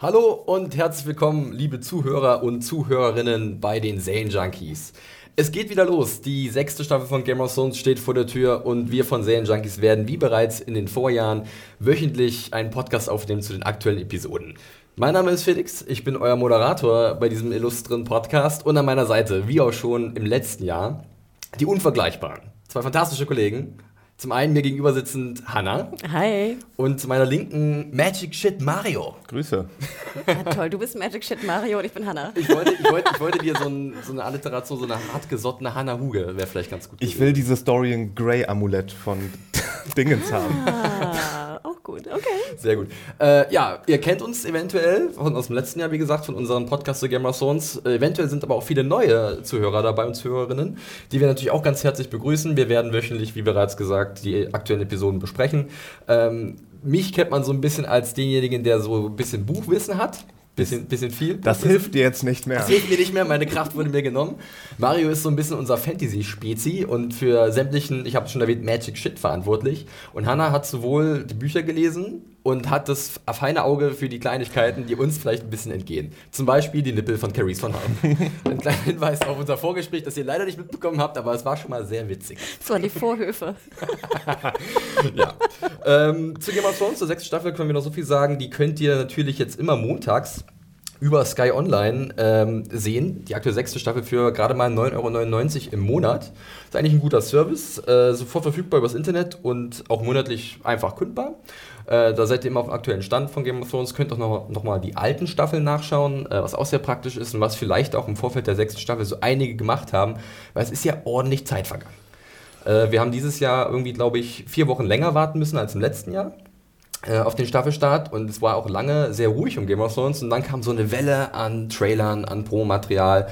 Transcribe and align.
Hallo 0.00 0.30
und 0.30 0.76
herzlich 0.76 1.06
willkommen, 1.06 1.50
liebe 1.50 1.80
Zuhörer 1.80 2.44
und 2.44 2.62
Zuhörerinnen 2.62 3.58
bei 3.58 3.80
den 3.80 3.98
Zane 3.98 4.28
Junkies. 4.28 4.92
Es 5.34 5.50
geht 5.50 5.70
wieder 5.70 5.84
los. 5.84 6.20
Die 6.20 6.48
sechste 6.50 6.84
Staffel 6.84 7.08
von 7.08 7.24
Game 7.24 7.40
of 7.40 7.52
Thrones 7.52 7.76
steht 7.76 7.98
vor 7.98 8.14
der 8.14 8.28
Tür 8.28 8.64
und 8.64 8.92
wir 8.92 9.04
von 9.04 9.24
Serien 9.24 9.44
Junkies 9.44 9.80
werden 9.80 10.06
wie 10.06 10.16
bereits 10.16 10.60
in 10.60 10.74
den 10.74 10.86
Vorjahren 10.86 11.46
wöchentlich 11.80 12.54
einen 12.54 12.70
Podcast 12.70 13.10
aufnehmen 13.10 13.42
zu 13.42 13.52
den 13.52 13.64
aktuellen 13.64 13.98
Episoden. 13.98 14.54
Mein 14.94 15.14
Name 15.14 15.32
ist 15.32 15.42
Felix, 15.42 15.82
ich 15.82 16.04
bin 16.04 16.16
euer 16.16 16.36
Moderator 16.36 17.16
bei 17.16 17.28
diesem 17.28 17.50
illustren 17.50 18.04
Podcast 18.04 18.64
und 18.64 18.76
an 18.76 18.86
meiner 18.86 19.06
Seite, 19.06 19.48
wie 19.48 19.60
auch 19.60 19.72
schon 19.72 20.14
im 20.14 20.26
letzten 20.26 20.62
Jahr, 20.62 21.02
die 21.58 21.66
unvergleichbaren. 21.66 22.52
Zwei 22.68 22.82
fantastische 22.82 23.26
Kollegen, 23.26 23.78
zum 24.18 24.32
einen 24.32 24.52
mir 24.52 24.62
gegenüber 24.62 24.92
sitzend 24.92 25.44
Hanna. 25.46 25.92
Hi. 26.10 26.56
Und 26.74 27.00
zu 27.00 27.06
meiner 27.06 27.24
linken 27.24 27.94
Magic 27.96 28.34
Shit 28.34 28.60
Mario. 28.60 29.14
Grüße. 29.28 29.68
Ja, 30.26 30.42
toll, 30.42 30.70
du 30.70 30.78
bist 30.78 30.98
Magic 30.98 31.24
Shit 31.24 31.44
Mario 31.44 31.78
und 31.78 31.84
ich 31.84 31.92
bin 31.92 32.04
Hanna. 32.04 32.32
Ich 32.34 32.48
wollte, 32.48 32.72
ich 32.72 32.90
wollte, 32.90 33.10
ich 33.14 33.20
wollte 33.20 33.38
dir 33.38 33.54
so, 33.56 33.68
ein, 33.68 33.94
so, 34.04 34.10
eine 34.10 34.24
Alliteration, 34.24 34.80
so 34.80 34.84
eine 34.86 34.96
hartgesottene 35.12 35.72
Hanna 35.72 36.00
Huge, 36.00 36.36
wäre 36.36 36.48
vielleicht 36.48 36.70
ganz 36.70 36.88
gut. 36.88 37.00
Ich 37.00 37.20
will 37.20 37.32
dieses 37.32 37.62
Dorian 37.62 38.16
Gray 38.16 38.44
Amulett 38.44 38.90
von 38.90 39.18
Dingens 39.96 40.32
haben. 40.32 40.66
Ah, 40.66 41.37
gut, 41.88 42.06
okay. 42.06 42.56
Sehr 42.58 42.76
gut. 42.76 42.88
Äh, 43.18 43.52
ja, 43.52 43.82
ihr 43.86 43.98
kennt 43.98 44.20
uns 44.20 44.44
eventuell 44.44 45.10
von, 45.10 45.34
aus 45.34 45.46
dem 45.46 45.56
letzten 45.56 45.80
Jahr, 45.80 45.90
wie 45.90 45.98
gesagt, 45.98 46.26
von 46.26 46.34
unserem 46.34 46.66
Podcast 46.66 47.00
The 47.00 47.08
Gamer 47.08 47.32
Zones. 47.32 47.78
Äh, 47.84 47.94
eventuell 47.96 48.28
sind 48.28 48.44
aber 48.44 48.54
auch 48.54 48.62
viele 48.62 48.84
neue 48.84 49.42
Zuhörer 49.42 49.82
dabei 49.82 50.04
und 50.04 50.14
Zuhörerinnen, 50.14 50.78
die 51.10 51.20
wir 51.20 51.26
natürlich 51.26 51.50
auch 51.50 51.62
ganz 51.62 51.82
herzlich 51.84 52.10
begrüßen. 52.10 52.56
Wir 52.56 52.68
werden 52.68 52.92
wöchentlich, 52.92 53.34
wie 53.34 53.42
bereits 53.42 53.76
gesagt, 53.76 54.24
die 54.24 54.52
aktuellen 54.52 54.82
Episoden 54.82 55.18
besprechen. 55.18 55.68
Ähm, 56.06 56.56
mich 56.82 57.12
kennt 57.12 57.30
man 57.30 57.42
so 57.42 57.52
ein 57.52 57.60
bisschen 57.60 57.86
als 57.86 58.12
denjenigen, 58.14 58.62
der 58.62 58.80
so 58.80 59.08
ein 59.08 59.16
bisschen 59.16 59.46
Buchwissen 59.46 59.96
hat. 59.98 60.18
Bisschen, 60.58 60.86
bisschen 60.86 61.10
viel. 61.10 61.36
Das 61.36 61.62
hilft 61.62 61.94
dir 61.94 62.02
jetzt 62.02 62.24
nicht 62.24 62.46
mehr. 62.46 62.58
Das 62.58 62.68
hilft 62.68 62.90
mir 62.90 62.98
nicht 62.98 63.14
mehr, 63.14 63.24
meine 63.24 63.46
Kraft 63.46 63.76
wurde 63.76 63.90
mir 63.90 64.02
genommen. 64.02 64.36
Mario 64.76 65.08
ist 65.08 65.22
so 65.22 65.28
ein 65.28 65.36
bisschen 65.36 65.56
unser 65.56 65.78
Fantasy-Spezi 65.78 66.84
und 66.84 67.14
für 67.14 67.52
sämtlichen, 67.52 68.04
ich 68.06 68.16
habe 68.16 68.28
schon 68.28 68.40
erwähnt, 68.40 68.64
Magic 68.64 68.98
Shit 68.98 69.18
verantwortlich. 69.18 69.86
Und 70.12 70.26
Hannah 70.26 70.50
hat 70.50 70.66
sowohl 70.66 71.24
die 71.24 71.34
Bücher 71.34 71.62
gelesen 71.62 72.22
und 72.48 72.70
hat 72.70 72.88
das 72.88 73.20
feine 73.30 73.62
Auge 73.62 73.90
für 73.90 74.08
die 74.08 74.18
Kleinigkeiten, 74.18 74.86
die 74.86 74.94
uns 74.94 75.18
vielleicht 75.18 75.42
ein 75.42 75.50
bisschen 75.50 75.70
entgehen. 75.70 76.12
Zum 76.30 76.46
Beispiel 76.46 76.80
die 76.80 76.92
Nippel 76.92 77.18
von 77.18 77.30
Caries 77.30 77.60
von 77.60 77.74
Heim. 77.74 78.30
ein 78.44 78.58
kleiner 78.58 78.82
Hinweis 78.84 79.20
auf 79.20 79.38
unser 79.38 79.58
Vorgespräch, 79.58 80.02
das 80.02 80.16
ihr 80.16 80.24
leider 80.24 80.46
nicht 80.46 80.56
mitbekommen 80.56 80.98
habt, 80.98 81.18
aber 81.18 81.34
es 81.34 81.44
war 81.44 81.58
schon 81.58 81.70
mal 81.70 81.84
sehr 81.84 82.08
witzig. 82.08 82.38
Das 82.58 82.70
waren 82.70 82.80
die 82.80 82.88
Vorhöfe. 82.88 83.54
ja. 85.14 85.34
Ähm, 85.84 86.40
zu 86.40 86.52
Game 86.52 86.64
of 86.64 86.78
Thrones, 86.78 86.98
zur 86.98 87.06
sechsten 87.06 87.26
Staffel 87.26 87.52
können 87.52 87.68
wir 87.68 87.74
noch 87.74 87.82
so 87.82 87.90
viel 87.90 88.04
sagen. 88.04 88.38
Die 88.38 88.48
könnt 88.48 88.80
ihr 88.80 88.96
natürlich 88.96 89.38
jetzt 89.38 89.60
immer 89.60 89.76
montags 89.76 90.44
über 91.00 91.24
Sky 91.24 91.52
Online 91.52 92.14
ähm, 92.16 92.64
sehen. 92.70 93.24
Die 93.24 93.34
aktuelle 93.34 93.54
sechste 93.54 93.78
Staffel 93.78 94.02
für 94.02 94.32
gerade 94.32 94.54
mal 94.54 94.70
9,99 94.70 94.94
Euro 94.94 95.72
im 95.72 95.80
Monat. 95.80 96.32
Ist 96.64 96.76
eigentlich 96.76 96.94
ein 96.94 97.00
guter 97.00 97.20
Service. 97.20 97.78
Äh, 97.86 98.14
sofort 98.14 98.44
verfügbar 98.44 98.78
übers 98.78 98.94
Internet 98.94 99.38
und 99.42 99.84
auch 99.88 100.02
monatlich 100.02 100.58
einfach 100.64 100.96
kündbar. 100.96 101.34
Äh, 101.88 102.12
da 102.12 102.26
seid 102.26 102.44
ihr 102.44 102.50
immer 102.50 102.60
auf 102.60 102.66
dem 102.66 102.74
aktuellen 102.74 103.02
Stand 103.02 103.30
von 103.30 103.44
Game 103.44 103.62
of 103.62 103.70
Thrones. 103.70 103.94
Könnt 103.94 104.12
auch 104.12 104.18
noch, 104.18 104.48
noch 104.50 104.62
mal 104.62 104.78
die 104.78 104.96
alten 104.96 105.26
Staffeln 105.26 105.64
nachschauen, 105.64 106.26
äh, 106.26 106.42
was 106.42 106.54
auch 106.54 106.66
sehr 106.66 106.80
praktisch 106.80 107.16
ist 107.16 107.34
und 107.34 107.40
was 107.40 107.56
vielleicht 107.56 107.96
auch 107.96 108.08
im 108.08 108.16
Vorfeld 108.16 108.46
der 108.46 108.56
sechsten 108.56 108.80
Staffel 108.80 109.06
so 109.06 109.16
einige 109.22 109.54
gemacht 109.54 109.94
haben, 109.94 110.16
weil 110.52 110.62
es 110.64 110.70
ist 110.70 110.84
ja 110.84 110.98
ordentlich 111.04 111.46
Zeit 111.46 111.66
vergangen. 111.66 111.94
Äh, 112.66 112.90
wir 112.90 113.00
haben 113.00 113.10
dieses 113.10 113.40
Jahr 113.40 113.70
irgendwie, 113.70 113.94
glaube 113.94 114.18
ich, 114.18 114.44
vier 114.46 114.68
Wochen 114.68 114.84
länger 114.84 115.14
warten 115.14 115.38
müssen 115.38 115.56
als 115.56 115.74
im 115.74 115.80
letzten 115.80 116.12
Jahr 116.12 116.32
äh, 117.06 117.20
auf 117.20 117.34
den 117.34 117.46
Staffelstart 117.46 118.12
und 118.12 118.28
es 118.28 118.42
war 118.42 118.56
auch 118.56 118.68
lange 118.68 119.14
sehr 119.14 119.28
ruhig 119.28 119.56
um 119.56 119.66
Game 119.66 119.80
of 119.80 119.94
Thrones 119.94 120.22
und 120.22 120.28
dann 120.28 120.42
kam 120.42 120.62
so 120.62 120.72
eine 120.72 120.92
Welle 120.92 121.32
an 121.32 121.70
Trailern, 121.70 122.26
an 122.26 122.44
Promomaterial 122.44 123.28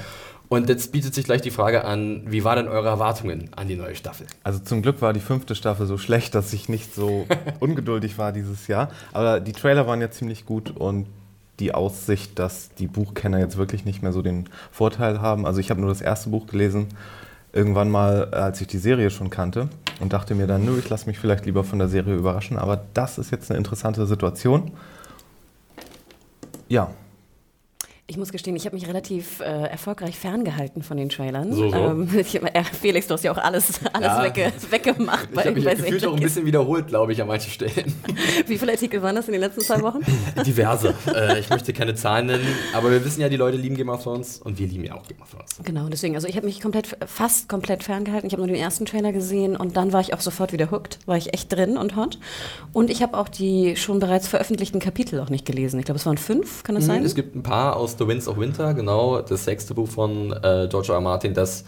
und 0.49 0.69
jetzt 0.69 0.91
bietet 0.91 1.13
sich 1.13 1.25
gleich 1.25 1.41
die 1.41 1.51
Frage 1.51 1.83
an, 1.83 2.23
wie 2.25 2.43
waren 2.43 2.57
denn 2.57 2.67
eure 2.67 2.87
Erwartungen 2.87 3.49
an 3.55 3.67
die 3.67 3.75
neue 3.75 3.95
Staffel? 3.95 4.27
Also 4.43 4.59
zum 4.59 4.81
Glück 4.81 5.01
war 5.01 5.11
die 5.11 5.19
fünfte 5.19 5.55
Staffel 5.55 5.85
so 5.87 5.97
schlecht, 5.97 6.35
dass 6.35 6.53
ich 6.53 6.69
nicht 6.69 6.95
so 6.95 7.27
ungeduldig 7.59 8.17
war 8.17 8.31
dieses 8.31 8.67
Jahr. 8.67 8.89
Aber 9.11 9.41
die 9.41 9.51
Trailer 9.51 9.87
waren 9.87 9.99
ja 9.99 10.09
ziemlich 10.09 10.45
gut 10.45 10.71
und 10.71 11.07
die 11.59 11.73
Aussicht, 11.73 12.39
dass 12.39 12.69
die 12.75 12.87
Buchkenner 12.87 13.39
jetzt 13.39 13.57
wirklich 13.57 13.83
nicht 13.83 14.03
mehr 14.03 14.13
so 14.13 14.21
den 14.21 14.47
Vorteil 14.71 15.21
haben. 15.21 15.45
Also 15.45 15.59
ich 15.59 15.69
habe 15.69 15.81
nur 15.81 15.89
das 15.89 16.01
erste 16.01 16.29
Buch 16.29 16.47
gelesen, 16.47 16.87
irgendwann 17.51 17.89
mal, 17.89 18.25
als 18.33 18.61
ich 18.61 18.67
die 18.67 18.77
Serie 18.77 19.09
schon 19.09 19.29
kannte 19.29 19.67
und 19.99 20.13
dachte 20.13 20.35
mir 20.35 20.47
dann, 20.47 20.63
nö, 20.63 20.77
ich 20.77 20.87
lasse 20.89 21.07
mich 21.07 21.19
vielleicht 21.19 21.45
lieber 21.45 21.63
von 21.63 21.79
der 21.79 21.87
Serie 21.87 22.15
überraschen. 22.15 22.57
Aber 22.57 22.85
das 22.93 23.17
ist 23.17 23.31
jetzt 23.31 23.49
eine 23.49 23.57
interessante 23.57 24.05
Situation. 24.05 24.71
Ja, 26.69 26.91
ich 28.09 28.15
muss 28.15 28.31
gestehen, 28.31 28.55
ich 28.55 28.65
habe 28.65 28.73
mich 28.75 28.87
relativ 28.87 29.41
äh, 29.41 29.43
erfolgreich 29.43 30.17
ferngehalten 30.17 30.81
von 30.81 30.95
den 30.95 31.09
Trailern. 31.09 31.51
So, 31.51 31.69
so. 31.69 31.75
Ähm, 31.75 32.09
ich, 32.17 32.35
äh, 32.41 32.63
Felix, 32.63 33.07
du 33.07 33.13
hast 33.15 33.23
ja 33.25 33.33
auch 33.33 33.37
alles, 33.37 33.81
alles 33.91 34.07
Ja. 34.07 34.23
wegge 34.23 34.53
weggemacht. 34.69 35.27
Ich 35.33 35.37
habe 35.39 35.51
mich 35.51 35.65
gefühlt 35.65 36.05
auch 36.05 36.13
ein 36.15 36.21
bisschen 36.21 36.45
wiederholt, 36.45 36.87
glaube 36.87 37.11
ich, 37.11 37.21
an 37.21 37.27
manchen 37.27 37.51
Stellen. 37.51 37.93
Wie 38.47 38.57
viele 38.57 38.71
Artikel 38.71 39.01
waren 39.01 39.15
das 39.17 39.27
in 39.27 39.33
den 39.33 39.41
letzten 39.41 39.59
zwei 39.59 39.81
Wochen? 39.81 39.99
Diverse. 40.45 40.93
äh, 41.13 41.39
ich 41.39 41.49
möchte 41.49 41.73
keine 41.73 41.95
Zahlen 41.95 42.27
nennen, 42.27 42.47
aber 42.73 42.91
wir 42.91 43.03
wissen 43.03 43.19
ja, 43.19 43.27
die 43.27 43.35
Leute 43.35 43.57
lieben 43.57 43.75
Game 43.75 43.89
of 43.89 44.01
Thrones 44.03 44.39
und 44.39 44.57
wir 44.57 44.67
lieben 44.67 44.85
ja 44.85 44.93
auch 44.95 45.05
Game 45.05 45.21
of 45.21 45.29
Thrones. 45.29 45.49
Genau, 45.65 45.89
deswegen, 45.89 46.15
also 46.15 46.29
ich 46.29 46.37
habe 46.37 46.45
mich 46.45 46.61
komplett, 46.61 46.95
fast 47.05 47.49
komplett 47.49 47.83
ferngehalten. 47.83 48.27
Ich 48.27 48.31
habe 48.33 48.41
nur 48.41 48.47
den 48.47 48.55
ersten 48.55 48.85
Trailer 48.85 49.11
gesehen 49.11 49.57
und 49.57 49.75
dann 49.75 49.91
war 49.91 49.99
ich 49.99 50.13
auch 50.13 50.21
sofort 50.21 50.53
wieder 50.53 50.71
hooked, 50.71 50.99
war 51.07 51.17
ich 51.17 51.33
echt 51.33 51.51
drin 51.51 51.75
und 51.75 51.97
hot. 51.97 52.19
Und 52.71 52.89
ich 52.89 53.01
habe 53.03 53.17
auch 53.17 53.27
die 53.27 53.75
schon 53.75 53.99
bereits 53.99 54.29
veröffentlichten 54.29 54.79
Kapitel 54.79 55.19
auch 55.19 55.29
nicht 55.29 55.45
gelesen. 55.45 55.77
Ich 55.77 55.85
glaube, 55.85 55.99
es 55.99 56.05
waren 56.05 56.17
fünf, 56.17 56.63
kann 56.63 56.75
das 56.75 56.85
sein? 56.85 57.01
Mhm, 57.01 57.05
Es 57.05 57.13
gibt 57.13 57.35
ein 57.35 57.43
paar 57.43 57.75
aus 57.75 57.96
The 57.97 58.07
Winds 58.07 58.27
of 58.27 58.37
Winter, 58.37 58.73
genau, 58.73 59.21
das 59.21 59.45
sechste 59.45 59.73
Buch 59.73 59.87
von 59.89 60.31
äh, 60.31 60.67
George 60.69 60.89
R. 60.89 60.95
R. 60.95 61.01
Martin, 61.01 61.33
das 61.33 61.63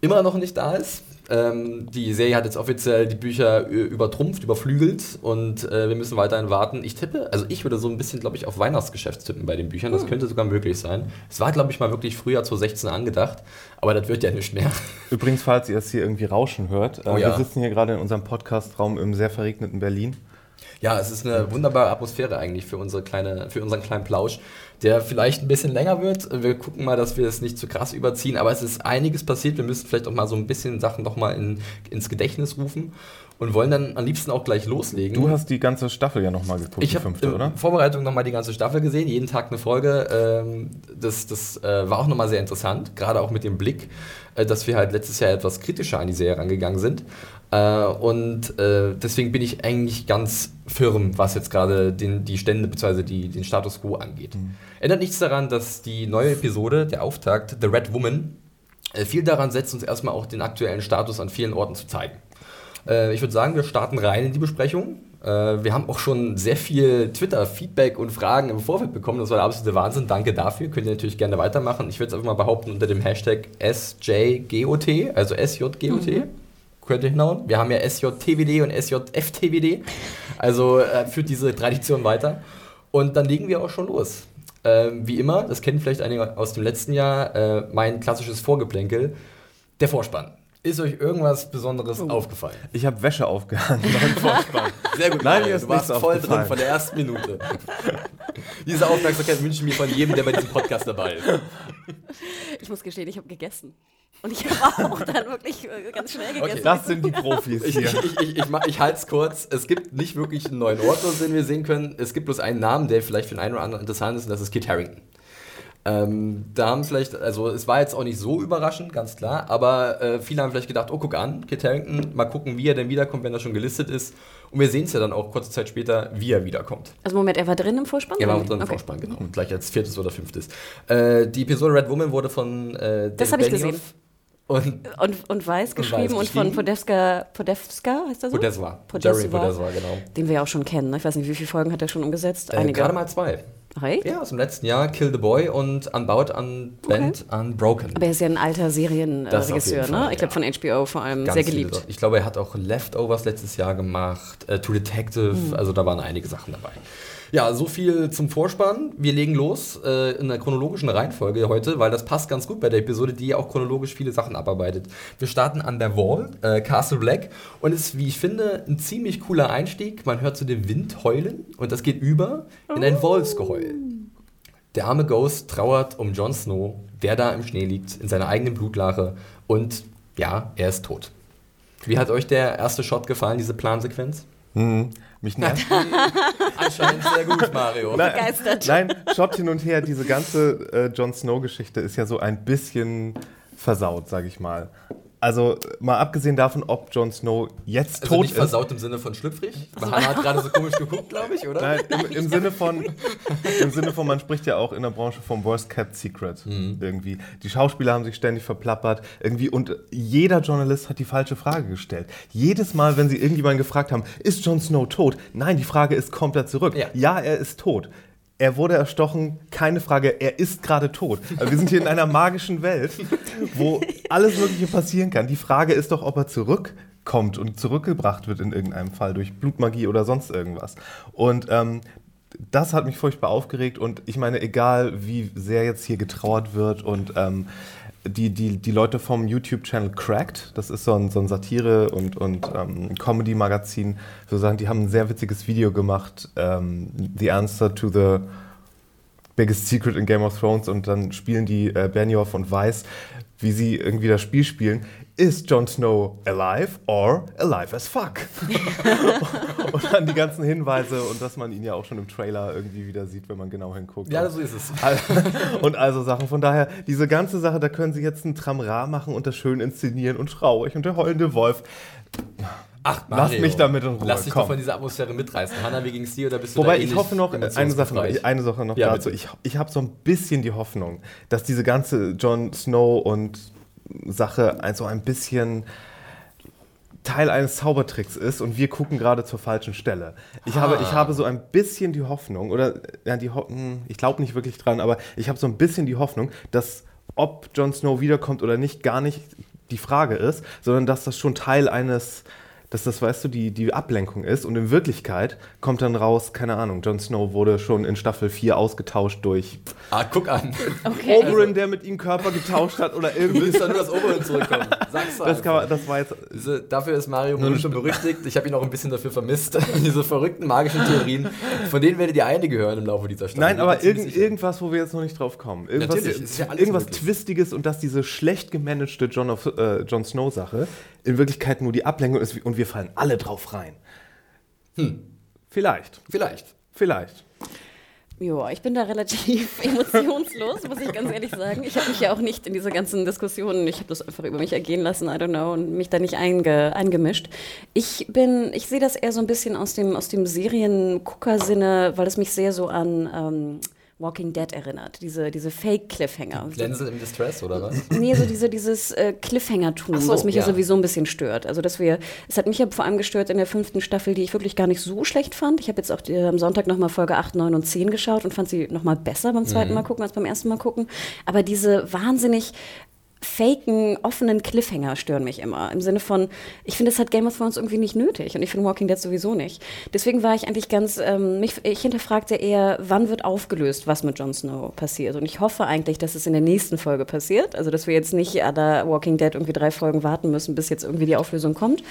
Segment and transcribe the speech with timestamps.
[0.00, 1.04] immer noch nicht da ist.
[1.30, 6.50] Ähm, die Serie hat jetzt offiziell die Bücher übertrumpft, überflügelt und äh, wir müssen weiterhin
[6.50, 6.82] warten.
[6.82, 9.68] Ich tippe, also ich würde so ein bisschen, glaube ich, auf Weihnachtsgeschäft tippen bei den
[9.68, 9.92] Büchern.
[9.92, 11.04] Das könnte sogar möglich sein.
[11.30, 13.38] Es war, glaube ich, mal wirklich Frühjahr 2016 angedacht,
[13.80, 14.70] aber das wird ja nicht mehr.
[15.10, 17.28] Übrigens, falls ihr es hier irgendwie rauschen hört, äh, Oh ja.
[17.28, 20.16] wir sitzen hier gerade in unserem Podcastraum im sehr verregneten Berlin.
[20.82, 24.40] Ja, es ist eine wunderbare Atmosphäre eigentlich für, unsere kleine, für unseren kleinen Plausch,
[24.82, 26.28] der vielleicht ein bisschen länger wird.
[26.42, 29.56] Wir gucken mal, dass wir es nicht zu krass überziehen, aber es ist einiges passiert.
[29.56, 32.92] Wir müssen vielleicht auch mal so ein bisschen Sachen noch mal in, ins Gedächtnis rufen
[33.38, 35.14] und wollen dann am liebsten auch gleich loslegen.
[35.20, 37.52] Du hast die ganze Staffel ja nochmal geguckt, ich die habe fünfte, in oder?
[37.54, 40.08] Vorbereitung nochmal die ganze Staffel gesehen, jeden Tag eine Folge.
[40.12, 43.88] Ähm, das das äh, war auch nochmal sehr interessant, gerade auch mit dem Blick,
[44.34, 47.04] äh, dass wir halt letztes Jahr etwas kritischer an die Serie rangegangen sind.
[47.52, 53.02] Äh, und äh, deswegen bin ich eigentlich ganz firm, was jetzt gerade die Stände bzw.
[53.02, 54.36] Den Status quo angeht.
[54.80, 58.36] Ändert nichts daran, dass die neue Episode, der Auftakt, The Red Woman,
[58.94, 62.16] äh, viel daran setzt, uns erstmal auch den aktuellen Status an vielen Orten zu zeigen.
[62.88, 65.00] Äh, ich würde sagen, wir starten rein in die Besprechung.
[65.22, 69.18] Äh, wir haben auch schon sehr viel Twitter-Feedback und Fragen im Vorfeld bekommen.
[69.18, 70.06] Das war der absolute Wahnsinn.
[70.06, 70.68] Danke dafür.
[70.68, 71.88] Könnt ihr natürlich gerne weitermachen.
[71.90, 75.80] Ich würde es einfach mal behaupten unter dem Hashtag SJGOT, also SJGOT.
[75.80, 76.41] Könnt
[76.90, 77.48] ihr hinhauen.
[77.48, 79.84] Wir haben ja SJTWD und SJFTWD.
[80.38, 82.42] Also äh, führt diese Tradition weiter.
[82.90, 84.24] Und dann legen wir auch schon los.
[84.64, 89.16] Ähm, wie immer, das kennen vielleicht einige aus dem letzten Jahr, äh, mein klassisches Vorgeplänkel,
[89.80, 90.36] der Vorspann.
[90.64, 92.54] Ist euch irgendwas Besonderes aufgefallen?
[92.72, 94.70] Ich habe Wäsche aufgehangen beim Vorspann.
[94.96, 97.40] Sehr gut, Nein, Mario, du warst voll drin von der ersten Minute.
[98.64, 101.26] Diese Aufmerksamkeit wünsche ich mir von jedem, der bei diesem Podcast dabei ist.
[102.60, 103.74] Ich muss gestehen, ich habe gegessen.
[104.22, 106.52] Und ich habe auch dann wirklich äh, ganz schnell gegessen.
[106.52, 107.88] Okay, das sind die Profis ich, hier.
[107.88, 109.48] ich, ich, ich, ich halte es kurz.
[109.50, 111.96] Es gibt nicht wirklich einen neuen Ort, den wir sehen können.
[111.98, 114.30] Es gibt bloß einen Namen, der vielleicht für den einen oder anderen interessant ist, und
[114.30, 115.02] das ist Kit Harington.
[115.84, 120.00] Ähm, da haben vielleicht, also es war jetzt auch nicht so überraschend, ganz klar, aber
[120.00, 122.88] äh, viele haben vielleicht gedacht, oh, guck an, Kit Harington, mal gucken, wie er denn
[122.88, 124.14] wiederkommt, wenn er schon gelistet ist.
[124.52, 126.92] Und wir sehen es ja dann auch kurze Zeit später, wie er wiederkommt.
[127.02, 128.18] Also Moment, er war drin im Vorspann?
[128.20, 128.66] Er war drin im okay.
[128.68, 129.16] Vorspann, genau.
[129.32, 130.48] Gleich als viertes oder fünftes.
[130.86, 133.80] Äh, die Episode Red Woman wurde von äh, Das habe ich gesehen.
[134.52, 138.36] Und, und, und Weiß geschrieben und, von Podevska, Podevska heißt er so?
[138.36, 138.78] Podeswa.
[139.00, 139.98] Jerry Podeswa, genau.
[140.14, 140.90] Den wir ja auch schon kennen.
[140.90, 140.98] Ne?
[140.98, 142.52] Ich weiß nicht, wie viele Folgen hat er schon umgesetzt?
[142.52, 142.80] Äh, Einige.
[142.80, 143.42] Gerade mal zwei.
[143.80, 144.04] Right?
[144.04, 147.40] Ja, aus dem letzten Jahr, Kill the Boy und Unbound, Unbent, okay.
[147.40, 147.96] Unbroken.
[147.96, 150.10] Aber er ist ja ein alter Serienregisseur, ne?
[150.10, 151.76] Ich glaube von HBO vor allem, Ganz sehr geliebt.
[151.76, 151.88] Viele.
[151.88, 155.54] Ich glaube, er hat auch Leftovers letztes Jahr gemacht, äh, True Detective, mhm.
[155.54, 156.72] also da waren einige Sachen dabei.
[157.34, 158.92] Ja, so viel zum Vorspann.
[158.98, 162.68] Wir legen los äh, in der chronologischen Reihenfolge heute, weil das passt ganz gut bei
[162.68, 164.84] der Episode, die ja auch chronologisch viele Sachen abarbeitet.
[165.18, 167.30] Wir starten an der Wall, äh, Castle Black,
[167.62, 170.04] und ist, wie ich finde, ein ziemlich cooler Einstieg.
[170.04, 172.44] Man hört zu dem Wind heulen und das geht über
[172.76, 173.76] in ein Wolfsgeheul.
[174.74, 178.52] Der arme Ghost trauert um Jon Snow, der da im Schnee liegt, in seiner eigenen
[178.52, 179.84] Blutlache und
[180.18, 181.10] ja, er ist tot.
[181.86, 184.26] Wie hat euch der erste Shot gefallen, diese Plansequenz?
[184.52, 184.90] Mhm.
[185.22, 185.64] Mich nervt
[186.56, 187.96] Anscheinend sehr gut, Mario.
[187.96, 188.66] Nein, Begeistert.
[188.66, 193.14] Nein, Shot hin und her, diese ganze äh, Jon Snow-Geschichte ist ja so ein bisschen
[193.56, 194.70] versaut, sag ich mal.
[195.22, 198.38] Also mal abgesehen davon, ob Jon Snow jetzt also tot nicht ist.
[198.38, 199.54] versaut im Sinne von schlüpfrig?
[199.76, 201.60] Also, Hannah hat gerade so komisch geguckt, glaube ich, oder?
[201.60, 202.84] Nein, im, im Sinne von,
[203.60, 206.78] im Sinne von, man spricht ja auch in der Branche vom Worst Kept Secret mhm.
[206.80, 207.18] irgendwie.
[207.44, 212.08] Die Schauspieler haben sich ständig verplappert irgendwie und jeder Journalist hat die falsche Frage gestellt.
[212.32, 215.16] Jedes Mal, wenn sie irgendjemanden gefragt haben, ist Jon Snow tot?
[215.34, 216.74] Nein, die Frage ist komplett zurück.
[216.76, 217.88] Ja, ja er ist tot
[218.42, 221.20] er wurde erstochen, keine Frage, er ist gerade tot.
[221.38, 222.90] wir sind hier in einer magischen Welt,
[223.54, 223.80] wo
[224.10, 225.28] alles Mögliche passieren kann.
[225.28, 229.86] Die Frage ist doch, ob er zurückkommt und zurückgebracht wird in irgendeinem Fall durch Blutmagie
[229.86, 230.74] oder sonst irgendwas.
[231.12, 231.82] Und ähm,
[232.50, 236.82] das hat mich furchtbar aufgeregt und ich meine, egal wie sehr jetzt hier getrauert wird
[236.82, 237.46] und ähm,
[238.06, 242.16] die, die, die Leute vom YouTube-Channel Cracked, das ist so ein, so ein Satire- und,
[242.16, 247.88] und ähm, Comedy-Magazin, sozusagen, die haben ein sehr witziges Video gemacht, ähm, The Answer to
[247.88, 248.18] the
[249.36, 252.84] Biggest Secret in Game of Thrones und dann spielen die äh, Benioff und Weiss,
[253.42, 254.86] wie sie irgendwie das Spiel spielen.
[255.16, 258.20] Ist Jon Snow alive or alive as fuck?
[259.72, 262.86] und dann die ganzen Hinweise und dass man ihn ja auch schon im Trailer irgendwie
[262.86, 264.10] wieder sieht, wenn man genau hinguckt.
[264.10, 264.72] Ja, so ist es.
[265.60, 266.28] und also Sachen.
[266.28, 269.60] Von daher, diese ganze Sache, da können sie jetzt ein Tramra machen und das schön
[269.60, 271.62] inszenieren und traurig und der heulende Wolf.
[272.84, 274.06] Ach, Mario, Lass mich damit in Ruhe.
[274.06, 275.62] Lass dich doch von dieser Atmosphäre mitreißen.
[275.62, 278.24] Hanna, wie ging es dir oder bist du Wobei ich hoffe noch, eine Sache, noch,
[278.24, 279.10] eine Sache noch ja, dazu.
[279.10, 279.22] Bitte.
[279.22, 283.38] Ich, ich habe so ein bisschen die Hoffnung, dass diese ganze Jon Snow und
[284.06, 285.64] Sache also ein bisschen
[287.04, 290.14] Teil eines Zaubertricks ist und wir gucken gerade zur falschen Stelle.
[290.44, 290.60] Ich, ah.
[290.60, 294.22] habe, ich habe so ein bisschen die Hoffnung, oder ja, die Ho hm, ich glaube
[294.22, 298.00] nicht wirklich dran, aber ich habe so ein bisschen die Hoffnung, dass ob Jon Snow
[298.00, 299.20] wiederkommt oder nicht, gar nicht
[299.70, 302.24] die Frage ist, sondern dass das schon Teil eines
[302.72, 304.46] dass das, weißt du, die, die Ablenkung ist.
[304.46, 308.56] Und in Wirklichkeit kommt dann raus, keine Ahnung, Jon Snow wurde schon in Staffel 4
[308.56, 309.58] ausgetauscht durch
[309.90, 310.54] ah, guck an.
[310.82, 311.18] Okay.
[311.18, 313.40] Oberyn, also, der mit ihm Körper getauscht hat oder irgendwie.
[313.40, 314.68] Du willst doch nur, dass Oberyn zurückkommt.
[314.90, 315.26] Sag's doch.
[315.26, 318.20] Das, man, das war jetzt Diese, dafür ist Mario nun schon berüchtigt.
[318.24, 319.58] Ich habe ihn auch ein bisschen dafür vermisst.
[319.84, 321.28] Diese verrückten magischen Theorien,
[321.70, 323.40] von denen werdet ihr einige hören im Laufe dieser Staffel.
[323.40, 325.68] Nein, aber irgend, irgendwas, wo wir jetzt noch nicht drauf kommen.
[325.68, 330.66] Irgendwas, ja irgendwas Twistiges und dass diese schlecht gemanagte Jon, of, äh, Jon Snow-Sache
[331.04, 333.74] in Wirklichkeit nur die Ablenkung ist und wir fallen alle drauf rein.
[334.76, 335.00] Hm.
[335.48, 336.00] Vielleicht.
[336.08, 336.54] Vielleicht.
[336.72, 337.24] Vielleicht.
[338.18, 341.64] Ja, ich bin da relativ emotionslos, muss ich ganz ehrlich sagen.
[341.64, 344.38] Ich habe mich ja auch nicht in diese ganzen Diskussionen, ich habe das einfach über
[344.38, 347.28] mich ergehen lassen, I don't know, und mich da nicht einge, eingemischt.
[347.74, 352.06] Ich bin, ich sehe das eher so ein bisschen aus dem, aus dem Seriengucker-Sinne, weil
[352.06, 353.60] es mich sehr so an ähm,
[354.02, 356.48] Walking Dead erinnert, diese, diese Fake-Cliffhanger.
[356.52, 357.76] Glänze im Distress oder was?
[357.90, 360.42] Nee, so diese, dieses äh, Cliffhanger-Tum, so, was mich ja.
[360.42, 360.46] ja.
[360.46, 361.46] sowieso ein bisschen stört.
[361.46, 364.22] Also, dass wir, es hat mich ja vor allem gestört in der fünften Staffel, die
[364.22, 365.60] ich wirklich gar nicht so schlecht fand.
[365.60, 368.34] Ich habe jetzt auch die, am Sonntag nochmal Folge 8, 9 und 10 geschaut und
[368.34, 369.76] fand sie nochmal besser beim zweiten mhm.
[369.76, 370.88] Mal gucken als beim ersten Mal gucken.
[371.24, 372.52] Aber diese wahnsinnig
[373.22, 375.70] faken, offenen Cliffhanger stören mich immer.
[375.72, 376.28] Im Sinne von,
[376.64, 378.98] ich finde, es hat Game of Thrones irgendwie nicht nötig und ich finde Walking Dead
[378.98, 379.62] sowieso nicht.
[379.94, 384.18] Deswegen war ich eigentlich ganz, ähm, mich, ich hinterfragte eher, wann wird aufgelöst, was mit
[384.18, 385.16] Jon Snow passiert.
[385.16, 387.56] Und ich hoffe eigentlich, dass es in der nächsten Folge passiert.
[387.56, 390.68] Also, dass wir jetzt nicht an der Walking Dead irgendwie drei Folgen warten müssen, bis
[390.68, 391.82] jetzt irgendwie die Auflösung kommt.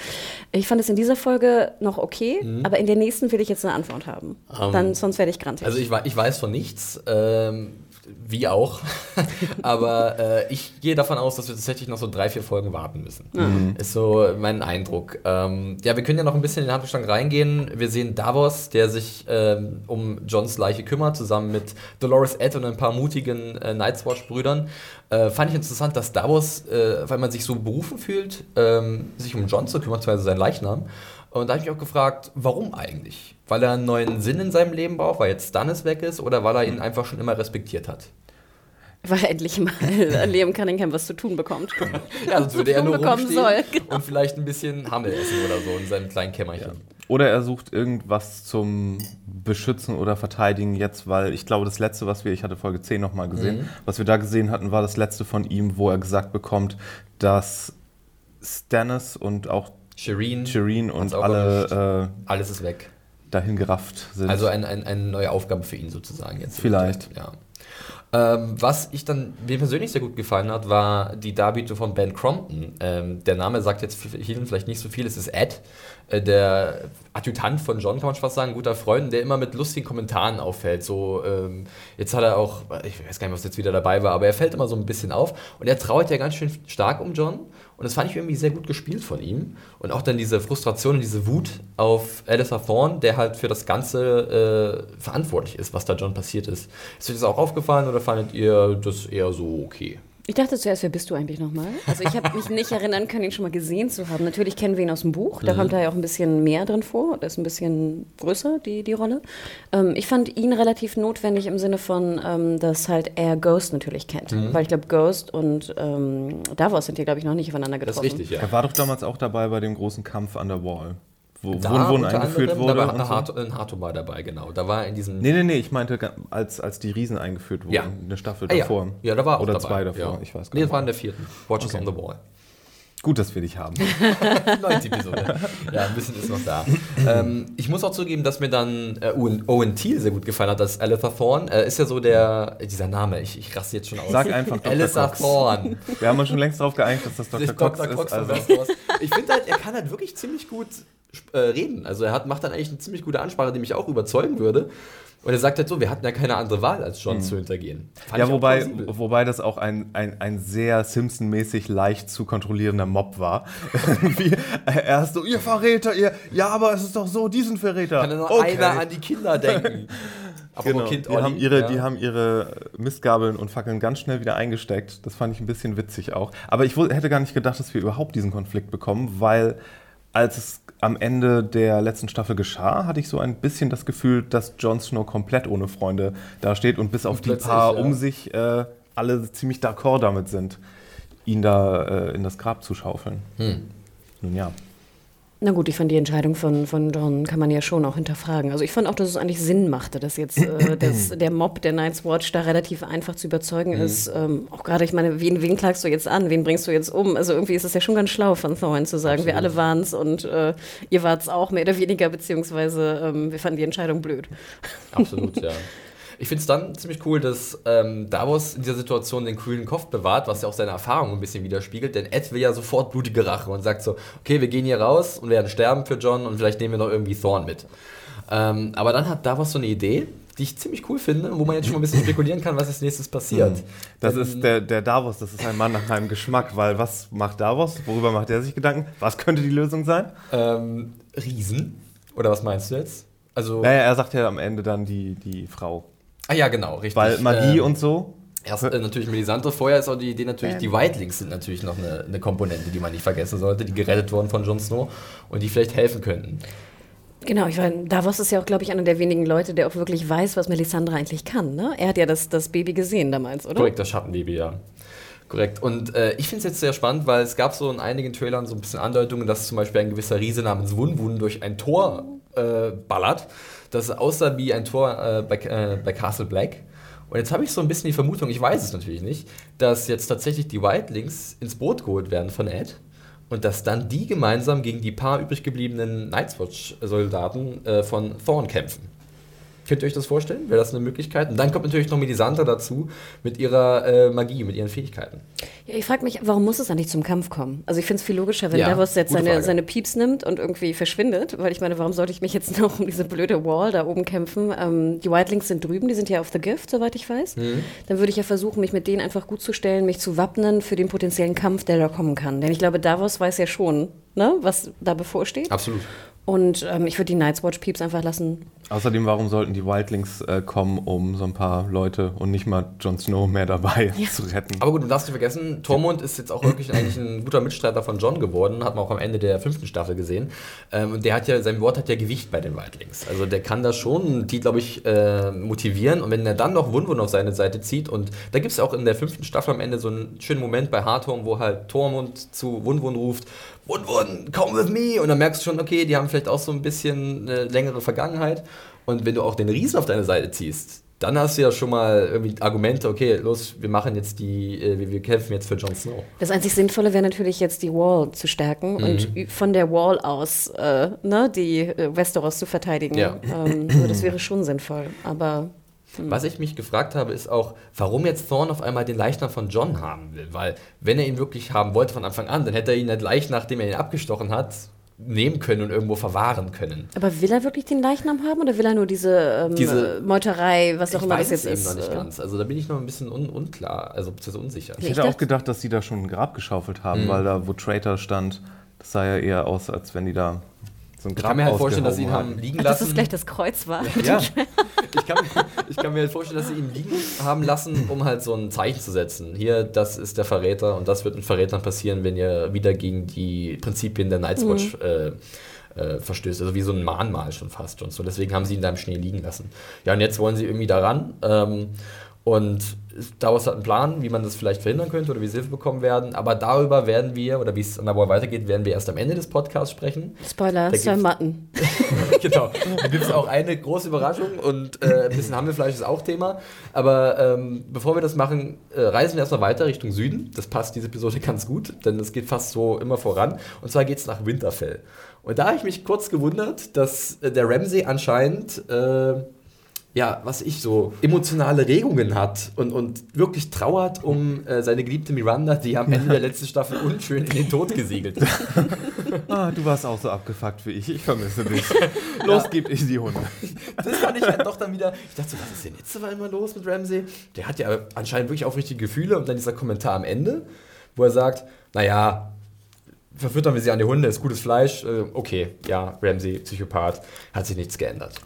[0.52, 2.64] Ich fand es in dieser Folge noch okay, mhm.
[2.64, 4.36] aber in der nächsten will ich jetzt eine Antwort haben.
[4.48, 5.66] Um, ähm, Dann, sonst werde ich grantig.
[5.66, 7.00] Also, ich, ich weiß von nichts.
[7.06, 7.72] Ähm
[8.06, 8.80] wie auch.
[9.62, 13.02] Aber äh, ich gehe davon aus, dass wir tatsächlich noch so drei, vier Folgen warten
[13.02, 13.28] müssen.
[13.32, 13.76] Mhm.
[13.78, 15.18] Ist so mein Eindruck.
[15.24, 17.70] Ähm, ja, wir können ja noch ein bisschen in den Handlungsstrang reingehen.
[17.74, 22.64] Wir sehen Davos, der sich ähm, um Johns Leiche kümmert, zusammen mit Dolores Ed und
[22.64, 24.68] ein paar mutigen äh, Night's Watch-Brüdern.
[25.10, 29.34] Äh, fand ich interessant, dass Davos, äh, weil man sich so berufen fühlt, ähm, sich
[29.34, 30.86] um John zu kümmern, beziehungsweise seinen Leichnam.
[31.32, 33.34] Und da habe ich mich auch gefragt, warum eigentlich?
[33.48, 36.44] Weil er einen neuen Sinn in seinem Leben braucht, weil jetzt Stannis weg ist oder
[36.44, 38.08] weil er ihn einfach schon immer respektiert hat?
[39.02, 39.72] Weil er endlich mal
[40.26, 41.70] Liam Cunningham was zu tun bekommt.
[42.26, 43.96] ja, sonst würde er nur rumstehen soll, genau.
[43.96, 46.72] und vielleicht ein bisschen Hammel essen oder so in seinem kleinen Kämmerchen.
[46.72, 46.80] Ja.
[47.08, 52.24] Oder er sucht irgendwas zum Beschützen oder Verteidigen jetzt, weil ich glaube, das letzte, was
[52.24, 53.68] wir, ich hatte Folge 10 nochmal gesehen, mhm.
[53.84, 56.76] was wir da gesehen hatten, war das letzte von ihm, wo er gesagt bekommt,
[57.18, 57.72] dass
[58.40, 62.10] Stannis und auch Shireen, Shireen und alle.
[62.26, 62.90] Äh, Alles ist weg.
[63.30, 64.28] Dahin gerafft sind.
[64.28, 66.60] Also ein, ein, eine neue Aufgabe für ihn sozusagen jetzt.
[66.60, 67.08] Vielleicht.
[67.16, 67.32] Ja.
[68.14, 72.12] Ähm, was ich dann mir persönlich sehr gut gefallen hat, war die Darbietung von Ben
[72.12, 72.74] Crompton.
[72.80, 75.62] Ähm, der Name sagt jetzt vielen vielleicht nicht so viel, es ist Ed,
[76.20, 80.40] der Adjutant von John, kann man fast sagen, guter Freund, der immer mit lustigen Kommentaren
[80.40, 80.82] auffällt.
[80.82, 81.64] So, ähm,
[81.96, 84.34] jetzt hat er auch, ich weiß gar nicht, was jetzt wieder dabei war, aber er
[84.34, 87.40] fällt immer so ein bisschen auf und er trauert ja ganz schön stark um John
[87.82, 89.56] und das fand ich irgendwie sehr gut gespielt von ihm.
[89.80, 93.66] Und auch dann diese Frustration und diese Wut auf Alistair Thorne, der halt für das
[93.66, 96.70] Ganze äh, verantwortlich ist, was da John passiert ist.
[97.00, 99.98] Ist euch das auch aufgefallen oder fandet ihr das eher so okay?
[100.26, 101.66] Ich dachte zuerst, wer bist du eigentlich nochmal?
[101.86, 104.24] Also ich habe mich nicht erinnern können, ihn schon mal gesehen zu haben.
[104.24, 105.58] Natürlich kennen wir ihn aus dem Buch, da mhm.
[105.58, 108.84] kommt er ja auch ein bisschen mehr drin vor, da ist ein bisschen größer, die,
[108.84, 109.20] die Rolle.
[109.72, 114.06] Ähm, ich fand ihn relativ notwendig im Sinne von, ähm, dass halt er Ghost natürlich
[114.06, 114.30] kennt.
[114.30, 114.54] Mhm.
[114.54, 118.02] Weil ich glaube, Ghost und ähm, Davos sind hier, glaube ich, noch nicht aufeinander getroffen.
[118.02, 118.40] Das ist richtig, ja.
[118.40, 120.94] Er war doch damals auch dabei bei dem großen Kampf an der Wall
[121.42, 122.74] wo da Wohnen eingeführt anderem, wurde.
[122.74, 124.52] Da war Hart, ein Hartumar dabei, genau.
[124.52, 125.18] Da war in diesem.
[125.18, 125.98] Nee, nee, nee, ich meinte,
[126.30, 127.84] als, als die Riesen eingeführt wurden, ja.
[127.84, 128.86] eine Staffel ah, davor.
[129.02, 129.10] Ja.
[129.10, 129.66] ja, da war auch Oder dabei.
[129.66, 130.18] zwei davor, ja.
[130.22, 130.54] ich weiß gar nicht.
[130.54, 131.26] Nee, das war in der vierten.
[131.48, 131.86] Watches okay.
[131.86, 132.16] on the Wall.
[133.02, 133.74] Gut, dass wir dich haben.
[134.62, 135.40] Neunte Episode.
[135.72, 136.64] Ja, ein bisschen ist noch da.
[137.04, 140.60] ähm, ich muss auch zugeben, dass mir dann äh, Owen Thiel sehr gut gefallen hat,
[140.60, 141.50] als Aletha Thorne.
[141.50, 144.12] Äh, ist ja so der, dieser Name, ich, ich raste jetzt schon aus.
[144.12, 144.70] Sag einfach Dr.
[144.70, 145.78] Aletha Thorne.
[145.98, 147.54] Wir haben uns schon längst darauf geeinigt, dass das Dr.
[147.54, 147.94] Cox, Dr.
[147.96, 148.18] Cox ist.
[148.18, 148.34] Also.
[149.00, 150.68] Ich finde halt, er kann halt wirklich ziemlich gut
[151.32, 151.86] äh, reden.
[151.86, 154.70] Also er hat, macht dann eigentlich eine ziemlich gute Ansprache, die mich auch überzeugen würde.
[155.24, 157.22] Und er sagt halt so, wir hatten ja keine andere Wahl, als John mhm.
[157.22, 157.90] zu hintergehen.
[158.08, 163.20] Fand ja, wobei, wobei das auch ein, ein, ein sehr Simpson-mäßig leicht zu kontrollierender Mob
[163.20, 163.44] war.
[164.00, 164.32] Wie,
[164.66, 168.00] er ist so, ihr Verräter, ihr, ja, aber es ist doch so, diesen Verräter.
[168.00, 168.56] Kann nur okay.
[168.56, 169.86] einer an die Kinder denken.
[170.64, 170.84] genau.
[170.86, 171.66] kind die, haben ihre, ja.
[171.68, 175.06] die haben ihre Mistgabeln und Fackeln ganz schnell wieder eingesteckt.
[175.06, 176.32] Das fand ich ein bisschen witzig auch.
[176.48, 179.56] Aber ich hätte gar nicht gedacht, dass wir überhaupt diesen Konflikt bekommen, weil
[180.12, 184.22] als es am Ende der letzten Staffel geschah, hatte ich so ein bisschen das Gefühl,
[184.22, 187.80] dass Jon Snow komplett ohne Freunde dasteht und bis auf die paar ja.
[187.80, 188.64] um sich äh,
[188.96, 190.58] alle ziemlich d'accord damit sind,
[191.24, 193.22] ihn da äh, in das Grab zu schaufeln.
[193.36, 193.62] Hm.
[194.22, 194.50] Nun ja.
[195.44, 198.52] Na gut, ich fand die Entscheidung von, von John kann man ja schon auch hinterfragen.
[198.52, 201.60] Also ich fand auch, dass es eigentlich Sinn machte, dass jetzt äh, dass der Mob
[201.62, 203.82] der Night's Watch da relativ einfach zu überzeugen mhm.
[203.82, 204.06] ist.
[204.14, 206.30] Ähm, auch gerade, ich meine, wen, wen klagst du jetzt an?
[206.30, 207.16] Wen bringst du jetzt um?
[207.16, 209.26] Also irgendwie ist es ja schon ganz schlau von Thorne zu sagen, Absolut.
[209.26, 210.54] wir alle waren es und äh,
[210.90, 214.28] ihr wart es auch mehr oder weniger, beziehungsweise ähm, wir fanden die Entscheidung blöd.
[214.92, 215.50] Absolut, ja.
[216.22, 219.86] Ich finde es dann ziemlich cool, dass ähm, Davos in dieser Situation den kühlen Kopf
[219.86, 221.96] bewahrt, was ja auch seine Erfahrung ein bisschen widerspiegelt.
[221.96, 225.18] Denn Ed will ja sofort blutige Rache und sagt so: Okay, wir gehen hier raus
[225.18, 227.66] und werden sterben für John und vielleicht nehmen wir noch irgendwie Thorn mit.
[228.30, 230.06] Ähm, aber dann hat Davos so eine Idee,
[230.38, 232.68] die ich ziemlich cool finde, wo man jetzt schon mal ein bisschen spekulieren kann, was
[232.68, 233.56] als nächstes passiert.
[233.56, 233.64] Hm.
[233.98, 237.08] Das ähm, ist der, der Davos, das ist ein Mann nach meinem Geschmack, weil was
[237.10, 237.80] macht Davos?
[237.84, 238.86] Worüber macht er sich Gedanken?
[239.00, 240.12] Was könnte die Lösung sein?
[240.30, 241.80] Ähm, Riesen.
[242.14, 243.06] Oder was meinst du jetzt?
[243.34, 245.84] Also, naja, er sagt ja am Ende dann die, die Frau.
[246.28, 246.96] Ah ja, genau, richtig.
[246.96, 248.14] Weil Magie ähm, und so.
[248.44, 250.60] Erst äh, natürlich Melisandre, vorher ist auch die Idee natürlich, ähm.
[250.60, 254.10] die Whitelings sind natürlich noch eine, eine, Komponente, die man nicht vergessen sollte, die gerettet
[254.10, 254.92] wurden von Jon Snow
[255.28, 256.38] und die vielleicht helfen könnten.
[257.24, 259.76] Genau, ich meine, Davos ist ja auch, glaube ich, einer der wenigen Leute, der auch
[259.76, 261.54] wirklich weiß, was Melisandre eigentlich kann.
[261.54, 261.74] Ne?
[261.78, 263.54] Er hat ja das, das Baby gesehen damals, oder?
[263.54, 264.54] Korrekt, das Schattenbaby, ja.
[265.28, 265.62] Korrekt.
[265.62, 268.46] Und äh, ich finde es jetzt sehr spannend, weil es gab so in einigen Trailern
[268.46, 272.04] so ein bisschen Andeutungen, dass zum Beispiel ein gewisser Riese namens Wunwun durch ein Tor
[272.34, 273.28] äh, ballert
[273.72, 276.58] das aussah wie ein Tor äh, bei, äh, bei Castle Black.
[277.10, 279.88] Und jetzt habe ich so ein bisschen die Vermutung, ich weiß es natürlich nicht, dass
[279.88, 282.78] jetzt tatsächlich die Wildlings ins Boot geholt werden von Ed
[283.28, 288.46] und dass dann die gemeinsam gegen die paar übrig gebliebenen Night's Watch-Soldaten äh, von Thorn
[288.46, 288.88] kämpfen.
[289.68, 290.48] Könnt ihr euch das vorstellen?
[290.48, 291.30] Wäre das eine Möglichkeit?
[291.30, 292.88] Und dann kommt natürlich noch Melisandre dazu
[293.22, 295.20] mit ihrer äh, Magie, mit ihren Fähigkeiten.
[295.66, 297.62] Ja, ich frage mich, warum muss es eigentlich zum Kampf kommen?
[297.66, 299.42] Also ich finde es viel logischer, wenn Ja, Davos jetzt seine, Frage.
[299.44, 302.80] seine Pieps nimmt und irgendwie verschwindet, weil ich meine, warum sollte ich mich jetzt noch
[302.80, 304.52] um diese blöde Wall da oben kämpfen?
[304.58, 307.36] Ähm, die Wildlings sind drüben, die sind ja auf The Gift, soweit ich weiß.
[307.36, 307.62] Mhm.
[307.86, 310.60] Dann würde ich ja versuchen, mich mit denen einfach gut zu stellen, mich zu wappnen
[310.62, 312.40] für den potenziellen Kampf, der da kommen kann.
[312.40, 315.50] Denn ich glaube, Davos weiß ja schon, ne, was da bevorsteht.
[315.52, 315.80] Absolut.
[316.24, 318.46] Und ähm, ich würde die Night's Watch Pieps einfach lassen.
[318.68, 322.70] Außerdem, warum sollten die Wildlings äh, kommen, um so ein paar Leute und nicht mal
[322.80, 324.62] Jon Snow mehr dabei zu retten?
[324.62, 327.82] Aber gut, du darfst nicht vergessen, Tormund ist jetzt auch wirklich eigentlich ein guter Mitstreiter
[327.82, 330.30] von John geworden, hat man auch am Ende der fünften Staffel gesehen.
[330.70, 333.06] Ähm, und der hat ja, sein Wort hat ja Gewicht bei den Wildlings.
[333.08, 336.00] Also der kann da schon die, glaube ich, äh, motivieren.
[336.00, 338.72] Und wenn er dann noch Wunwun auf seine Seite zieht, und da gibt es auch
[338.72, 342.34] in der fünften Staffel am Ende so einen schönen Moment bei Hardhome, wo halt Tormund
[342.34, 343.26] zu Wunwun ruft,
[343.66, 345.00] Wunwun, come with me!
[345.00, 347.80] Und dann merkst du schon, okay, die haben vielleicht auch so ein bisschen eine längere
[347.80, 348.42] Vergangenheit.
[348.86, 351.70] Und wenn du auch den Riesen auf deine Seite ziehst, dann hast du ja schon
[351.70, 355.54] mal irgendwie Argumente, okay, los, wir machen jetzt die, äh, wir, wir kämpfen jetzt für
[355.56, 356.02] Jon Snow.
[356.20, 358.84] Das einzig Sinnvolle wäre natürlich jetzt die Wall zu stärken Mhm.
[358.84, 362.96] und von der Wall aus äh, ne, die äh, Westeros zu verteidigen.
[362.96, 363.18] Ja.
[363.32, 364.86] Ähm, so, das wäre schon sinnvoll.
[365.02, 365.50] Aber
[365.98, 369.48] Was ich mich gefragt habe, ist auch, warum jetzt Thorne auf einmal den Leichnam von
[369.48, 370.28] John haben will.
[370.32, 373.00] Weil, wenn er ihn wirklich haben wollte von Anfang an, dann hätte er ihn nicht
[373.00, 374.54] gleich, nachdem er ihn abgestochen hat,
[374.98, 376.88] nehmen können und irgendwo verwahren können.
[376.94, 380.74] Aber will er wirklich den Leichnam haben oder will er nur diese, ähm, Diese- Meuterei,
[380.78, 381.68] was auch ich immer weiß das es jetzt eben ist?
[381.68, 382.20] noch nicht äh, ganz.
[382.20, 384.74] Also da bin ich noch ein bisschen un unklar, also beziehungsweise unsicher.
[384.78, 387.08] Ich Ich hätte auch gedacht, dass die da schon ein Grab geschaufelt haben, Mhm.
[387.08, 388.40] weil da, wo Traitor stand,
[388.78, 390.40] das sah ja eher aus, als wenn die da
[391.02, 392.84] so ein Ich kann mir halt vorstellen, dass sie ihn haben liegen Ach, dass lassen.
[392.86, 393.82] das gleich das Kreuz war.
[394.04, 394.18] Ja,
[394.94, 395.18] ich, kann,
[395.68, 396.92] ich kann mir halt vorstellen, dass sie ihn liegen
[397.22, 399.34] haben lassen, um halt so ein Zeichen zu setzen.
[399.34, 403.06] Hier, das ist der Verräter und das wird mit Verrätern passieren, wenn ihr wieder gegen
[403.06, 405.12] die Prinzipien der Night's Watch äh,
[405.74, 406.40] äh, verstößt.
[406.40, 408.02] Also wie so ein Mahnmal schon fast und so.
[408.02, 409.50] Deswegen haben sie ihn da im Schnee liegen lassen.
[409.84, 411.14] Ja, und jetzt wollen sie irgendwie daran.
[411.22, 411.70] Ähm,
[412.24, 412.76] und
[413.20, 415.80] Davos hat einen Plan, wie man das vielleicht verhindern könnte oder wie sie Hilfe bekommen
[415.80, 416.14] werden.
[416.14, 418.98] Aber darüber werden wir, oder wie es an der Wall weitergeht, werden wir erst am
[418.98, 420.14] Ende des Podcasts sprechen.
[420.28, 421.48] Spoiler, Sir gibt's- Mutton.
[422.20, 422.50] genau.
[422.82, 426.38] Da gibt es auch eine große Überraschung und äh, ein bisschen Hammelfleisch ist auch Thema.
[426.74, 430.30] Aber ähm, bevor wir das machen, äh, reisen wir erstmal weiter Richtung Süden.
[430.36, 433.38] Das passt diese Episode ganz gut, denn es geht fast so immer voran.
[433.62, 434.80] Und zwar geht es nach Winterfell.
[435.22, 438.62] Und da habe ich mich kurz gewundert, dass äh, der Ramsey anscheinend.
[439.94, 445.12] Ja, was ich so, emotionale Regungen hat und, und wirklich trauert um äh, seine geliebte
[445.12, 448.32] Miranda, die am Ende der letzten Staffel unschön in den Tod gesiegelt ist.
[449.28, 450.88] ah, du warst auch so abgefuckt wie ich.
[450.88, 451.64] Ich vermisse dich.
[452.24, 453.20] Los, gib ich die Hunde.
[453.76, 454.94] Das fand ich halt doch dann wieder.
[455.10, 457.04] Ich dachte so, was ist denn jetzt mal immer los mit Ramsey?
[457.36, 460.46] Der hat ja anscheinend wirklich aufrichtige Gefühle und dann dieser Kommentar am Ende,
[460.96, 462.32] wo er sagt: Naja,
[463.14, 464.84] verfüttern wir sie an die Hunde, ist gutes Fleisch.
[464.84, 467.02] Äh, okay, ja, Ramsey, Psychopath,
[467.34, 468.20] hat sich nichts geändert.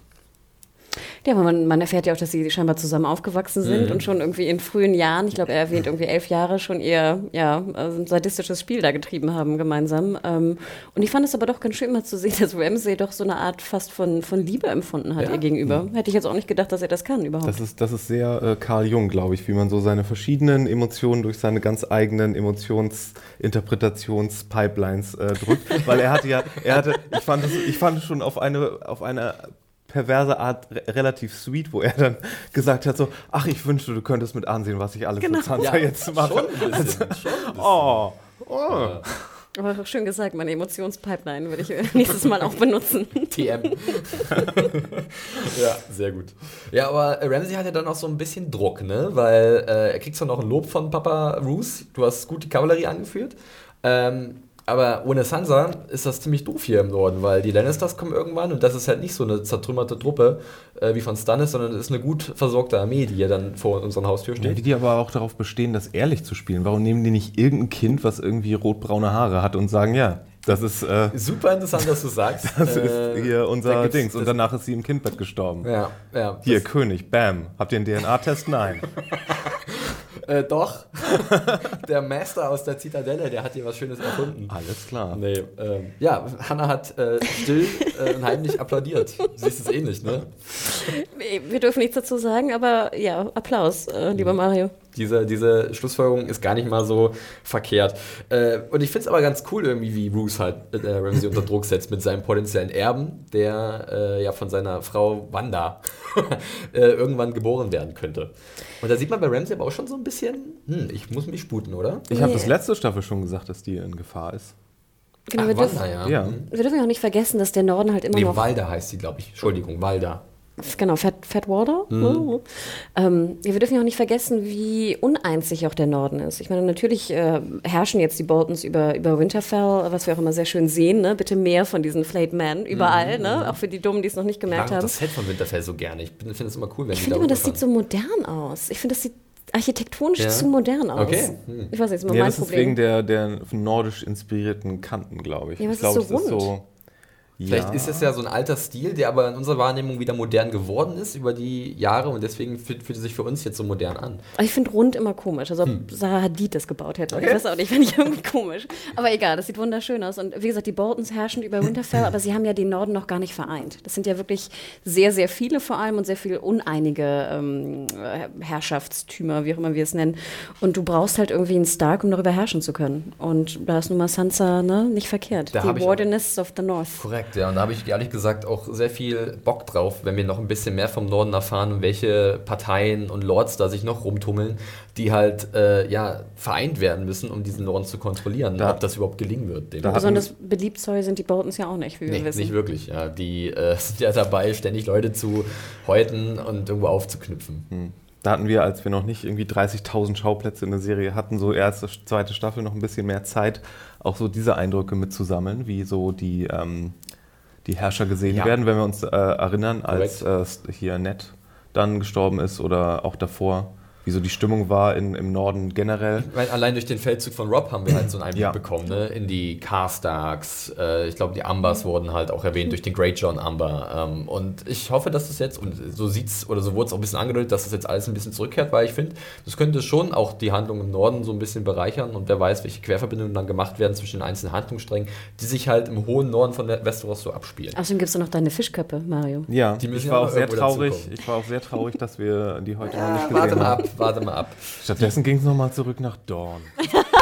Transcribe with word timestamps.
Ja, 1.26 1.32
aber 1.34 1.42
man, 1.42 1.66
man 1.66 1.80
erfährt 1.80 2.06
ja 2.06 2.12
auch, 2.12 2.16
dass 2.16 2.30
sie 2.30 2.48
scheinbar 2.50 2.76
zusammen 2.76 3.04
aufgewachsen 3.04 3.62
sind 3.64 3.86
Mhm. 3.86 3.90
und 3.92 4.02
schon 4.02 4.20
irgendwie 4.20 4.46
in 4.48 4.60
frühen 4.60 4.94
Jahren, 4.94 5.26
ich 5.26 5.34
glaube, 5.34 5.50
er 5.52 5.58
erwähnt 5.58 5.86
irgendwie 5.86 6.04
elf 6.04 6.28
Jahre, 6.28 6.60
schon 6.60 6.80
ihr 6.80 7.24
ja, 7.32 7.64
also 7.74 8.00
ein 8.00 8.06
sadistisches 8.06 8.60
Spiel 8.60 8.80
da 8.80 8.92
getrieben 8.92 9.34
haben 9.34 9.58
gemeinsam. 9.58 10.16
Ähm, 10.22 10.58
und 10.94 11.02
ich 11.02 11.10
fand 11.10 11.24
es 11.24 11.34
aber 11.34 11.46
doch 11.46 11.58
ganz 11.58 11.74
schön 11.74 11.92
mal 11.92 12.04
zu 12.04 12.16
sehen, 12.16 12.34
dass 12.40 12.56
Ramsey 12.56 12.96
doch 12.96 13.10
so 13.12 13.24
eine 13.24 13.36
Art 13.36 13.60
fast 13.60 13.90
von, 13.90 14.22
von 14.22 14.46
Liebe 14.46 14.68
empfunden 14.68 15.16
hat 15.16 15.24
Ja. 15.24 15.32
ihr 15.32 15.38
gegenüber. 15.38 15.88
Hätte 15.94 16.10
ich 16.10 16.14
jetzt 16.14 16.26
auch 16.26 16.34
nicht 16.34 16.46
gedacht, 16.46 16.70
dass 16.70 16.80
er 16.82 16.88
das 16.88 17.02
kann 17.04 17.24
überhaupt. 17.26 17.48
Das 17.48 17.58
ist, 17.60 17.80
das 17.80 17.90
ist 17.92 18.06
sehr 18.06 18.40
äh, 18.42 18.56
Carl 18.56 18.86
Jung, 18.86 19.08
glaube 19.08 19.34
ich, 19.34 19.46
wie 19.48 19.52
man 19.52 19.68
so 19.68 19.80
seine 19.80 20.04
verschiedenen 20.04 20.66
Emotionen 20.68 21.22
durch 21.24 21.38
seine 21.38 21.60
ganz 21.60 21.84
eigenen 21.90 22.36
Emotionsinterpretationspipelines 22.36 25.14
äh, 25.14 25.32
drückt. 25.34 25.66
Weil 25.86 26.00
er 26.00 26.10
hatte 26.12 26.28
ja, 26.28 26.42
er 26.64 26.76
hatte, 26.76 26.94
ich 27.12 27.20
fand 27.24 27.44
es, 27.44 27.52
ich 27.54 27.78
fand 27.78 27.98
es 27.98 28.04
schon 28.04 28.22
auf 28.22 28.38
eine, 28.40 28.78
auf 28.84 29.02
eine 29.02 29.34
perverse 29.88 30.38
Art 30.38 30.66
re 30.70 30.82
relativ 30.94 31.34
sweet, 31.34 31.72
wo 31.72 31.80
er 31.82 31.92
dann 31.92 32.16
gesagt 32.52 32.86
hat 32.86 32.96
so, 32.96 33.08
ach, 33.30 33.46
ich 33.46 33.64
wünschte, 33.66 33.94
du 33.94 34.02
könntest 34.02 34.34
mit 34.34 34.46
ansehen, 34.48 34.78
was 34.78 34.94
ich 34.96 35.06
alles 35.08 35.20
Genau. 35.20 35.38
mit 35.38 35.46
Sansa 35.46 35.76
jetzt 35.76 36.14
mache. 36.14 36.28
Schon 36.34 36.46
ein 36.46 36.70
bisschen. 36.82 36.98
Schon 36.98 37.02
ein 37.02 37.08
bisschen. 37.08 37.58
Oh, 37.58 38.12
oh. 38.46 38.58
Ja. 38.60 39.00
aber 39.58 39.86
schön 39.86 40.04
gesagt, 40.04 40.34
meine 40.34 40.50
Emotionspipeline 40.52 41.48
würde 41.48 41.62
ich 41.62 41.92
nächstes 41.94 42.24
Mal 42.24 42.42
auch 42.42 42.54
benutzen. 42.54 43.06
TM. 43.30 43.62
ja, 45.60 45.76
sehr 45.90 46.12
gut. 46.12 46.26
Ja, 46.72 46.88
aber 46.88 47.18
Ramsey 47.22 47.54
hat 47.54 47.64
ja 47.64 47.70
dann 47.70 47.86
auch 47.86 47.94
so 47.94 48.06
ein 48.06 48.16
bisschen 48.18 48.50
Druck, 48.50 48.82
ne? 48.82 49.08
Weil 49.12 49.64
äh, 49.66 49.92
er 49.92 49.98
kriegt 49.98 50.16
zwar 50.16 50.28
noch 50.28 50.40
ein 50.40 50.48
Lob 50.48 50.66
von 50.66 50.90
Papa 50.90 51.38
Roos, 51.42 51.84
du 51.94 52.04
hast 52.04 52.26
gut 52.28 52.44
die 52.44 52.48
Kavallerie 52.48 52.86
angeführt. 52.86 53.36
Ähm, 53.82 54.42
aber 54.66 55.02
ohne 55.06 55.22
Sansa 55.24 55.70
ist 55.88 56.06
das 56.06 56.20
ziemlich 56.20 56.42
doof 56.44 56.64
hier 56.64 56.80
im 56.80 56.88
Norden, 56.88 57.22
weil 57.22 57.40
die 57.40 57.52
Lannisters 57.52 57.96
kommen 57.96 58.12
irgendwann 58.12 58.50
und 58.52 58.62
das 58.62 58.74
ist 58.74 58.88
halt 58.88 59.00
nicht 59.00 59.14
so 59.14 59.22
eine 59.24 59.42
zertrümmerte 59.44 59.98
Truppe 59.98 60.40
äh, 60.80 60.94
wie 60.94 61.00
von 61.00 61.16
Stannis, 61.16 61.52
sondern 61.52 61.72
es 61.72 61.82
ist 61.82 61.90
eine 61.92 62.00
gut 62.00 62.32
versorgte 62.34 62.80
Armee, 62.80 63.06
die 63.06 63.14
hier 63.14 63.28
dann 63.28 63.54
vor 63.56 63.80
unserer 63.82 64.08
Haustür 64.08 64.34
Ja, 64.34 64.42
steht. 64.42 64.56
wie 64.56 64.62
die 64.62 64.74
aber 64.74 64.94
auch 64.96 65.10
darauf 65.12 65.36
bestehen, 65.36 65.72
das 65.72 65.86
ehrlich 65.88 66.24
zu 66.24 66.34
spielen. 66.34 66.64
Warum 66.64 66.82
nehmen 66.82 67.04
die 67.04 67.10
nicht 67.12 67.38
irgendein 67.38 67.70
Kind, 67.70 68.02
was 68.04 68.18
irgendwie 68.18 68.54
rotbraune 68.54 69.12
Haare 69.12 69.40
hat 69.42 69.54
und 69.56 69.68
sagen, 69.68 69.94
ja, 69.94 70.20
das 70.46 70.62
ist, 70.62 70.82
äh, 70.84 71.10
Super 71.14 71.52
interessant, 71.54 71.88
dass 71.88 72.02
du 72.02 72.08
sagst. 72.08 72.46
das 72.58 72.76
Äh, 72.76 73.18
ist 73.18 73.24
hier 73.24 73.48
unser 73.48 73.88
Dings. 73.88 74.14
Und 74.14 74.26
danach 74.28 74.52
ist 74.52 74.64
sie 74.64 74.72
im 74.74 74.82
Kindbett 74.84 75.18
gestorben. 75.18 75.64
Ja, 75.68 75.90
ja. 76.14 76.38
Hier, 76.44 76.60
König, 76.60 77.10
bam. 77.10 77.46
Habt 77.58 77.72
ihr 77.72 77.78
einen 77.78 77.84
DNA-Test? 77.86 78.46
Nein. 78.48 78.80
Äh, 80.26 80.44
doch. 80.44 80.86
der 81.88 82.02
Master 82.02 82.50
aus 82.50 82.64
der 82.64 82.78
Zitadelle, 82.78 83.30
der 83.30 83.44
hat 83.44 83.52
hier 83.52 83.64
was 83.64 83.76
Schönes 83.76 84.00
erfunden. 84.00 84.48
Alles 84.48 84.86
klar. 84.88 85.16
Nee, 85.16 85.44
ähm, 85.58 85.92
ja, 86.00 86.26
Hannah 86.48 86.68
hat 86.68 86.98
äh, 86.98 87.18
still 87.24 87.66
äh, 88.04 88.14
und 88.14 88.24
heimlich 88.24 88.60
applaudiert. 88.60 89.18
Du 89.18 89.26
siehst 89.36 89.60
es 89.60 89.68
ähnlich, 89.68 90.02
ne? 90.02 90.26
Wir 91.48 91.60
dürfen 91.60 91.78
nichts 91.78 91.94
dazu 91.94 92.18
sagen, 92.18 92.52
aber 92.52 92.96
ja, 92.96 93.20
Applaus, 93.34 93.86
äh, 93.88 94.12
lieber 94.12 94.32
Mario. 94.32 94.70
Diese, 94.96 95.26
diese 95.26 95.72
Schlussfolgerung 95.74 96.26
ist 96.28 96.40
gar 96.42 96.54
nicht 96.54 96.68
mal 96.68 96.84
so 96.84 97.12
verkehrt. 97.44 97.98
Äh, 98.28 98.58
und 98.70 98.82
ich 98.82 98.90
finde 98.90 99.00
es 99.02 99.08
aber 99.08 99.20
ganz 99.20 99.44
cool, 99.52 99.66
irgendwie, 99.66 99.94
wie 99.94 100.10
Bruce 100.10 100.38
halt 100.40 100.56
äh, 100.72 100.90
Ramsey 100.90 101.28
unter 101.28 101.42
Druck 101.42 101.64
setzt 101.64 101.90
mit 101.90 102.02
seinem 102.02 102.22
potenziellen 102.22 102.70
Erben, 102.70 103.24
der 103.32 103.86
äh, 103.90 104.22
ja 104.24 104.32
von 104.32 104.48
seiner 104.50 104.82
Frau 104.82 105.28
Wanda 105.30 105.80
äh, 106.72 106.80
irgendwann 106.80 107.32
geboren 107.34 107.72
werden 107.72 107.94
könnte. 107.94 108.30
Und 108.82 108.90
da 108.90 108.96
sieht 108.96 109.10
man 109.10 109.20
bei 109.20 109.26
Ramsey 109.28 109.54
aber 109.54 109.64
auch 109.66 109.72
schon 109.72 109.86
so 109.86 109.94
ein 109.94 110.04
bisschen, 110.04 110.36
hm, 110.66 110.88
ich 110.92 111.10
muss 111.10 111.26
mich 111.26 111.40
sputen, 111.42 111.74
oder? 111.74 112.00
Ich 112.08 112.18
habe 112.20 112.28
Nee. 112.32 112.38
das 112.38 112.46
letzte 112.46 112.74
Staffel 112.74 113.02
schon 113.02 113.22
gesagt, 113.22 113.48
dass 113.48 113.62
die 113.62 113.76
in 113.76 113.94
Gefahr 113.96 114.34
ist. 114.34 114.54
Genau, 115.28 115.42
Ach, 115.42 115.48
wir, 115.48 115.54
dürfen, 115.56 115.78
Wanda, 115.80 115.90
ja. 115.90 116.08
Ja. 116.08 116.26
Hm. 116.26 116.46
wir 116.50 116.62
dürfen 116.62 116.76
ja 116.76 116.82
auch 116.82 116.86
nicht 116.86 117.00
vergessen, 117.00 117.38
dass 117.38 117.50
der 117.52 117.64
Norden 117.64 117.92
halt 117.92 118.04
immer 118.04 118.14
Nee, 118.16 118.24
noch. 118.24 118.36
Walda 118.36 118.68
heißt 118.68 118.90
sie, 118.90 118.98
glaube 118.98 119.18
ich. 119.20 119.28
Entschuldigung, 119.30 119.82
Walda. 119.82 120.22
Genau, 120.78 120.96
Fat, 120.96 121.26
Fat 121.26 121.48
Water. 121.48 121.84
Mhm. 121.90 122.40
Ähm, 122.96 123.38
wir 123.42 123.58
dürfen 123.58 123.74
ja 123.74 123.80
auch 123.80 123.84
nicht 123.84 123.96
vergessen, 123.96 124.44
wie 124.44 124.96
uneins 124.98 125.52
auch 125.64 125.74
der 125.74 125.86
Norden 125.86 126.18
ist. 126.20 126.40
Ich 126.40 126.48
meine, 126.48 126.62
natürlich 126.62 127.10
äh, 127.10 127.40
herrschen 127.62 128.00
jetzt 128.00 128.18
die 128.18 128.22
Boltons 128.22 128.64
über, 128.64 128.96
über 128.96 129.18
Winterfell, 129.18 129.90
was 129.90 130.06
wir 130.06 130.14
auch 130.14 130.18
immer 130.18 130.32
sehr 130.32 130.46
schön 130.46 130.68
sehen. 130.68 131.02
Ne? 131.02 131.14
Bitte 131.14 131.36
mehr 131.36 131.66
von 131.66 131.82
diesen 131.82 132.04
Flayed 132.04 132.32
Men 132.32 132.64
überall, 132.64 133.18
mhm. 133.18 133.22
ne? 133.22 133.50
auch 133.50 133.56
für 133.56 133.68
die 133.68 133.80
Dummen, 133.80 134.00
die 134.00 134.08
es 134.08 134.16
noch 134.16 134.24
nicht 134.24 134.40
gemerkt 134.40 134.66
ich 134.66 134.70
mag 134.70 134.76
haben. 134.78 134.82
das 134.82 134.96
Set 134.96 135.10
von 135.10 135.28
Winterfell 135.28 135.62
so 135.62 135.74
gerne. 135.74 136.04
Ich 136.04 136.12
finde 136.18 136.44
es 136.44 136.56
immer 136.56 136.68
cool, 136.78 136.88
wenn 136.88 136.94
ich 136.94 137.02
finde 137.02 137.18
immer, 137.18 137.26
das 137.26 137.44
sieht 137.44 137.58
so 137.58 137.66
modern 137.66 138.24
aus. 138.24 138.70
Ich 138.70 138.80
finde, 138.80 138.94
das 138.94 139.02
sieht 139.02 139.12
architektonisch 139.52 140.20
ja. 140.20 140.28
zu 140.30 140.46
modern 140.46 140.90
aus. 140.90 141.06
Okay. 141.06 141.36
Hm. 141.46 141.68
Ich 141.70 141.78
weiß 141.78 141.90
nicht, 141.90 141.98
ist 141.98 142.06
mal 142.06 142.16
ja, 142.16 142.24
mein 142.24 142.30
das 142.30 142.38
Problem. 142.38 142.58
ist 142.58 142.66
wegen 142.66 142.76
der, 142.76 143.02
der 143.02 143.40
nordisch 143.52 144.02
inspirierten 144.02 144.80
Kanten, 144.80 145.22
glaube 145.22 145.52
ich. 145.52 145.60
Ja, 145.60 145.70
ich 145.70 145.78
glaube, 145.78 146.00
es 146.00 146.04
ist 146.04 146.10
so 146.10 146.16
rund. 146.16 146.24
Ist 146.24 146.30
so 146.30 146.62
Vielleicht 147.38 147.68
ja. 147.68 147.74
ist 147.74 147.86
es 147.86 148.00
ja 148.00 148.14
so 148.14 148.22
ein 148.22 148.26
alter 148.26 148.56
Stil, 148.56 148.94
der 148.94 149.08
aber 149.08 149.28
in 149.28 149.34
unserer 149.34 149.58
Wahrnehmung 149.58 150.00
wieder 150.00 150.14
modern 150.14 150.50
geworden 150.50 150.96
ist 150.96 151.16
über 151.16 151.34
die 151.34 151.74
Jahre 151.74 152.08
und 152.08 152.22
deswegen 152.22 152.58
fühlt, 152.58 152.82
fühlt 152.82 152.96
es 152.96 153.02
sich 153.02 153.14
für 153.14 153.24
uns 153.24 153.44
jetzt 153.44 153.58
so 153.58 153.64
modern 153.64 153.98
an. 153.98 154.20
Ich 154.40 154.52
finde 154.52 154.70
rund 154.70 154.96
immer 154.96 155.12
komisch, 155.12 155.50
also 155.50 155.64
ob 155.64 155.68
hm. 155.68 155.86
Sarah 155.90 156.22
Hadid 156.22 156.54
das 156.54 156.66
gebaut 156.66 156.96
hätte. 156.96 157.16
Okay. 157.16 157.26
Ich 157.26 157.34
weiß 157.34 157.46
auch 157.46 157.56
nicht, 157.56 157.68
finde 157.72 157.88
ich 157.88 157.98
irgendwie 157.98 158.22
komisch. 158.22 158.66
Aber 158.94 159.12
egal, 159.12 159.36
das 159.36 159.48
sieht 159.48 159.58
wunderschön 159.58 160.02
aus. 160.02 160.16
Und 160.16 160.42
wie 160.42 160.46
gesagt, 160.46 160.66
die 160.66 160.72
Boltons 160.72 161.12
herrschen 161.12 161.42
über 161.42 161.62
Winterfell, 161.62 162.04
aber 162.04 162.20
sie 162.20 162.32
haben 162.32 162.46
ja 162.46 162.54
den 162.54 162.70
Norden 162.70 162.92
noch 162.92 163.06
gar 163.06 163.18
nicht 163.18 163.34
vereint. 163.34 163.78
Das 163.84 163.94
sind 163.94 164.06
ja 164.06 164.16
wirklich 164.16 164.48
sehr, 164.84 165.12
sehr 165.12 165.28
viele 165.28 165.60
vor 165.60 165.76
allem 165.76 165.98
und 165.98 166.06
sehr 166.06 166.16
viele 166.16 166.40
uneinige 166.40 167.28
ähm, 167.30 167.86
Herrschaftstümer, 168.40 169.44
wie 169.44 169.52
auch 169.52 169.58
immer 169.58 169.74
wir 169.74 169.82
es 169.82 169.92
nennen. 169.92 170.16
Und 170.62 170.78
du 170.78 170.82
brauchst 170.82 171.18
halt 171.18 171.30
irgendwie 171.30 171.56
einen 171.56 171.66
Stark, 171.66 172.02
um 172.02 172.10
darüber 172.10 172.30
herrschen 172.30 172.62
zu 172.62 172.72
können. 172.72 173.12
Und 173.18 173.60
da 173.66 173.78
ist 173.78 173.90
nun 173.90 173.98
mal 173.98 174.08
Sansa 174.08 174.62
ne, 174.62 174.84
nicht 174.84 175.08
verkehrt. 175.08 175.54
Da 175.54 175.70
die 175.70 175.82
Wardenists 175.82 176.38
of 176.38 176.54
the 176.56 176.62
North. 176.62 176.88
Korrekt 177.02 177.25
korrekt, 177.26 177.36
ja. 177.36 177.48
Und 177.48 177.56
da 177.56 177.62
habe 177.62 177.72
ich 177.72 177.86
ehrlich 177.86 178.10
gesagt 178.10 178.46
auch 178.46 178.72
sehr 178.72 178.90
viel 178.90 179.38
Bock 179.44 179.66
drauf, 179.66 180.00
wenn 180.04 180.16
wir 180.16 180.24
noch 180.24 180.38
ein 180.38 180.48
bisschen 180.48 180.74
mehr 180.74 180.88
vom 180.88 181.06
Norden 181.06 181.32
erfahren, 181.32 181.82
welche 181.82 182.40
Parteien 182.44 183.10
und 183.10 183.24
Lords 183.24 183.56
da 183.56 183.68
sich 183.68 183.84
noch 183.84 184.04
rumtummeln, 184.04 184.56
die 184.96 185.12
halt 185.12 185.54
äh, 185.54 185.88
ja, 185.88 186.22
vereint 186.34 186.80
werden 186.80 187.04
müssen, 187.04 187.30
um 187.30 187.42
diesen 187.42 187.64
Norden 187.64 187.84
zu 187.84 187.98
kontrollieren, 187.98 188.58
da, 188.58 188.70
ob 188.70 188.80
das 188.80 188.96
überhaupt 188.96 189.18
gelingen 189.18 189.48
wird. 189.48 189.84
Da 189.84 189.90
Besonders 189.90 190.34
beliebt 190.40 190.78
sind 190.78 191.18
die 191.18 191.22
Boltons 191.22 191.56
ja 191.56 191.68
auch 191.68 191.76
nicht, 191.76 192.00
wie 192.00 192.06
nee, 192.06 192.18
wir 192.18 192.24
wissen. 192.26 192.40
Nicht 192.40 192.52
wirklich, 192.52 192.88
ja. 192.88 193.08
Die 193.08 193.50
äh, 193.50 193.76
sind 193.78 194.00
ja 194.00 194.12
dabei, 194.12 194.54
ständig 194.54 194.86
Leute 194.86 195.12
zu 195.12 195.44
häuten 195.86 196.38
und 196.38 196.68
irgendwo 196.68 196.88
aufzuknüpfen. 196.88 197.66
Hm. 197.70 197.92
Da 198.22 198.32
hatten 198.32 198.48
wir, 198.48 198.64
als 198.64 198.84
wir 198.84 198.90
noch 198.90 199.04
nicht 199.04 199.22
irgendwie 199.22 199.44
30.000 199.44 200.16
Schauplätze 200.16 200.64
in 200.64 200.72
der 200.72 200.80
Serie 200.80 201.14
hatten, 201.14 201.38
so 201.38 201.52
erste, 201.52 201.86
zweite 202.06 202.34
Staffel 202.34 202.64
noch 202.64 202.74
ein 202.74 202.80
bisschen 202.80 203.06
mehr 203.06 203.22
Zeit, 203.22 203.60
auch 204.00 204.16
so 204.16 204.26
diese 204.26 204.56
Eindrücke 204.56 204.96
mitzusammeln, 204.96 205.68
wie 205.68 205.84
so 205.84 206.10
die 206.10 206.46
ähm, 206.46 206.92
die 207.66 207.76
Herrscher 207.76 208.06
gesehen 208.06 208.36
ja. 208.36 208.44
werden, 208.44 208.66
wenn 208.66 208.76
wir 208.76 208.84
uns 208.84 209.02
äh, 209.02 209.08
erinnern, 209.08 209.82
als 209.82 210.22
äh, 210.22 210.44
hier 210.70 210.98
Ned 210.98 211.32
dann 211.72 211.98
gestorben 211.98 212.40
ist 212.40 212.60
oder 212.60 213.04
auch 213.04 213.16
davor 213.16 213.74
wie 214.06 214.12
so 214.12 214.20
die 214.20 214.30
Stimmung 214.30 214.68
war 214.68 214.96
in, 214.96 215.16
im 215.16 215.32
Norden 215.32 215.74
generell. 215.74 216.22
Weil 216.32 216.48
allein 216.50 216.74
durch 216.74 216.86
den 216.86 216.96
Feldzug 216.96 217.34
von 217.34 217.48
Rob 217.48 217.72
haben 217.72 217.86
wir 217.86 217.94
halt 217.94 218.08
so 218.08 218.18
einen 218.18 218.22
Einblick 218.28 218.40
ja. 218.40 218.52
bekommen, 218.52 218.88
ne? 218.88 219.06
In 219.06 219.26
die 219.26 219.58
Carstarks, 219.58 220.72
äh, 220.78 221.08
ich 221.08 221.16
glaube, 221.16 221.34
die 221.34 221.44
Ambers 221.44 221.84
wurden 221.84 222.12
halt 222.12 222.30
auch 222.30 222.44
erwähnt 222.44 222.70
durch 222.70 222.82
den 222.82 222.92
Great 222.92 223.18
John 223.18 223.36
Amber. 223.36 224.08
Ähm, 224.08 224.28
und 224.28 224.66
ich 224.68 224.92
hoffe, 224.92 225.10
dass 225.10 225.26
das 225.26 225.40
jetzt, 225.40 225.58
und 225.58 225.74
so 225.92 226.06
sieht's, 226.06 226.48
oder 226.48 226.60
so 226.60 226.74
wurde 226.74 226.86
es 226.86 226.92
auch 226.92 226.98
ein 226.98 227.00
bisschen 227.00 227.18
angedeutet, 227.18 227.50
dass 227.50 227.64
das 227.64 227.72
jetzt 227.72 227.88
alles 227.88 228.06
ein 228.06 228.14
bisschen 228.14 228.32
zurückkehrt, 228.32 228.70
weil 228.70 228.86
ich 228.86 228.92
finde, 228.92 229.16
das 229.44 229.56
könnte 229.56 229.82
schon 229.82 230.14
auch 230.14 230.34
die 230.34 230.52
Handlung 230.52 230.80
im 230.80 230.92
Norden 230.92 231.24
so 231.24 231.32
ein 231.32 231.40
bisschen 231.40 231.64
bereichern 231.64 232.10
und 232.10 232.28
wer 232.28 232.38
weiß, 232.38 232.62
welche 232.62 232.80
Querverbindungen 232.82 233.34
dann 233.34 233.48
gemacht 233.48 233.80
werden 233.80 233.96
zwischen 233.96 234.20
den 234.20 234.22
einzelnen 234.22 234.52
Handlungssträngen, 234.52 235.08
die 235.40 235.46
sich 235.46 235.68
halt 235.68 235.88
im 235.88 236.06
hohen 236.06 236.30
Norden 236.30 236.52
von 236.52 236.68
Westeros 236.68 237.22
so 237.22 237.32
abspielen. 237.32 237.74
Außerdem 237.76 237.98
gibt 237.98 238.08
es 238.08 238.16
noch 238.16 238.28
deine 238.28 238.50
Fischköppe, 238.50 239.02
Mario. 239.04 239.44
Ja, 239.48 239.76
die 239.76 239.88
ich 239.88 240.08
war 240.08 240.20
auch 240.20 240.30
sehr 240.30 240.48
traurig. 240.48 240.94
Ich 241.10 241.26
war 241.26 241.38
auch 241.38 241.44
sehr 241.44 241.60
traurig, 241.60 241.96
dass 241.98 242.20
wir 242.20 242.60
die 242.60 242.76
heute 242.76 242.96
ja, 242.96 243.08
noch 243.08 243.14
nicht 243.14 243.28
gesehen 243.30 243.40
warte 243.40 243.50
haben. 243.50 243.58
Warte 243.58 243.80
mal 243.80 243.84
ab, 243.84 243.95
warte 243.98 244.20
mal 244.20 244.34
ab. 244.34 244.50
Stattdessen 244.82 245.22
ging 245.22 245.38
es 245.38 245.42
nochmal 245.42 245.72
zurück 245.72 246.00
nach 246.00 246.16
Dorn. 246.26 246.62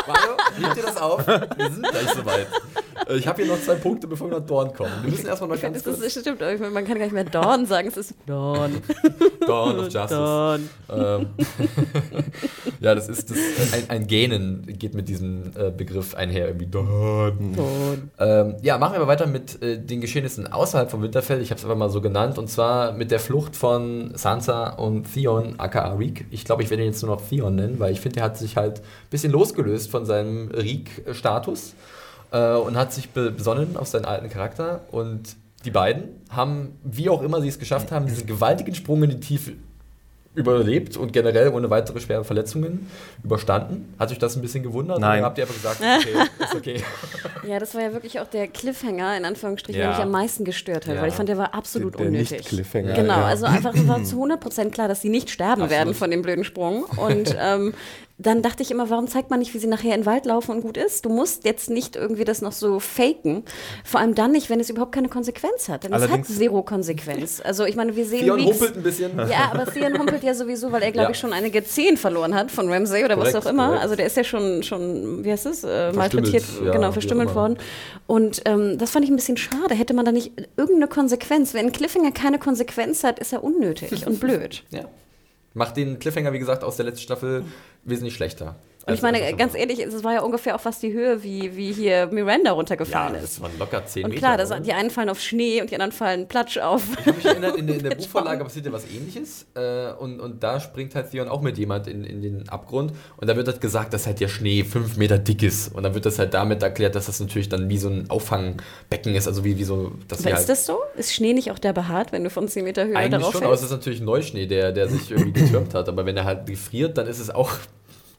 Mario, 0.07 0.37
leg 0.59 0.75
dir 0.75 0.83
das 0.83 0.97
auf. 0.97 1.27
Wir 1.27 1.71
sind 1.71 1.83
gleich 1.83 2.11
soweit. 2.15 2.47
Äh, 3.09 3.17
ich 3.17 3.27
habe 3.27 3.43
hier 3.43 3.53
noch 3.53 3.61
zwei 3.61 3.75
Punkte, 3.75 4.07
bevor 4.07 4.31
wir 4.31 4.39
nach 4.39 4.47
Dorn 4.47 4.73
kommen. 4.73 4.93
Wir 5.03 5.11
müssen 5.11 5.27
erstmal 5.27 5.51
noch 5.51 5.61
ganz 5.61 5.83
kurz... 5.83 6.01
Das 6.01 6.13
stimmt, 6.13 6.41
man 6.41 6.85
kann 6.85 6.99
gar 6.99 7.05
nicht 7.05 7.13
mehr 7.13 7.25
Dorn 7.25 7.67
sagen, 7.67 7.89
es 7.89 7.97
ist 7.97 8.15
Dorn. 8.27 8.83
Dorn 9.47 9.79
of 9.79 9.85
Justice. 9.85 10.15
Dorn. 10.15 10.69
Ähm, 10.91 11.27
ja, 12.81 12.95
das 12.95 13.09
ist 13.09 13.31
das, 13.31 13.39
ein, 13.73 13.91
ein 13.91 14.07
Gähnen 14.07 14.67
geht 14.79 14.95
mit 14.95 15.09
diesem 15.09 15.53
äh, 15.57 15.71
Begriff 15.71 16.15
einher, 16.15 16.47
irgendwie 16.47 16.67
Dorn. 16.67 17.55
Dorn. 17.55 18.11
Ähm, 18.19 18.57
ja, 18.63 18.79
machen 18.79 18.95
wir 18.95 19.01
aber 19.01 19.09
weiter 19.09 19.27
mit 19.27 19.63
äh, 19.63 19.79
den 19.79 20.01
Geschehnissen 20.01 20.51
außerhalb 20.53 20.91
von 20.91 21.03
Winterfell. 21.03 21.41
Ich 21.41 21.51
habe 21.51 21.59
es 21.59 21.65
einfach 21.65 21.77
mal 21.77 21.91
so 21.91 22.01
genannt. 22.01 22.39
Und 22.39 22.49
zwar 22.49 22.93
mit 22.93 23.11
der 23.11 23.21
Flucht 23.21 23.57
von 23.57 24.13
Sansa 24.15 24.71
und 24.71 25.13
Theon, 25.13 25.55
aka 25.59 25.93
Reek. 25.95 26.27
Ich 26.31 26.45
glaube, 26.45 26.63
ich 26.65 26.71
werde 26.71 26.83
ihn 26.83 26.91
jetzt 26.91 27.03
nur 27.03 27.15
noch 27.15 27.27
Theon 27.27 27.55
nennen, 27.55 27.79
weil 27.79 27.93
ich 27.93 28.01
finde, 28.01 28.21
er 28.21 28.27
hat 28.27 28.39
sich 28.39 28.57
halt 28.57 28.81
ein 28.81 29.11
bisschen 29.11 29.33
losgelöst 29.33 29.91
von 29.91 30.05
seinem 30.05 30.49
Reek-Status 30.49 31.75
äh, 32.33 32.55
und 32.55 32.77
hat 32.77 32.93
sich 32.93 33.11
besonnen 33.11 33.77
auf 33.77 33.89
seinen 33.89 34.05
alten 34.05 34.29
Charakter. 34.29 34.83
Und 34.91 35.37
die 35.65 35.71
beiden 35.71 36.09
haben, 36.31 36.79
wie 36.83 37.09
auch 37.09 37.23
immer 37.23 37.41
sie 37.41 37.49
es 37.49 37.59
geschafft 37.59 37.93
haben, 37.93 38.07
diesen 38.07 38.27
gewaltigen 38.27 38.75
Sprung 38.75 39.03
in 39.03 39.11
die 39.11 39.21
Tiefe 39.21 39.53
überlebt 40.35 40.97
und 40.97 41.13
generell 41.13 41.49
ohne 41.49 41.71
weitere 41.71 42.01
schwere 42.01 42.25
Verletzungen 42.25 42.91
überstanden. 43.23 43.95
Hat 43.99 44.11
euch 44.11 44.19
das 44.19 44.37
ein 44.37 44.43
bisschen 44.43 44.63
gewundert? 44.63 44.99
Nein. 44.99 45.19
Oder 45.19 45.27
habt 45.27 45.39
ihr 45.39 45.45
einfach 45.45 45.55
gesagt, 45.55 45.81
okay, 45.99 46.45
ist 46.45 46.55
okay? 46.55 46.83
ja, 47.49 47.59
das 47.59 47.75
war 47.75 47.83
ja 47.83 47.93
wirklich 47.93 48.19
auch 48.21 48.27
der 48.27 48.49
Cliffhanger, 48.49 49.17
in 49.17 49.25
Anführungsstrichen, 49.25 49.81
ja. 49.81 49.89
der 49.89 49.97
mich 49.97 50.05
am 50.05 50.11
meisten 50.11 50.45
gestört 50.45 50.87
hat, 50.87 50.97
ja. 50.97 51.03
weil 51.03 51.09
ich 51.09 51.15
fand, 51.15 51.29
der 51.29 51.39
war 51.39 51.55
absolut 51.55 51.95
der, 51.95 52.01
der 52.01 52.09
unnötig. 52.09 52.47
Cliffhanger. 52.47 52.95
Genau, 52.95 53.19
ja. 53.19 53.27
also 53.27 53.47
einfach 53.47 53.75
war 53.87 54.03
zu 54.03 54.25
100% 54.25 54.71
klar, 54.71 54.89
dass 54.89 55.01
sie 55.01 55.09
nicht 55.09 55.31
sterben 55.31 55.63
absolut. 55.63 55.71
werden 55.71 55.95
von 55.95 56.11
dem 56.11 56.23
blöden 56.23 56.45
Sprung. 56.45 56.85
Und 56.85 57.37
ähm, 57.41 57.75
dann 58.17 58.43
dachte 58.43 58.63
ich 58.63 58.71
immer, 58.71 58.91
warum 58.91 59.09
zeigt 59.09 59.31
man 59.31 59.41
nicht, 59.41 59.55
wie 59.55 59.59
sie 59.59 59.67
nachher 59.67 59.93
in 59.95 60.03
den 60.03 60.07
Wald 60.07 60.25
laufen 60.25 60.53
und 60.53 60.61
gut 60.61 60.77
ist? 60.77 61.05
Du 61.05 61.09
musst 61.09 61.45
jetzt 61.45 61.69
nicht 61.69 61.97
irgendwie 61.97 62.25
das 62.25 62.43
noch 62.43 62.53
so 62.53 62.79
faken. 62.79 63.43
Vor 63.85 63.99
allem 63.99 64.15
dann 64.15 64.31
nicht, 64.31 64.51
wenn 64.51 64.61
es 64.61 64.71
überhaupt 64.71 64.93
keine 64.93 65.09
Konsequenz 65.09 65.69
hat. 65.69 65.83
Denn 65.83 65.93
Allerdings 65.93 66.29
es 66.29 66.35
hat 66.35 66.39
zero 66.39 66.63
Konsequenz. 66.63 67.43
Also 67.45 67.65
ich 67.65 67.75
meine, 67.75 67.97
wir 67.97 68.07
sehen 68.07 68.21
Theon 68.21 68.45
humpelt 68.45 68.77
ein 68.77 68.83
bisschen. 68.85 69.19
Ja, 69.19 69.51
aber 69.53 69.67
Theon 69.67 69.99
humpelt 69.99 70.23
ja 70.23 70.33
sowieso, 70.33 70.71
weil 70.71 70.83
er, 70.83 70.93
glaube 70.93 71.07
ja. 71.07 71.11
ich, 71.11 71.19
schon 71.19 71.33
einige 71.33 71.65
Zehen 71.65 71.97
verloren 71.97 72.37
hat 72.37 72.53
von 72.53 72.73
Ramsay 72.73 73.05
oder 73.05 73.17
korrekt, 73.17 73.35
was 73.35 73.47
auch 73.47 73.51
immer. 73.51 73.67
Korrekt. 73.67 73.83
Also 73.83 73.97
der 73.97 74.07
ist 74.07 74.17
ja 74.17 74.23
schon, 74.23 74.63
schon 74.63 75.25
wie 75.25 75.33
heißt 75.33 75.47
es, 75.47 75.65
äh, 75.65 75.93
malträtiert, 75.93 76.45
ja, 76.65 76.71
genau, 76.71 76.93
verstümmelt 76.93 77.35
worden. 77.35 77.59
Und 78.07 78.43
ähm, 78.45 78.79
das 78.79 78.91
fand 78.91 79.05
ich 79.05 79.11
ein 79.11 79.17
bisschen 79.17 79.37
schade. 79.37 79.75
Hätte 79.75 79.93
man 79.93 80.05
da 80.05 80.13
nicht 80.13 80.31
irgendeine 80.57 80.87
Konsequenz? 80.87 81.53
Wenn 81.53 81.67
ein 81.67 81.73
Cliffhanger 81.73 82.13
keine 82.13 82.39
Konsequenz 82.39 83.03
hat, 83.03 83.19
ist 83.19 83.33
er 83.33 83.43
unnötig 83.43 84.07
und 84.07 84.21
blöd. 84.21 84.63
Ja. 84.71 84.85
Macht 85.55 85.77
den 85.77 85.99
Cliffhanger, 85.99 86.33
wie 86.33 86.39
gesagt, 86.39 86.65
aus 86.65 86.77
der 86.77 86.85
letzten 86.85 87.03
Staffel 87.03 87.45
wesentlich 87.85 88.15
schlechter. 88.15 88.57
Und 88.87 88.95
ich 88.95 89.03
meine, 89.03 89.35
ganz 89.35 89.55
ehrlich, 89.55 89.81
es 89.81 90.05
war 90.05 90.13
ja 90.13 90.21
ungefähr 90.21 90.55
auch 90.55 90.61
fast 90.61 90.83
die 90.83 90.93
Höhe, 90.93 91.23
wie, 91.23 91.57
wie 91.57 91.73
hier 91.73 92.07
Miranda 92.09 92.53
runtergefallen 92.53 93.15
ja, 93.15 93.21
ist. 93.21 93.37
das 93.37 93.41
waren 93.41 93.59
locker 93.59 93.85
10 93.87 94.05
und 94.05 94.11
Meter. 94.11 94.17
Und 94.17 94.37
klar, 94.37 94.37
das, 94.37 94.63
die 94.63 94.73
einen 94.75 94.91
fallen 94.91 95.09
auf 95.09 95.21
Schnee 95.21 95.63
und 95.63 95.71
die 95.71 95.75
anderen 95.75 95.93
fallen 95.93 96.29
platsch 96.29 96.59
auf. 96.59 96.83
Ich 97.01 97.07
habe 97.07 97.17
mich 97.17 97.25
erinnert, 97.25 97.57
in 97.57 97.67
der, 97.67 97.77
in 97.77 97.83
der 97.83 97.95
Buchvorlage 97.97 98.45
passiert 98.45 98.67
ja 98.67 98.73
was 98.73 98.85
ähnliches. 98.91 99.47
Äh, 99.55 99.93
und, 99.93 100.21
und 100.21 100.43
da 100.43 100.61
springt 100.61 100.95
halt 100.95 101.11
Theon 101.11 101.29
auch 101.29 101.41
mit 101.41 101.57
jemand 101.57 101.87
in, 101.87 102.05
in 102.05 102.21
den 102.21 102.49
Abgrund. 102.51 102.93
Und 103.17 103.27
da 103.27 103.37
wird 103.37 103.49
halt 103.49 103.61
gesagt, 103.63 103.95
dass 103.95 104.07
halt 104.07 104.21
der 104.21 104.29
Schnee 104.29 104.65
5 104.65 104.99
Meter 104.99 105.19
dick 105.19 105.43
ist. 105.43 105.75
Und 105.75 105.83
dann 105.83 105.95
wird 105.95 106.05
das 106.05 106.19
halt 106.19 106.35
damit 106.35 106.63
erklärt, 106.63 106.95
dass 106.95 107.07
das 107.07 107.21
natürlich 107.21 107.49
dann 107.49 107.71
wie 107.71 107.79
so 107.79 107.89
ein 107.89 108.11
Auffangbecken 108.11 109.15
ist. 109.15 109.27
Also 109.27 109.45
wie, 109.45 109.57
wie 109.59 109.65
so. 109.65 109.93
Dass 110.09 110.21
ist 110.21 110.27
halt 110.27 110.49
das 110.49 110.67
so? 110.67 110.79
Ist 110.97 111.15
Schnee 111.15 111.33
nicht 111.33 111.51
auch 111.51 111.59
der 111.59 111.73
behaart, 111.73 112.13
wenn 112.13 112.23
du 112.23 112.29
von 112.29 112.49
10 112.49 112.65
Meter 112.65 112.85
Höhe 112.85 112.97
Eigentlich 112.97 113.21
darauf 113.21 113.33
schon, 113.33 113.45
aber 113.45 113.55
es 113.55 113.63
ist 113.63 113.71
natürlich 113.71 114.03
Neuschnee, 114.03 114.47
der, 114.47 114.73
der 114.73 114.89
sich 114.89 115.11
irgendwie 115.11 115.33
getürmt 115.41 115.73
hat. 115.73 115.89
Aber 115.89 116.05
wenn 116.05 116.19
er 116.19 116.25
halt 116.25 116.47
gefriert, 116.47 116.99
dann 116.99 117.07
ist 117.07 117.19
es 117.19 117.31
auch 117.31 117.51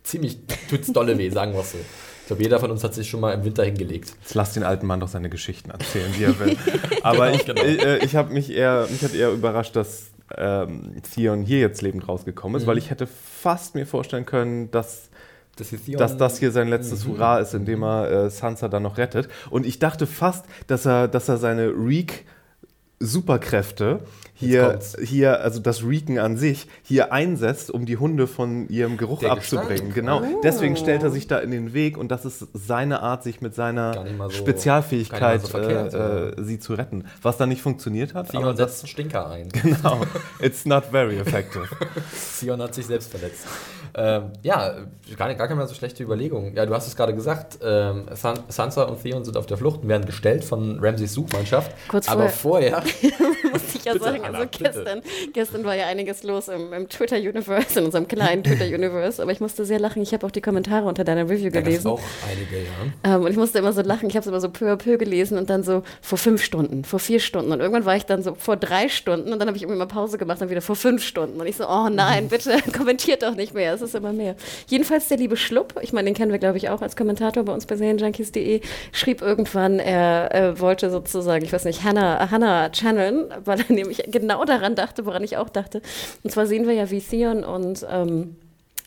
ziemlich 0.05 0.39
tut's 0.69 0.93
dolle 0.93 1.17
weh, 1.17 1.29
sagen 1.29 1.53
wir 1.53 1.61
es 1.61 1.73
so. 1.73 1.77
Ich 2.21 2.27
glaube, 2.27 2.41
jeder 2.41 2.59
von 2.59 2.71
uns 2.71 2.83
hat 2.83 2.93
sich 2.95 3.07
schon 3.07 3.19
mal 3.19 3.33
im 3.33 3.43
Winter 3.43 3.63
hingelegt. 3.63 4.13
Jetzt 4.21 4.33
lass 4.33 4.53
den 4.53 4.63
alten 4.63 4.87
Mann 4.87 4.99
doch 4.99 5.07
seine 5.07 5.29
Geschichten 5.29 5.69
erzählen, 5.69 6.11
wie 6.17 6.23
er 6.23 6.39
will. 6.39 6.57
Aber 7.03 7.29
genau, 7.29 7.35
ich, 7.35 7.45
genau. 7.45 7.61
ich, 7.61 7.85
äh, 7.85 7.97
ich 8.03 8.15
habe 8.15 8.33
mich 8.33 8.49
eher, 8.49 8.87
mich 8.89 9.03
hat 9.03 9.13
eher 9.13 9.31
überrascht, 9.31 9.75
dass 9.75 10.05
ähm, 10.35 10.93
Theon 11.13 11.43
hier 11.43 11.59
jetzt 11.59 11.83
lebend 11.83 12.07
rausgekommen 12.07 12.57
ist, 12.57 12.63
mhm. 12.63 12.67
weil 12.67 12.77
ich 12.79 12.89
hätte 12.89 13.05
fast 13.05 13.75
mir 13.75 13.85
vorstellen 13.85 14.25
können, 14.25 14.71
dass 14.71 15.09
dass, 15.57 15.69
dass, 15.85 16.17
das 16.17 16.39
hier 16.39 16.51
sein 16.51 16.67
letztes 16.67 17.05
mhm. 17.05 17.11
Hurra 17.11 17.39
ist, 17.39 17.53
indem 17.53 17.83
er 17.83 18.11
äh, 18.11 18.29
Sansa 18.29 18.67
dann 18.67 18.83
noch 18.83 18.97
rettet. 18.97 19.29
Und 19.49 19.65
ich 19.65 19.79
dachte 19.79 20.05
fast, 20.05 20.45
dass 20.67 20.85
er, 20.85 21.07
dass 21.07 21.29
er 21.29 21.37
seine 21.37 21.67
Reek 21.69 22.25
Superkräfte 22.99 24.01
hier, 24.37 24.79
hier, 25.01 25.39
also 25.41 25.61
das 25.61 25.83
Reeken 25.83 26.19
an 26.19 26.35
sich, 26.35 26.67
hier 26.83 27.13
einsetzt, 27.13 27.71
um 27.71 27.85
die 27.85 27.97
Hunde 27.97 28.27
von 28.27 28.67
ihrem 28.67 28.97
Geruch 28.97 29.19
Der 29.21 29.31
abzubringen. 29.31 29.93
Gestank. 29.93 29.95
Genau. 29.95 30.21
Oh. 30.21 30.41
Deswegen 30.43 30.75
stellt 30.75 31.03
er 31.03 31.09
sich 31.09 31.27
da 31.27 31.39
in 31.39 31.51
den 31.51 31.73
Weg 31.73 31.97
und 31.97 32.09
das 32.09 32.25
ist 32.25 32.47
seine 32.53 33.01
Art, 33.01 33.23
sich 33.23 33.39
mit 33.39 33.55
seiner 33.55 34.05
so, 34.17 34.29
Spezialfähigkeit 34.31 35.41
so 35.41 35.47
verkehrt, 35.47 35.93
äh, 35.93 36.29
äh, 36.29 36.43
sie 36.43 36.59
zu 36.59 36.73
retten. 36.73 37.05
Was 37.21 37.37
dann 37.37 37.49
nicht 37.49 37.61
funktioniert 37.61 38.13
hat. 38.13 38.29
Sion 38.29 38.57
setzt 38.57 38.83
einen 38.83 38.89
Stinker 38.89 39.29
ein. 39.29 39.49
Genau. 39.65 40.01
It's 40.39 40.65
not 40.65 40.85
very 40.91 41.17
effective. 41.17 41.67
Sion 42.13 42.61
hat 42.61 42.75
sich 42.75 42.85
selbst 42.85 43.09
verletzt. 43.09 43.47
Ähm, 43.97 44.33
ja, 44.43 44.75
gar, 45.15 45.29
nicht, 45.29 45.37
gar 45.37 45.47
keine 45.47 45.65
so 45.67 45.73
schlechte 45.73 46.03
Überlegung. 46.03 46.53
Ja, 46.53 46.65
du 46.65 46.73
hast 46.73 46.87
es 46.87 46.97
gerade 46.97 47.15
gesagt, 47.15 47.59
ähm, 47.63 48.05
San 48.13 48.39
Sansa 48.49 48.83
und 48.83 49.01
Theon 49.01 49.23
sind 49.23 49.37
auf 49.37 49.45
der 49.45 49.57
Flucht 49.57 49.83
und 49.83 49.87
werden 49.87 50.05
gestellt 50.05 50.43
von 50.43 50.79
Ramsays 50.81 51.13
Suchmannschaft. 51.13 51.71
Kurz 51.87 52.09
aber 52.09 52.27
vorher 52.27 52.83
muss 53.51 53.73
ich 53.73 53.85
ja 53.85 53.97
sagen. 53.97 54.24
Anna, 54.25 54.39
Also 54.39 54.49
bitte. 54.49 54.63
gestern, 54.63 55.01
gestern 55.33 55.63
war 55.63 55.75
ja 55.75 55.87
einiges 55.87 56.23
los 56.23 56.47
im, 56.47 56.73
im 56.73 56.89
Twitter-Universe, 56.89 57.79
in 57.79 57.85
unserem 57.85 58.07
kleinen 58.07 58.43
Twitter-Universe. 58.45 59.21
Aber 59.21 59.31
ich 59.31 59.39
musste 59.39 59.65
sehr 59.65 59.79
lachen. 59.79 60.01
Ich 60.01 60.13
habe 60.13 60.25
auch 60.25 60.31
die 60.31 60.41
Kommentare 60.41 60.85
unter 60.87 61.03
deiner 61.03 61.23
Review 61.29 61.49
Da 61.49 61.61
gab 61.61 61.67
es 61.67 61.83
gelesen. 61.83 61.87
auch 61.87 62.01
einige, 62.29 62.63
ja. 62.65 63.15
Ähm, 63.15 63.21
und 63.23 63.31
ich 63.31 63.37
musste 63.37 63.59
immer 63.59 63.73
so 63.73 63.81
lachen. 63.81 64.09
Ich 64.09 64.15
habe 64.15 64.21
es 64.21 64.27
immer 64.27 64.39
so 64.41 64.49
peu 64.49 64.71
à 64.71 64.75
peu 64.75 64.97
gelesen 64.97 65.37
und 65.37 65.49
dann 65.49 65.63
so 65.63 65.83
vor 66.01 66.17
fünf 66.17 66.43
Stunden, 66.43 66.83
vor 66.83 66.99
vier 66.99 67.19
Stunden. 67.19 67.51
Und 67.51 67.59
irgendwann 67.59 67.85
war 67.85 67.95
ich 67.95 68.05
dann 68.05 68.23
so 68.23 68.35
vor 68.35 68.57
drei 68.57 68.89
Stunden 68.89 69.31
und 69.33 69.39
dann 69.39 69.47
habe 69.47 69.57
ich 69.57 69.63
irgendwie 69.63 69.79
mal 69.79 69.85
Pause 69.87 70.17
gemacht 70.17 70.41
und 70.41 70.49
wieder 70.49 70.61
vor 70.61 70.75
fünf 70.75 71.03
Stunden. 71.03 71.39
Und 71.39 71.47
ich 71.47 71.57
so, 71.57 71.67
oh 71.67 71.89
nein, 71.89 72.27
bitte 72.29 72.57
kommentiert 72.77 73.23
doch 73.23 73.35
nicht 73.35 73.53
mehr. 73.53 73.73
Es 73.73 73.81
ist 73.81 73.95
immer 73.95 74.13
mehr. 74.13 74.35
Jedenfalls 74.67 75.07
der 75.07 75.17
liebe 75.17 75.37
Schlupp, 75.37 75.75
ich 75.81 75.93
meine, 75.93 76.05
den 76.09 76.15
kennen 76.15 76.31
wir, 76.31 76.39
glaube 76.39 76.57
ich, 76.57 76.69
auch 76.69 76.81
als 76.81 76.95
Kommentator 76.95 77.43
bei 77.43 77.53
uns 77.53 77.65
bei 77.65 77.75
Serienjunkies.de, 77.75 78.61
schrieb 78.91 79.21
irgendwann, 79.21 79.79
er 79.79 80.33
äh, 80.33 80.59
wollte 80.59 80.89
sozusagen, 80.89 81.43
ich 81.43 81.53
weiß 81.53 81.65
nicht, 81.65 81.83
Hannah, 81.83 82.29
Hannah 82.31 82.69
channeln, 82.71 83.25
weil 83.43 83.59
er 83.59 83.73
nämlich 83.73 84.03
genau 84.19 84.43
daran 84.45 84.75
dachte, 84.75 85.05
woran 85.05 85.23
ich 85.23 85.37
auch 85.37 85.49
dachte. 85.49 85.81
Und 86.23 86.31
zwar 86.31 86.47
sehen 86.47 86.67
wir 86.67 86.73
ja, 86.73 86.89
wie 86.89 87.01
Theon 87.01 87.43
und 87.43 87.85
ähm, 87.89 88.35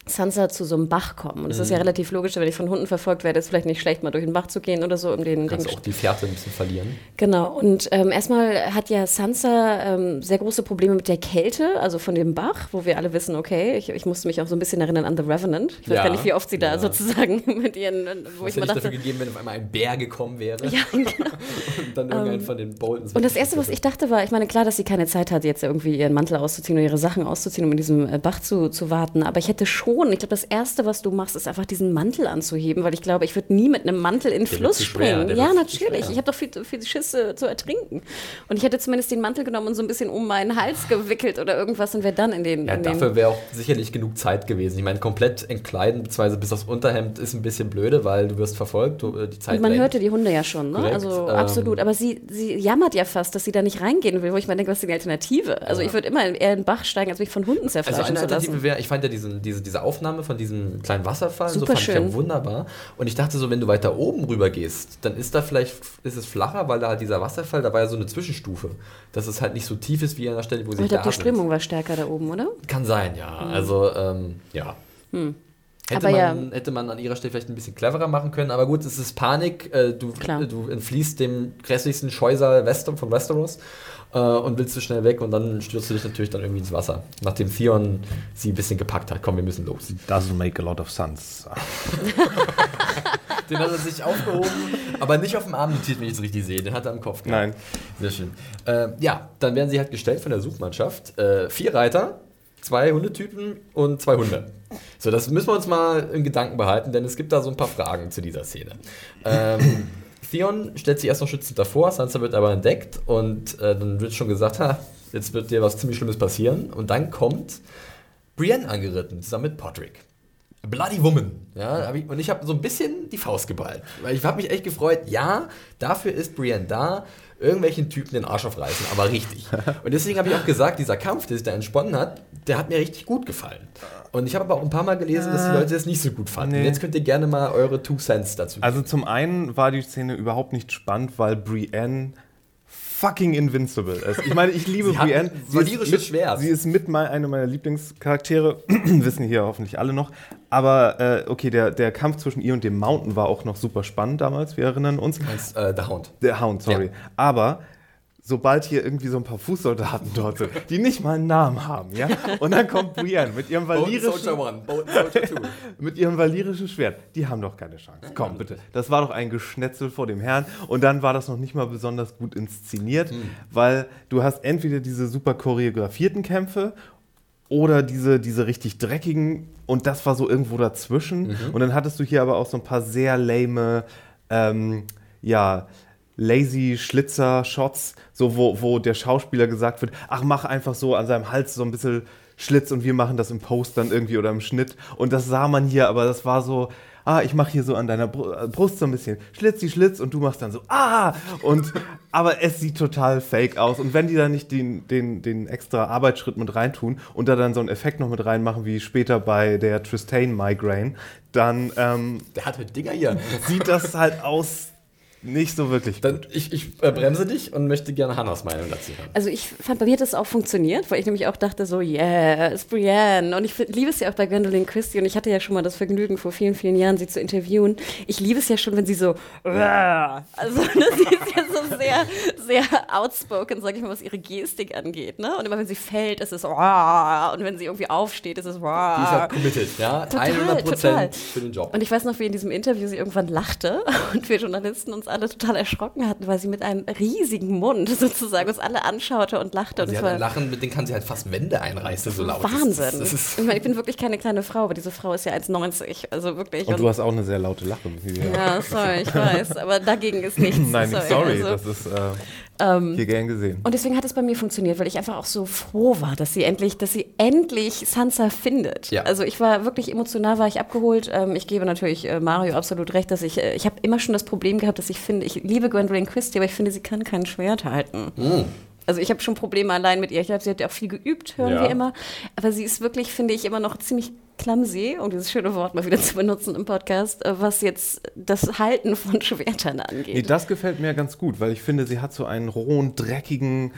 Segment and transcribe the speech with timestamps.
[0.09, 1.45] Sansa zu so einem Bach kommen.
[1.45, 1.63] Und es Mhm.
[1.65, 4.11] ist ja relativ logisch, wenn ich von Hunden verfolgt werde, ist vielleicht nicht schlecht, mal
[4.11, 6.33] durch den Bach zu gehen oder so, um den, den Kannst auch die Fährte ein
[6.33, 6.97] bisschen verlieren.
[7.17, 11.99] Genau, und ähm, erstmal hat ja Sansa ähm, sehr große Probleme mit der Kälte, also
[11.99, 14.59] von dem Bach, wo wir alle wissen, okay, ich, ich musste mich auch so ein
[14.59, 15.73] bisschen erinnern an The Revenant.
[15.83, 16.79] Ich weiß Ja, gar nicht, wie oft sie da ja.
[16.79, 18.07] sozusagen mit ihren,
[18.39, 18.91] wo Was ich hätte mal ich dafür dachte.
[18.91, 21.07] gegeben, wenn auf einmal ein Bär gekommen wäre Ja, genau.
[21.09, 23.13] und dann irgendein von den Boltons.
[23.15, 25.45] Und das Erste, was ich dachte, war, ich meine, klar, dass sie keine Zeit hat,
[25.45, 28.69] jetzt irgendwie ihren Mantel auszuziehen oder ihre Sachen auszuziehen, um in diesem äh, Bach zu,
[28.69, 29.23] zu warten.
[29.23, 32.27] Aber ich hätte schon, ich glaube, das Erste, was du machst, ist einfach diesen Mantel
[32.27, 35.37] anzuheben, weil ich glaube, ich würde nie mit einem Mantel in den Fluss springen.
[35.37, 36.09] Ja, natürlich.
[36.11, 38.03] Ich habe doch viel, viel Schiss äh, zu ertrinken.
[38.49, 41.39] Und ich hätte zumindest den Mantel genommen und so ein bisschen um meinen Hals gewickelt
[41.39, 42.67] oder irgendwas und wäre dann in den.
[42.67, 44.79] Ja, in dafür wäre auch sicherlich genug Zeit gewesen.
[44.79, 48.57] Ich meine, komplett entkleiden, beziehungsweise bis aufs Unterhemd ist ein bisschen blöde, weil du wirst
[48.57, 49.83] verfolgt, du, äh, die Zeit und man rennt.
[49.83, 50.79] hörte die Hunde ja schon, ne?
[50.79, 51.81] Korrekt, also ähm, absolut.
[51.81, 54.57] Aber sie, sie jammert ja fast, dass sie da nicht reingehen will, wo ich mir
[54.57, 55.63] denke, was ist die Alternative?
[55.63, 58.17] Also ich würde immer eher in den Bach steigen, als mich von Hunden Also zerfleischen
[58.17, 58.35] eine zu lassen.
[58.35, 61.73] Alternative wäre, ich fand ja diesen, diese, diese Aufnahme von diesem kleinen Wasserfall, so Super
[61.73, 62.09] fand ich schön.
[62.09, 62.67] ja wunderbar.
[62.99, 66.17] Und ich dachte so, wenn du weiter oben rüber gehst, dann ist da vielleicht, ist
[66.17, 68.71] es flacher, weil da halt dieser Wasserfall, da war ja so eine Zwischenstufe,
[69.13, 70.91] dass es halt nicht so tief ist wie an der Stelle, wo sie Aber ich
[70.91, 71.23] da glaube, die sind.
[71.23, 72.49] Strömung war stärker da oben, oder?
[72.67, 73.37] Kann sein, ja.
[73.39, 74.77] Also, ähm, ja.
[75.91, 76.35] Hätte, Aber ja.
[76.35, 78.99] man, hätte man an ihrer Stelle vielleicht ein bisschen cleverer machen können, aber gut, es
[78.99, 79.73] ist Panik.
[79.75, 80.45] Äh, du, Klar.
[80.45, 83.59] du entfliehst dem grässlichsten Scheusal Wester von Westeros
[84.13, 86.73] äh, und willst so schnell weg und dann stürzt du dich natürlich dann irgendwie ins
[86.73, 87.05] Wasser.
[87.23, 88.01] Nachdem Theon
[88.35, 89.23] sie ein bisschen gepackt hat.
[89.23, 89.95] Komm, wir müssen los.
[90.07, 91.49] Doesn't make a lot of sense.
[93.49, 94.51] Den hat er sich aufgehoben,
[95.01, 96.63] aber nicht auf dem Arm notiert, wenn ich es richtig sehe.
[96.63, 97.23] Den hat er am Kopf.
[97.23, 97.31] gehabt.
[97.31, 97.55] Nein.
[97.99, 98.31] Sehr schön.
[98.67, 101.19] Äh, ja, dann werden sie halt gestellt von der Suchmannschaft.
[101.19, 102.21] Äh, vier Reiter,
[102.61, 104.51] zwei Hundetypen und zwei Hunde.
[104.99, 107.57] So, das müssen wir uns mal in Gedanken behalten, denn es gibt da so ein
[107.57, 108.73] paar Fragen zu dieser Szene.
[109.25, 109.89] Ähm,
[110.31, 114.13] Theon stellt sich erst noch schützend davor, Sansa wird aber entdeckt und äh, dann wird
[114.13, 114.79] schon gesagt, ha,
[115.13, 116.71] jetzt wird dir was ziemlich Schlimmes passieren.
[116.71, 117.61] Und dann kommt
[118.37, 120.05] Brienne angeritten, zusammen mit Podrick.
[120.63, 121.33] Bloody Woman.
[121.55, 123.83] Ja, hab ich, und ich habe so ein bisschen die Faust geballt.
[124.03, 127.07] Weil ich habe mich echt gefreut, ja, dafür ist Brienne da,
[127.39, 129.47] irgendwelchen Typen den Arsch aufreißen, aber richtig.
[129.85, 132.69] Und deswegen habe ich auch gesagt, dieser Kampf, der sich da entsponnen hat, der hat
[132.69, 133.69] mir richtig gut gefallen.
[134.13, 136.11] Und ich habe aber auch ein paar Mal gelesen, dass die Leute das nicht so
[136.11, 136.57] gut fanden.
[136.57, 136.65] Nee.
[136.65, 140.15] Jetzt könnt ihr gerne mal eure Two Cents dazu Also zum einen war die Szene
[140.15, 142.13] überhaupt nicht spannend, weil Brienne
[142.99, 144.21] fucking invincible ist.
[144.27, 145.31] Ich meine, ich liebe Sie Brienne.
[145.31, 146.41] ein ist mit, Schwert.
[146.41, 150.11] Sie ist mit mein, einer meiner Lieblingscharaktere, wissen hier hoffentlich alle noch.
[150.51, 153.85] Aber äh, okay, der, der Kampf zwischen ihr und dem Mountain war auch noch super
[153.85, 155.21] spannend damals, wir erinnern uns.
[155.21, 155.57] meinst.
[155.57, 156.13] Äh, The Hound.
[156.23, 156.87] Der Hound, sorry.
[156.87, 156.93] Ja.
[157.17, 157.61] Aber
[158.29, 161.97] sobald hier irgendwie so ein paar Fußsoldaten dort sind, die nicht mal einen Namen haben,
[161.97, 162.09] ja,
[162.41, 164.63] und dann kommt Brienne mit ihrem valyrischen Soldier One,
[165.79, 167.01] mit ihrem valyrischen Schwert.
[167.15, 168.13] Die haben doch keine Chance.
[168.15, 168.59] Komm, bitte.
[168.75, 170.45] Das war doch ein Geschnetzel vor dem Herrn.
[170.67, 173.15] Und dann war das noch nicht mal besonders gut inszeniert,
[173.51, 176.75] weil du hast entweder diese super choreografierten Kämpfe
[177.49, 181.35] oder diese, diese richtig dreckigen und das war so irgendwo dazwischen.
[181.53, 183.85] Und dann hattest du hier aber auch so ein paar sehr lame,
[184.29, 184.85] ähm,
[185.23, 185.67] ja,
[186.19, 191.33] lazy Schlitzer-Shots, so wo, wo der Schauspieler gesagt wird, ach, mach einfach so an seinem
[191.33, 192.03] Hals so ein bisschen
[192.37, 194.77] Schlitz und wir machen das im Post dann irgendwie oder im Schnitt.
[194.97, 196.69] Und das sah man hier, aber das war so,
[197.05, 200.13] ah, ich mache hier so an deiner äh, Brust so ein bisschen Schlitzi Schlitz und
[200.13, 201.15] du machst dann so, ah!
[201.43, 201.73] Und
[202.13, 203.79] aber es sieht total fake aus.
[203.79, 207.55] Und wenn die da nicht den, den, den extra Arbeitsschritt mit reintun und da dann
[207.55, 210.95] so einen Effekt noch mit reinmachen, wie später bei der Tristane Migraine,
[211.33, 213.17] dann ähm, Der hat halt Dinger hier.
[213.47, 214.69] sieht das halt aus
[215.23, 218.93] nicht so wirklich Dann, ich ich äh, bremse dich und möchte gerne Hannas Meinung dazu
[218.97, 219.11] hören.
[219.15, 221.81] Also ich fand, bei mir hat das auch funktioniert, weil ich nämlich auch dachte so,
[221.81, 223.37] yeah, ist Brienne.
[223.37, 225.63] Und ich liebe es ja auch bei Gwendolyn Christie und ich hatte ja schon mal
[225.63, 227.77] das Vergnügen, vor vielen, vielen Jahren sie zu interviewen.
[228.07, 231.77] Ich liebe es ja schon, wenn sie so, "Rah." also ne, sie ist ja so
[231.77, 232.07] sehr,
[232.47, 235.19] sehr outspoken, sag ich mal, was ihre Gestik angeht.
[235.19, 235.37] Ne?
[235.37, 238.55] Und immer wenn sie fällt, ist es "Rah." und wenn sie irgendwie aufsteht, ist es
[238.55, 240.07] Die ist "Rah." halt committed, ja?
[240.07, 241.11] Total, 100 total.
[241.13, 241.75] für den Job.
[241.75, 243.83] Und ich weiß noch, wie in diesem Interview sie irgendwann lachte
[244.15, 248.49] und wir Journalisten uns alle total erschrocken hatten, weil sie mit einem riesigen Mund sozusagen
[248.49, 249.83] uns alle anschaute und lachte.
[249.83, 252.13] Und sie es hat war ein Lachen, mit dem kann sie halt fast Wände einreißen,
[252.13, 252.43] so laut.
[252.43, 252.85] Wahnsinn.
[252.85, 255.25] Das, das ist, ich meine, ich bin wirklich keine kleine Frau, aber diese Frau ist
[255.25, 256.07] ja 1,90.
[256.11, 256.67] Also wirklich.
[256.67, 257.91] Und du hast auch eine sehr laute Lache.
[258.33, 259.57] ja, sorry, ich weiß.
[259.57, 260.59] Aber dagegen ist nichts.
[260.71, 261.43] Nein, nicht sorry.
[261.43, 261.87] also, das ist.
[261.87, 262.01] Äh,
[262.61, 263.59] Ähm, Hier gern gesehen.
[263.63, 266.35] und deswegen hat es bei mir funktioniert, weil ich einfach auch so froh war, dass
[266.35, 268.91] sie endlich, dass sie endlich Sansa findet.
[268.91, 269.03] Ja.
[269.03, 271.11] Also ich war wirklich emotional, war ich abgeholt.
[271.13, 274.13] Ähm, ich gebe natürlich äh, Mario absolut recht, dass ich, äh, ich habe immer schon
[274.13, 277.05] das Problem gehabt, dass ich finde, ich liebe Gwendolyn Christie, aber ich finde, sie kann
[277.05, 278.13] kein Schwert halten.
[278.89, 280.21] Also ich habe schon Probleme allein mit ihr.
[280.23, 281.63] Ich glaube, sie hat ja auch viel geübt, hören Ja.
[281.63, 281.93] wir immer.
[282.37, 285.85] Aber sie ist wirklich, finde ich, immer noch ziemlich clumsy, um dieses schöne Wort mal
[285.85, 290.15] wieder zu benutzen im Podcast, äh, was jetzt das Halten von Schwertern angeht.
[290.15, 293.73] Nee, das gefällt mir ganz gut, weil ich finde, sie hat so einen rohen, dreckigen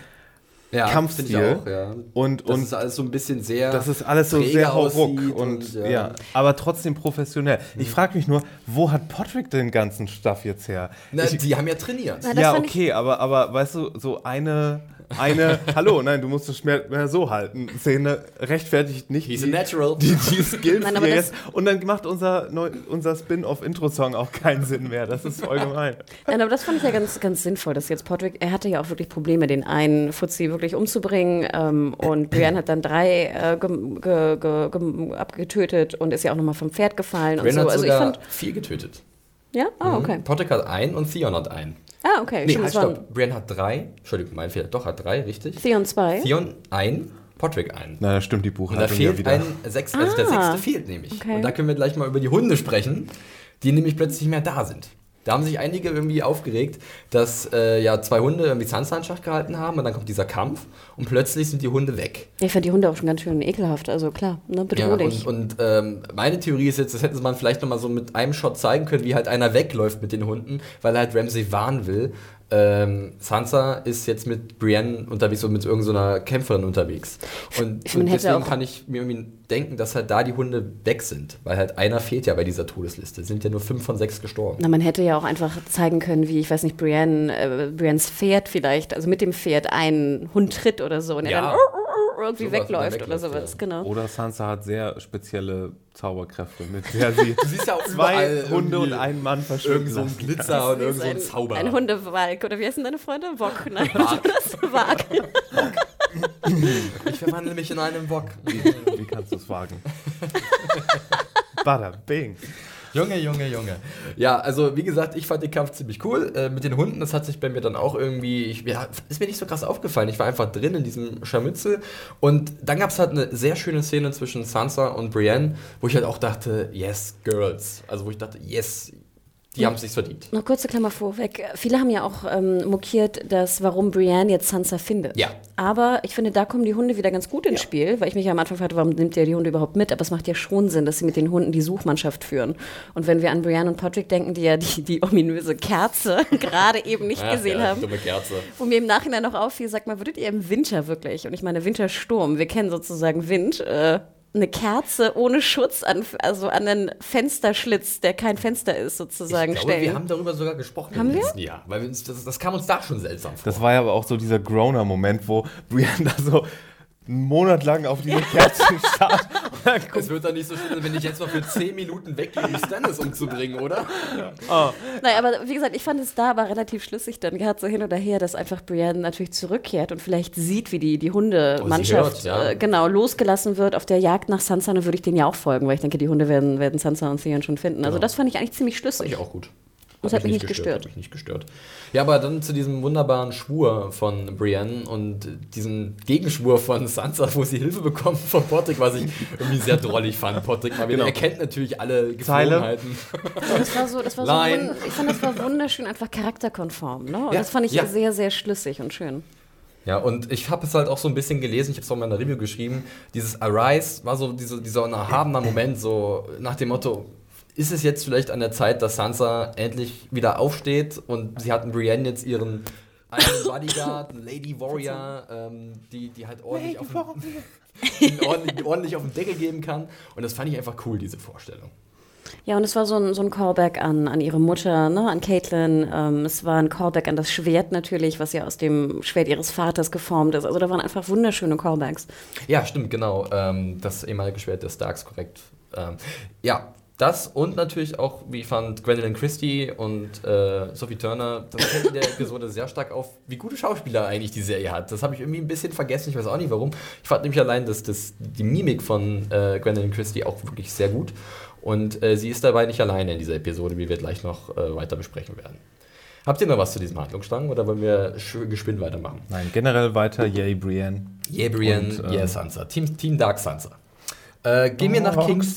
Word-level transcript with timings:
Ja, 0.70 0.86
Kampfstil. 0.88 1.58
auch, 1.60 1.66
ja. 1.66 1.94
Und, 2.12 2.42
Das 2.48 2.50
und 2.56 2.62
ist 2.62 2.74
alles 2.74 2.94
so 2.94 3.02
ein 3.02 3.10
bisschen 3.10 3.42
sehr. 3.42 3.72
das 3.72 3.88
ist 3.88 4.02
alles 4.02 4.30
so 4.30 4.40
sehr 4.40 4.72
hauruck 4.72 5.18
und, 5.18 5.32
und, 5.32 5.74
ja. 5.74 5.86
ja. 5.90 6.12
aber 6.34 6.54
trotzdem 6.54 6.94
professionell. 6.94 7.58
Ich 7.76 7.90
frage 7.90 8.16
mich 8.16 8.28
nur, 8.28 8.42
wo 8.66 8.92
hat 8.92 9.08
Patrick 9.08 9.50
den 9.50 9.72
ganzen 9.72 10.06
Stuff 10.06 10.44
jetzt 10.44 10.68
her? 10.68 10.90
Na, 11.10 11.24
ich, 11.24 11.38
die 11.38 11.56
haben 11.56 11.66
ja 11.66 11.74
trainiert. 11.74 12.18
Na, 12.22 12.40
ja, 12.40 12.54
okay, 12.54 12.92
aber, 12.92 13.18
aber 13.18 13.52
weißt 13.52 13.74
du, 13.74 13.98
so 13.98 14.22
eine, 14.22 14.82
eine, 15.18 15.58
hallo, 15.74 16.02
nein, 16.02 16.20
du 16.20 16.28
musst 16.28 16.48
das 16.48 16.58
Schwert 16.58 16.90
mehr 16.90 17.08
so 17.08 17.30
halten. 17.30 17.68
Szene 17.80 18.24
rechtfertigt 18.38 19.10
nicht 19.10 19.26
He's 19.26 19.42
a 19.42 19.46
die, 19.46 19.52
natural. 19.52 19.96
die, 19.98 20.14
die 20.30 20.42
Skills, 20.42 20.82
Nein, 20.84 20.92
die 20.94 20.96
aber 20.98 21.08
das- 21.08 21.32
und 21.52 21.64
dann 21.64 21.80
macht 21.84 22.06
unser, 22.06 22.48
neu, 22.50 22.70
unser 22.88 23.16
Spin-off-Intro-Song 23.16 24.14
auch 24.14 24.32
keinen 24.32 24.64
Sinn 24.64 24.88
mehr. 24.88 25.06
Das 25.06 25.24
ist 25.24 25.44
voll 25.44 25.58
gemein. 25.58 25.96
Nein, 26.26 26.40
aber 26.40 26.50
das 26.50 26.64
fand 26.64 26.78
ich 26.78 26.82
ja 26.84 26.90
ganz, 26.90 27.18
ganz 27.20 27.42
sinnvoll, 27.42 27.74
dass 27.74 27.88
jetzt 27.88 28.04
Podrick, 28.04 28.36
er 28.40 28.52
hatte 28.52 28.68
ja 28.68 28.80
auch 28.80 28.88
wirklich 28.88 29.08
Probleme, 29.08 29.46
den 29.46 29.64
einen 29.64 30.12
Fuzzi 30.12 30.50
wirklich 30.50 30.74
umzubringen 30.74 31.48
ähm, 31.52 31.94
und 31.94 32.30
Brienne 32.30 32.58
hat 32.58 32.68
dann 32.68 32.82
drei 32.82 33.26
äh, 33.26 33.56
ge, 33.58 34.36
ge, 34.38 35.12
abgetötet 35.16 35.94
und 35.94 36.12
ist 36.12 36.22
ja 36.24 36.32
auch 36.32 36.36
nochmal 36.36 36.54
vom 36.54 36.70
Pferd 36.70 36.96
gefallen 36.96 37.38
und 37.38 37.44
Brienne 37.44 37.62
so. 37.62 37.66
hat 37.66 37.72
Also 37.72 37.84
ich 37.84 37.90
sogar 37.92 38.12
fand, 38.14 38.20
vier 38.28 38.52
getötet. 38.52 39.02
ja, 39.54 39.66
ah, 39.78 39.96
okay. 39.96 40.20
Potter 40.24 40.48
hat 40.48 40.66
einen 40.66 40.94
und 40.94 41.10
Theon 41.12 41.34
hat 41.34 41.50
einen. 41.50 41.76
Ah, 42.02 42.20
okay. 42.22 42.44
Nee, 42.46 42.56
halt, 42.58 42.70
stopp. 42.70 43.12
Brienne 43.12 43.34
hat 43.34 43.44
drei. 43.50 43.88
Entschuldigung, 43.98 44.34
mein 44.34 44.50
Fehler. 44.50 44.68
Doch, 44.68 44.86
hat 44.86 45.04
drei, 45.04 45.20
richtig. 45.22 45.56
Theon 45.56 45.84
zwei. 45.84 46.20
Theon 46.20 46.54
ein, 46.70 47.10
Potrick 47.38 47.74
ein. 47.74 47.96
Na, 48.00 48.14
da 48.14 48.20
stimmt 48.20 48.44
die 48.44 48.50
Und 48.50 48.54
da 48.56 48.58
Buchhaltung 48.64 48.96
fehlt 48.96 49.12
ja 49.12 49.18
wieder. 49.18 49.30
ein 49.32 49.42
sechs, 49.68 49.94
also 49.94 50.16
der 50.16 50.26
Ah, 50.28 50.52
sechste 50.52 50.70
fehlt 50.70 50.88
nämlich. 50.88 51.12
okay. 51.12 51.36
Und 51.36 51.42
da 51.42 51.50
können 51.52 51.68
wir 51.68 51.74
gleich 51.74 51.96
mal 51.96 52.06
über 52.08 52.20
die 52.20 52.28
Hunde 52.28 52.56
sprechen, 52.56 53.08
die 53.62 53.72
nämlich 53.72 53.96
plötzlich 53.96 54.22
nicht 54.22 54.30
mehr 54.30 54.40
da 54.40 54.64
sind. 54.64 54.88
Da 55.30 55.34
haben 55.34 55.44
sich 55.44 55.60
einige 55.60 55.90
irgendwie 55.90 56.24
aufgeregt, 56.24 56.82
dass 57.10 57.48
äh, 57.52 57.80
ja 57.80 58.02
zwei 58.02 58.18
Hunde 58.18 58.46
irgendwie 58.46 58.66
Sansa 58.66 58.96
in 58.96 59.04
Schach 59.04 59.22
gehalten 59.22 59.58
haben 59.58 59.78
und 59.78 59.84
dann 59.84 59.92
kommt 59.94 60.08
dieser 60.08 60.24
Kampf 60.24 60.66
und 60.96 61.08
plötzlich 61.08 61.48
sind 61.48 61.62
die 61.62 61.68
Hunde 61.68 61.96
weg. 61.96 62.26
Ich 62.40 62.50
fand 62.50 62.64
die 62.64 62.72
Hunde 62.72 62.90
auch 62.90 62.96
schon 62.96 63.06
ganz 63.06 63.20
schön 63.20 63.40
ekelhaft, 63.40 63.88
also 63.88 64.10
klar, 64.10 64.40
ne, 64.48 64.66
Ja, 64.76 64.88
bedrohlich. 64.88 65.24
und 65.28 65.40
und 65.52 65.56
ähm, 65.60 66.02
meine 66.16 66.40
Theorie 66.40 66.66
ist 66.66 66.78
jetzt, 66.78 66.94
das 66.94 67.04
hätten 67.04 67.14
sie 67.14 67.22
man 67.22 67.36
vielleicht 67.36 67.62
nochmal 67.62 67.78
so 67.78 67.88
mit 67.88 68.16
einem 68.16 68.32
Shot 68.32 68.58
zeigen 68.58 68.86
können, 68.86 69.04
wie 69.04 69.14
halt 69.14 69.28
einer 69.28 69.54
wegläuft 69.54 70.02
mit 70.02 70.10
den 70.10 70.26
Hunden, 70.26 70.60
weil 70.82 70.96
er 70.96 71.02
halt 71.02 71.14
Ramsay 71.14 71.52
warnen 71.52 71.86
will. 71.86 72.12
Ähm, 72.50 73.12
Sansa 73.20 73.74
ist 73.74 74.06
jetzt 74.06 74.26
mit 74.26 74.58
Brienne 74.58 75.06
unterwegs 75.08 75.44
und 75.44 75.52
mit 75.52 75.64
irgendeiner 75.64 76.18
Kämpferin 76.18 76.64
unterwegs. 76.64 77.18
Und, 77.60 77.82
Ich- 77.86 77.96
und 77.96 78.06
deswegen 78.06 78.42
kann 78.42 78.60
ich 78.60 78.88
mir 78.88 79.02
irgendwie 79.02 79.26
denken, 79.50 79.76
dass 79.76 79.94
halt 79.94 80.10
da 80.10 80.22
die 80.22 80.32
Hunde 80.32 80.64
weg 80.84 81.02
sind, 81.02 81.38
weil 81.44 81.56
halt 81.56 81.78
einer 81.78 82.00
fehlt 82.00 82.26
ja 82.26 82.34
bei 82.34 82.44
dieser 82.44 82.66
Todesliste. 82.66 83.22
Es 83.22 83.28
sind 83.28 83.42
ja 83.44 83.50
nur 83.50 83.60
fünf 83.60 83.84
von 83.84 83.96
sechs 83.96 84.20
gestorben. 84.20 84.58
Na, 84.60 84.68
man 84.68 84.80
hätte 84.80 85.02
ja 85.02 85.16
auch 85.16 85.24
einfach 85.24 85.52
zeigen 85.68 85.98
können, 85.98 86.28
wie, 86.28 86.38
ich 86.40 86.50
weiß 86.50 86.62
nicht, 86.62 86.76
Brienne, 86.76 87.36
äh, 87.36 87.70
Briennes 87.70 88.08
Pferd 88.10 88.48
vielleicht, 88.48 88.94
also 88.94 89.08
mit 89.08 89.20
dem 89.20 89.32
Pferd 89.32 89.72
einen 89.72 90.30
Hund 90.34 90.54
tritt 90.54 90.80
oder 90.80 91.00
so 91.00 91.16
und 91.18 91.26
er 91.26 91.30
Ja. 91.32 91.40
dann 91.52 91.58
irgendwie 92.20 92.46
wenn 92.46 92.52
er 92.54 92.60
wegläuft 92.64 92.96
oder 92.96 93.00
wegläuft, 93.02 93.20
sowas, 93.22 93.50
ja. 93.52 93.56
genau. 93.58 93.82
Oder 93.84 94.06
Sansa 94.06 94.46
hat 94.46 94.64
sehr 94.64 95.00
spezielle 95.00 95.72
Zauberkräfte, 95.94 96.64
mit 96.70 96.84
der 96.92 97.12
sie 97.12 97.34
Du 97.42 97.48
siehst 97.48 97.66
ja 97.66 97.74
auch 97.74 97.84
zwei 97.84 97.94
überall 98.40 98.50
Hunde 98.50 98.78
und 98.78 98.92
einen 98.92 99.22
Mann 99.22 99.40
verschwinden 99.42 99.86
Irgend 99.88 99.94
so 99.94 100.00
ein. 100.02 100.16
Glitzer 100.18 100.72
und 100.72 100.80
irgend 100.80 101.00
so 101.00 101.08
ein 101.08 101.18
Zauber. 101.18 101.56
ein 101.56 101.72
Hundewalk, 101.72 102.44
oder 102.44 102.58
wie 102.58 102.66
heißen 102.66 102.84
deine 102.84 102.98
Freunde? 102.98 103.26
Wok, 103.38 103.70
nein, 103.70 103.88
das 103.94 104.56
Wag. 104.72 105.06
Ich 107.06 107.18
verwandle 107.18 107.54
mich 107.54 107.70
in 107.70 107.78
einen 107.78 108.06
Bock. 108.06 108.26
Wie 108.44 109.04
kannst 109.04 109.32
du 109.32 109.36
es 109.36 109.48
wagen? 109.48 109.80
Bada, 111.64 111.92
bing. 112.06 112.36
Junge, 112.92 113.18
Junge, 113.18 113.46
Junge. 113.46 113.76
Ja, 114.16 114.38
also 114.38 114.76
wie 114.76 114.82
gesagt, 114.82 115.14
ich 115.14 115.26
fand 115.26 115.42
den 115.42 115.50
Kampf 115.50 115.72
ziemlich 115.72 116.04
cool. 116.04 116.32
Äh, 116.34 116.50
mit 116.50 116.64
den 116.64 116.76
Hunden, 116.76 116.98
das 116.98 117.14
hat 117.14 117.24
sich 117.24 117.38
bei 117.38 117.48
mir 117.48 117.60
dann 117.60 117.76
auch 117.76 117.94
irgendwie, 117.94 118.46
ich, 118.46 118.62
ja, 118.62 118.88
ist 119.08 119.20
mir 119.20 119.26
nicht 119.26 119.38
so 119.38 119.46
krass 119.46 119.62
aufgefallen. 119.62 120.08
Ich 120.08 120.18
war 120.18 120.26
einfach 120.26 120.50
drin 120.50 120.74
in 120.74 120.82
diesem 120.82 121.24
Scharmützel. 121.24 121.80
Und 122.18 122.52
dann 122.62 122.78
gab 122.78 122.90
es 122.90 122.98
halt 122.98 123.10
eine 123.10 123.34
sehr 123.34 123.54
schöne 123.54 123.82
Szene 123.82 124.10
zwischen 124.10 124.44
Sansa 124.44 124.88
und 124.88 125.10
Brienne, 125.10 125.56
wo 125.80 125.86
ich 125.86 125.94
halt 125.94 126.04
auch 126.04 126.18
dachte, 126.18 126.70
yes, 126.72 127.14
Girls. 127.22 127.84
Also 127.86 128.06
wo 128.06 128.10
ich 128.10 128.18
dachte, 128.18 128.38
yes, 128.42 128.92
die 129.56 129.66
haben 129.66 129.74
es 129.74 129.80
sich 129.80 129.90
verdient. 129.90 130.32
Noch 130.32 130.44
kurze 130.44 130.68
Klammer 130.68 130.92
vorweg. 130.92 131.44
Viele 131.56 131.80
haben 131.80 131.90
ja 131.90 132.04
auch 132.04 132.24
ähm, 132.30 132.68
mokiert, 132.68 133.32
dass 133.32 133.60
warum 133.64 133.90
Brienne 133.90 134.30
jetzt 134.30 134.48
Sansa 134.48 134.78
findet. 134.78 135.16
Ja. 135.16 135.30
Aber 135.56 135.98
ich 136.04 136.14
finde, 136.14 136.30
da 136.30 136.44
kommen 136.44 136.64
die 136.64 136.74
Hunde 136.74 136.96
wieder 136.96 137.10
ganz 137.10 137.28
gut 137.28 137.46
ins 137.46 137.60
Spiel, 137.60 138.00
weil 138.00 138.06
ich 138.06 138.14
mich 138.14 138.26
ja 138.26 138.30
am 138.30 138.38
Anfang 138.38 138.58
fragte, 138.58 138.76
warum 138.76 138.90
nimmt 138.90 139.16
ihr 139.16 139.26
die 139.26 139.34
Hunde 139.34 139.50
überhaupt 139.50 139.74
mit? 139.74 139.90
Aber 139.90 140.02
es 140.02 140.12
macht 140.12 140.28
ja 140.28 140.36
schon 140.36 140.68
Sinn, 140.68 140.84
dass 140.84 140.98
sie 140.98 141.04
mit 141.04 141.16
den 141.16 141.32
Hunden 141.32 141.50
die 141.50 141.62
Suchmannschaft 141.62 142.22
führen. 142.22 142.54
Und 142.94 143.08
wenn 143.08 143.22
wir 143.22 143.32
an 143.32 143.42
Brienne 143.42 143.68
und 143.68 143.76
Patrick 143.76 144.08
denken, 144.08 144.34
die 144.34 144.42
ja 144.42 144.56
die, 144.56 144.82
die 144.82 145.02
ominöse 145.02 145.56
Kerze 145.56 146.24
gerade 146.30 146.84
eben 146.86 147.08
nicht 147.08 147.22
Ach, 147.24 147.32
gesehen 147.32 147.58
ja, 147.58 147.66
haben, 147.70 147.80
Dumme 147.80 147.98
Kerze. 147.98 148.34
wo 148.56 148.66
mir 148.66 148.78
im 148.78 148.86
Nachhinein 148.86 149.24
noch 149.24 149.34
auffiel, 149.34 149.68
sag 149.68 149.88
mal, 149.88 149.98
würdet 149.98 150.16
ihr 150.16 150.28
im 150.28 150.48
Winter 150.48 150.86
wirklich, 150.86 151.26
und 151.26 151.32
ich 151.32 151.42
meine 151.42 151.64
Wintersturm, 151.64 152.38
wir 152.38 152.46
kennen 152.46 152.70
sozusagen 152.70 153.28
Wind, 153.28 153.58
äh, 153.58 153.98
eine 154.32 154.46
Kerze 154.46 155.16
ohne 155.16 155.42
Schutz 155.42 155.82
an, 155.82 156.04
also 156.20 156.48
an 156.48 156.68
einen 156.68 156.90
Fensterschlitz, 157.00 158.00
der 158.00 158.14
kein 158.14 158.36
Fenster 158.36 158.76
ist, 158.76 158.96
sozusagen 158.96 159.52
Ich 159.54 159.58
glaube, 159.58 159.72
stellen? 159.72 159.84
wir 159.90 159.94
haben 159.94 160.06
darüber 160.06 160.34
sogar 160.34 160.54
gesprochen 160.54 160.96
Haben 160.96 161.08
im 161.10 161.14
wir? 161.16 161.22
letzten 161.22 161.38
Jahr. 161.40 161.64
Weil 161.66 161.80
wir 161.82 161.88
uns, 161.88 162.04
das, 162.04 162.24
das 162.24 162.38
kam 162.38 162.54
uns 162.54 162.66
da 162.66 162.80
schon 162.82 163.00
seltsam 163.00 163.32
vor. 163.34 163.42
Das 163.44 163.60
war 163.60 163.72
ja 163.72 163.80
aber 163.80 163.92
auch 163.92 164.04
so 164.04 164.16
dieser 164.16 164.38
Groner-Moment, 164.38 165.26
wo 165.26 165.46
Brienne 165.68 165.90
da 166.04 166.22
so 166.22 166.46
einen 167.10 167.24
Monat 167.24 167.64
lang 167.64 167.86
auf 167.86 168.02
diese 168.02 168.20
Kerzen 168.20 168.78
starrt. 168.94 169.28
Dann 169.64 169.80
es 169.96 170.08
wird 170.08 170.24
doch 170.24 170.32
nicht 170.32 170.48
so 170.48 170.54
schlimm, 170.56 170.82
wenn 170.82 170.94
ich 170.94 171.02
jetzt 171.02 171.20
noch 171.20 171.28
für 171.28 171.42
10 171.42 171.74
Minuten 171.74 172.16
weggehe, 172.16 172.42
um 172.46 172.56
Stannis 172.56 172.98
umzubringen, 172.98 173.58
oder? 173.60 173.84
Nein, 175.02 175.14
aber 175.18 175.46
wie 175.48 175.54
gesagt, 175.54 175.74
ich 175.76 175.82
fand 175.82 176.00
es 176.00 176.14
da 176.14 176.30
aber 176.30 176.48
relativ 176.48 176.84
schlüssig 176.84 177.20
dann 177.20 177.36
gehabt, 177.38 177.60
so 177.60 177.66
hin 177.66 177.82
oder 177.82 177.96
her, 177.96 178.18
dass 178.18 178.34
einfach 178.34 178.62
Brienne 178.64 178.98
natürlich 179.00 179.32
zurückkehrt 179.32 179.92
und 179.92 180.00
vielleicht 180.00 180.34
sieht, 180.34 180.72
wie 180.72 180.78
die, 180.78 180.98
die 180.98 181.10
Hundemannschaft 181.10 182.12
Oh, 182.16 182.20
sie 182.20 182.28
hört, 182.30 182.44
ja. 182.44 182.50
äh, 182.50 182.56
genau 182.56 182.86
losgelassen 182.86 183.56
wird 183.56 183.74
auf 183.74 183.86
der 183.86 183.98
Jagd 183.98 184.28
nach 184.28 184.40
Sansa, 184.40 184.72
dann 184.72 184.84
würde 184.84 184.96
ich 184.96 185.02
denen 185.02 185.16
ja 185.16 185.26
auch 185.26 185.34
folgen, 185.34 185.66
weil 185.66 185.74
ich 185.74 185.80
denke, 185.80 185.98
die 185.98 186.08
Hunde 186.08 186.28
werden, 186.28 186.58
werden 186.60 186.78
Sansa 186.78 187.10
und 187.10 187.22
Theon 187.22 187.42
schon 187.42 187.58
finden. 187.58 187.84
Also 187.84 187.96
Genau. 187.96 188.02
das 188.02 188.14
fand 188.14 188.28
ich 188.28 188.36
eigentlich 188.38 188.52
ziemlich 188.52 188.76
Fand 188.76 188.94
schlüssig. 188.94 189.12
ich 189.12 189.16
auch 189.18 189.30
gut. 189.30 189.50
Das 190.02 190.12
Hat 190.14 190.20
hat 190.20 190.24
mich 190.24 190.32
nicht 190.34 190.46
gestört. 190.46 190.76
Hat 190.78 190.84
mich 190.86 190.96
nicht 190.96 191.10
gestört. 191.10 191.44
Ja, 191.92 192.00
aber 192.02 192.18
dann 192.18 192.40
zu 192.40 192.54
diesem 192.54 192.80
wunderbaren 192.82 193.32
Schwur 193.32 193.92
von 193.92 194.34
Brienne 194.36 194.88
und 194.88 195.28
diesen 195.54 195.96
Gegenschwur 196.06 196.58
von 196.58 196.86
Sansa, 196.86 197.28
wo 197.34 197.44
sie 197.44 197.58
Hilfe 197.58 197.82
bekommt 197.82 198.18
von 198.18 198.42
Potrick, 198.44 198.80
was 198.80 198.94
ich 198.94 199.10
irgendwie 199.38 199.58
sehr 199.58 199.76
drollig 199.76 200.16
fand. 200.16 200.42
Potrick 200.42 200.78
mal. 200.78 200.86
Genau. 200.86 201.04
Er 201.04 201.12
kennt 201.12 201.38
natürlich 201.38 201.80
alle. 201.82 202.14
Geflogenheiten. 202.14 202.96
Das 203.58 203.76
war 203.76 203.88
so, 203.88 204.00
das 204.00 204.16
war 204.16 204.24
so 204.26 204.32
Nein. 204.32 204.70
wund- 204.70 204.74
ich 204.86 204.92
fand, 204.92 205.10
das 205.10 205.22
war 205.22 205.38
wunderschön, 205.44 205.86
einfach 205.86 206.10
charakterkonform. 206.10 207.04
Ne? 207.04 207.18
Und 207.26 207.32
Ja, 207.34 207.40
das 207.40 207.50
fand 207.50 207.66
ich 207.66 207.72
ja. 207.72 207.84
sehr, 207.84 208.12
sehr 208.14 208.30
schlüssig 208.30 208.80
und 208.80 208.94
schön. 208.94 209.22
Ja, 209.84 209.96
und 209.98 210.30
ich 210.32 210.48
habe 210.50 210.66
es 210.66 210.74
halt 210.74 210.88
auch 210.88 210.98
so 210.98 211.08
ein 211.08 211.14
bisschen 211.14 211.40
gelesen, 211.40 211.70
ich 211.72 211.76
habe 211.78 211.84
es 211.84 211.90
auch 211.90 211.94
in 211.94 212.00
meiner 212.00 212.18
Review 212.18 212.36
geschrieben, 212.36 212.84
dieses 213.14 213.40
Arise 213.40 214.04
war 214.04 214.16
so 214.16 214.32
diese, 214.32 214.60
dieser 214.60 214.86
erhabener 214.88 215.40
Moment, 215.40 215.78
so 215.80 216.26
nach 216.38 216.54
dem 216.54 216.68
Motto, 216.68 217.06
ist 217.60 217.72
es 217.72 217.82
jetzt 217.82 218.06
vielleicht 218.06 218.30
an 218.30 218.40
der 218.40 218.52
Zeit, 218.52 218.80
dass 218.80 218.96
Sansa 218.96 219.52
endlich 219.56 220.08
wieder 220.10 220.38
aufsteht 220.38 221.00
und 221.06 221.42
sie 221.42 221.52
hat 221.52 221.62
in 221.62 221.72
Brienne 221.72 222.08
jetzt 222.08 222.24
ihren 222.24 222.64
eigenen 223.10 223.44
Bodyguard, 223.46 224.12
einen 224.12 224.24
Lady 224.24 224.58
Warrior, 224.58 225.24
ähm, 225.30 225.72
die, 225.92 226.08
die 226.08 226.26
halt 226.26 226.42
ordentlich 226.42 226.78
auf, 226.78 226.86
den, 226.88 228.20
ordentlich, 228.26 228.64
ordentlich 228.64 228.96
auf 228.96 229.02
den 229.02 229.12
Deckel 229.12 229.34
geben 229.34 229.60
kann. 229.60 229.90
Und 230.16 230.22
das 230.22 230.32
fand 230.32 230.50
ich 230.50 230.56
einfach 230.56 230.74
cool, 230.86 230.96
diese 230.96 231.18
Vorstellung. 231.18 231.70
Ja, 232.46 232.56
und 232.56 232.64
es 232.64 232.74
war 232.76 232.86
so 232.86 232.96
ein, 232.96 233.12
so 233.12 233.20
ein 233.20 233.28
Callback 233.28 233.78
an, 233.82 234.08
an 234.08 234.22
ihre 234.22 234.40
Mutter, 234.40 234.88
ne, 234.88 235.10
an 235.10 235.20
Caitlin. 235.20 235.86
Ähm, 235.92 236.24
es 236.24 236.44
war 236.44 236.56
ein 236.56 236.70
Callback 236.70 237.08
an 237.08 237.16
das 237.16 237.30
Schwert 237.30 237.72
natürlich, 237.72 238.20
was 238.20 238.32
ja 238.32 238.46
aus 238.46 238.56
dem 238.56 239.02
Schwert 239.02 239.28
ihres 239.28 239.50
Vaters 239.50 239.90
geformt 239.90 240.34
ist. 240.34 240.46
Also 240.46 240.58
da 240.58 240.70
waren 240.70 240.80
einfach 240.80 241.10
wunderschöne 241.10 241.58
Callbacks. 241.58 242.06
Ja, 242.48 242.64
stimmt, 242.64 242.88
genau. 242.88 243.26
Ähm, 243.30 243.82
das 243.82 244.02
ehemalige 244.04 244.38
Schwert 244.38 244.62
des 244.62 244.74
Starks, 244.74 245.04
korrekt. 245.04 245.40
Ähm, 245.76 245.98
ja, 246.42 246.72
das 247.00 247.26
und 247.26 247.56
natürlich 247.56 247.98
auch, 247.98 248.22
wie 248.30 248.40
ich 248.40 248.46
fand, 248.46 248.82
Gwendolyn 248.84 249.14
Christie 249.14 249.70
und 249.74 250.24
äh, 250.24 250.74
Sophie 250.74 250.96
Turner, 250.96 251.46
das 251.50 251.64
fällt 251.64 251.86
in 251.86 251.94
der 251.94 252.04
Episode 252.04 252.48
sehr 252.50 252.68
stark 252.68 252.92
auf, 252.92 253.08
wie 253.26 253.36
gute 253.36 253.56
Schauspieler 253.56 254.06
eigentlich 254.06 254.32
die 254.32 254.42
Serie 254.42 254.70
hat. 254.70 254.92
Das 254.92 255.02
habe 255.02 255.14
ich 255.14 255.20
irgendwie 255.20 255.40
ein 255.40 255.48
bisschen 255.48 255.72
vergessen, 255.72 256.10
ich 256.10 256.16
weiß 256.16 256.26
auch 256.26 256.36
nicht 256.36 256.50
warum. 256.50 256.70
Ich 257.02 257.08
fand 257.08 257.22
nämlich 257.22 257.40
allein 257.40 257.64
dass 257.64 257.82
das, 257.82 258.14
die 258.18 258.44
Mimik 258.44 258.82
von 258.82 259.30
äh, 259.30 259.58
Gwendolyn 259.60 259.90
Christie 259.90 260.24
auch 260.24 260.42
wirklich 260.44 260.72
sehr 260.72 260.88
gut. 260.88 261.12
Und 261.62 262.02
äh, 262.02 262.16
sie 262.16 262.30
ist 262.30 262.44
dabei 262.44 262.66
nicht 262.66 262.80
alleine 262.80 263.12
in 263.12 263.18
dieser 263.18 263.34
Episode, 263.34 263.76
wie 263.76 263.88
wir 263.88 263.96
gleich 263.96 264.22
noch 264.22 264.56
äh, 264.56 264.74
weiter 264.74 264.96
besprechen 264.96 265.36
werden. 265.36 265.58
Habt 266.26 266.40
ihr 266.40 266.46
noch 266.46 266.58
was 266.58 266.72
zu 266.72 266.78
diesem 266.78 266.98
Handlungsstrang 266.98 267.48
oder 267.48 267.66
wollen 267.66 267.80
wir 267.80 268.14
geschwind 268.48 268.80
weitermachen? 268.80 269.20
Nein, 269.30 269.50
generell 269.52 269.94
weiter, 269.94 270.26
yay, 270.26 270.54
Brienne. 270.54 271.06
Yay, 271.30 271.48
Brienne, 271.48 271.88
Und, 271.88 272.12
yeah, 272.12 272.22
ähm, 272.22 272.28
Sansa. 272.28 272.64
Team, 272.66 272.96
Team 272.96 273.16
Dark 273.16 273.38
Sansa. 273.38 273.79
Äh, 274.42 274.70
gehen 274.70 274.94
wir 274.94 275.02
nach 275.02 275.26
Kings. 275.26 275.56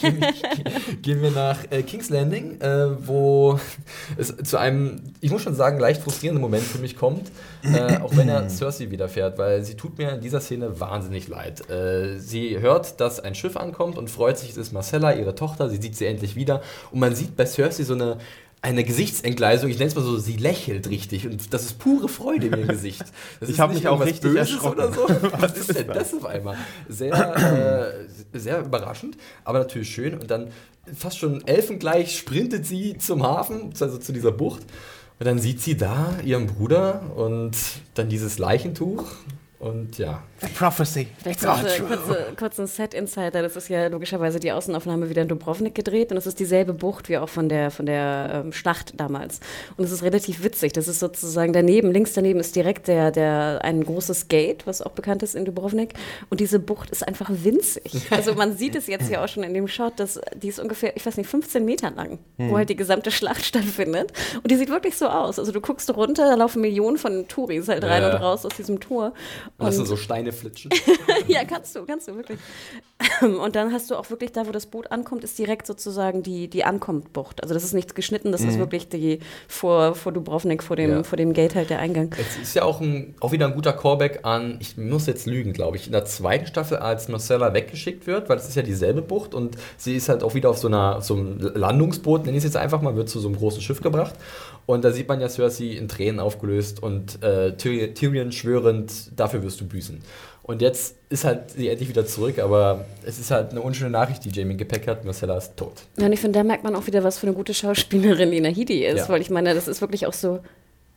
Gehen, 0.00 0.20
gehen 1.02 1.22
wir 1.22 1.30
nach 1.30 1.64
äh, 1.70 1.82
Kings 1.82 2.10
Landing, 2.10 2.60
äh, 2.60 3.06
wo 3.06 3.58
es 4.18 4.36
zu 4.36 4.58
einem, 4.58 5.14
ich 5.22 5.30
muss 5.30 5.40
schon 5.42 5.54
sagen, 5.54 5.78
leicht 5.78 6.02
frustrierenden 6.02 6.42
Moment 6.42 6.62
für 6.62 6.78
mich 6.78 6.96
kommt, 6.96 7.30
äh, 7.62 7.98
auch 7.98 8.14
wenn 8.14 8.28
er 8.28 8.48
Cersei 8.50 8.90
widerfährt, 8.90 9.38
weil 9.38 9.64
sie 9.64 9.76
tut 9.76 9.96
mir 9.96 10.10
in 10.10 10.20
dieser 10.20 10.42
Szene 10.42 10.78
wahnsinnig 10.78 11.28
leid. 11.28 11.70
Äh, 11.70 12.18
sie 12.18 12.58
hört, 12.58 13.00
dass 13.00 13.18
ein 13.18 13.34
Schiff 13.34 13.56
ankommt 13.56 13.96
und 13.96 14.10
freut 14.10 14.36
sich, 14.36 14.50
es 14.50 14.58
ist 14.58 14.72
Marcella, 14.72 15.14
ihre 15.14 15.34
Tochter, 15.34 15.70
sie 15.70 15.80
sieht 15.80 15.96
sie 15.96 16.04
endlich 16.04 16.36
wieder 16.36 16.60
und 16.90 17.00
man 17.00 17.14
sieht 17.14 17.34
bei 17.34 17.46
Cersei 17.46 17.84
so 17.84 17.94
eine 17.94 18.18
eine 18.62 18.84
Gesichtsentgleisung, 18.84 19.70
ich 19.70 19.78
nenne 19.78 19.88
es 19.88 19.94
mal 19.94 20.04
so, 20.04 20.18
sie 20.18 20.36
lächelt 20.36 20.90
richtig 20.90 21.26
und 21.26 21.54
das 21.54 21.64
ist 21.64 21.78
pure 21.78 22.08
Freude 22.08 22.46
in 22.46 22.52
ihrem 22.52 22.68
Gesicht. 22.68 23.04
Das 23.40 23.48
Ich 23.48 23.54
ist 23.54 23.58
hab 23.58 23.70
nicht 23.70 23.80
mich 23.80 23.88
auch 23.88 24.00
richtig 24.00 24.20
Böses 24.20 24.36
erschrocken. 24.52 24.78
Oder 24.80 24.92
so. 24.92 25.08
Was 25.38 25.56
ist 25.56 25.74
denn 25.74 25.86
das 25.86 26.12
auf 26.12 26.26
einmal? 26.26 26.56
Sehr, 26.88 28.04
äh, 28.32 28.38
sehr 28.38 28.60
überraschend, 28.60 29.16
aber 29.44 29.60
natürlich 29.60 29.90
schön. 29.90 30.14
Und 30.14 30.30
dann 30.30 30.48
fast 30.94 31.18
schon 31.18 31.46
elfengleich 31.46 32.18
sprintet 32.18 32.66
sie 32.66 32.98
zum 32.98 33.22
Hafen, 33.22 33.72
also 33.80 33.96
zu 33.96 34.12
dieser 34.12 34.32
Bucht. 34.32 34.62
Und 35.18 35.26
dann 35.26 35.38
sieht 35.38 35.60
sie 35.60 35.76
da 35.76 36.14
ihren 36.24 36.46
Bruder 36.46 37.02
und 37.14 37.56
dann 37.94 38.08
dieses 38.08 38.38
Leichentuch. 38.38 39.04
Und 39.60 39.98
ja, 39.98 40.22
The 40.40 40.46
Prophecy. 40.48 41.06
Vielleicht 41.22 41.44
kurze, 41.44 41.82
kurze, 41.82 42.26
kurzen 42.38 42.66
Set-Insider. 42.66 43.42
Das 43.42 43.56
ist 43.56 43.68
ja 43.68 43.88
logischerweise 43.88 44.40
die 44.40 44.52
Außenaufnahme 44.52 45.10
wieder 45.10 45.20
in 45.20 45.28
Dubrovnik 45.28 45.74
gedreht 45.74 46.10
und 46.10 46.16
es 46.16 46.26
ist 46.26 46.40
dieselbe 46.40 46.72
Bucht 46.72 47.10
wie 47.10 47.18
auch 47.18 47.28
von 47.28 47.50
der, 47.50 47.70
von 47.70 47.84
der 47.84 48.42
ähm, 48.46 48.52
Schlacht 48.54 48.98
damals. 48.98 49.40
Und 49.76 49.84
es 49.84 49.92
ist 49.92 50.02
relativ 50.02 50.42
witzig. 50.42 50.72
Das 50.72 50.88
ist 50.88 50.98
sozusagen 50.98 51.52
daneben, 51.52 51.92
links 51.92 52.14
daneben 52.14 52.40
ist 52.40 52.56
direkt 52.56 52.88
der, 52.88 53.10
der, 53.10 53.60
ein 53.62 53.84
großes 53.84 54.28
Gate, 54.28 54.66
was 54.66 54.80
auch 54.80 54.92
bekannt 54.92 55.22
ist 55.22 55.34
in 55.34 55.44
Dubrovnik. 55.44 55.92
Und 56.30 56.40
diese 56.40 56.58
Bucht 56.58 56.88
ist 56.88 57.06
einfach 57.06 57.28
winzig. 57.30 58.08
Also 58.10 58.34
man 58.34 58.56
sieht 58.56 58.74
es 58.74 58.86
jetzt 58.86 59.08
hier 59.08 59.22
auch 59.22 59.28
schon 59.28 59.42
in 59.42 59.54
dem 59.54 59.68
Shot, 59.68 59.98
dass 60.00 60.20
die 60.34 60.48
ist 60.48 60.58
ungefähr, 60.58 60.96
ich 60.96 61.04
weiß 61.06 61.16
nicht, 61.16 61.28
15 61.28 61.64
Meter 61.64 61.90
lang, 61.90 62.18
wo 62.38 62.56
halt 62.56 62.68
die 62.70 62.76
gesamte 62.76 63.10
Schlacht 63.10 63.44
stattfindet. 63.44 64.12
Und 64.42 64.50
die 64.50 64.56
sieht 64.56 64.68
wirklich 64.70 64.96
so 64.96 65.06
aus. 65.08 65.38
Also 65.38 65.52
du 65.52 65.60
guckst 65.60 65.94
runter, 65.94 66.26
da 66.26 66.34
laufen 66.34 66.60
Millionen 66.60 66.96
von 66.98 67.28
Touris 67.28 67.68
halt 67.68 67.84
rein 67.84 68.02
Ja. 68.02 68.14
und 68.14 68.22
raus 68.22 68.44
aus 68.44 68.54
diesem 68.56 68.80
Tor. 68.80 69.12
Und 69.60 69.66
hast 69.66 69.78
du 69.78 69.84
so 69.84 69.96
Steine 69.96 70.32
flitschen. 70.32 70.70
ja, 71.28 71.44
kannst 71.44 71.76
du, 71.76 71.84
kannst 71.84 72.08
du 72.08 72.16
wirklich. 72.16 72.38
Und 73.22 73.56
dann 73.56 73.72
hast 73.72 73.90
du 73.90 73.96
auch 73.96 74.10
wirklich 74.10 74.32
da, 74.32 74.46
wo 74.46 74.52
das 74.52 74.66
Boot 74.66 74.90
ankommt, 74.90 75.24
ist 75.24 75.38
direkt 75.38 75.66
sozusagen 75.66 76.22
die, 76.22 76.48
die 76.48 76.64
Ankommentbucht. 76.64 77.42
Also 77.42 77.54
das 77.54 77.64
ist 77.64 77.72
nichts 77.72 77.94
geschnitten, 77.94 78.32
das 78.32 78.42
ist 78.42 78.58
wirklich 78.58 78.88
die 78.88 79.20
vor, 79.48 79.94
vor 79.94 80.12
Dubrovnik, 80.12 80.62
vor 80.62 80.76
dem, 80.76 80.90
Ja. 80.90 81.02
vor 81.02 81.16
dem 81.16 81.32
Gate 81.32 81.54
halt 81.54 81.70
der 81.70 81.78
Eingang. 81.78 82.14
Es 82.18 82.36
ist 82.42 82.54
ja 82.54 82.62
auch, 82.62 82.80
ein, 82.80 83.14
auch 83.20 83.32
wieder 83.32 83.46
ein 83.46 83.54
guter 83.54 83.72
Callback 83.72 84.20
an, 84.24 84.56
ich 84.60 84.76
muss 84.76 85.06
jetzt 85.06 85.26
lügen, 85.26 85.52
glaube 85.52 85.76
ich, 85.76 85.86
in 85.86 85.92
der 85.92 86.04
zweiten 86.04 86.46
Staffel, 86.46 86.78
als 86.78 87.08
Marcella 87.08 87.54
weggeschickt 87.54 88.06
wird, 88.06 88.28
weil 88.28 88.36
es 88.36 88.48
ist 88.48 88.54
ja 88.56 88.62
dieselbe 88.62 89.02
Bucht 89.02 89.34
und 89.34 89.56
sie 89.76 89.96
ist 89.96 90.08
halt 90.08 90.22
auch 90.22 90.34
wieder 90.34 90.50
auf 90.50 90.58
so, 90.58 90.68
einer, 90.68 90.96
auf 90.96 91.04
so 91.04 91.14
einem 91.14 91.38
Landungsboot, 91.54 92.24
nenne 92.24 92.36
ich 92.36 92.44
es 92.44 92.52
jetzt 92.52 92.56
einfach 92.56 92.82
mal, 92.82 92.96
wird 92.96 93.08
zu 93.08 93.20
so 93.20 93.28
einem 93.28 93.36
großen 93.36 93.60
Schiff 93.62 93.80
gebracht. 93.80 94.14
Und 94.66 94.84
da 94.84 94.92
sieht 94.92 95.08
man 95.08 95.20
ja 95.20 95.28
Cersei 95.28 95.76
in 95.76 95.88
Tränen 95.88 96.20
aufgelöst 96.20 96.82
und 96.82 97.22
äh, 97.22 97.56
Tyrion, 97.56 98.30
schwörend, 98.32 98.92
dafür 99.18 99.42
wirst 99.42 99.60
du 99.60 99.66
büßen. 99.66 100.00
Und 100.42 100.62
jetzt 100.62 100.96
ist 101.10 101.24
halt 101.24 101.50
sie 101.50 101.68
endlich 101.68 101.88
wieder 101.88 102.06
zurück, 102.06 102.38
aber 102.38 102.84
es 103.04 103.18
ist 103.18 103.30
halt 103.30 103.50
eine 103.52 103.60
unschöne 103.60 103.90
Nachricht, 103.90 104.24
die 104.24 104.30
Jamie 104.30 104.56
Gepäck 104.56 104.88
hat. 104.88 105.04
Marcella 105.04 105.36
ist 105.36 105.56
tot. 105.56 105.72
Ja, 105.98 106.06
und 106.06 106.12
ich 106.12 106.20
finde, 106.20 106.38
da 106.38 106.44
merkt 106.44 106.64
man 106.64 106.74
auch 106.74 106.86
wieder, 106.86 107.04
was 107.04 107.18
für 107.18 107.26
eine 107.26 107.36
gute 107.36 107.54
Schauspielerin 107.54 108.30
Lina 108.30 108.48
Headey 108.48 108.84
ist, 108.86 108.98
Ja. 108.98 109.08
weil 109.08 109.20
ich 109.20 109.30
meine, 109.30 109.54
das 109.54 109.68
ist 109.68 109.80
wirklich 109.80 110.06
auch 110.06 110.12
so. 110.12 110.40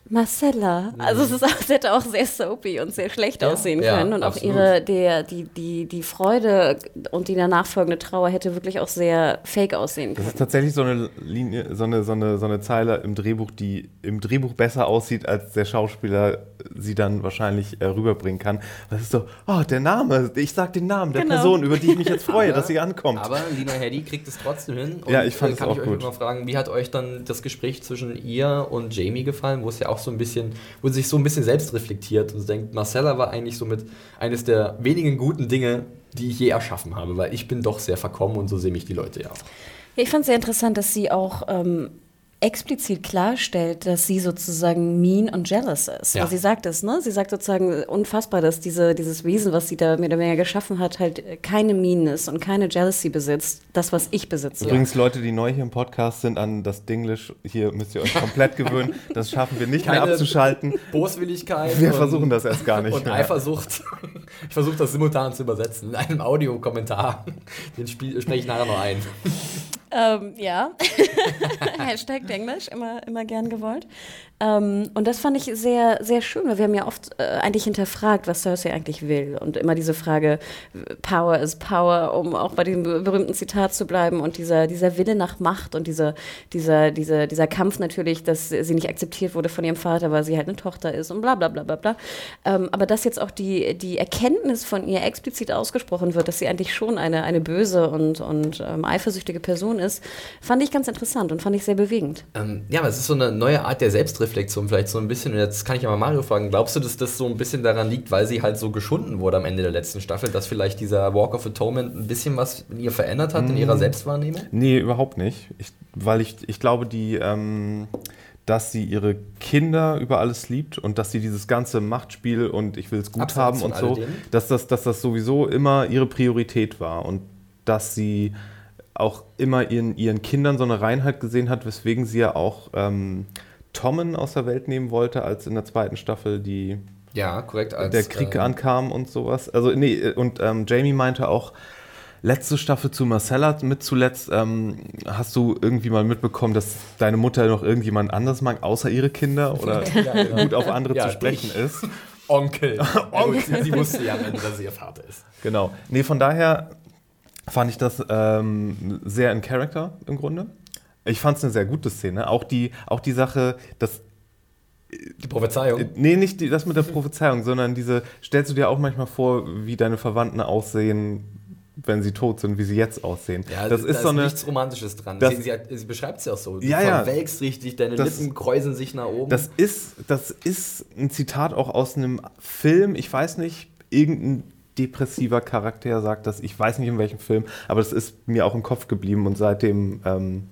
Marcella. 0.10 0.94
Also 0.98 1.24
es 1.24 1.32
ist 1.32 1.44
auch, 1.44 1.70
hätte 1.70 1.94
auch 1.94 2.02
sehr 2.02 2.26
soapy 2.26 2.80
und 2.80 2.94
sehr 2.94 3.10
schlecht 3.10 3.42
Ja, 3.42 3.52
aussehen 3.52 3.82
ja, 3.82 3.98
können. 3.98 4.14
Und 4.14 4.24
auch 4.24 4.28
absolut. 4.28 4.56
ihre, 4.56 4.82
der, 4.82 5.24
die, 5.24 5.44
die, 5.44 5.86
die 5.86 6.04
Freude 6.04 6.78
und 7.12 7.28
die 7.30 7.36
danach 7.36 7.66
folgende 7.66 7.98
Trauer 7.98 8.30
hätte 8.30 8.54
wirklich 8.54 8.80
auch 8.80 8.88
sehr 8.88 9.40
fake 9.44 9.74
aussehen 9.74 10.10
Das 10.14 10.18
können. 10.18 10.28
ist 10.30 10.38
tatsächlich 10.38 10.74
so 10.74 10.84
eine 10.84 11.10
Linie, 11.22 11.76
so 11.76 11.86
eine, 11.86 12.04
so 12.04 12.12
eine, 12.12 12.38
so 12.38 12.46
eine 12.46 12.60
Zeile 12.62 12.98
im 12.98 13.16
Drehbuch, 13.16 13.52
die 13.52 13.90
im 14.02 14.20
Drehbuch 14.20 14.54
besser 14.54 14.88
aussieht, 14.88 15.28
als 15.28 15.54
der 15.54 15.66
Schauspieler 15.66 16.40
sie 16.78 16.96
dann 16.96 17.24
wahrscheinlich 17.24 17.82
äh, 17.82 17.86
rüberbringen 17.86 18.40
kann. 18.40 18.60
Das 18.90 19.02
ist 19.02 19.12
so, 19.12 19.26
oh, 19.48 19.62
der 19.70 19.80
Name, 19.80 20.32
ich 20.36 20.54
sag 20.54 20.74
den 20.74 20.88
Namen 20.88 21.14
der 21.14 21.24
Genau. 21.24 21.36
Person, 21.36 21.64
über 21.64 21.78
die 21.78 21.92
ich 21.92 21.98
mich 21.98 22.10
jetzt 22.10 22.26
freue, 22.26 22.48
Aber- 22.52 22.58
dass 22.60 22.68
sie 22.68 22.80
ankommt. 22.80 23.20
Aber 23.20 23.40
Lina 23.58 23.72
Headey 23.74 24.02
kriegt 24.04 24.28
es 24.28 24.38
trotzdem 24.38 24.78
hin. 24.78 25.02
Ja, 25.08 25.24
ich 25.24 25.36
fand 25.36 25.52
äh, 25.52 25.54
es 25.54 25.60
kann 25.60 25.70
auch 25.70 25.76
ich 25.76 25.82
euch 25.82 25.88
gut. 25.88 26.02
mal 26.04 26.12
fragen, 26.12 26.46
wie 26.48 26.58
hat 26.58 26.70
euch 26.70 26.92
dann 26.92 27.24
das 27.26 27.42
Gespräch 27.42 27.84
zwischen 27.84 28.16
ihr 28.24 28.68
und 28.70 28.96
Jamie 28.96 29.24
gefallen, 29.24 29.64
wo 29.64 29.70
es 29.70 29.80
ja 29.80 29.90
auch 29.90 29.93
so 30.00 30.12
ein 30.12 30.18
bisschen, 30.18 30.54
wo 30.82 30.88
sie 30.88 30.96
sich 30.96 31.08
so 31.08 31.18
ein 31.18 31.24
bisschen 31.24 31.44
selbst 31.44 31.74
reflektiert 31.74 32.34
und 32.34 32.48
denkt, 32.48 32.74
Marcella 32.74 33.18
war 33.18 33.32
eigentlich 33.32 33.58
somit 33.58 33.86
eines 34.20 34.44
der 34.44 34.78
wenigen 34.80 35.18
guten 35.18 35.48
Dinge, 35.48 35.86
die 36.14 36.30
ich 36.30 36.40
je 36.40 36.50
erschaffen 36.50 36.96
habe, 36.96 37.18
weil 37.18 37.34
ich 37.34 37.48
bin 37.48 37.62
doch 37.62 37.80
sehr 37.80 37.98
verkommen 37.98 38.38
und 38.38 38.48
so 38.48 38.58
sehen 38.58 38.74
mich 38.74 38.86
die 38.86 38.94
Leute 38.94 39.24
ja 39.24 39.32
auch. 39.32 39.38
Ja, 39.96 40.04
ich 40.04 40.10
fand 40.10 40.22
es 40.22 40.28
sehr 40.28 40.36
interessant, 40.36 40.78
dass 40.78 40.94
sie 40.94 41.12
auch 41.12 41.44
ähm, 41.48 41.90
explizit 42.44 43.04
klarstellt, 43.04 43.86
dass 43.86 44.06
sie 44.06 44.20
sozusagen 44.20 45.00
mean 45.00 45.30
und 45.30 45.50
jealous 45.50 45.88
ist. 45.88 46.14
Ja. 46.16 46.24
Weil 46.24 46.30
sie 46.30 46.38
sagt 46.38 46.66
es, 46.66 46.84
ne? 46.84 47.00
Sie 47.02 47.12
sagt 47.12 47.30
sozusagen 47.30 47.84
unfassbar, 47.86 48.42
dass 48.42 48.60
diese, 48.60 48.94
dieses 48.94 49.24
Wesen, 49.24 49.54
was 49.54 49.70
sie 49.70 49.78
da 49.78 49.96
mehr 49.96 50.10
oder 50.10 50.20
weniger 50.20 50.36
geschaffen 50.36 50.80
hat, 50.80 51.00
halt 51.00 51.42
keine 51.42 51.74
Meanness 51.74 52.28
und 52.28 52.42
keine 52.42 52.68
Jealousy 52.70 53.10
besitzt. 53.10 53.62
Das, 53.72 53.94
was 53.94 54.10
ich 54.12 54.28
besitze. 54.28 54.66
Übrigens, 54.66 54.94
Leute, 54.94 55.22
die 55.22 55.32
neu 55.32 55.54
hier 55.54 55.64
im 55.64 55.70
Podcast 55.72 56.22
sind, 56.22 56.38
an 56.38 56.64
das 56.64 56.84
Dinglish, 56.86 57.34
hier 57.44 57.72
müsst 57.72 57.96
ihr 57.96 58.02
euch 58.02 58.14
komplett 58.14 58.56
gewöhnen. 58.58 58.94
Das 59.14 59.32
schaffen 59.32 59.60
wir 59.60 59.68
nicht 59.68 59.86
mehr 59.86 60.00
Keine- 60.02 60.12
abzuschalten. 60.12 60.74
Boswilligkeit. 60.92 61.80
Wir 61.80 61.94
versuchen 61.94 62.30
das 62.30 62.44
erst 62.44 62.66
gar 62.66 62.82
nicht 62.82 62.94
Und 62.94 63.06
mehr. 63.06 63.14
Eifersucht. 63.14 63.84
Ich 64.48 64.54
versuche 64.54 64.76
das 64.76 64.92
simultan 64.92 65.32
zu 65.34 65.44
übersetzen 65.44 65.90
in 65.90 65.96
einem 65.96 66.22
Audiokommentar. 66.22 67.24
Den 67.78 67.88
spiel, 67.88 68.20
spreche 68.22 68.40
ich 68.42 68.48
nachher 68.48 68.66
noch 68.66 68.80
ein. 68.80 68.98
Ähm, 69.94 70.34
ja. 70.38 70.72
Hashtag 71.78 72.30
Englisch, 72.30 72.68
immer, 72.68 73.06
immer 73.08 73.26
gern 73.26 73.50
gewollt. 73.50 73.88
Ähm, 74.44 74.90
und 74.94 75.08
das 75.08 75.20
fand 75.20 75.38
ich 75.38 75.46
sehr, 75.56 76.00
sehr 76.02 76.22
schön, 76.22 76.44
weil 76.48 76.58
wir 76.58 76.66
haben 76.66 76.74
ja 76.74 76.86
oft 76.86 77.12
äh, 77.18 77.24
eigentlich 77.24 77.64
hinterfragt, 77.64 78.28
was 78.28 78.42
Cersei 78.42 78.74
eigentlich 78.74 79.08
will. 79.08 79.38
Und 79.40 79.56
immer 79.56 79.74
diese 79.74 79.94
Frage, 79.94 80.38
Power 81.02 81.40
is 81.40 81.56
Power, 81.56 82.14
um 82.14 82.36
auch 82.36 82.54
bei 82.54 82.66
dem 82.66 82.84
berühmten 82.84 83.34
Zitat 83.34 83.74
zu 83.74 83.88
bleiben. 83.88 84.20
Und 84.20 84.38
dieser, 84.38 84.68
dieser 84.68 84.98
Wille 84.98 85.16
nach 85.16 85.40
Macht 85.40 85.76
und 85.76 85.88
dieser, 85.88 86.14
dieser, 86.52 86.92
dieser, 86.92 87.28
dieser 87.28 87.48
Kampf 87.48 87.80
natürlich, 87.80 88.24
dass 88.24 88.50
sie 88.50 88.74
nicht 88.74 88.90
akzeptiert 88.90 89.34
wurde 89.34 89.48
von 89.48 89.64
ihrem 89.64 89.78
Vater, 89.78 90.12
weil 90.12 90.26
sie 90.26 90.36
halt 90.36 90.48
eine 90.48 90.58
Tochter 90.58 90.94
ist 90.94 91.10
und 91.10 91.22
bla 91.22 91.36
bla 91.36 91.48
bla 91.48 91.64
bla 91.64 91.78
bla. 91.78 91.96
Ähm, 92.44 92.68
aber 92.72 92.86
dass 92.86 93.06
jetzt 93.06 93.22
auch 93.22 93.32
die, 93.32 93.78
die 93.78 93.98
Erkenntnis 93.98 94.66
von 94.66 94.88
ihr 94.88 95.04
explizit 95.04 95.52
ausgesprochen 95.52 96.16
wird, 96.16 96.28
dass 96.28 96.40
sie 96.40 96.48
eigentlich 96.48 96.74
schon 96.74 96.98
eine, 96.98 97.24
eine 97.24 97.40
böse 97.40 97.90
und, 97.90 98.20
und 98.20 98.62
ähm, 98.66 98.84
eifersüchtige 98.84 99.40
Person 99.40 99.80
ist, 99.80 100.04
fand 100.42 100.62
ich 100.62 100.72
ganz 100.72 100.90
interessant 100.90 101.32
und 101.32 101.42
fand 101.42 101.56
ich 101.56 101.64
sehr 101.64 101.76
bewegend. 101.76 102.26
Ähm, 102.34 102.66
ja, 102.68 102.82
aber 102.82 102.90
es 102.90 102.98
ist 102.98 103.08
so 103.08 103.14
eine 103.14 103.32
neue 103.32 103.64
Art 103.64 103.80
der 103.80 103.92
Selbstreflexion 103.92 104.33
vielleicht 104.34 104.90
so 104.90 104.98
ein 105.00 105.08
bisschen. 105.08 105.34
Und 105.34 105.40
jetzt 105.40 105.64
kann 105.66 105.76
ich 105.76 105.84
ja 105.84 105.90
mal 105.90 105.98
Mario 105.98 106.22
fragen, 106.22 106.50
glaubst 106.50 106.76
du, 106.76 106.80
dass 106.80 106.98
das 106.98 107.18
so 107.18 107.26
ein 107.28 107.38
bisschen 107.38 107.64
daran 107.64 107.90
liegt, 107.90 108.12
weil 108.12 108.28
sie 108.28 108.42
halt 108.42 108.58
so 108.58 108.72
geschunden 108.72 109.20
wurde 109.20 109.38
am 109.38 109.46
Ende 109.46 109.64
der 109.64 109.72
letzten 109.72 110.02
Staffel, 110.02 110.30
dass 110.30 110.48
vielleicht 110.48 110.80
dieser 110.80 111.14
Walk 111.14 111.34
of 111.34 111.46
Atonement 111.46 111.96
ein 111.96 112.08
bisschen 112.08 112.36
was 112.38 112.66
in 112.70 112.80
ihr 112.80 112.92
verändert 112.92 113.34
hat, 113.34 113.50
in 113.50 113.58
ihrer 113.58 113.78
Selbstwahrnehmung? 113.78 114.42
Nee, 114.52 114.80
überhaupt 114.80 115.18
nicht. 115.18 115.50
Ich, 115.58 115.68
weil 115.94 116.22
ich, 116.22 116.38
ich 116.48 116.60
glaube, 116.60 116.86
die, 116.86 117.16
ähm, 117.16 117.88
dass 118.46 118.72
sie 118.72 118.84
ihre 118.84 119.16
Kinder 119.40 119.98
über 120.00 120.20
alles 120.20 120.50
liebt 120.50 120.78
und 120.78 120.98
dass 120.98 121.12
sie 121.12 121.20
dieses 121.20 121.48
ganze 121.48 121.80
Machtspiel 121.80 122.48
und 122.48 122.78
ich 122.78 122.92
will 122.92 123.00
es 123.00 123.12
gut 123.12 123.24
Abseits 123.24 123.38
haben 123.38 123.62
und 123.62 123.76
so, 123.76 123.94
alledem. 123.94 124.10
dass 124.32 124.48
das, 124.48 124.68
dass 124.68 124.84
das 124.84 125.02
sowieso 125.02 125.48
immer 125.48 125.88
ihre 125.88 126.08
Priorität 126.08 126.80
war 126.80 127.06
und 127.06 127.22
dass 127.66 127.96
sie 127.96 128.34
auch 128.94 129.24
immer 129.38 129.72
ihren, 129.72 129.98
ihren 129.98 130.22
Kindern 130.22 130.58
so 130.58 130.64
eine 130.64 130.82
Reinheit 130.82 131.20
gesehen 131.20 131.50
hat, 131.50 131.66
weswegen 131.66 132.06
sie 132.06 132.20
ja 132.20 132.36
auch 132.36 132.70
ähm, 132.74 133.26
Tommen 133.74 134.16
aus 134.16 134.34
der 134.34 134.46
Welt 134.46 134.68
nehmen 134.68 134.92
wollte, 134.92 135.24
als 135.24 135.48
in 135.48 135.56
der 135.56 135.66
zweiten 135.66 135.98
Staffel 135.98 136.40
die 136.40 136.78
Ja, 137.14 137.42
korrekt. 137.42 137.74
Als, 137.74 137.92
der 137.92 138.04
Krieg 138.04 138.36
äh, 138.36 138.40
ankam 138.40 138.92
und 138.92 139.10
sowas. 139.10 139.50
Also, 139.50 139.72
nee, 139.72 140.10
und 140.12 140.40
ähm, 140.42 140.66
Jamie 140.68 140.94
meinte 140.94 141.28
auch, 141.28 141.54
letzte 142.22 142.58
Staffel 142.58 142.90
zu 142.92 143.06
Marcella 143.06 143.58
mit 143.64 143.84
zuletzt, 143.84 144.30
ähm, 144.32 144.78
hast 145.06 145.36
du 145.36 145.56
irgendwie 145.62 145.90
mal 145.90 146.04
mitbekommen, 146.06 146.54
dass 146.54 146.76
deine 146.98 147.18
Mutter 147.18 147.48
noch 147.48 147.64
irgendjemand 147.64 148.14
anders 148.14 148.42
mag, 148.42 148.64
außer 148.64 148.90
ihre 148.90 149.10
Kinder 149.10 149.62
oder 149.62 149.84
Ja, 149.94 150.14
genau. 150.24 150.44
gut 150.44 150.54
auf 150.54 150.68
andere 150.70 150.96
Ja, 150.96 151.08
zu 151.08 151.12
sprechen 151.14 151.50
dich. 151.50 151.56
ist? 151.58 151.86
Onkel. 152.30 152.80
Onkel. 153.12 153.64
Sie 153.64 153.74
wusste 153.74 154.04
ja 154.04 154.14
am 154.14 154.24
Ende, 154.24 154.40
dass 154.40 154.58
sie 154.58 154.64
ihr 154.64 154.72
Vater 154.72 155.04
ist. 155.08 155.26
Genau. 155.44 155.72
Nee, 155.90 156.04
von 156.04 156.20
daher 156.20 156.70
fand 157.50 157.70
ich 157.70 157.78
das 157.78 158.02
ähm, 158.08 159.02
sehr 159.04 159.34
in 159.34 159.42
Character 159.42 159.98
im 160.08 160.16
Grunde. 160.16 160.46
Ich 161.06 161.20
fand 161.20 161.38
es 161.38 161.44
eine 161.44 161.52
sehr 161.54 161.66
gute 161.66 161.90
Szene. 161.90 162.30
Auch 162.30 162.44
die, 162.44 162.72
auch 162.88 163.00
die 163.00 163.12
Sache, 163.12 163.58
dass 163.80 164.02
Die 165.22 165.28
Prophezeiung. 165.28 165.80
Äh, 165.82 165.90
Nee, 165.96 166.16
nicht 166.16 166.40
die, 166.40 166.50
das 166.50 166.66
mit 166.66 166.78
der 166.78 166.84
Prophezeiung, 166.84 167.44
sondern 167.44 167.76
diese, 167.76 168.04
stellst 168.24 168.52
du 168.52 168.56
dir 168.56 168.70
auch 168.70 168.80
manchmal 168.80 169.08
vor, 169.08 169.44
wie 169.66 169.76
deine 169.76 169.98
Verwandten 169.98 170.40
aussehen, 170.40 171.26
wenn 171.76 172.04
sie 172.04 172.12
tot 172.12 172.40
sind, 172.40 172.60
wie 172.60 172.64
sie 172.64 172.76
jetzt 172.76 173.04
aussehen. 173.04 173.44
Ja, 173.52 173.68
das 173.68 173.82
da 173.82 173.88
ist 173.88 174.02
so 174.04 174.10
eine. 174.10 174.24
nichts 174.26 174.46
Romantisches 174.46 174.96
dran. 174.96 175.20
das- 175.20 175.36
sie 175.36 175.52
sie 175.72 175.86
beschreibt 175.86 176.20
es 176.20 176.26
ja 176.26 176.34
auch 176.34 176.38
so. 176.38 176.60
Du 176.60 176.66
Ja, 176.68 176.82
ja. 176.82 177.04
verwelkst 177.04 177.42
richtig, 177.42 177.76
deine 177.76 177.96
Das- 177.96 178.20
Lippen 178.20 178.36
kräuseln 178.36 178.76
sich 178.76 178.94
nach 178.94 179.08
oben. 179.08 179.30
Das 179.32 179.50
ist, 179.58 179.96
das 180.08 180.30
ist 180.30 180.86
ein 180.98 181.10
Zitat 181.10 181.54
auch 181.54 181.70
aus 181.70 181.98
einem 181.98 182.22
Film, 182.38 182.94
ich 182.96 183.12
weiß 183.12 183.40
nicht, 183.40 183.70
irgendein 183.90 184.44
depressiver 184.78 185.42
Charakter 185.42 186.02
sagt 186.02 186.28
das, 186.28 186.40
ich 186.40 186.58
weiß 186.58 186.78
nicht 186.80 186.88
in 186.90 186.98
welchem 187.00 187.20
Film, 187.20 187.46
aber 187.68 187.80
das 187.82 187.92
ist 187.92 188.28
mir 188.28 188.46
auch 188.46 188.54
im 188.56 188.62
Kopf 188.64 188.88
geblieben 188.88 189.26
und 189.26 189.38
seitdem 189.38 190.02
ähm, 190.06 190.50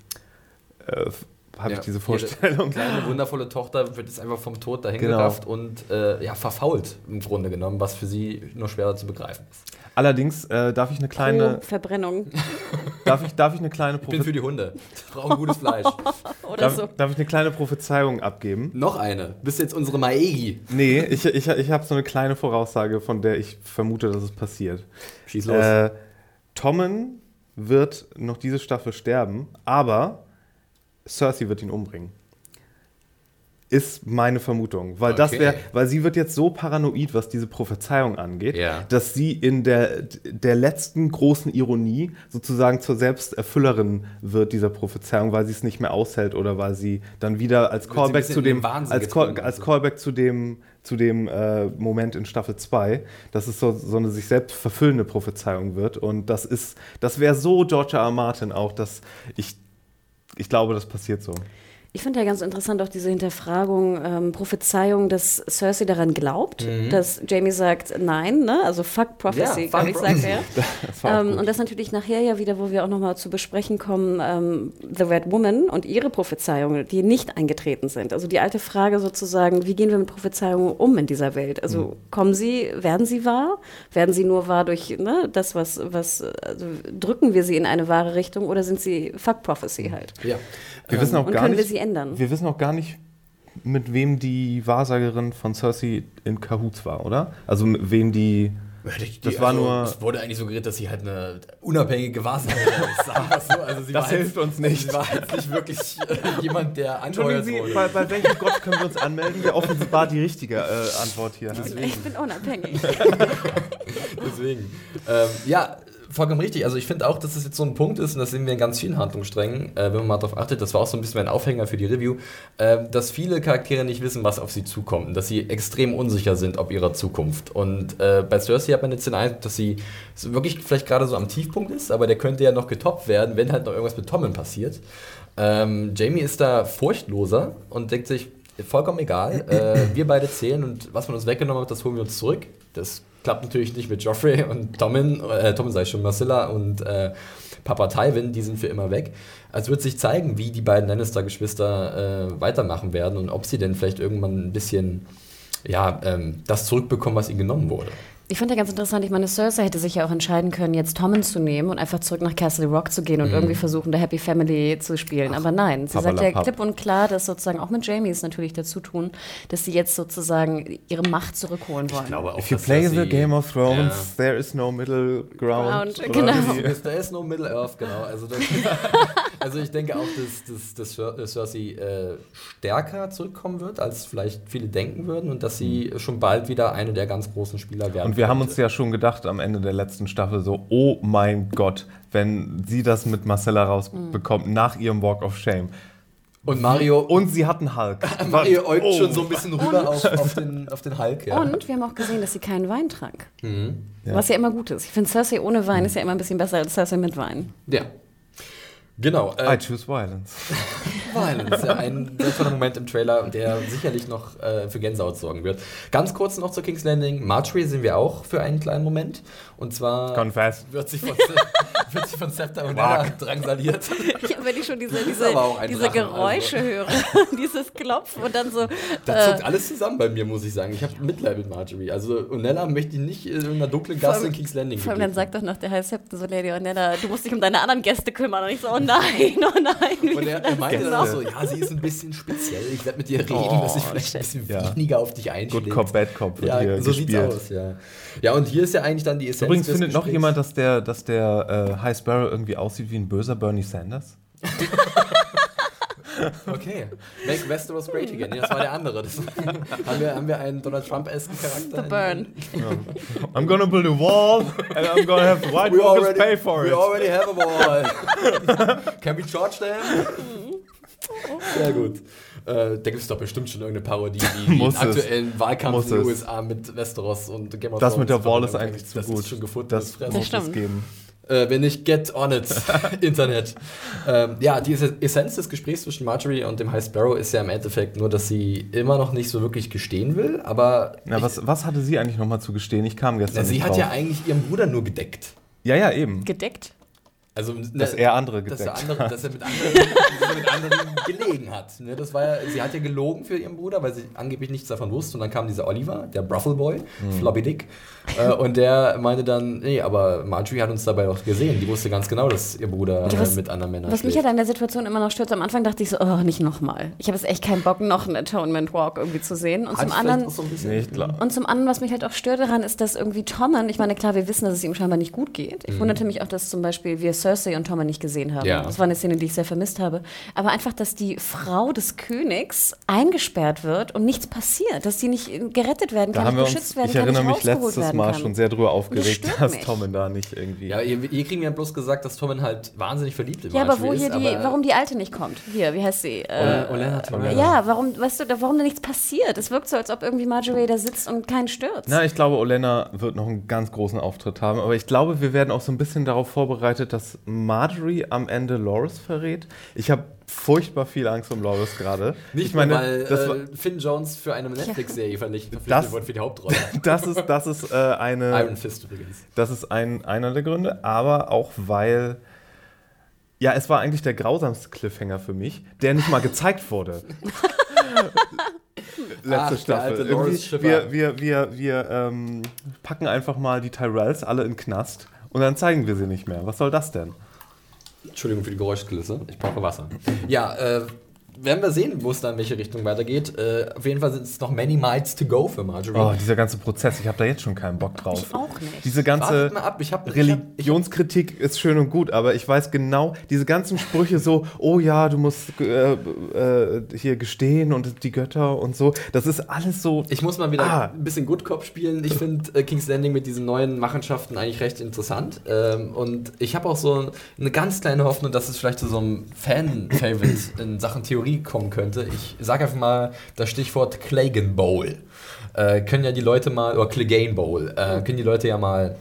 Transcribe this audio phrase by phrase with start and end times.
[0.92, 1.10] äh,
[1.58, 2.70] habe Ja, ich diese ihre Vorstellung.
[2.72, 5.32] kleine, wundervolle Tochter wird jetzt einfach vom Tod dahin Genau.
[5.46, 9.64] und äh, ja, verfault im Grunde genommen, was für sie nur schwerer zu begreifen ist.
[9.94, 12.28] Allerdings äh, darf ich eine kleine, Pro Verbrennung
[13.06, 14.74] darf ich, darf ich eine kleine Ich bin für die Hunde.
[14.76, 15.86] Die brauchen gutes Fleisch.
[16.44, 16.88] oder darf, so.
[16.96, 18.72] darf ich eine kleine Prophezeiung abgeben?
[18.74, 19.36] Noch eine.
[19.44, 20.62] Bist jetzt unsere Maegi.
[20.70, 24.32] Nee, ich, ich, ich habe so eine kleine Voraussage, von der ich vermute, dass es
[24.32, 24.86] passiert.
[25.26, 25.58] Schieß los.
[25.58, 25.92] Äh,
[26.56, 27.22] Tommen
[27.58, 30.24] wird noch diese Staffel sterben, aber
[31.08, 32.12] Cersei wird ihn umbringen.
[33.70, 35.00] Ist meine Vermutung.
[35.00, 35.40] Weil, das Okay.
[35.40, 38.84] wär, weil sie wird jetzt so paranoid, was diese Prophezeiung angeht, Ja.
[38.90, 45.46] dass sie in der, der letzten großen Ironie sozusagen zur Selbsterfüllerin wird dieser Prophezeiung, weil
[45.46, 49.10] sie es nicht mehr aushält oder weil sie dann wieder als Callback zu dem, als,
[49.10, 49.62] Call, als also.
[49.62, 54.10] Callback zu dem, zu dem äh, Moment in Staffel 2, dass es so, so eine
[54.10, 55.96] sich selbst verfüllende Prophezeiung wird.
[55.96, 58.04] Und das ist, das wäre so George R.
[58.04, 58.12] R.
[58.12, 59.00] Martin auch, dass
[59.38, 59.56] ich,
[60.42, 61.34] ich glaube, das passiert so.
[61.94, 67.22] Ich finde ja ganz interessant auch diese Hinterfragung, ähm, Prophezeiung, dass Cersei daran glaubt, dass
[67.28, 68.62] Jamie sagt, nein, ne?
[68.64, 70.38] also fuck Prophecy, Ja, glaube ich, sagt er.
[70.40, 70.42] Auch
[71.22, 74.72] Ähm, und das natürlich nachher ja wieder, wo wir auch nochmal zu besprechen kommen, ähm,
[74.96, 78.14] The Red Woman und ihre Prophezeiungen, die nicht eingetreten sind.
[78.14, 81.62] Also die alte Frage sozusagen, wie gehen wir mit Prophezeiungen um in dieser Welt?
[81.64, 81.94] Also Mhm.
[82.12, 83.58] kommen sie, werden sie wahr?
[83.92, 86.68] Werden sie nur wahr durch ne, das, was, was also
[86.98, 90.14] drücken wir sie in eine wahre Richtung oder sind sie Fuck Prophecy halt?
[90.24, 90.36] ja.
[90.88, 92.18] wir wissen auch Und gar nicht, sie ändern?
[92.18, 92.98] wir wissen auch gar nicht,
[93.64, 97.34] mit wem die Wahrsagerin von Cersei in Cahoots war, oder?
[97.48, 98.52] Also mit wem die.
[99.00, 103.08] Die, Das war nur- Es wurde eigentlich suggeriert, dass sie halt eine unabhängige Wahrsagerin ist.
[103.30, 103.62] Wir so.
[103.62, 104.88] Also sie Das war hilft jetzt, uns nicht.
[104.88, 105.78] Sie war jetzt nicht wirklich
[106.10, 107.74] äh, jemand, der angeheuert wurde.
[107.76, 111.50] bei, bei welchem Gott können wir uns anmelden, der offenbar die richtige äh, Antwort hier
[111.50, 111.60] hat?
[111.68, 112.80] Ich bin unabhängig.
[114.26, 114.72] Deswegen.
[115.08, 115.78] Ähm, ja,
[116.12, 116.66] vollkommen richtig.
[116.66, 118.54] Also ich finde auch, dass es jetzt so ein Punkt ist, und das sehen wir
[118.54, 121.02] in ganz vielen Handlungssträngen, äh, wenn man mal darauf achtet, das war auch so ein
[121.02, 122.18] bisschen mein Aufhänger für die Review,
[122.58, 126.36] äh, dass viele Charaktere nicht wissen, was auf sie zukommt, und dass sie extrem unsicher
[126.36, 127.52] sind ob ihrer Zukunft.
[127.56, 129.78] Und äh, bei Cersei hat man jetzt den Eindruck, dass sie
[130.22, 133.52] wirklich vielleicht gerade so am Tiefpunkt ist, aber der könnte ja noch getoppt werden, wenn
[133.52, 134.80] halt noch irgendwas mit Tommen passiert.
[135.38, 138.28] Ähm, Jamie ist da furchtloser und denkt sich,
[138.68, 142.02] vollkommen egal, äh, wir beide zählen und was man uns weggenommen hat, das holen wir
[142.02, 142.46] uns zurück.
[142.74, 147.12] Das klappt natürlich nicht mit Joffrey und Tommen, äh, Tommen sei schon, Marcilla und äh,
[147.64, 149.14] Papa Tywin, die sind für immer weg.
[149.52, 153.76] Also wird sich zeigen, wie die beiden Lannister-Geschwister äh, weitermachen werden und ob sie denn
[153.76, 155.06] vielleicht irgendwann ein bisschen
[155.68, 157.92] ja, ähm, das zurückbekommen, was ihnen genommen wurde.
[158.32, 160.96] Ich fand ja ganz interessant, ich meine, Cersei hätte sich ja auch entscheiden können, jetzt
[160.96, 164.00] Tommen zu nehmen und einfach zurück nach Castle Rock zu gehen und irgendwie versuchen, der
[164.00, 165.34] Happy Family zu spielen.
[165.34, 168.54] Aber nein, sie sagt ja klipp und klar, dass sozusagen auch mit Jamie es natürlich
[168.54, 169.12] dazu tun,
[169.50, 172.06] dass sie jetzt sozusagen ihre Macht zurückholen wollen.
[172.06, 174.24] glaube auch, If you play the Game of Thrones, Ja.
[174.24, 175.96] there is no middle ground.
[175.98, 176.32] Ground, genau.
[176.84, 178.04] There is no Middle Earth, genau.
[178.04, 178.40] Also, das,
[179.42, 182.16] also ich denke auch, dass, dass, dass Cer- Cersei äh,
[182.60, 186.94] stärker zurückkommen wird, als vielleicht viele denken würden und dass sie schon bald wieder eine
[186.94, 189.74] der ganz großen Spieler werden Und wir haben uns ja schon gedacht am Ende der
[189.74, 195.22] letzten Staffel so, oh mein Gott, wenn sie das mit Marcella rausbekommt nach ihrem Walk
[195.24, 195.70] of Shame.
[196.44, 198.00] Und Mario, Und sie hat einen Hulk.
[198.32, 198.98] Mario äugt Oh.
[198.98, 201.28] schon so ein bisschen rüber auf, auf, den, auf den Hulk.
[201.28, 201.40] Ja.
[201.42, 203.28] Und wir haben auch gesehen, dass sie keinen Wein trank.
[203.44, 204.16] Ja.
[204.16, 204.86] Was ja immer gut ist.
[204.86, 207.54] Ich finde, Cersei ohne Wein ist ja immer ein bisschen besser als Cersei mit Wein.
[207.68, 207.82] ja.
[209.02, 209.34] Genau.
[209.40, 210.34] I Äh, choose violence.
[211.14, 215.60] Violence, ja, ein wertvoller Moment im Trailer, der sicherlich noch äh, für Gänsehaut sorgen wird.
[215.92, 217.26] Ganz kurz noch zu King's Landing.
[217.26, 219.22] Marjorie sehen wir auch für einen kleinen Moment.
[219.62, 220.66] Und zwar Confess.
[220.72, 221.10] wird sie von,
[221.92, 223.88] wird sie von Scepter und Nella drangsaliert.
[224.22, 225.26] Ja, wenn ich schon diese, diese,
[225.68, 226.68] diese Drachen, Geräusche also.
[226.70, 226.88] höre,
[227.38, 228.66] dieses Klopfen und dann so.
[229.06, 230.74] Da zuckt äh, alles zusammen bei mir, muss ich sagen.
[230.74, 231.92] Ich habe Mitleid mit Marjorie.
[231.92, 235.14] Also Unella möchte ich nicht in irgendeiner dunklen Gasse in King's Landing Vor allem dann
[235.14, 237.82] sagt doch noch der High Septon so, Lady Ornella, du musst dich um deine anderen
[237.84, 238.44] Gäste kümmern.
[238.46, 240.16] Und ich so, oh nein, oh nein.
[240.16, 242.64] Und er, er meinte dann auch so, ja, sie ist ein bisschen speziell.
[242.74, 244.76] Ich werde mit ihr reden, Oh, dass sie vielleicht ein bisschen Ja.
[244.76, 245.66] weniger auf dich einschlägt.
[245.66, 247.10] Good Cop, Bad Cop wird Ja, hier so gespielt.
[247.32, 247.76] sieht's aus, ja.
[248.22, 250.14] Ja, und hier ist ja eigentlich dann die Essenz Übrigens des findet noch Gesprächs.
[250.14, 254.18] jemand, dass der, dass der äh, High Sparrow irgendwie aussieht wie ein böser Bernie Sanders?
[256.46, 256.88] Okay.
[257.26, 258.30] Make Westeros great again.
[258.32, 259.02] Nee, das war der andere.
[259.02, 261.84] Das, haben, wir, haben wir einen Donald Trump-esken Charakter?
[261.84, 262.28] The Burn.
[263.34, 264.42] I'm gonna build a wall
[264.76, 266.74] and I'm gonna have White We Walkers already, pay for we it.
[266.74, 268.82] already have a wall.
[269.02, 269.82] Can we charge them?
[271.58, 272.02] Sehr gut.
[272.46, 274.76] Äh, da gibt es doch bestimmt schon irgendeine Parodie, die es.
[274.78, 276.06] aktuellen Wahlkampf Muss in den.
[276.06, 279.06] USA mit Westeros und Game of Das mit der Thrones Wall ist eigentlich zu das
[279.08, 279.20] gut.
[279.20, 279.70] Ist schon gefunden.
[279.70, 280.18] Das Fresse.
[280.18, 280.84] muss es geben.
[281.28, 282.48] Äh, wenn nicht, get on it,
[283.02, 283.56] Internet.
[284.08, 287.50] Ähm, ja, die Essenz des Gesprächs zwischen Marjorie und dem High Sparrow ist ja im
[287.50, 290.98] Endeffekt nur, dass sie immer noch nicht so wirklich gestehen will, aber.
[291.06, 292.84] Na, ich, was, was hatte sie eigentlich nochmal zu gestehen?
[292.86, 293.78] Ich kam gestern na, sie nicht hat drauf.
[293.78, 295.34] ja eigentlich ihren Bruder nur gedeckt.
[295.64, 296.26] Ja, ja, eben.
[296.26, 296.74] Gedeckt?
[297.34, 299.74] Also, ne, Dass er andere dass gedeckt er, andere, dass er mit anderen,
[300.20, 301.80] dass er mit anderen gelegen hat.
[301.80, 304.68] Ne, das war ja, sie hat ja gelogen für ihren Bruder, weil sie angeblich nichts
[304.68, 305.16] davon wusste.
[305.16, 307.12] Und dann kam dieser Oliver, der Bruffle Boy, Mhm.
[307.20, 307.68] Floppy Dick.
[308.20, 311.62] Äh, und der meinte dann, nee, aber Marjorie hat uns dabei doch gesehen.
[311.62, 314.12] Die wusste ganz genau, dass ihr Bruder Ja, was- äh, mit anderen Männern Was mich
[314.14, 314.26] schläft.
[314.26, 316.92] halt an der Situation immer noch stört, am Anfang dachte ich so, oh, nicht nochmal.
[316.98, 319.68] Ich habe jetzt echt keinen Bock, noch einen Atonement Walk irgendwie zu sehen.
[319.68, 320.86] Und Hat zum anderen, auch so ein bisschen- Nee,
[321.22, 323.96] und zum anderen, was mich halt auch stört daran, ist, dass irgendwie Tommen, ich meine,
[323.96, 325.64] klar, wir wissen, dass es ihm scheinbar nicht gut geht.
[325.70, 328.46] Ich wunderte mich auch, dass zum Beispiel wir Cersei und Tommen nicht gesehen haben.
[328.46, 328.64] Ja.
[328.64, 330.02] Das war eine Szene, die ich sehr vermisst habe.
[330.36, 335.30] Aber einfach, dass die Frau des Königs eingesperrt wird und nichts passiert, dass sie nicht
[335.30, 337.64] äh, gerettet werden Da kann, nicht uns, beschützt werden ich kann, erinnere nicht mich rausgeholt
[337.76, 338.22] letztes werden Mal kann.
[338.22, 339.64] schon sehr drüber aufgeregt, stört dass mich.
[339.66, 340.68] Tommen da nicht irgendwie.
[340.68, 343.80] Ja, hier, hier kriegen wir bloß gesagt, dass Tommen halt wahnsinnig verliebt in Ja, aber
[343.80, 345.38] wo hier ist, die, aber warum die Alte nicht kommt?
[345.54, 346.22] Hier, wie heißt sie?
[346.22, 347.38] Äh, Olenna Tyrell.
[347.38, 349.38] ja, warum, weißt du, da- warum da nichts passiert?
[349.38, 351.88] Es wirkt so, als ob irgendwie Marjorie da sitzt und keinen stürzt.
[351.88, 355.34] Na, ich glaube, Olenna wird noch einen ganz großen Auftritt haben, aber ich glaube, wir
[355.34, 359.48] werden auch so ein bisschen darauf vorbereitet, dass Marjorie am Ende Loris verrät.
[359.76, 362.16] Ich habe furchtbar viel Angst um Loris gerade.
[362.34, 366.56] Nicht ich meine, weil äh, Finn Jones für eine Netflix-Serie verpflichtet wurde für die Hauptrolle.
[366.84, 368.42] das ist, das ist äh, eine.
[368.42, 369.26] Iron Fist übrigens.
[369.36, 372.18] Das ist ein, einer der Gründe, aber auch weil.
[373.40, 377.02] Ja, es war eigentlich der grausamste Cliffhanger für mich, der nicht mal gezeigt wurde.
[379.24, 380.10] Letzte Ach, Staffel.
[380.62, 382.44] wir wir, wir, wir ähm,
[382.84, 386.46] packen einfach mal die Tyrells alle in Knast und dann zeigen wir sie nicht mehr.
[386.46, 387.14] Was soll das denn?
[388.08, 389.22] Entschuldigung für die Geräuschkulisse.
[389.30, 389.88] Ich brauche Wasser.
[390.28, 390.82] Ja, äh,
[391.44, 393.38] werden wir sehen, wo es da in welche Richtung weitergeht.
[393.38, 396.00] Äh, auf jeden Fall sind es noch many miles to go für Marjorie.
[396.00, 398.24] Oh, dieser ganze Prozess, ich habe da jetzt schon keinen Bock drauf.
[398.28, 398.84] Ich auch nicht.
[398.86, 402.72] Diese ganze ab, ich hab- ich hab- Religionskritik ist schön und gut, aber ich weiß
[402.72, 408.12] genau, diese ganzen Sprüche so, oh ja, du musst äh, äh, hier gestehen und die
[408.12, 410.04] Götter und so, das ist alles so.
[410.10, 410.92] Ich muss mal wieder Ah.
[410.94, 412.04] ein bisschen Good Cop spielen.
[412.04, 415.42] Ich finde äh, King's Landing mit diesen neuen Machenschaften eigentlich recht interessant.
[415.48, 418.98] Ähm, und ich habe auch so eine ganz kleine Hoffnung, dass es vielleicht zu so
[419.00, 422.08] einem Fan-Favorite in Sachen Theorie kommen könnte.
[422.14, 424.98] Ich sage einfach mal das Stichwort Clagan Bowl.
[425.54, 428.96] Äh, können ja die Leute mal, oder Clegane Bowl, äh, können die Leute ja mal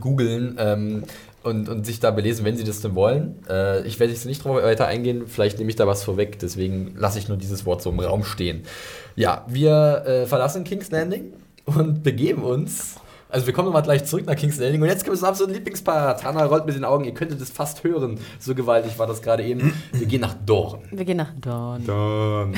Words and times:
googeln. 0.00 0.56
Ähm, 0.58 1.04
und, 1.42 1.68
und 1.68 1.86
sich 1.86 2.00
da 2.00 2.10
belesen, 2.10 2.44
wenn 2.44 2.56
sie 2.56 2.64
das 2.64 2.80
denn 2.80 2.96
wollen. 2.96 3.36
Äh, 3.48 3.86
ich 3.86 4.00
werde 4.00 4.12
jetzt 4.12 4.26
nicht 4.26 4.44
drauf 4.44 4.60
weiter 4.62 4.88
eingehen, 4.88 5.28
vielleicht 5.28 5.58
nehme 5.58 5.70
ich 5.70 5.76
da 5.76 5.86
was 5.86 6.02
vorweg, 6.02 6.40
deswegen 6.40 6.94
lasse 6.96 7.20
ich 7.20 7.28
nur 7.28 7.36
dieses 7.36 7.64
Wort 7.64 7.82
so 7.82 7.90
im 7.90 8.00
Raum 8.00 8.24
stehen. 8.24 8.64
Ja, 9.14 9.44
wir 9.46 10.04
äh, 10.06 10.26
verlassen 10.26 10.64
King's 10.64 10.90
Landing 10.90 11.32
und 11.64 12.02
begeben 12.02 12.42
uns. 12.42 12.96
Also 13.28 13.46
wir 13.46 13.52
kommen 13.52 13.66
nochmal 13.66 13.82
gleich 13.82 14.04
zurück 14.04 14.24
nach 14.26 14.36
King's 14.36 14.56
Landing 14.58 14.80
und 14.82 14.88
jetzt 14.88 15.04
kommt 15.04 15.16
es 15.16 15.24
absolut 15.24 15.52
Lieblingspart. 15.52 16.22
Hannah 16.22 16.44
rollt 16.44 16.64
mit 16.64 16.76
den 16.76 16.84
Augen, 16.84 17.04
ihr 17.04 17.12
könntet 17.12 17.40
es 17.40 17.50
fast 17.50 17.82
hören. 17.82 18.20
So 18.38 18.54
gewaltig 18.54 18.96
war 19.00 19.08
das 19.08 19.20
gerade 19.20 19.42
eben. 19.44 19.74
Wir 19.92 20.06
gehen 20.06 20.20
nach 20.20 20.34
Dorn. 20.46 20.82
Wir 20.92 21.04
gehen 21.04 21.16
nach 21.16 21.32
Dawn. 21.40 21.84
Dawn. 21.84 22.54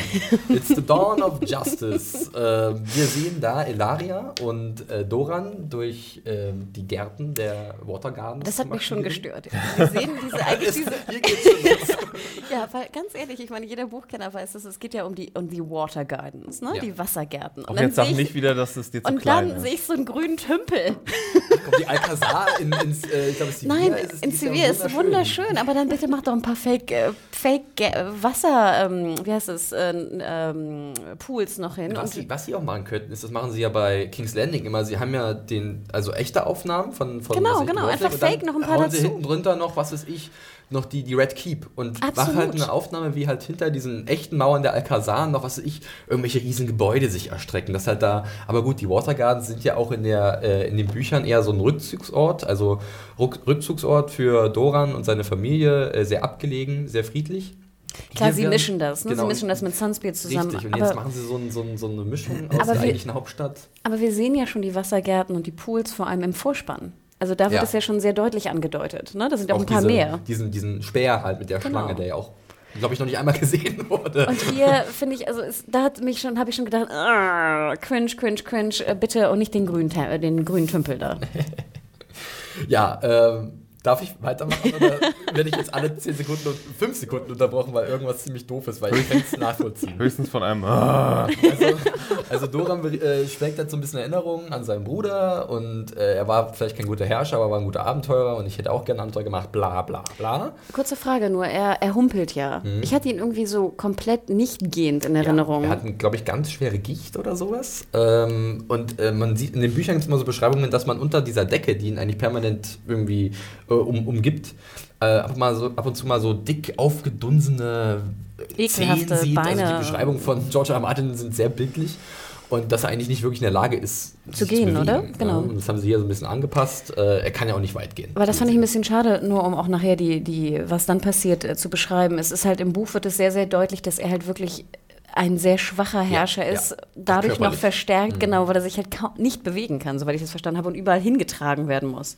It's 0.51 0.69
the 0.69 0.85
dawn 0.85 1.23
of 1.23 1.41
justice. 1.43 2.29
äh, 2.35 2.39
wir 2.75 3.07
sehen 3.07 3.41
da 3.41 3.63
Elaria 3.65 4.35
und 4.43 4.89
äh, 4.91 5.07
Doran 5.07 5.71
durch 5.71 6.21
ähm, 6.27 6.71
die 6.73 6.87
Gärten 6.87 7.33
der 7.35 7.75
Water 7.87 8.11
Gardens. 8.13 8.45
Das 8.45 8.59
hat 8.59 8.69
mich 8.69 8.85
schon 8.85 9.03
gestört. 9.03 9.49
Wir 9.77 9.87
sehen 9.87 10.11
diese, 10.23 10.37
eigentlich 10.47 10.75
diese, 10.75 10.93
Hier 11.09 11.21
geht's 11.21 11.43
schon 11.45 11.63
los. 11.63 11.99
ja, 12.53 12.69
weil 12.73 12.89
ganz 12.93 13.15
ehrlich, 13.15 13.41
ich 13.41 13.49
meine, 13.49 13.65
jeder 13.65 13.87
Buchkenner 13.87 14.33
weiß, 14.35 14.53
dass 14.53 14.67
es 14.67 14.79
geht 14.79 14.93
ja 14.93 15.05
um 15.05 15.15
die, 15.15 15.31
um 15.33 15.49
die 15.49 15.63
Water 15.63 16.05
Gardens, 16.05 16.61
ne? 16.61 16.73
Ja. 16.75 16.81
die 16.83 16.99
Wassergärten. 16.99 17.65
Auch 17.65 17.75
dann 17.75 17.87
jetzt 17.87 17.97
sag 17.97 18.11
ich- 18.11 18.17
nicht 18.17 18.35
wieder, 18.35 18.55
dass 18.55 18.77
es 18.77 18.91
dir 18.91 19.03
zu 19.03 19.11
Und 19.11 19.21
klein 19.23 19.49
dann 19.49 19.61
sehe 19.61 19.73
ist. 19.73 19.81
ich 19.81 19.87
so 19.87 19.95
einen 19.95 20.05
grünen 20.05 20.37
Tümpel. 20.37 20.58
Kommt 20.67 21.79
die 21.79 21.87
Alcazar 21.87 22.47
in, 22.61 22.73
ins, 22.73 23.05
äh, 23.05 23.31
ich 23.31 23.37
glaube, 23.37 23.53
Sevilla 23.53 23.75
Nein, 23.75 23.93
ist 23.93 24.25
in 24.25 24.33
Sevilla 24.33 24.69
ist 24.69 24.93
wunderschön, 24.95 25.57
aber 25.57 25.75
dann 25.75 25.89
bitte 25.89 26.09
mach 26.09 26.23
doch 26.23 26.33
ein 26.33 26.43
paar 26.43 26.57
Fake, 26.57 26.91
äh, 26.91 27.11
Fake 27.33 27.81
äh, 27.81 28.05
Wasser, 28.23 28.87
ähm, 28.87 29.15
wie 29.25 29.33
heißt 29.33 29.49
es, 29.49 29.73
äh, 29.73 29.93
ähm, 30.21 30.95
Pools 31.19 31.59
noch 31.59 31.77
hin. 31.77 31.93
Was 31.95 32.13
sie, 32.13 32.29
was 32.29 32.47
sie 32.47 32.55
auch 32.55 32.63
machen 32.63 32.85
könnten, 32.85 33.13
ist, 33.13 33.25
das 33.25 33.31
machen 33.31 33.53
sie 33.53 33.61
ja 33.61 33.69
bei 33.69 34.07
King's 34.07 34.35
Landing 34.35 34.65
immer. 34.65 34.85
Sie 34.85 34.99
haben 34.99 35.15
ja 35.15 35.35
den, 35.35 35.85
also 35.93 36.13
echte 36.13 36.47
Aufnahmen 36.47 36.93
von, 36.93 37.23
von 37.23 37.37
Genau, 37.37 37.65
genau, 37.65 37.87
einfach 37.87 38.13
fake 38.13 38.45
noch 38.45 38.55
ein 38.55 38.63
paar 38.63 38.79
hauen 38.79 38.91
sie 38.91 38.99
dazu. 38.99 39.09
hinten 39.09 39.23
drunter 39.23 39.57
noch, 39.57 39.77
was 39.77 39.93
weiß 39.93 40.05
ich, 40.09 40.31
noch 40.71 40.85
die, 40.85 41.03
die 41.03 41.15
Red 41.15 41.35
Keep 41.35 41.69
und 41.77 42.01
machen 42.01 42.11
Absolut. 42.19 42.37
halt 42.37 42.53
eine 42.55 42.71
Aufnahme, 42.71 43.15
wie 43.15 43.27
halt 43.27 43.43
hinter 43.43 43.71
diesen 43.71 44.07
echten 44.07 44.37
Mauern 44.37 44.63
der 44.63 44.75
Alcazar 44.75 45.27
noch, 45.27 45.43
was 45.43 45.59
weiß 45.59 45.65
ich, 45.65 45.81
irgendwelche 46.07 46.41
riesen 46.41 46.67
Gebäude 46.67 47.09
sich 47.09 47.31
erstrecken. 47.31 47.73
Das 47.73 47.87
halt 47.87 48.03
da, 48.03 48.25
aber 48.47 48.63
gut, 48.63 48.81
die 48.81 48.89
Water 48.89 49.15
Gardens 49.15 49.47
sind 49.47 49.65
ja 49.65 49.77
auch 49.77 49.93
in, 49.93 50.03
der, 50.03 50.43
äh, 50.43 50.69
in 50.69 50.77
den 50.77 50.87
Büchern 50.89 51.25
eher 51.25 51.43
so 51.43 51.53
ein 51.53 51.61
Rückzugsort, 51.61 52.45
also 52.45 52.81
Ruck, 53.19 53.41
Rückzugsort 53.47 54.11
für 54.11 54.49
Doran 54.51 54.95
und 54.95 55.05
seine 55.05 55.25
Familie, 55.25 55.93
äh, 55.93 56.05
sehr 56.05 56.23
abgelegen, 56.23 56.87
sehr 56.89 57.05
friedlich. 57.05 57.57
klar, 58.15 58.33
sie 58.33 58.47
mischen 58.47 58.79
das, 58.79 59.05
ne? 59.05 59.13
genau. 59.13 59.23
sie 59.23 59.29
mischen 59.29 59.49
das 59.49 59.63
mit 59.63 59.75
Sunspear 59.75 60.13
zusammen. 60.13 60.51
Richtig, 60.51 60.67
und 60.67 60.77
jetzt 60.77 60.91
aber, 60.91 61.01
machen 61.01 61.13
sie 61.13 61.27
so, 61.27 61.37
ein, 61.37 61.51
so, 61.51 61.63
ein, 61.63 61.79
so 61.79 61.89
eine 61.89 62.03
Mischung 62.05 62.51
aus 62.51 62.67
der 62.67 62.75
wir- 62.75 62.81
eigentlichen 62.83 63.15
Hauptstadt. 63.15 63.59
aber 63.85 63.99
wir 64.01 64.13
sehen 64.13 64.35
ja 64.35 64.47
schon 64.47 64.63
die 64.63 64.75
Wassergärten 64.75 65.35
und 65.35 65.47
die 65.47 65.51
Pools 65.53 65.93
vor 65.93 66.07
allem 66.07 66.23
im 66.23 66.33
Vorspann. 66.35 66.93
Also 67.21 67.35
da 67.35 67.51
wird 67.51 67.63
es 67.63 67.73
ja 67.73 67.81
schon 67.81 68.01
sehr 68.01 68.13
deutlich 68.13 68.49
angedeutet. 68.51 69.15
Ne? 69.15 69.29
Da 69.29 69.37
sind 69.37 69.49
ja 69.51 69.57
auch 69.57 69.61
ein 69.61 69.67
paar 69.67 69.79
diese, 69.79 69.93
mehr. 69.93 70.21
Diesen, 70.29 70.51
diesen 70.51 70.83
Speer 70.83 71.23
halt 71.23 71.41
mit 71.41 71.51
der 71.51 71.59
Genau. 71.59 71.81
Schlange, 71.81 71.95
der 71.97 72.07
ja 72.07 72.15
auch, 72.15 72.31
glaube 72.79 72.95
ich, 72.95 73.01
noch 73.01 73.07
nicht 73.07 73.19
einmal 73.19 73.35
gesehen 73.39 73.91
wurde. 73.91 74.27
Und 74.27 74.41
hier 74.53 74.85
finde 74.85 75.17
ich, 75.17 75.27
also 75.27 75.41
es, 75.43 75.65
da 75.67 75.83
hat 75.83 76.01
mich 76.01 76.21
schon, 76.21 76.39
habe 76.39 76.51
ich 76.51 76.57
schon 76.57 76.65
gedacht, 76.65 76.89
cringe, 77.81 78.11
cringe, 78.17 78.43
cringe, 78.45 78.87
äh, 78.87 78.95
bitte 78.95 79.31
und 79.31 79.39
nicht 79.39 79.53
den 79.55 79.67
grünen, 79.67 79.91
äh, 79.91 80.19
den 80.21 80.45
grünen 80.45 80.69
Tümpel 80.69 80.99
da. 80.99 81.19
ja, 82.69 83.01
ähm, 83.03 83.63
darf 83.83 84.03
ich 84.03 84.15
weitermachen 84.21 84.73
oder 84.75 85.01
werde 85.35 85.49
ich 85.49 85.57
jetzt 85.57 85.73
alle 85.73 85.97
10 85.97 86.15
Sekunden 86.15 86.49
und 86.49 86.57
5 86.57 86.97
Sekunden 86.97 87.33
unterbrochen, 87.33 87.73
weil 87.75 87.89
irgendwas 87.89 88.25
ziemlich 88.25 88.47
doof 88.47 88.69
ist, 88.69 88.83
weil 88.83 88.95
ich 88.95 89.09
kann 89.09 89.23
es 89.25 89.39
nachvollziehen. 89.39 89.99
Höchstens 89.99 90.29
von 90.29 90.43
einem. 90.43 90.65
Ah. 90.65 91.29
Also, 91.51 91.79
also 92.29 92.47
Doran 92.47 92.85
äh, 92.93 93.27
schwelgt 93.27 93.59
halt 93.59 93.71
so 93.71 93.77
ein 93.77 93.81
bisschen 93.81 94.01
Erinnerungen 94.01 94.53
an 94.53 94.65
seinen 94.65 94.85
Bruder 94.85 95.49
und 95.49 95.97
äh, 95.97 96.17
er 96.17 96.29
war 96.29 96.53
vielleicht 96.53 96.77
kein 96.77 96.87
guter 96.87 97.05
Herrscher, 97.05 97.37
aber 97.37 97.51
war 97.51 97.59
ein 97.59 97.65
guter 97.65 97.87
Abenteurer 97.87 98.37
und 98.37 98.47
ich 98.47 98.59
hätte 98.59 98.73
auch 98.73 98.85
gerne 98.85 99.03
Abenteuer 99.03 99.25
gemacht, 99.25 99.53
bla 99.53 99.83
bla 99.83 100.05
bla. 100.17 100.53
Kurze 100.73 100.97
Frage 100.97 101.31
nur, 101.31 101.47
er, 101.47 101.83
er 101.83 101.95
humpelt 101.95 102.35
ja. 102.35 102.63
Ich 102.81 102.95
hatte 102.95 103.09
ihn 103.09 103.19
irgendwie 103.19 103.47
so 103.47 103.69
komplett 103.69 104.29
nicht 104.29 104.73
gehend 104.73 105.05
in 105.05 105.15
Erinnerung. 105.15 105.65
Er 105.65 105.71
hat, 105.71 105.99
glaube 105.99 106.17
ich, 106.17 106.25
ganz 106.25 106.51
schwere 106.51 106.79
Gicht 106.79 107.17
oder 107.17 107.37
sowas. 107.37 107.87
Ähm, 107.93 108.65
und 108.69 108.99
äh, 109.01 109.13
man 109.13 109.37
sieht 109.37 109.55
in 109.55 109.61
den 109.61 109.75
Büchern 109.75 109.95
gibt 109.95 110.05
es 110.05 110.09
immer 110.09 110.19
so 110.19 110.25
Beschreibungen, 110.25 110.71
dass 110.71 110.87
man 110.87 110.99
unter 110.99 111.21
dieser 111.21 111.45
Decke, 111.45 111.77
die 111.77 111.89
ihn 111.89 111.99
eigentlich 111.99 112.19
permanent 112.19 112.79
irgendwie 112.87 113.33
äh, 113.69 113.75
um, 113.75 114.07
umgibt, 114.07 114.55
äh, 115.01 115.07
ab, 115.07 115.37
mal 115.37 115.55
so, 115.55 115.67
ab 115.67 115.87
und 115.87 115.97
zu 115.97 116.07
mal 116.07 116.21
so 116.21 116.33
dick 116.33 116.75
aufgedunsene 116.77 118.03
Ekelhafte 118.57 119.07
Zehen 119.07 119.19
sieht. 119.19 119.39
Also 119.39 119.55
Beine. 119.55 119.67
die 119.67 119.79
Beschreibungen 119.79 120.21
von 120.21 120.49
George 120.51 120.73
R. 120.73 120.81
Martin 120.81 121.15
sind 121.15 121.35
sehr 121.35 121.49
bildlich. 121.49 121.97
und 122.51 122.73
dass 122.73 122.85
er 122.85 122.91
eigentlich 122.91 123.09
nicht 123.09 123.23
wirklich 123.23 123.41
in 123.41 123.45
der 123.45 123.53
Lage 123.53 123.77
ist 123.77 124.15
zu 124.33 124.47
gehen, 124.47 124.77
oder? 124.77 125.05
Genau. 125.19 125.43
Das 125.43 125.69
haben 125.69 125.79
sie 125.79 125.89
hier 125.89 125.99
so 125.99 126.05
ein 126.05 126.09
bisschen 126.09 126.27
angepasst. 126.27 126.97
Äh, 126.97 127.21
er 127.21 127.31
kann 127.31 127.49
ja 127.49 127.55
auch 127.55 127.61
nicht 127.61 127.75
weit 127.75 127.95
gehen. 127.95 128.11
Aber 128.15 128.27
das 128.27 128.39
fand 128.39 128.51
ich 128.51 128.57
ein 128.57 128.61
bisschen 128.61 128.85
schade, 128.85 129.21
nur 129.23 129.45
um 129.45 129.55
auch 129.55 129.69
nachher 129.69 129.97
die, 129.97 130.23
die 130.23 130.61
was 130.65 130.87
dann 130.87 131.01
passiert, 131.01 131.45
äh, 131.45 131.57
zu 131.57 131.69
beschreiben. 131.69 132.19
Es 132.19 132.33
ist 132.33 132.45
halt 132.45 132.61
im 132.61 132.73
Buch 132.73 132.95
wird 132.95 133.07
es 133.07 133.17
sehr, 133.17 133.33
sehr 133.33 133.47
deutlich, 133.47 133.83
dass 133.83 133.99
er 133.99 134.11
halt 134.11 134.27
wirklich 134.27 134.65
ein 135.15 135.39
sehr 135.39 135.59
schwacher 135.59 136.01
Herrscher 136.01 136.47
ja, 136.47 136.53
ist, 136.53 136.71
ja. 136.71 136.77
dadurch 136.95 137.39
noch 137.41 137.55
verstärkt, 137.55 138.15
mhm. 138.15 138.19
genau, 138.21 138.49
weil 138.49 138.57
er 138.57 138.63
sich 138.63 138.77
halt 138.77 138.89
nicht 139.19 139.43
bewegen 139.43 139.79
kann, 139.79 139.99
soweit 139.99 140.15
ich 140.15 140.21
das 140.21 140.31
verstanden 140.31 140.59
habe, 140.59 140.69
und 140.69 140.75
überall 140.75 141.01
hingetragen 141.01 141.69
werden 141.69 141.89
muss. 141.91 142.17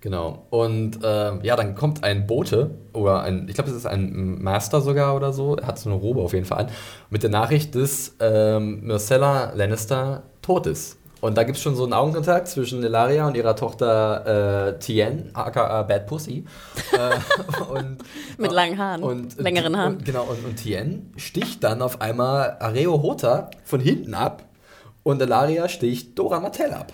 Genau. 0.00 0.46
Und 0.50 1.02
äh, 1.02 1.44
ja, 1.44 1.56
dann 1.56 1.74
kommt 1.74 2.04
ein 2.04 2.26
Bote 2.26 2.70
oder 2.92 3.22
ein, 3.22 3.48
ich 3.48 3.54
glaube, 3.54 3.70
es 3.70 3.76
ist 3.76 3.86
ein 3.86 4.40
Master 4.40 4.80
sogar 4.80 5.16
oder 5.16 5.32
so, 5.32 5.56
er 5.56 5.66
hat 5.66 5.78
so 5.78 5.90
eine 5.90 5.98
Robe 5.98 6.20
auf 6.20 6.32
jeden 6.34 6.44
Fall 6.44 6.66
an, 6.66 6.70
mit 7.10 7.24
der 7.24 7.30
Nachricht, 7.30 7.74
dass 7.74 8.14
ähm, 8.20 8.80
Myrcella 8.82 9.52
Lannister 9.54 10.22
tot 10.40 10.66
ist. 10.66 10.98
Und 11.20 11.36
da 11.36 11.42
gibt 11.42 11.56
es 11.56 11.62
schon 11.62 11.74
so 11.74 11.82
einen 11.82 11.94
Augenkontakt 11.94 12.46
zwischen 12.46 12.82
Elaria 12.84 13.26
und 13.26 13.36
ihrer 13.36 13.56
Tochter 13.56 14.68
äh, 14.68 14.78
Tien, 14.78 15.30
aka 15.34 15.82
Bad 15.82 16.06
Pussy. 16.06 16.44
äh, 16.92 17.72
und, 17.72 17.98
Mit 18.38 18.52
langen 18.52 18.78
Haaren, 18.78 19.02
und, 19.02 19.36
längeren 19.40 19.76
Haaren. 19.76 19.96
Und, 19.96 20.04
genau, 20.04 20.22
und, 20.22 20.44
und 20.44 20.56
Tien 20.56 21.12
sticht 21.16 21.64
dann 21.64 21.82
auf 21.82 22.00
einmal 22.00 22.56
Areo 22.60 23.02
Hota 23.02 23.50
von 23.64 23.80
hinten 23.80 24.14
ab 24.14 24.44
und 25.02 25.20
Elaria 25.20 25.68
sticht 25.68 26.16
Dora 26.16 26.38
Martell 26.38 26.72
ab. 26.72 26.92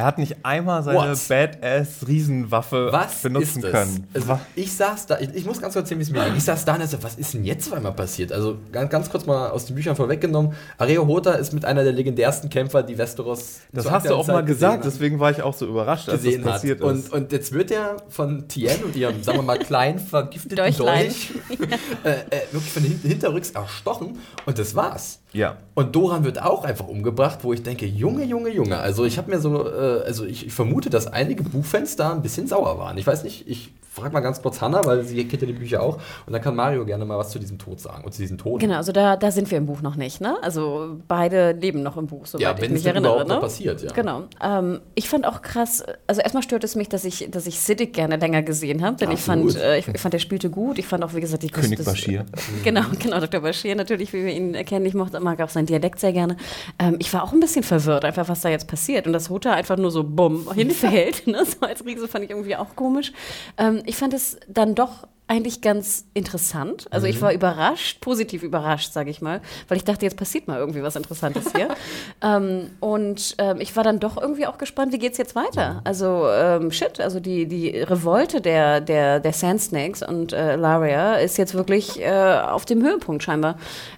Er 0.00 0.06
hat 0.06 0.16
nicht 0.16 0.46
einmal 0.46 0.82
seine 0.82 1.14
Badass-Riesenwaffe 1.14 2.90
benutzen 3.22 3.60
können. 3.60 4.06
Also 4.14 4.40
ich 4.56 4.72
saß 4.72 5.04
da, 5.04 5.20
ich, 5.20 5.28
ich, 5.34 5.44
muss 5.44 5.60
ganz 5.60 5.74
kurz 5.74 5.84
erzählen, 5.84 5.98
wie 5.98 6.04
es 6.04 6.10
mir 6.10 6.24
ging. 6.24 6.36
Ich 6.38 6.44
saß 6.44 6.64
da 6.64 6.72
und 6.72 6.80
dachte, 6.80 7.02
was 7.02 7.16
ist 7.16 7.34
denn 7.34 7.44
jetzt 7.44 7.68
auf 7.68 7.74
einmal 7.74 7.92
passiert? 7.92 8.32
Also 8.32 8.56
ganz, 8.72 8.90
ganz 8.90 9.10
kurz 9.10 9.26
mal 9.26 9.50
aus 9.50 9.66
den 9.66 9.76
Büchern 9.76 9.96
vorweggenommen. 9.96 10.54
Areo 10.78 11.06
Hota 11.06 11.32
ist 11.32 11.52
mit 11.52 11.66
einer 11.66 11.84
der 11.84 11.92
legendärsten 11.92 12.48
Kämpfer, 12.48 12.82
die 12.82 12.96
Westeros. 12.96 13.60
Das 13.72 13.90
hast 13.90 14.08
du 14.08 14.14
auch 14.14 14.24
Zeit 14.24 14.36
mal 14.36 14.42
gesagt, 14.42 14.86
deswegen 14.86 15.20
war 15.20 15.32
ich 15.32 15.42
auch 15.42 15.52
so 15.52 15.66
überrascht, 15.66 16.08
als 16.08 16.22
das 16.22 16.40
passiert 16.40 16.82
hat. 16.82 16.96
ist. 16.96 17.12
Und, 17.12 17.24
und 17.24 17.32
jetzt 17.32 17.52
wird 17.52 17.70
er 17.70 17.98
von 18.08 18.48
Tien 18.48 18.82
und 18.82 18.96
ihrem, 18.96 19.22
sagen 19.22 19.36
wir 19.36 19.42
mal, 19.42 19.58
kleinen, 19.58 19.98
vergifteten 19.98 20.74
Dolch 20.78 21.30
äh, 22.04 22.10
äh, 22.10 22.40
wirklich 22.52 22.72
von 22.72 22.84
hinten 22.84 23.06
hinterrücks 23.06 23.50
erstochen 23.50 24.18
und 24.46 24.58
das 24.58 24.74
war's. 24.74 25.20
Ja. 25.32 25.58
Und 25.74 25.94
Doran 25.94 26.24
wird 26.24 26.42
auch 26.42 26.64
einfach 26.64 26.88
umgebracht, 26.88 27.40
wo 27.42 27.52
ich 27.52 27.62
denke, 27.62 27.86
Junge, 27.86 28.24
Junge, 28.24 28.50
Junge. 28.50 28.78
Also 28.78 29.04
ich 29.04 29.18
habe 29.18 29.30
mir 29.30 29.40
so, 29.40 29.66
äh, 29.68 30.02
also 30.04 30.24
ich, 30.24 30.46
ich, 30.46 30.52
vermute, 30.52 30.90
dass 30.90 31.06
einige 31.06 31.42
Buchfans 31.42 31.96
da 31.96 32.12
ein 32.12 32.22
bisschen 32.22 32.46
sauer 32.46 32.78
waren. 32.78 32.98
Ich 32.98 33.06
weiß 33.06 33.22
nicht, 33.22 33.48
ich 33.48 33.72
frag 33.92 34.12
mal 34.12 34.20
ganz 34.20 34.40
kurz 34.40 34.60
Hannah, 34.60 34.84
weil 34.84 35.02
sie 35.02 35.26
kennt 35.26 35.42
ja 35.42 35.48
die 35.48 35.52
Bücher 35.52 35.82
auch. 35.82 35.98
Und 36.26 36.32
dann 36.32 36.40
kann 36.40 36.54
Mario 36.54 36.84
gerne 36.84 37.04
mal 37.04 37.18
was 37.18 37.30
zu 37.30 37.38
diesem 37.40 37.58
Tod 37.58 37.80
sagen 37.80 38.04
und 38.04 38.14
zu 38.14 38.22
diesem 38.22 38.38
Tod. 38.38 38.60
Genau, 38.60 38.76
also 38.76 38.92
da, 38.92 39.16
da 39.16 39.32
sind 39.32 39.50
wir 39.50 39.58
im 39.58 39.66
Buch 39.66 39.82
noch 39.82 39.96
nicht, 39.96 40.20
ne? 40.20 40.36
Also 40.42 40.98
beide 41.08 41.52
leben 41.52 41.82
noch 41.82 41.96
im 41.96 42.06
Buch, 42.06 42.26
soweit 42.26 42.42
ja, 42.42 42.54
ich 42.62 42.70
mich 42.70 42.86
erinnere. 42.86 43.12
Überhaupt 43.12 43.28
ne? 43.28 43.34
noch 43.34 43.42
passiert, 43.42 43.82
ja. 43.82 43.92
Genau. 43.92 44.24
Ähm, 44.40 44.80
ich 44.94 45.08
fand 45.08 45.26
auch 45.26 45.42
krass, 45.42 45.82
also 46.06 46.20
erstmal 46.20 46.44
stört 46.44 46.62
es 46.62 46.76
mich, 46.76 46.88
dass 46.88 47.04
ich, 47.04 47.28
dass 47.30 47.46
ich 47.46 47.58
Siddiq 47.58 47.92
gerne 47.92 48.16
länger 48.16 48.42
gesehen 48.42 48.84
habe, 48.84 48.96
denn 48.96 49.10
ich 49.10 49.20
fand, 49.20 49.56
äh, 49.56 49.78
ich, 49.78 49.88
ich, 49.88 50.00
fand, 50.00 50.14
der 50.14 50.20
spielte 50.20 50.50
gut. 50.50 50.78
Ich 50.78 50.86
fand 50.86 51.02
auch, 51.02 51.14
wie 51.14 51.20
gesagt, 51.20 51.42
die 51.42 51.50
König 51.50 51.76
das, 51.76 51.86
Bashir. 51.86 52.26
genau, 52.64 52.82
genau, 52.98 53.18
Dr. 53.18 53.40
Bashir 53.40 53.74
natürlich, 53.74 54.12
wie 54.12 54.24
wir 54.24 54.32
ihn 54.32 54.54
erkennen. 54.54 54.86
Ich 54.86 54.94
mochte, 54.94 55.18
mag 55.18 55.40
auch 55.40 55.48
seinen 55.48 55.66
Dialekt 55.66 55.98
sehr 55.98 56.12
gerne. 56.12 56.36
Ähm, 56.78 56.96
ich 57.00 57.12
war 57.12 57.24
auch 57.24 57.32
ein 57.32 57.40
bisschen 57.40 57.64
verwirrt, 57.64 58.04
einfach 58.04 58.28
was 58.28 58.40
da 58.40 58.50
jetzt 58.50 58.68
passiert. 58.68 59.08
Und 59.08 59.12
dass 59.12 59.30
Hutter 59.30 59.52
einfach 59.52 59.76
nur 59.76 59.90
so 59.90 60.04
bumm 60.04 60.52
hinfällt, 60.54 61.26
ne? 61.26 61.44
so 61.44 61.66
als 61.66 61.84
Riese 61.84 62.06
fand 62.06 62.24
ich 62.24 62.30
irgendwie 62.30 62.54
auch 62.54 62.76
komisch. 62.76 63.12
Ähm, 63.58 63.79
ich 63.86 63.96
fand 63.96 64.14
es 64.14 64.38
da 64.46 64.60
dann 64.60 64.74
doch 64.74 65.06
eigentlich 65.30 65.60
ganz 65.60 66.06
interessant. 66.12 66.88
Also 66.90 67.06
mhm. 67.06 67.12
ich 67.12 67.22
war 67.22 67.32
überrascht, 67.32 68.00
positiv 68.00 68.42
überrascht, 68.42 68.92
sage 68.92 69.10
ich 69.10 69.22
mal, 69.22 69.40
weil 69.68 69.76
ich 69.76 69.84
dachte, 69.84 70.04
jetzt 70.04 70.16
passiert 70.16 70.48
mal 70.48 70.58
irgendwie 70.58 70.82
was 70.82 70.96
Interessantes 70.96 71.52
hier. 71.54 71.68
ähm, 72.20 72.72
und 72.80 73.36
ähm, 73.38 73.60
ich 73.60 73.76
war 73.76 73.84
dann 73.84 74.00
doch 74.00 74.20
irgendwie 74.20 74.48
auch 74.48 74.58
gespannt, 74.58 74.92
wie 74.92 74.98
geht 74.98 75.12
es 75.12 75.18
jetzt 75.18 75.36
weiter? 75.36 75.82
Also 75.84 76.26
ähm, 76.28 76.72
shit, 76.72 77.00
also 77.00 77.20
die, 77.20 77.46
die 77.46 77.68
Revolte 77.78 78.40
der, 78.40 78.80
der, 78.80 79.20
der 79.20 79.32
Sand 79.32 79.62
Snakes 79.62 80.02
und 80.02 80.32
äh, 80.32 80.56
Laria 80.56 81.14
ist 81.14 81.38
jetzt 81.38 81.54
wirklich 81.54 82.00
äh, 82.00 82.10
auf 82.10 82.64
dem 82.64 82.82
Höhepunkt 82.82 83.22
scheinbar. 83.22 83.56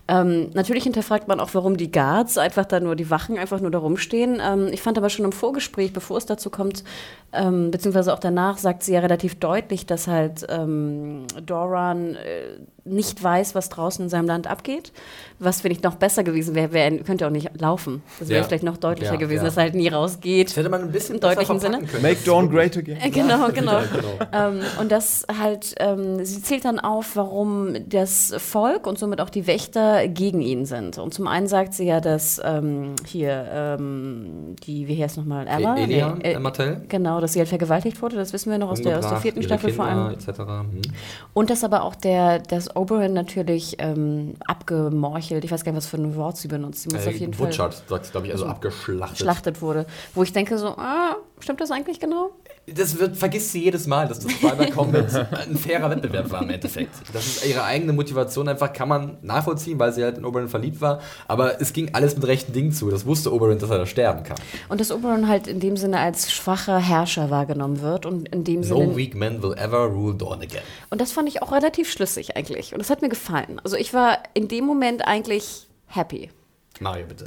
Ähm, 0.09 0.51
natürlich 0.53 0.85
hinterfragt 0.85 1.29
man 1.29 1.41
auch, 1.41 1.55
warum 1.55 1.79
die 1.79 1.91
Guards 1.91 2.37
einfach 2.37 2.67
da 2.67 2.79
nur, 2.79 2.95
die 2.95 3.09
Wachen 3.09 3.39
einfach 3.39 3.61
nur 3.61 3.71
da 3.71 3.79
rumstehen. 3.79 4.39
Ähm, 4.47 4.69
ich 4.71 4.83
fand 4.83 4.99
aber 4.99 5.09
schon 5.09 5.25
im 5.25 5.33
Vorgespräch, 5.33 5.95
bevor 5.95 6.19
es 6.19 6.27
dazu 6.27 6.51
kommt, 6.51 6.85
ähm, 7.33 7.71
beziehungsweise 7.71 8.13
auch 8.13 8.19
danach, 8.19 8.59
sagt 8.59 8.83
sie 8.83 8.93
ja 8.93 9.01
relativ 9.01 9.37
deutlich, 9.37 9.87
dass 9.87 10.07
halt 10.07 10.47
Doran 11.45 12.17
äh, 12.17 12.59
nicht 12.85 13.23
weiß, 13.23 13.55
was 13.55 13.69
draußen 13.69 14.05
in 14.05 14.09
seinem 14.09 14.27
Land 14.27 14.47
abgeht. 14.47 14.93
Was 15.39 15.61
vielleicht 15.61 15.85
noch 15.85 15.95
besser 15.95 16.25
gewesen 16.25 16.55
wäre, 16.55 16.73
wär, 16.73 16.99
könnte 16.99 17.27
auch 17.27 17.31
nicht 17.31 17.61
laufen. 17.61 18.03
Das 18.19 18.29
wäre 18.29 18.41
ja. 18.41 18.47
vielleicht 18.47 18.65
noch 18.65 18.77
deutlicher 18.77 19.13
ja, 19.13 19.19
gewesen, 19.19 19.43
ja. 19.43 19.49
dass 19.49 19.57
er 19.57 19.65
halt 19.65 19.75
nie 19.75 19.89
rausgeht. 19.89 20.49
Das 20.49 20.57
hätte 20.57 20.69
man 20.69 20.83
ein 20.83 20.93
bisschen 20.93 21.17
im 21.17 21.21
deutlichen 21.21 21.61
Sinne. 21.61 21.79
Können. 21.79 22.03
Make 22.03 22.25
Dawn 22.25 22.51
great 22.51 22.77
again. 22.77 22.99
Äh, 23.01 23.11
genau, 23.11 23.49
genau. 23.49 23.81
genau. 23.93 24.19
ähm, 24.33 24.61
und 24.81 24.91
das 24.91 25.25
halt, 25.41 25.75
ähm, 25.79 26.25
sie 26.25 26.43
zählt 26.43 26.65
dann 26.65 26.81
auf, 26.81 27.15
warum 27.15 27.89
das 27.89 28.35
Volk 28.39 28.87
und 28.87 28.99
somit 28.99 29.21
auch 29.21 29.31
die 29.31 29.47
Wächter 29.47 30.09
gegen 30.09 30.41
ihn 30.41 30.65
sind. 30.65 30.99
Und 30.99 31.15
zum 31.15 31.29
einen 31.29 31.47
sagt 31.47 31.75
sie 31.75 31.87
ja, 31.87 32.01
dass 32.01 32.41
ähm, 32.45 32.95
hier 33.07 33.47
ähm, 33.53 34.57
die, 34.67 34.89
wie 34.89 35.03
heißt 35.03 35.17
nochmal, 35.19 35.47
Ella? 35.47 35.77
E 35.77 35.83
Elia, 35.85 36.17
nee, 36.21 36.33
äh. 36.33 36.77
Genau, 36.89 37.21
dass 37.21 37.33
sie 37.33 37.39
halt 37.39 37.49
vergewaltigt 37.49 38.03
wurde. 38.03 38.17
Das 38.17 38.33
wissen 38.33 38.51
wir 38.51 38.59
noch 38.59 38.71
aus 38.71 38.83
der, 38.83 38.99
aus 38.99 39.09
der 39.09 39.19
vierten 39.19 39.43
Staffel 39.43 39.71
Kinder, 39.71 39.85
vor 39.85 39.93
allem. 39.93 40.13
Etc. 40.15 40.39
Hm. 40.39 40.83
Und 41.35 41.51
dass 41.51 41.65
aber 41.65 41.83
auch 41.83 41.95
der, 41.95 42.39
das 42.39 42.75
Oberon 42.75 43.13
natürlich 43.13 43.77
ähm, 43.79 44.35
abgemorchelt, 44.47 45.45
ich 45.45 45.51
weiß 45.51 45.65
gar 45.65 45.73
nicht, 45.73 45.79
was 45.79 45.87
für 45.87 45.97
ein 45.97 46.17
Wort 46.17 46.37
sie 46.37 46.49
benutzt. 46.49 46.83
Sie 46.83 46.95
muss 46.95 47.07
äh, 47.07 47.11
auf 47.11 47.17
jeden 47.17 47.33
Butchert, 47.33 47.75
Fall. 47.75 47.89
sagt 47.89 48.13
glaube 48.13 48.27
ich, 48.27 48.33
also 48.33 48.47
abgeschlachtet. 48.47 49.19
Schlachtet 49.19 49.63
wurde. 49.63 49.87
Wo 50.15 50.23
ich 50.23 50.33
denke 50.33 50.59
so, 50.59 50.69
ah, 50.69 51.17
stimmt 51.43 51.61
das 51.61 51.71
eigentlich 51.71 52.01
genau? 52.01 52.31
Das 52.67 52.99
wird, 52.99 53.17
vergisst 53.17 53.53
sie 53.53 53.65
jedes 53.65 53.87
Mal, 53.87 54.09
dass 54.09 54.21
das 54.21 54.33
Twilight 54.35 54.71
Combat 54.75 55.29
ein 55.33 55.57
fairer 55.57 55.91
Wettbewerb 55.91 56.31
war 56.31 56.43
im 56.43 56.51
Endeffekt. 56.51 56.95
Das 57.13 57.27
ist 57.27 57.47
ihre 57.47 57.65
eigene 57.65 57.93
Motivation 57.93 58.49
einfach, 58.49 58.73
kann 58.73 58.89
man 58.89 59.19
nachvollziehen, 59.23 59.79
weil 59.79 59.93
sie 59.93 60.05
halt 60.05 60.19
in 60.19 60.25
Oberyn 60.25 60.49
verliebt 60.49 60.81
war. 60.81 61.01
Aber 61.27 61.61
es 61.61 61.73
ging 61.73 61.95
alles 61.95 62.15
mit 62.15 62.27
rechten 62.27 62.53
Dingen 62.53 62.73
zu. 62.73 62.91
Das 62.91 63.05
wusste 63.05 63.33
Oberyn, 63.35 63.59
dass 63.59 63.71
er 63.71 63.79
da 63.79 63.87
sterben 63.87 64.23
kann. 64.23 64.37
Und 64.69 64.81
dass 64.81 64.93
Oberyn 64.93 65.29
halt 65.29 65.47
in 65.47 65.61
dem 65.61 65.77
Sinne 65.77 65.99
als 65.99 66.33
schwacher 66.33 66.79
Herrscher 66.79 67.31
wahrgenommen 67.31 67.81
wird. 67.81 68.07
Und 68.07 68.29
in 68.29 68.45
dem 68.45 68.63
Sinne. 68.63 68.87
No 68.87 68.97
weak 68.97 69.15
man 69.15 69.43
will 69.43 69.55
ever 69.55 69.87
rule 69.87 70.15
Dawn 70.15 70.41
again. 70.41 70.63
Und 70.91 71.01
das 71.01 71.13
fand 71.13 71.29
ich 71.29 71.43
auch 71.43 71.53
relativ 71.53 71.91
schlüssig 71.91 72.37
eigentlich. 72.37 72.73
Und 72.73 72.79
das 72.79 72.91
hat 72.91 73.03
mir 73.03 73.09
gefallen. 73.09 73.61
Also 73.65 73.77
ich 73.77 73.93
war 73.93 74.19
in 74.35 74.49
dem 74.49 74.65
Moment 74.65 75.07
eigentlich 75.07 75.67
happy. 75.87 76.31
Mario, 76.81 77.07
bitte. 77.07 77.25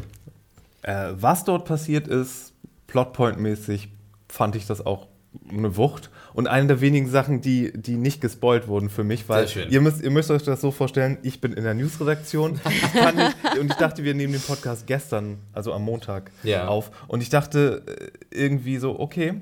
Äh, 0.82 1.13
was 1.20 1.43
dort 1.43 1.66
passiert 1.66 2.07
ist, 2.07 2.53
Plotpoint-mäßig, 2.88 3.89
fand 4.36 4.55
ich 4.55 4.67
das 4.67 4.86
auch 4.86 5.07
eine 5.49 5.77
Wucht. 5.77 6.09
Und 6.33 6.47
eine 6.47 6.67
der 6.67 6.81
wenigen 6.81 7.09
Sachen, 7.09 7.39
die, 7.39 7.71
die 7.73 7.95
nicht 7.95 8.19
gespoilt 8.19 8.67
wurden 8.67 8.89
für 8.89 9.05
mich, 9.05 9.29
weil 9.29 9.47
ihr 9.69 9.79
müsst, 9.79 10.01
ihr 10.01 10.11
müsst 10.11 10.29
euch 10.31 10.43
das 10.43 10.59
so 10.59 10.71
vorstellen, 10.71 11.17
ich 11.23 11.39
bin 11.39 11.53
in 11.53 11.63
der 11.63 11.73
Newsredaktion. 11.73 12.59
Und 13.59 13.71
ich 13.71 13.77
dachte, 13.77 14.03
wir 14.03 14.13
nehmen 14.13 14.33
den 14.33 14.41
Podcast 14.41 14.86
gestern, 14.88 15.38
also 15.53 15.71
am 15.71 15.83
Montag, 15.83 16.31
ja. 16.43 16.67
auf. 16.67 16.91
Und 17.07 17.21
ich 17.21 17.29
dachte 17.29 17.83
äh, 17.88 18.38
irgendwie 18.38 18.77
so, 18.77 18.99
okay, 18.99 19.36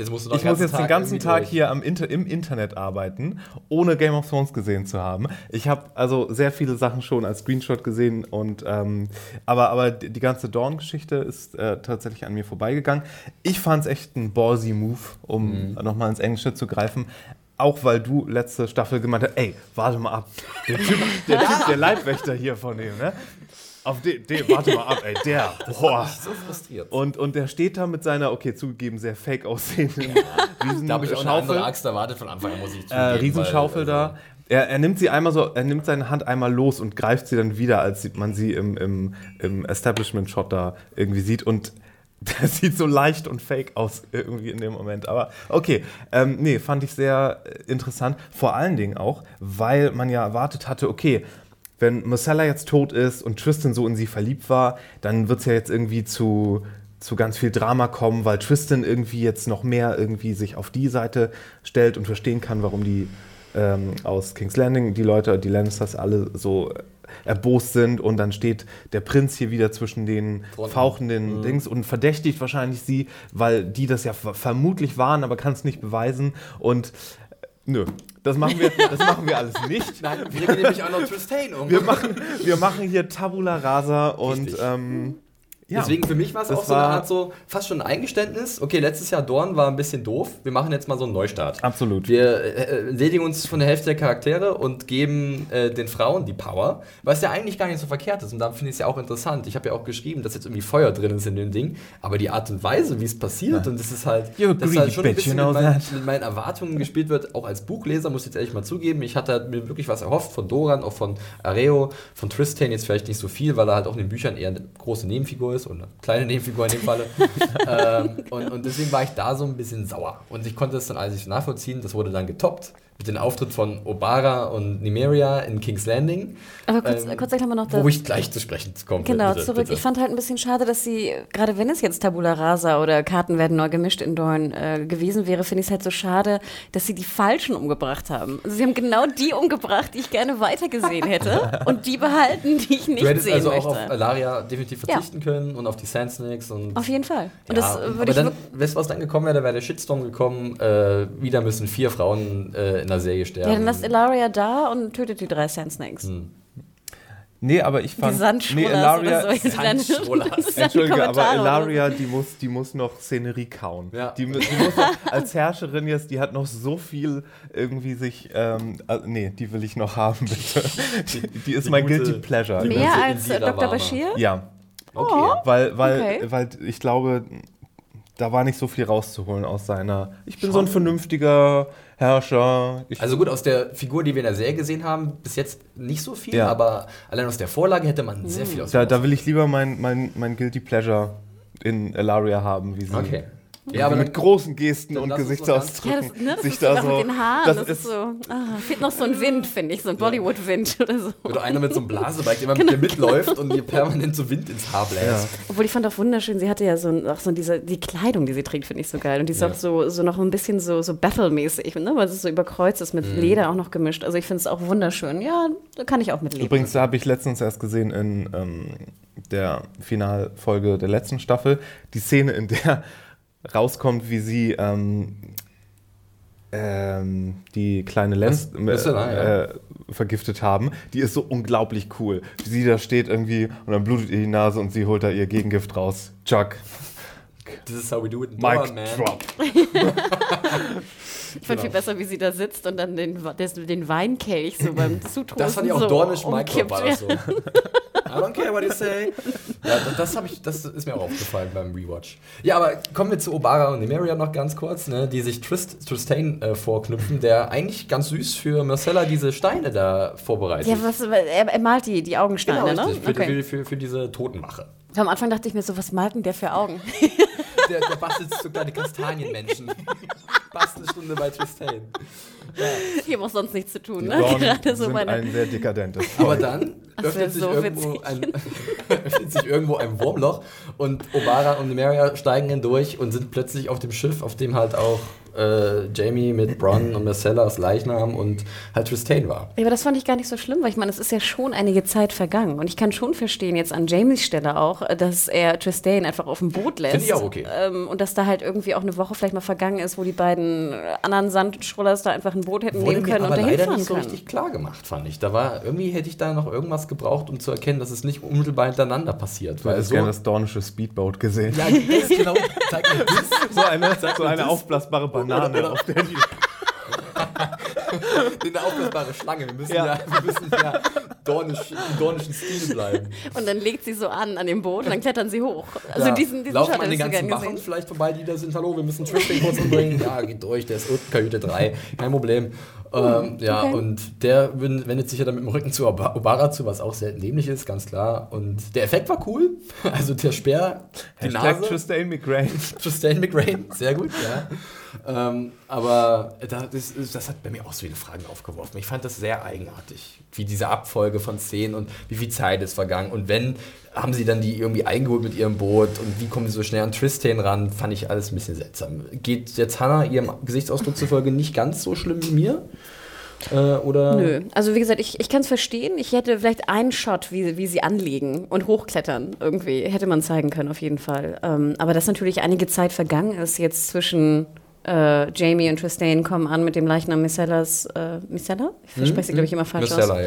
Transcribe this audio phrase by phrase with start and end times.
[0.00, 1.50] Jetzt musst du ich muss jetzt Tag den ganzen Tag durch.
[1.50, 3.38] hier am Inter im Internet arbeiten,
[3.68, 5.26] ohne Game of Thrones gesehen zu haben.
[5.50, 9.08] Ich habe also sehr viele Sachen schon als Screenshot gesehen und ähm,
[9.44, 13.04] aber, aber die ganze Dawn-Geschichte ist äh, tatsächlich an mir vorbeigegangen.
[13.42, 15.74] Ich fand es echt ein ballsy Move, um mhm.
[15.74, 17.06] nochmal ins Englische zu greifen
[17.60, 20.28] auch weil du letzte Staffel gemeint hast, ey, warte mal ab.
[20.66, 20.98] Der Typ,
[21.28, 23.12] der, typ, der Leibwächter hier von dem, ne?
[23.82, 25.54] Auf den, den, warte mal ab, ey, der.
[25.80, 26.06] Boah.
[26.06, 26.92] so frustriert.
[26.92, 30.12] Und, und der steht da mit seiner, okay, zugegeben, sehr fake aussehenden
[30.64, 33.00] Riesen Da habe ich auch eine andere Axt erwartet von Anfang an, muss ich zugeben.
[33.00, 34.06] Äh, Riesenschaufel weil, da.
[34.08, 34.20] Also
[34.50, 37.36] er, er, nimmt sie einmal so, er nimmt seine Hand einmal los und greift sie
[37.36, 41.44] dann wieder, als man sie im, im, im Establishment-Shot da irgendwie sieht.
[41.44, 41.72] Und
[42.20, 45.08] der sieht so leicht und fake aus irgendwie in dem Moment.
[45.08, 48.16] Aber okay, ähm, nee, fand ich sehr äh, interessant.
[48.30, 51.24] Vor allen Dingen auch, weil man ja erwartet hatte, okay,
[51.80, 55.46] wenn Marcella jetzt tot ist und Tristan so in sie verliebt war, dann wird es
[55.46, 56.62] ja jetzt irgendwie zu,
[57.00, 60.88] zu ganz viel Drama kommen, weil Tristan irgendwie jetzt noch mehr irgendwie sich auf die
[60.88, 61.32] Seite
[61.64, 63.08] stellt und verstehen kann, warum die
[63.54, 66.72] ähm, aus King's Landing, die Leute, die Lannisters alle so
[67.24, 70.72] erbost sind und dann steht der Prinz hier wieder zwischen den Fronten.
[70.72, 71.42] fauchenden Mhm.
[71.42, 75.64] Dings und verdächtigt wahrscheinlich sie, weil die das ja ver- vermutlich waren, aber kann es
[75.64, 76.92] nicht beweisen und
[77.42, 77.84] äh, nö,
[78.22, 80.02] das machen wir, das machen wir alles nicht.
[80.02, 81.70] Nein, wir gehen nämlich auch noch Tristain um.
[81.70, 85.18] Wir machen, wir machen hier Tabula Rasa und ähm,
[85.70, 85.80] ja.
[85.80, 88.60] Deswegen für mich war es auch so eine Art so, fast schon ein Eingeständnis.
[88.60, 90.30] Okay, letztes Jahr Dorn war ein bisschen doof.
[90.42, 91.62] Wir machen jetzt mal so einen Neustart.
[91.62, 92.08] Absolut.
[92.08, 96.82] Wir äh, uns von der Hälfte der Charaktere und geben äh, den Frauen die Power,
[97.04, 98.32] was ja eigentlich gar nicht so verkehrt ist.
[98.32, 99.46] Und da finde ich es ja auch interessant.
[99.46, 102.18] Ich habe ja auch geschrieben, dass jetzt irgendwie Feuer drin ist in dem Ding, aber
[102.18, 105.14] die Art und Weise, wie es passiert, und das ist halt, dass halt schon ein
[105.14, 105.92] bisschen mit, meinen, that.
[105.92, 109.02] mit meinen Erwartungen gespielt wird, auch als Buchleser, muss ich jetzt ehrlich mal zugeben.
[109.02, 112.86] Ich hatte halt mir wirklich was erhofft von Doran, auch von Areo, von Tristan jetzt
[112.86, 115.54] vielleicht nicht so viel, weil er halt auch in den Büchern eher eine große Nebenfigur
[115.54, 117.06] ist und eine kleine Nebenfigur in dem Falle.
[117.68, 120.20] ähm, und, und deswegen war ich da so ein bisschen sauer.
[120.28, 121.80] Und ich konnte es dann alles nachvollziehen.
[121.80, 126.36] Das wurde dann getoppt mit dem Auftritt von Obara und Nimeria in King's Landing.
[126.66, 127.82] Aber kurz, Ähm, kurz gleich nochmal noch da.
[127.82, 129.04] Wo ich gleich zu sprechen komme.
[129.04, 129.58] Genau, bitte, zurück.
[129.60, 129.72] bitte.
[129.72, 133.02] Ich fand halt ein bisschen schade, dass sie, gerade wenn es jetzt Tabula Rasa oder
[133.02, 136.40] Karten werden neu gemischt in Dorn äh, gewesen wäre, finde ich es halt so schade,
[136.72, 138.38] dass sie die Falschen umgebracht haben.
[138.44, 142.74] Also sie haben genau die umgebracht, die ich gerne weitergesehen hätte und die behalten, die
[142.74, 143.66] ich nicht Du hättest sehen also möchte.
[143.68, 144.94] auch auf Alaria definitiv Ja.
[144.94, 147.30] verzichten können und auf die Sand Snakes und Auf jeden Fall.
[147.48, 149.36] Und Ja, das aber würde ich dann, weißt du, was dann gekommen wäre?
[149.38, 150.58] Da wäre der Shitstorm gekommen.
[150.60, 153.48] Äh, wieder müssen vier Frauen äh, in der Serie sterben.
[153.50, 156.04] Ja, dann lasst Ilaria da und tötet die drei Sand Snakes.
[156.04, 156.30] Hm.
[157.42, 158.18] Nee, aber ich Die fand.
[158.18, 159.28] Sandschrollers Elaria, oder so.
[159.30, 160.28] Jetzt dann- Sandschrollers.
[160.28, 161.32] dann die Entschuldige, aber.
[161.32, 163.90] Elaria, die muss, die muss noch Szenerie kauen.
[163.94, 164.10] Ja.
[164.10, 164.44] Die, die muss
[164.76, 167.24] noch, als Herrscherin jetzt, die hat noch so viel
[167.54, 170.62] irgendwie sich, ähm, äh, nee, die will ich noch haben, bitte.
[171.14, 172.62] Die, die ist die mein gute- Guilty Pleasure.
[172.68, 173.52] die Mehr als Dr.
[173.70, 174.08] Bashir?
[174.16, 174.42] Ja,
[174.92, 175.40] Okay.
[175.44, 176.20] weil, weil, Okay.
[176.28, 177.24] weil ich glaube,
[178.18, 181.68] da war nicht so viel rauszuholen aus seiner, ich bin so ein vernünftiger
[182.00, 182.86] Herrscher.
[182.88, 185.60] Ich, Also gut, aus der Figur, die wir in der Serie gesehen haben, bis jetzt
[185.76, 186.48] nicht so viel, Ja.
[186.48, 189.46] aber allein aus der Vorlage hätte man sehr viel aus da, da will ich lieber
[189.46, 191.16] mein, mein, mein Guilty Pleasure
[191.62, 193.24] in Elaria haben, wie sie Okay.
[193.72, 196.60] Ja, aber mit großen Gesten und uns doch Ja, Gesichtsausdrücken das, ne, das sich ist
[196.60, 196.88] so da auch so.
[196.96, 197.42] mit den Haaren.
[197.46, 197.92] das Das, ist ist so.
[198.28, 199.82] Ah, fehlt noch so ein Wind, finde ich.
[199.82, 201.12] So ein Bollywood-Wind oder so.
[201.24, 202.72] oder einer mit so einem Blasebike, der immer Genau.
[202.72, 205.04] mit dir mitläuft und dir permanent so Wind ins Haar bläst.
[205.06, 205.28] Ja.
[205.48, 208.26] Obwohl ich fand auch wunderschön, sie hatte ja so, ein- auch so diese, die Kleidung,
[208.26, 209.20] die sie trägt, finde ich so geil.
[209.20, 209.48] Und die ist Ja.
[209.48, 211.92] auch so, so noch ein bisschen so, so Battle-mäßig, ne?
[211.94, 213.20] weil es so überkreuzt ist mit Mhm.
[213.20, 214.04] Leder auch noch gemischt.
[214.04, 215.20] Also ich finde es auch wunderschön.
[215.22, 216.46] Ja, da kann ich auch mit leben.
[216.46, 218.66] Übrigens, da habe ich letztens erst gesehen in ähm,
[219.30, 221.58] der Finalfolge der letzten Staffel
[221.94, 222.82] die Szene, in der
[223.54, 225.16] rauskommt, wie sie ähm,
[226.52, 229.42] ähm, die kleine Lenz ja.
[229.42, 229.54] äh,
[229.90, 230.70] vergiftet haben.
[230.92, 232.22] Die ist so unglaublich cool.
[232.44, 235.10] Wie sie da steht irgendwie und dann blutet ihr die Nase und sie holt da
[235.10, 236.12] ihr Gegengift raus.
[236.24, 236.56] Chuck,
[237.64, 239.24] This is how we do it in Mic drop.
[241.40, 243.18] ich fand viel besser, wie sie da sitzt und dann den,
[243.66, 246.70] den Weinkelch so beim Zutun Das fand ich auch so dornisch Mic umkippt.
[246.70, 247.08] Drop war das so.
[248.10, 249.12] I don't care what you say.
[249.64, 252.18] Ja, das, das, ich, das ist mir auch aufgefallen beim Rewatch.
[252.42, 255.86] Ja, aber kommen wir zu Obara und Nimeria noch ganz kurz, ne, die sich Trist,
[255.86, 260.66] Tristain äh, vorknüpfen, der eigentlich ganz süß für Marcella diese Steine da vorbereitet.
[260.66, 262.94] Ja, was, er, er malt die, die Augensteine, genau, ne?
[262.94, 263.26] für, Okay.
[263.26, 264.66] für, für, für diese Totenmache.
[264.96, 266.80] Am Anfang dachte ich mir so, was malt denn der für Augen?
[267.68, 269.70] Der, der bastelt so kleine Kastanienmenschen.
[270.52, 271.82] Bastelstunde bei Tristain.
[273.06, 274.18] Ich habe auch sonst nichts zu tun, Die ne?
[274.18, 275.12] Dornen Gerade so sind meine.
[275.12, 278.32] ein sehr dekadentes Aber dann öffnet sich, so irgendwo ein,
[278.88, 280.42] öffnet sich irgendwo ein Wurmloch
[280.78, 284.74] und Obara und Nimeria steigen hindurch und sind plötzlich auf dem Schiff, auf dem halt
[284.74, 284.98] auch
[285.36, 289.50] äh, Jamie mit Bronn und Marcellas Leichnam und halt Tristain war.
[289.56, 291.20] Ja, aber das fand ich gar nicht so schlimm, weil ich meine, es ist ja
[291.20, 292.58] schon einige Zeit vergangen.
[292.58, 296.38] Und ich kann schon verstehen, jetzt an Jamies Stelle auch, dass er Tristan einfach auf
[296.40, 296.92] dem Boot lässt.
[296.92, 297.44] Finde ich auch okay.
[297.60, 300.12] Ähm, und dass da halt irgendwie auch eine Woche vielleicht mal vergangen ist, wo die
[300.12, 303.36] beiden äh, anderen Sandschrollers da einfach ein Boot hätten Wurde nehmen mir können und aber
[303.42, 304.06] dahin leider nicht so können.
[304.06, 305.18] richtig klar gemacht, fand ich.
[305.18, 308.22] Da war, irgendwie hätte ich da noch irgendwas gebraucht, um zu erkennen, dass es nicht
[308.22, 309.60] unmittelbar hintereinander passiert.
[309.60, 311.54] Ich Weil hätte so, gerne das dornische Speedboat gesehen.
[311.56, 312.34] ja, das genau,
[312.70, 313.54] zeig mir das.
[313.54, 314.48] So eine, so eine das.
[314.48, 316.16] aufblasbare Banane, Oder- auf der die
[318.48, 319.46] Eine aufblasbare Schlange.
[319.46, 319.98] Wir müssen ja, Ja.
[320.06, 320.80] wir müssen ja
[321.24, 323.08] dornisch, im dornischen Stil bleiben.
[323.34, 325.66] Und dann legt sie so an an dem Boot und dann klettern sie hoch.
[325.92, 326.14] Also Ja.
[326.14, 327.58] diesen, diesen Laufen an den ganzen Wachen gesehen.
[327.64, 328.54] vielleicht vorbei, die da sind.
[328.54, 330.00] Hallo, wir müssen Tristan kurz umbringen.
[330.00, 331.74] Ja, geht durch, der ist Kajüte 3.
[331.98, 332.52] Kein Problem.
[332.92, 333.74] Ähm, ja, okay.
[333.74, 336.92] und der wendet sich ja dann mit dem Rücken zu Ob- Obara zu, was auch
[336.94, 338.28] sehr dämlich ist, ganz klar.
[338.32, 339.50] Und der Effekt war cool.
[339.92, 340.88] Also der Speer,
[341.20, 341.68] die Hashtag Nase.
[341.68, 342.48] Tristan McRae.
[342.82, 344.48] Tristan McRae, sehr gut, ja.
[345.06, 348.78] Ähm, aber da- das, das hat bei mir auch so viele Fragen aufgeworfen.
[348.78, 352.74] Ich fand das sehr eigenartig, wie diese Abfolge von Szenen und wie viel Zeit ist
[352.74, 353.12] vergangen.
[353.12, 353.56] Und wenn,
[353.94, 356.82] haben sie dann die irgendwie eingeholt mit ihrem Boot und wie kommen sie so schnell
[356.82, 359.04] an Tristan ran, fand ich alles ein bisschen seltsam.
[359.22, 362.62] Geht jetzt Hannah ihrem Gesichtsausdruck zufolge nicht ganz so schlimm wie mir?
[363.50, 364.16] Äh, oder?
[364.16, 365.92] Nö, also wie gesagt, ich, ich kann es verstehen.
[365.96, 370.50] Ich hätte vielleicht einen Shot, wie, wie sie anlegen und hochklettern irgendwie, hätte man zeigen
[370.50, 371.38] können auf jeden Fall.
[371.42, 374.44] Ähm, aber dass natürlich einige Zeit vergangen ist jetzt zwischen
[374.90, 378.70] äh, Jamie und Tristan kommen an mit dem Leichnam Micellas, äh, Micella?
[378.86, 380.20] Ich verspreche sie, glaube ich, immer falsch Micella, aus.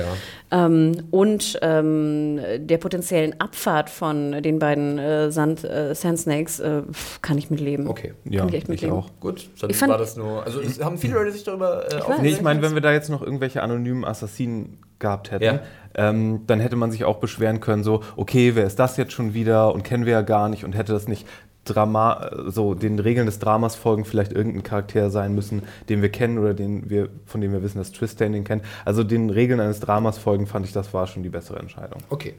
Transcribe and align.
ja. 0.51 0.65
Ähm, 0.65 0.91
und 1.11 1.59
ähm, 1.61 2.39
der 2.59 2.77
potenziellen 2.77 3.39
Abfahrt 3.41 3.89
von 3.89 4.41
den 4.41 4.59
beiden 4.59 4.97
äh, 4.99 5.31
Sand, 5.31 5.63
äh, 5.63 5.93
Sand 5.93 6.19
Snakes 6.19 6.59
äh, 6.59 6.83
kann 7.21 7.37
ich 7.37 7.49
mitleben. 7.49 7.87
Okay. 7.87 8.13
Ja, 8.23 8.39
Kann 8.39 8.49
ich 8.49 8.55
echt 8.55 8.63
ich 8.63 8.69
mitleben. 8.69 8.95
auch. 8.95 9.09
Gut, 9.19 9.49
dann 9.59 9.69
Ich 9.69 9.75
fand- 9.77 9.91
war 9.91 9.97
das 9.97 10.15
nur. 10.15 10.43
Also 10.45 10.61
es 10.61 10.81
haben 10.81 10.97
viele 10.97 11.15
Leute 11.15 11.31
sich 11.31 11.43
darüber 11.43 11.83
äh, 11.91 11.95
aufgeregt. 11.97 12.21
Nee, 12.21 12.29
ich 12.29 12.41
meine, 12.41 12.61
wenn 12.61 12.73
wir 12.73 12.81
da 12.81 12.93
jetzt 12.93 13.09
noch 13.09 13.21
irgendwelche 13.21 13.61
anonymen 13.61 14.05
Assassinen 14.05 14.77
gehabt 14.99 15.31
hätten, 15.31 15.43
Ja. 15.43 15.59
ähm, 15.95 16.41
dann 16.47 16.59
hätte 16.61 16.77
man 16.77 16.89
sich 16.91 17.03
auch 17.03 17.17
beschweren 17.17 17.59
können, 17.59 17.83
so, 17.83 18.01
okay, 18.15 18.51
wer 18.55 18.65
ist 18.65 18.79
das 18.79 18.95
jetzt 18.95 19.11
schon 19.11 19.33
wieder 19.33 19.73
und 19.73 19.83
kennen 19.83 20.05
wir 20.05 20.13
ja 20.13 20.21
gar 20.21 20.47
nicht 20.47 20.63
und 20.63 20.73
hätte 20.77 20.93
das 20.93 21.07
nicht 21.09 21.27
Drama, 21.65 22.29
so 22.47 22.73
den 22.73 22.99
Regeln 22.99 23.25
des 23.25 23.39
Dramas 23.39 23.75
folgen, 23.75 24.05
vielleicht 24.05 24.33
irgendein 24.33 24.63
Charakter 24.63 25.09
sein 25.09 25.33
müssen, 25.33 25.63
den 25.89 26.01
wir 26.01 26.09
kennen 26.09 26.37
oder 26.37 26.53
den 26.53 26.89
wir, 26.89 27.09
von 27.25 27.41
dem 27.41 27.53
wir 27.53 27.63
wissen, 27.63 27.77
dass 27.77 27.91
Tristan 27.91 28.33
den 28.33 28.43
kennt. 28.43 28.63
Also 28.85 29.03
den 29.03 29.29
Regeln 29.29 29.59
eines 29.59 29.79
Dramas 29.79 30.17
folgen, 30.17 30.45
fand 30.45 30.65
ich, 30.65 30.73
das 30.73 30.93
war 30.93 31.07
schon 31.07 31.23
die 31.23 31.29
bessere 31.29 31.59
Entscheidung. 31.59 31.99
Okay. 32.09 32.35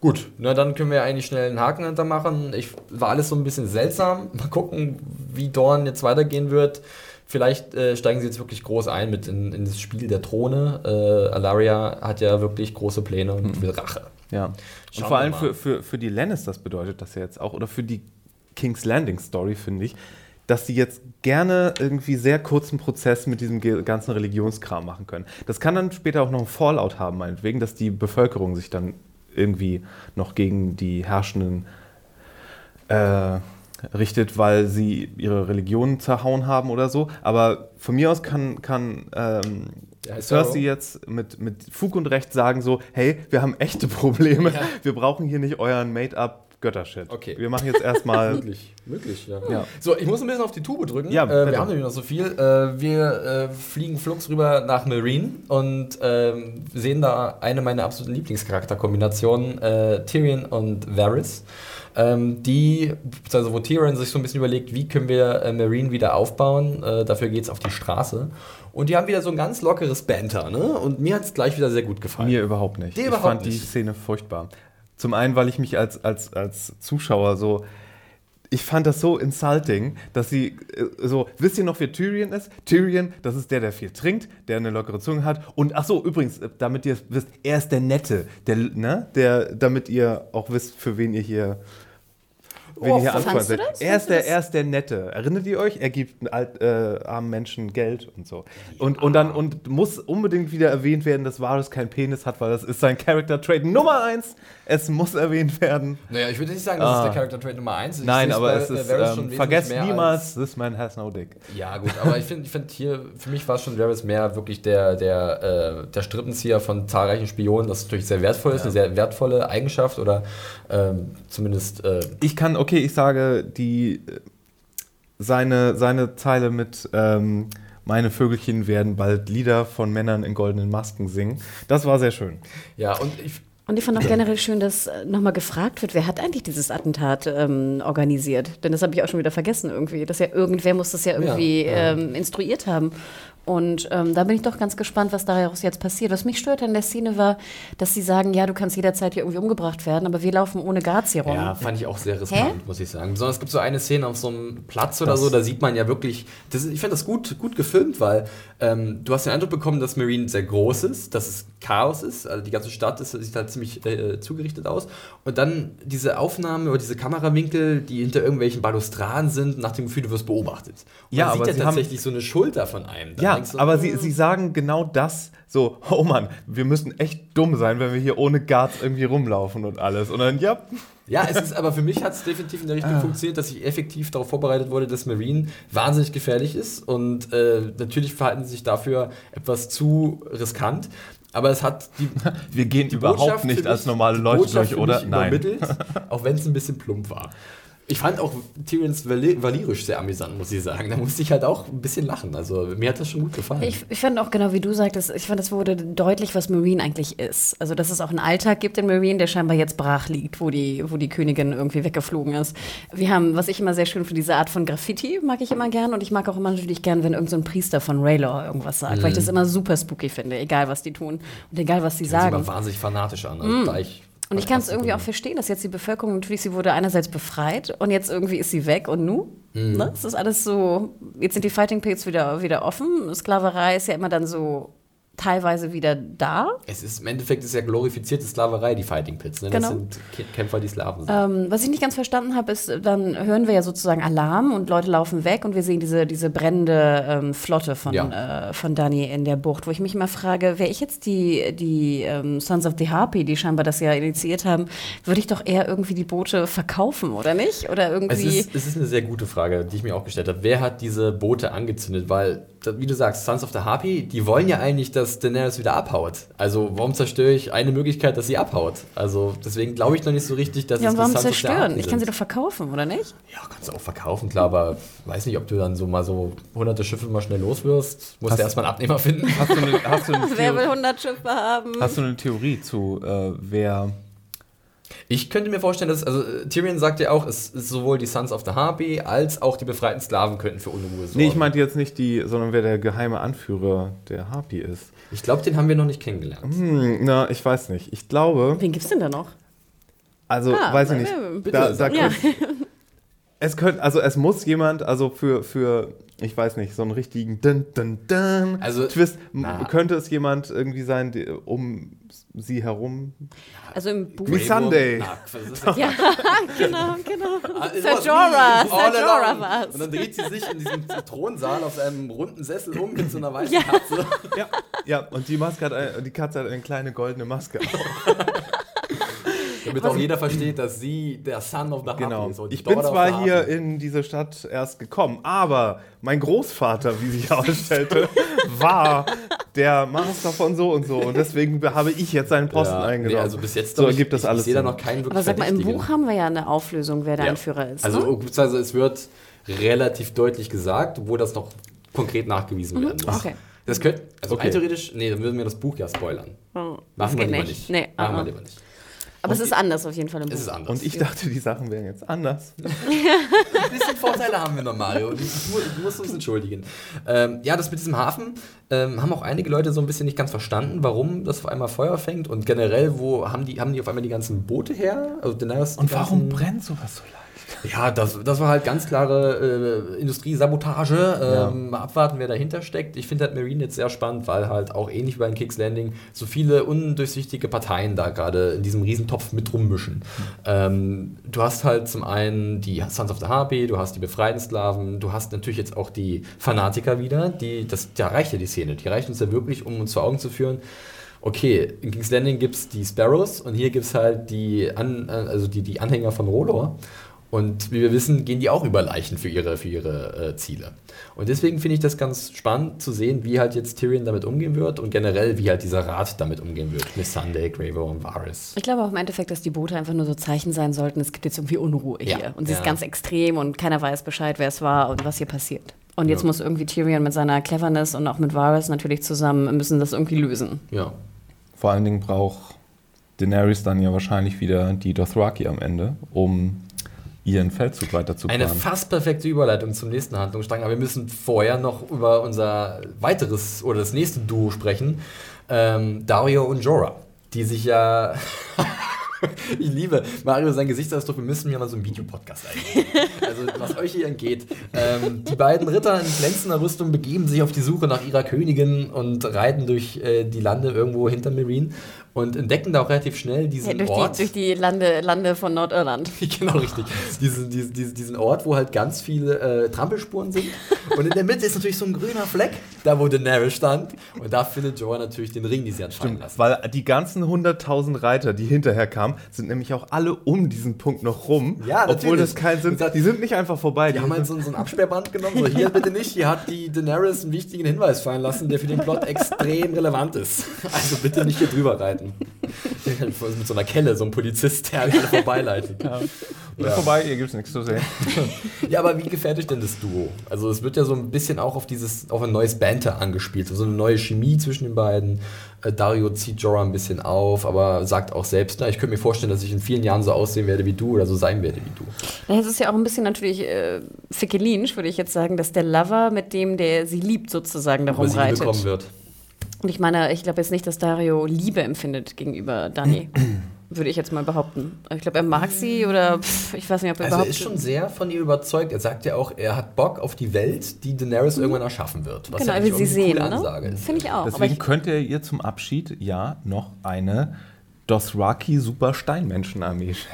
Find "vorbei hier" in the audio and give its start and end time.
496.70-497.16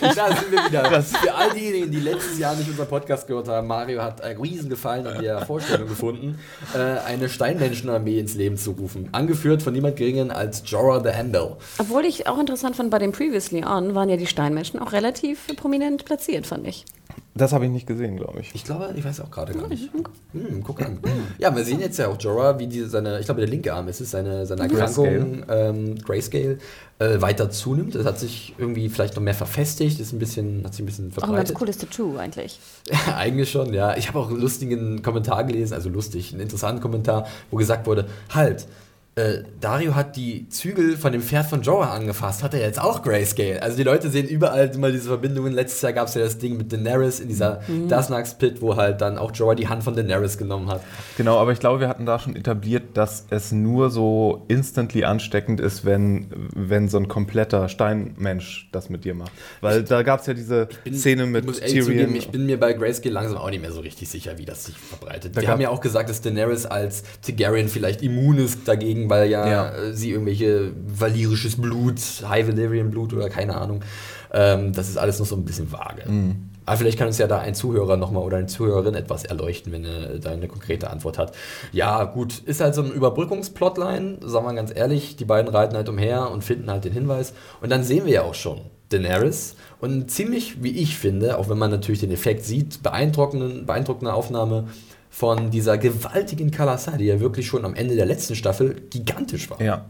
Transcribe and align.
Da 0.00 0.34
sind 0.34 0.50
wir 0.50 0.64
wieder. 0.66 1.02
Für 1.02 1.34
all 1.34 1.50
diejenigen, 1.52 1.90
die 1.90 2.00
letztes 2.00 2.38
Jahr 2.38 2.54
nicht 2.54 2.68
unseren 2.68 2.88
Podcast 2.88 3.26
gehört 3.26 3.48
haben, 3.48 3.66
Mario 3.66 4.02
hat 4.02 4.22
einen 4.22 4.40
Riesengefallen 4.40 5.06
an 5.06 5.20
der 5.22 5.44
Vorstellung 5.44 5.88
gefunden, 5.88 6.38
äh, 6.74 6.78
eine 6.78 7.28
Steinmenschenarmee 7.28 8.18
ins 8.18 8.34
Leben 8.34 8.56
zu 8.56 8.70
rufen. 8.72 9.08
Angeführt 9.12 9.62
von 9.62 9.72
niemand 9.74 9.96
Geringeren 9.96 10.30
als 10.30 10.62
Jorah 10.64 11.02
the 11.02 11.10
Handel. 11.10 11.56
obwohl 11.78 12.04
ich 12.04 12.26
auch 12.26 12.38
interessant 12.38 12.76
fand, 12.76 12.90
bei 12.90 12.98
dem 12.98 13.12
Previously 13.12 13.64
On 13.64 13.94
waren 13.94 14.08
ja 14.08 14.16
die 14.16 14.26
Steinmenschen 14.26 14.80
auch 14.80 14.92
relativ 14.92 15.46
prominent 15.56 16.04
platziert, 16.04 16.46
fand 16.46 16.66
ich. 16.66 16.84
Das 17.34 17.52
habe 17.52 17.66
ich 17.66 17.70
nicht 17.70 17.86
gesehen, 17.86 18.16
glaube 18.16 18.40
ich. 18.40 18.50
Ich 18.54 18.64
glaube, 18.64 18.92
ich 18.96 19.04
weiß 19.04 19.20
auch 19.20 19.30
gerade 19.30 19.52
gar 19.52 19.68
nicht. 19.68 19.90
Hm, 20.32 20.62
guck 20.64 20.80
an. 20.80 20.98
Ja, 21.38 21.54
wir 21.54 21.64
sehen 21.64 21.80
jetzt 21.80 21.98
ja 21.98 22.08
auch 22.08 22.18
Jorah, 22.18 22.58
wie 22.58 22.66
die, 22.66 22.84
seine, 22.84 23.18
ich 23.18 23.26
glaube, 23.26 23.40
der 23.40 23.50
linke 23.50 23.74
Arm 23.74 23.88
ist 23.88 24.00
es, 24.00 24.10
seine, 24.10 24.46
seine 24.46 24.62
Erkrankung, 24.62 25.44
ähm, 25.48 25.96
Grayscale, 25.98 26.58
äh, 26.98 27.20
weiter 27.20 27.50
zunimmt. 27.50 27.94
Es 27.94 28.06
hat 28.06 28.18
sich 28.18 28.54
irgendwie 28.56 28.88
vielleicht 28.88 29.16
noch 29.16 29.22
mehr 29.22 29.34
verfestigt, 29.34 30.00
ist 30.00 30.12
ein 30.12 30.18
bisschen, 30.18 30.64
hat 30.64 30.72
sich 30.72 30.82
ein 30.82 30.86
bisschen 30.86 31.12
Auch 31.16 31.28
ein 31.28 31.34
ganz 31.34 31.50
verbreitet. 31.50 31.54
cooles 31.56 31.78
Tattoo 31.78 32.16
eigentlich. 32.16 32.58
Ja, 32.90 33.16
eigentlich 33.16 33.50
schon, 33.50 33.74
ja. 33.74 33.96
Ich 33.96 34.08
habe 34.08 34.18
auch 34.18 34.30
einen 34.30 34.40
lustigen 34.40 35.02
Kommentar 35.02 35.44
gelesen, 35.44 35.74
also 35.74 35.90
lustig, 35.90 36.32
einen 36.32 36.40
interessanten 36.40 36.80
Kommentar, 36.80 37.26
wo 37.50 37.58
gesagt 37.58 37.86
wurde, 37.86 38.06
halt, 38.34 38.66
äh, 39.18 39.44
Dario 39.62 39.94
hat 39.94 40.14
die 40.16 40.46
Zügel 40.50 40.94
von 40.98 41.10
dem 41.10 41.22
Pferd 41.22 41.46
von 41.46 41.62
Jorah 41.62 41.94
angefasst, 41.94 42.42
hat 42.42 42.52
er 42.52 42.60
jetzt 42.60 42.78
auch 42.78 43.02
Grayscale. 43.02 43.62
Also 43.62 43.78
die 43.78 43.82
Leute 43.82 44.10
sehen 44.10 44.28
überall 44.28 44.66
immer 44.74 44.92
diese 44.92 45.08
Verbindungen. 45.08 45.54
Letztes 45.54 45.80
Jahr 45.80 45.94
gab 45.94 46.08
es 46.08 46.14
ja 46.14 46.20
das 46.20 46.36
Ding 46.36 46.58
mit 46.58 46.70
Daenerys 46.70 47.20
in 47.20 47.28
dieser 47.28 47.62
Mhm. 47.66 47.88
Dasnax 47.88 48.34
Pit, 48.34 48.60
wo 48.60 48.76
halt 48.76 49.00
dann 49.00 49.16
auch 49.16 49.32
Jorah 49.34 49.54
die 49.54 49.68
Hand 49.68 49.82
von 49.84 49.96
Daenerys 49.96 50.36
genommen 50.36 50.68
hat. 50.68 50.82
Genau, 51.16 51.38
aber 51.38 51.52
ich 51.52 51.60
glaube, 51.60 51.80
wir 51.80 51.88
hatten 51.88 52.04
da 52.04 52.18
schon 52.18 52.36
etabliert, 52.36 52.82
dass 52.94 53.24
es 53.30 53.52
nur 53.52 53.88
so 53.88 54.44
instantly 54.48 55.04
ansteckend 55.04 55.60
ist, 55.60 55.86
wenn, 55.86 56.26
wenn 56.54 56.88
so 56.90 56.98
ein 56.98 57.08
kompletter 57.08 57.70
Steinmensch 57.70 58.68
das 58.72 58.90
mit 58.90 59.06
dir 59.06 59.14
macht. 59.14 59.32
Weil 59.62 59.82
da 59.82 60.02
gab 60.02 60.20
es 60.20 60.26
ja 60.26 60.34
diese 60.34 60.68
Szene 60.92 61.24
mit 61.24 61.48
ich 61.50 61.60
Tyrion. 61.60 61.84
zugeben, 61.86 62.16
ich 62.16 62.28
bin 62.28 62.44
mir 62.44 62.60
bei 62.60 62.74
Grayscale 62.74 63.14
langsam 63.14 63.38
auch 63.38 63.48
nicht 63.48 63.62
mehr 63.62 63.72
so 63.72 63.80
richtig 63.80 64.10
sicher, 64.10 64.36
wie 64.36 64.44
das 64.44 64.66
sich 64.66 64.76
verbreitet. 64.76 65.34
Da 65.34 65.40
Die 65.40 65.48
haben 65.48 65.62
ja 65.62 65.70
auch 65.70 65.80
gesagt, 65.80 66.10
dass 66.10 66.20
Daenerys 66.20 66.66
als 66.66 67.02
Targaryen 67.22 67.68
vielleicht 67.68 68.02
immun 68.02 68.36
ist 68.36 68.68
dagegen, 68.68 69.05
weil 69.10 69.28
ja, 69.30 69.46
Ja. 69.48 69.70
äh, 69.74 69.92
sie 69.92 70.10
irgendwelche 70.10 70.72
valyrisches 70.86 71.60
Blut, 71.60 72.00
High 72.28 72.48
Valyrian 72.48 72.90
Blut 72.90 73.12
oder 73.12 73.28
keine 73.28 73.56
Ahnung. 73.56 73.82
Ähm, 74.32 74.72
das 74.72 74.88
ist 74.88 74.96
alles 74.98 75.18
noch 75.18 75.26
so 75.26 75.36
ein 75.36 75.44
bisschen 75.44 75.70
vage. 75.72 76.08
Mhm. 76.10 76.50
Aber 76.68 76.78
vielleicht 76.78 76.98
kann 76.98 77.06
uns 77.06 77.18
ja 77.18 77.28
da 77.28 77.38
ein 77.38 77.54
Zuhörer 77.54 77.96
nochmal 77.96 78.24
oder 78.24 78.38
eine 78.38 78.48
Zuhörerin 78.48 78.96
etwas 78.96 79.24
erleuchten, 79.24 79.70
wenn 79.72 79.84
er 79.84 80.18
da 80.18 80.30
eine 80.30 80.48
konkrete 80.48 80.90
Antwort 80.90 81.16
hat. 81.16 81.32
Ja, 81.70 82.02
gut, 82.04 82.38
ist 82.44 82.60
halt 82.60 82.74
so 82.74 82.82
ein 82.82 82.90
Überbrückungsplotline, 82.90 84.18
sagen 84.24 84.46
wir 84.46 84.54
ganz 84.54 84.72
ehrlich. 84.74 85.14
Die 85.14 85.24
beiden 85.24 85.48
reiten 85.48 85.76
halt 85.76 85.88
umher 85.88 86.30
und 86.32 86.42
finden 86.42 86.68
halt 86.70 86.84
den 86.84 86.92
Hinweis. 86.92 87.34
Und 87.60 87.70
dann 87.70 87.84
sehen 87.84 88.04
wir 88.04 88.12
ja 88.12 88.22
auch 88.22 88.34
schon 88.34 88.62
Daenerys 88.88 89.54
und 89.80 90.10
ziemlich, 90.10 90.62
wie 90.62 90.70
ich 90.70 90.96
finde, 90.96 91.38
auch 91.38 91.48
wenn 91.48 91.58
man 91.58 91.70
natürlich 91.70 92.00
den 92.00 92.12
Effekt 92.12 92.44
sieht, 92.44 92.82
beeindruckenden, 92.82 93.66
beeindruckende 93.66 94.12
Aufnahme 94.12 94.68
von 95.10 95.50
dieser 95.50 95.78
gewaltigen 95.78 96.50
Kalasai, 96.50 96.96
die 96.98 97.04
ja 97.06 97.20
wirklich 97.20 97.46
schon 97.46 97.64
am 97.64 97.74
Ende 97.74 97.96
der 97.96 98.06
letzten 98.06 98.34
Staffel 98.34 98.82
gigantisch 98.90 99.48
war. 99.50 99.60
Ja. 99.60 99.86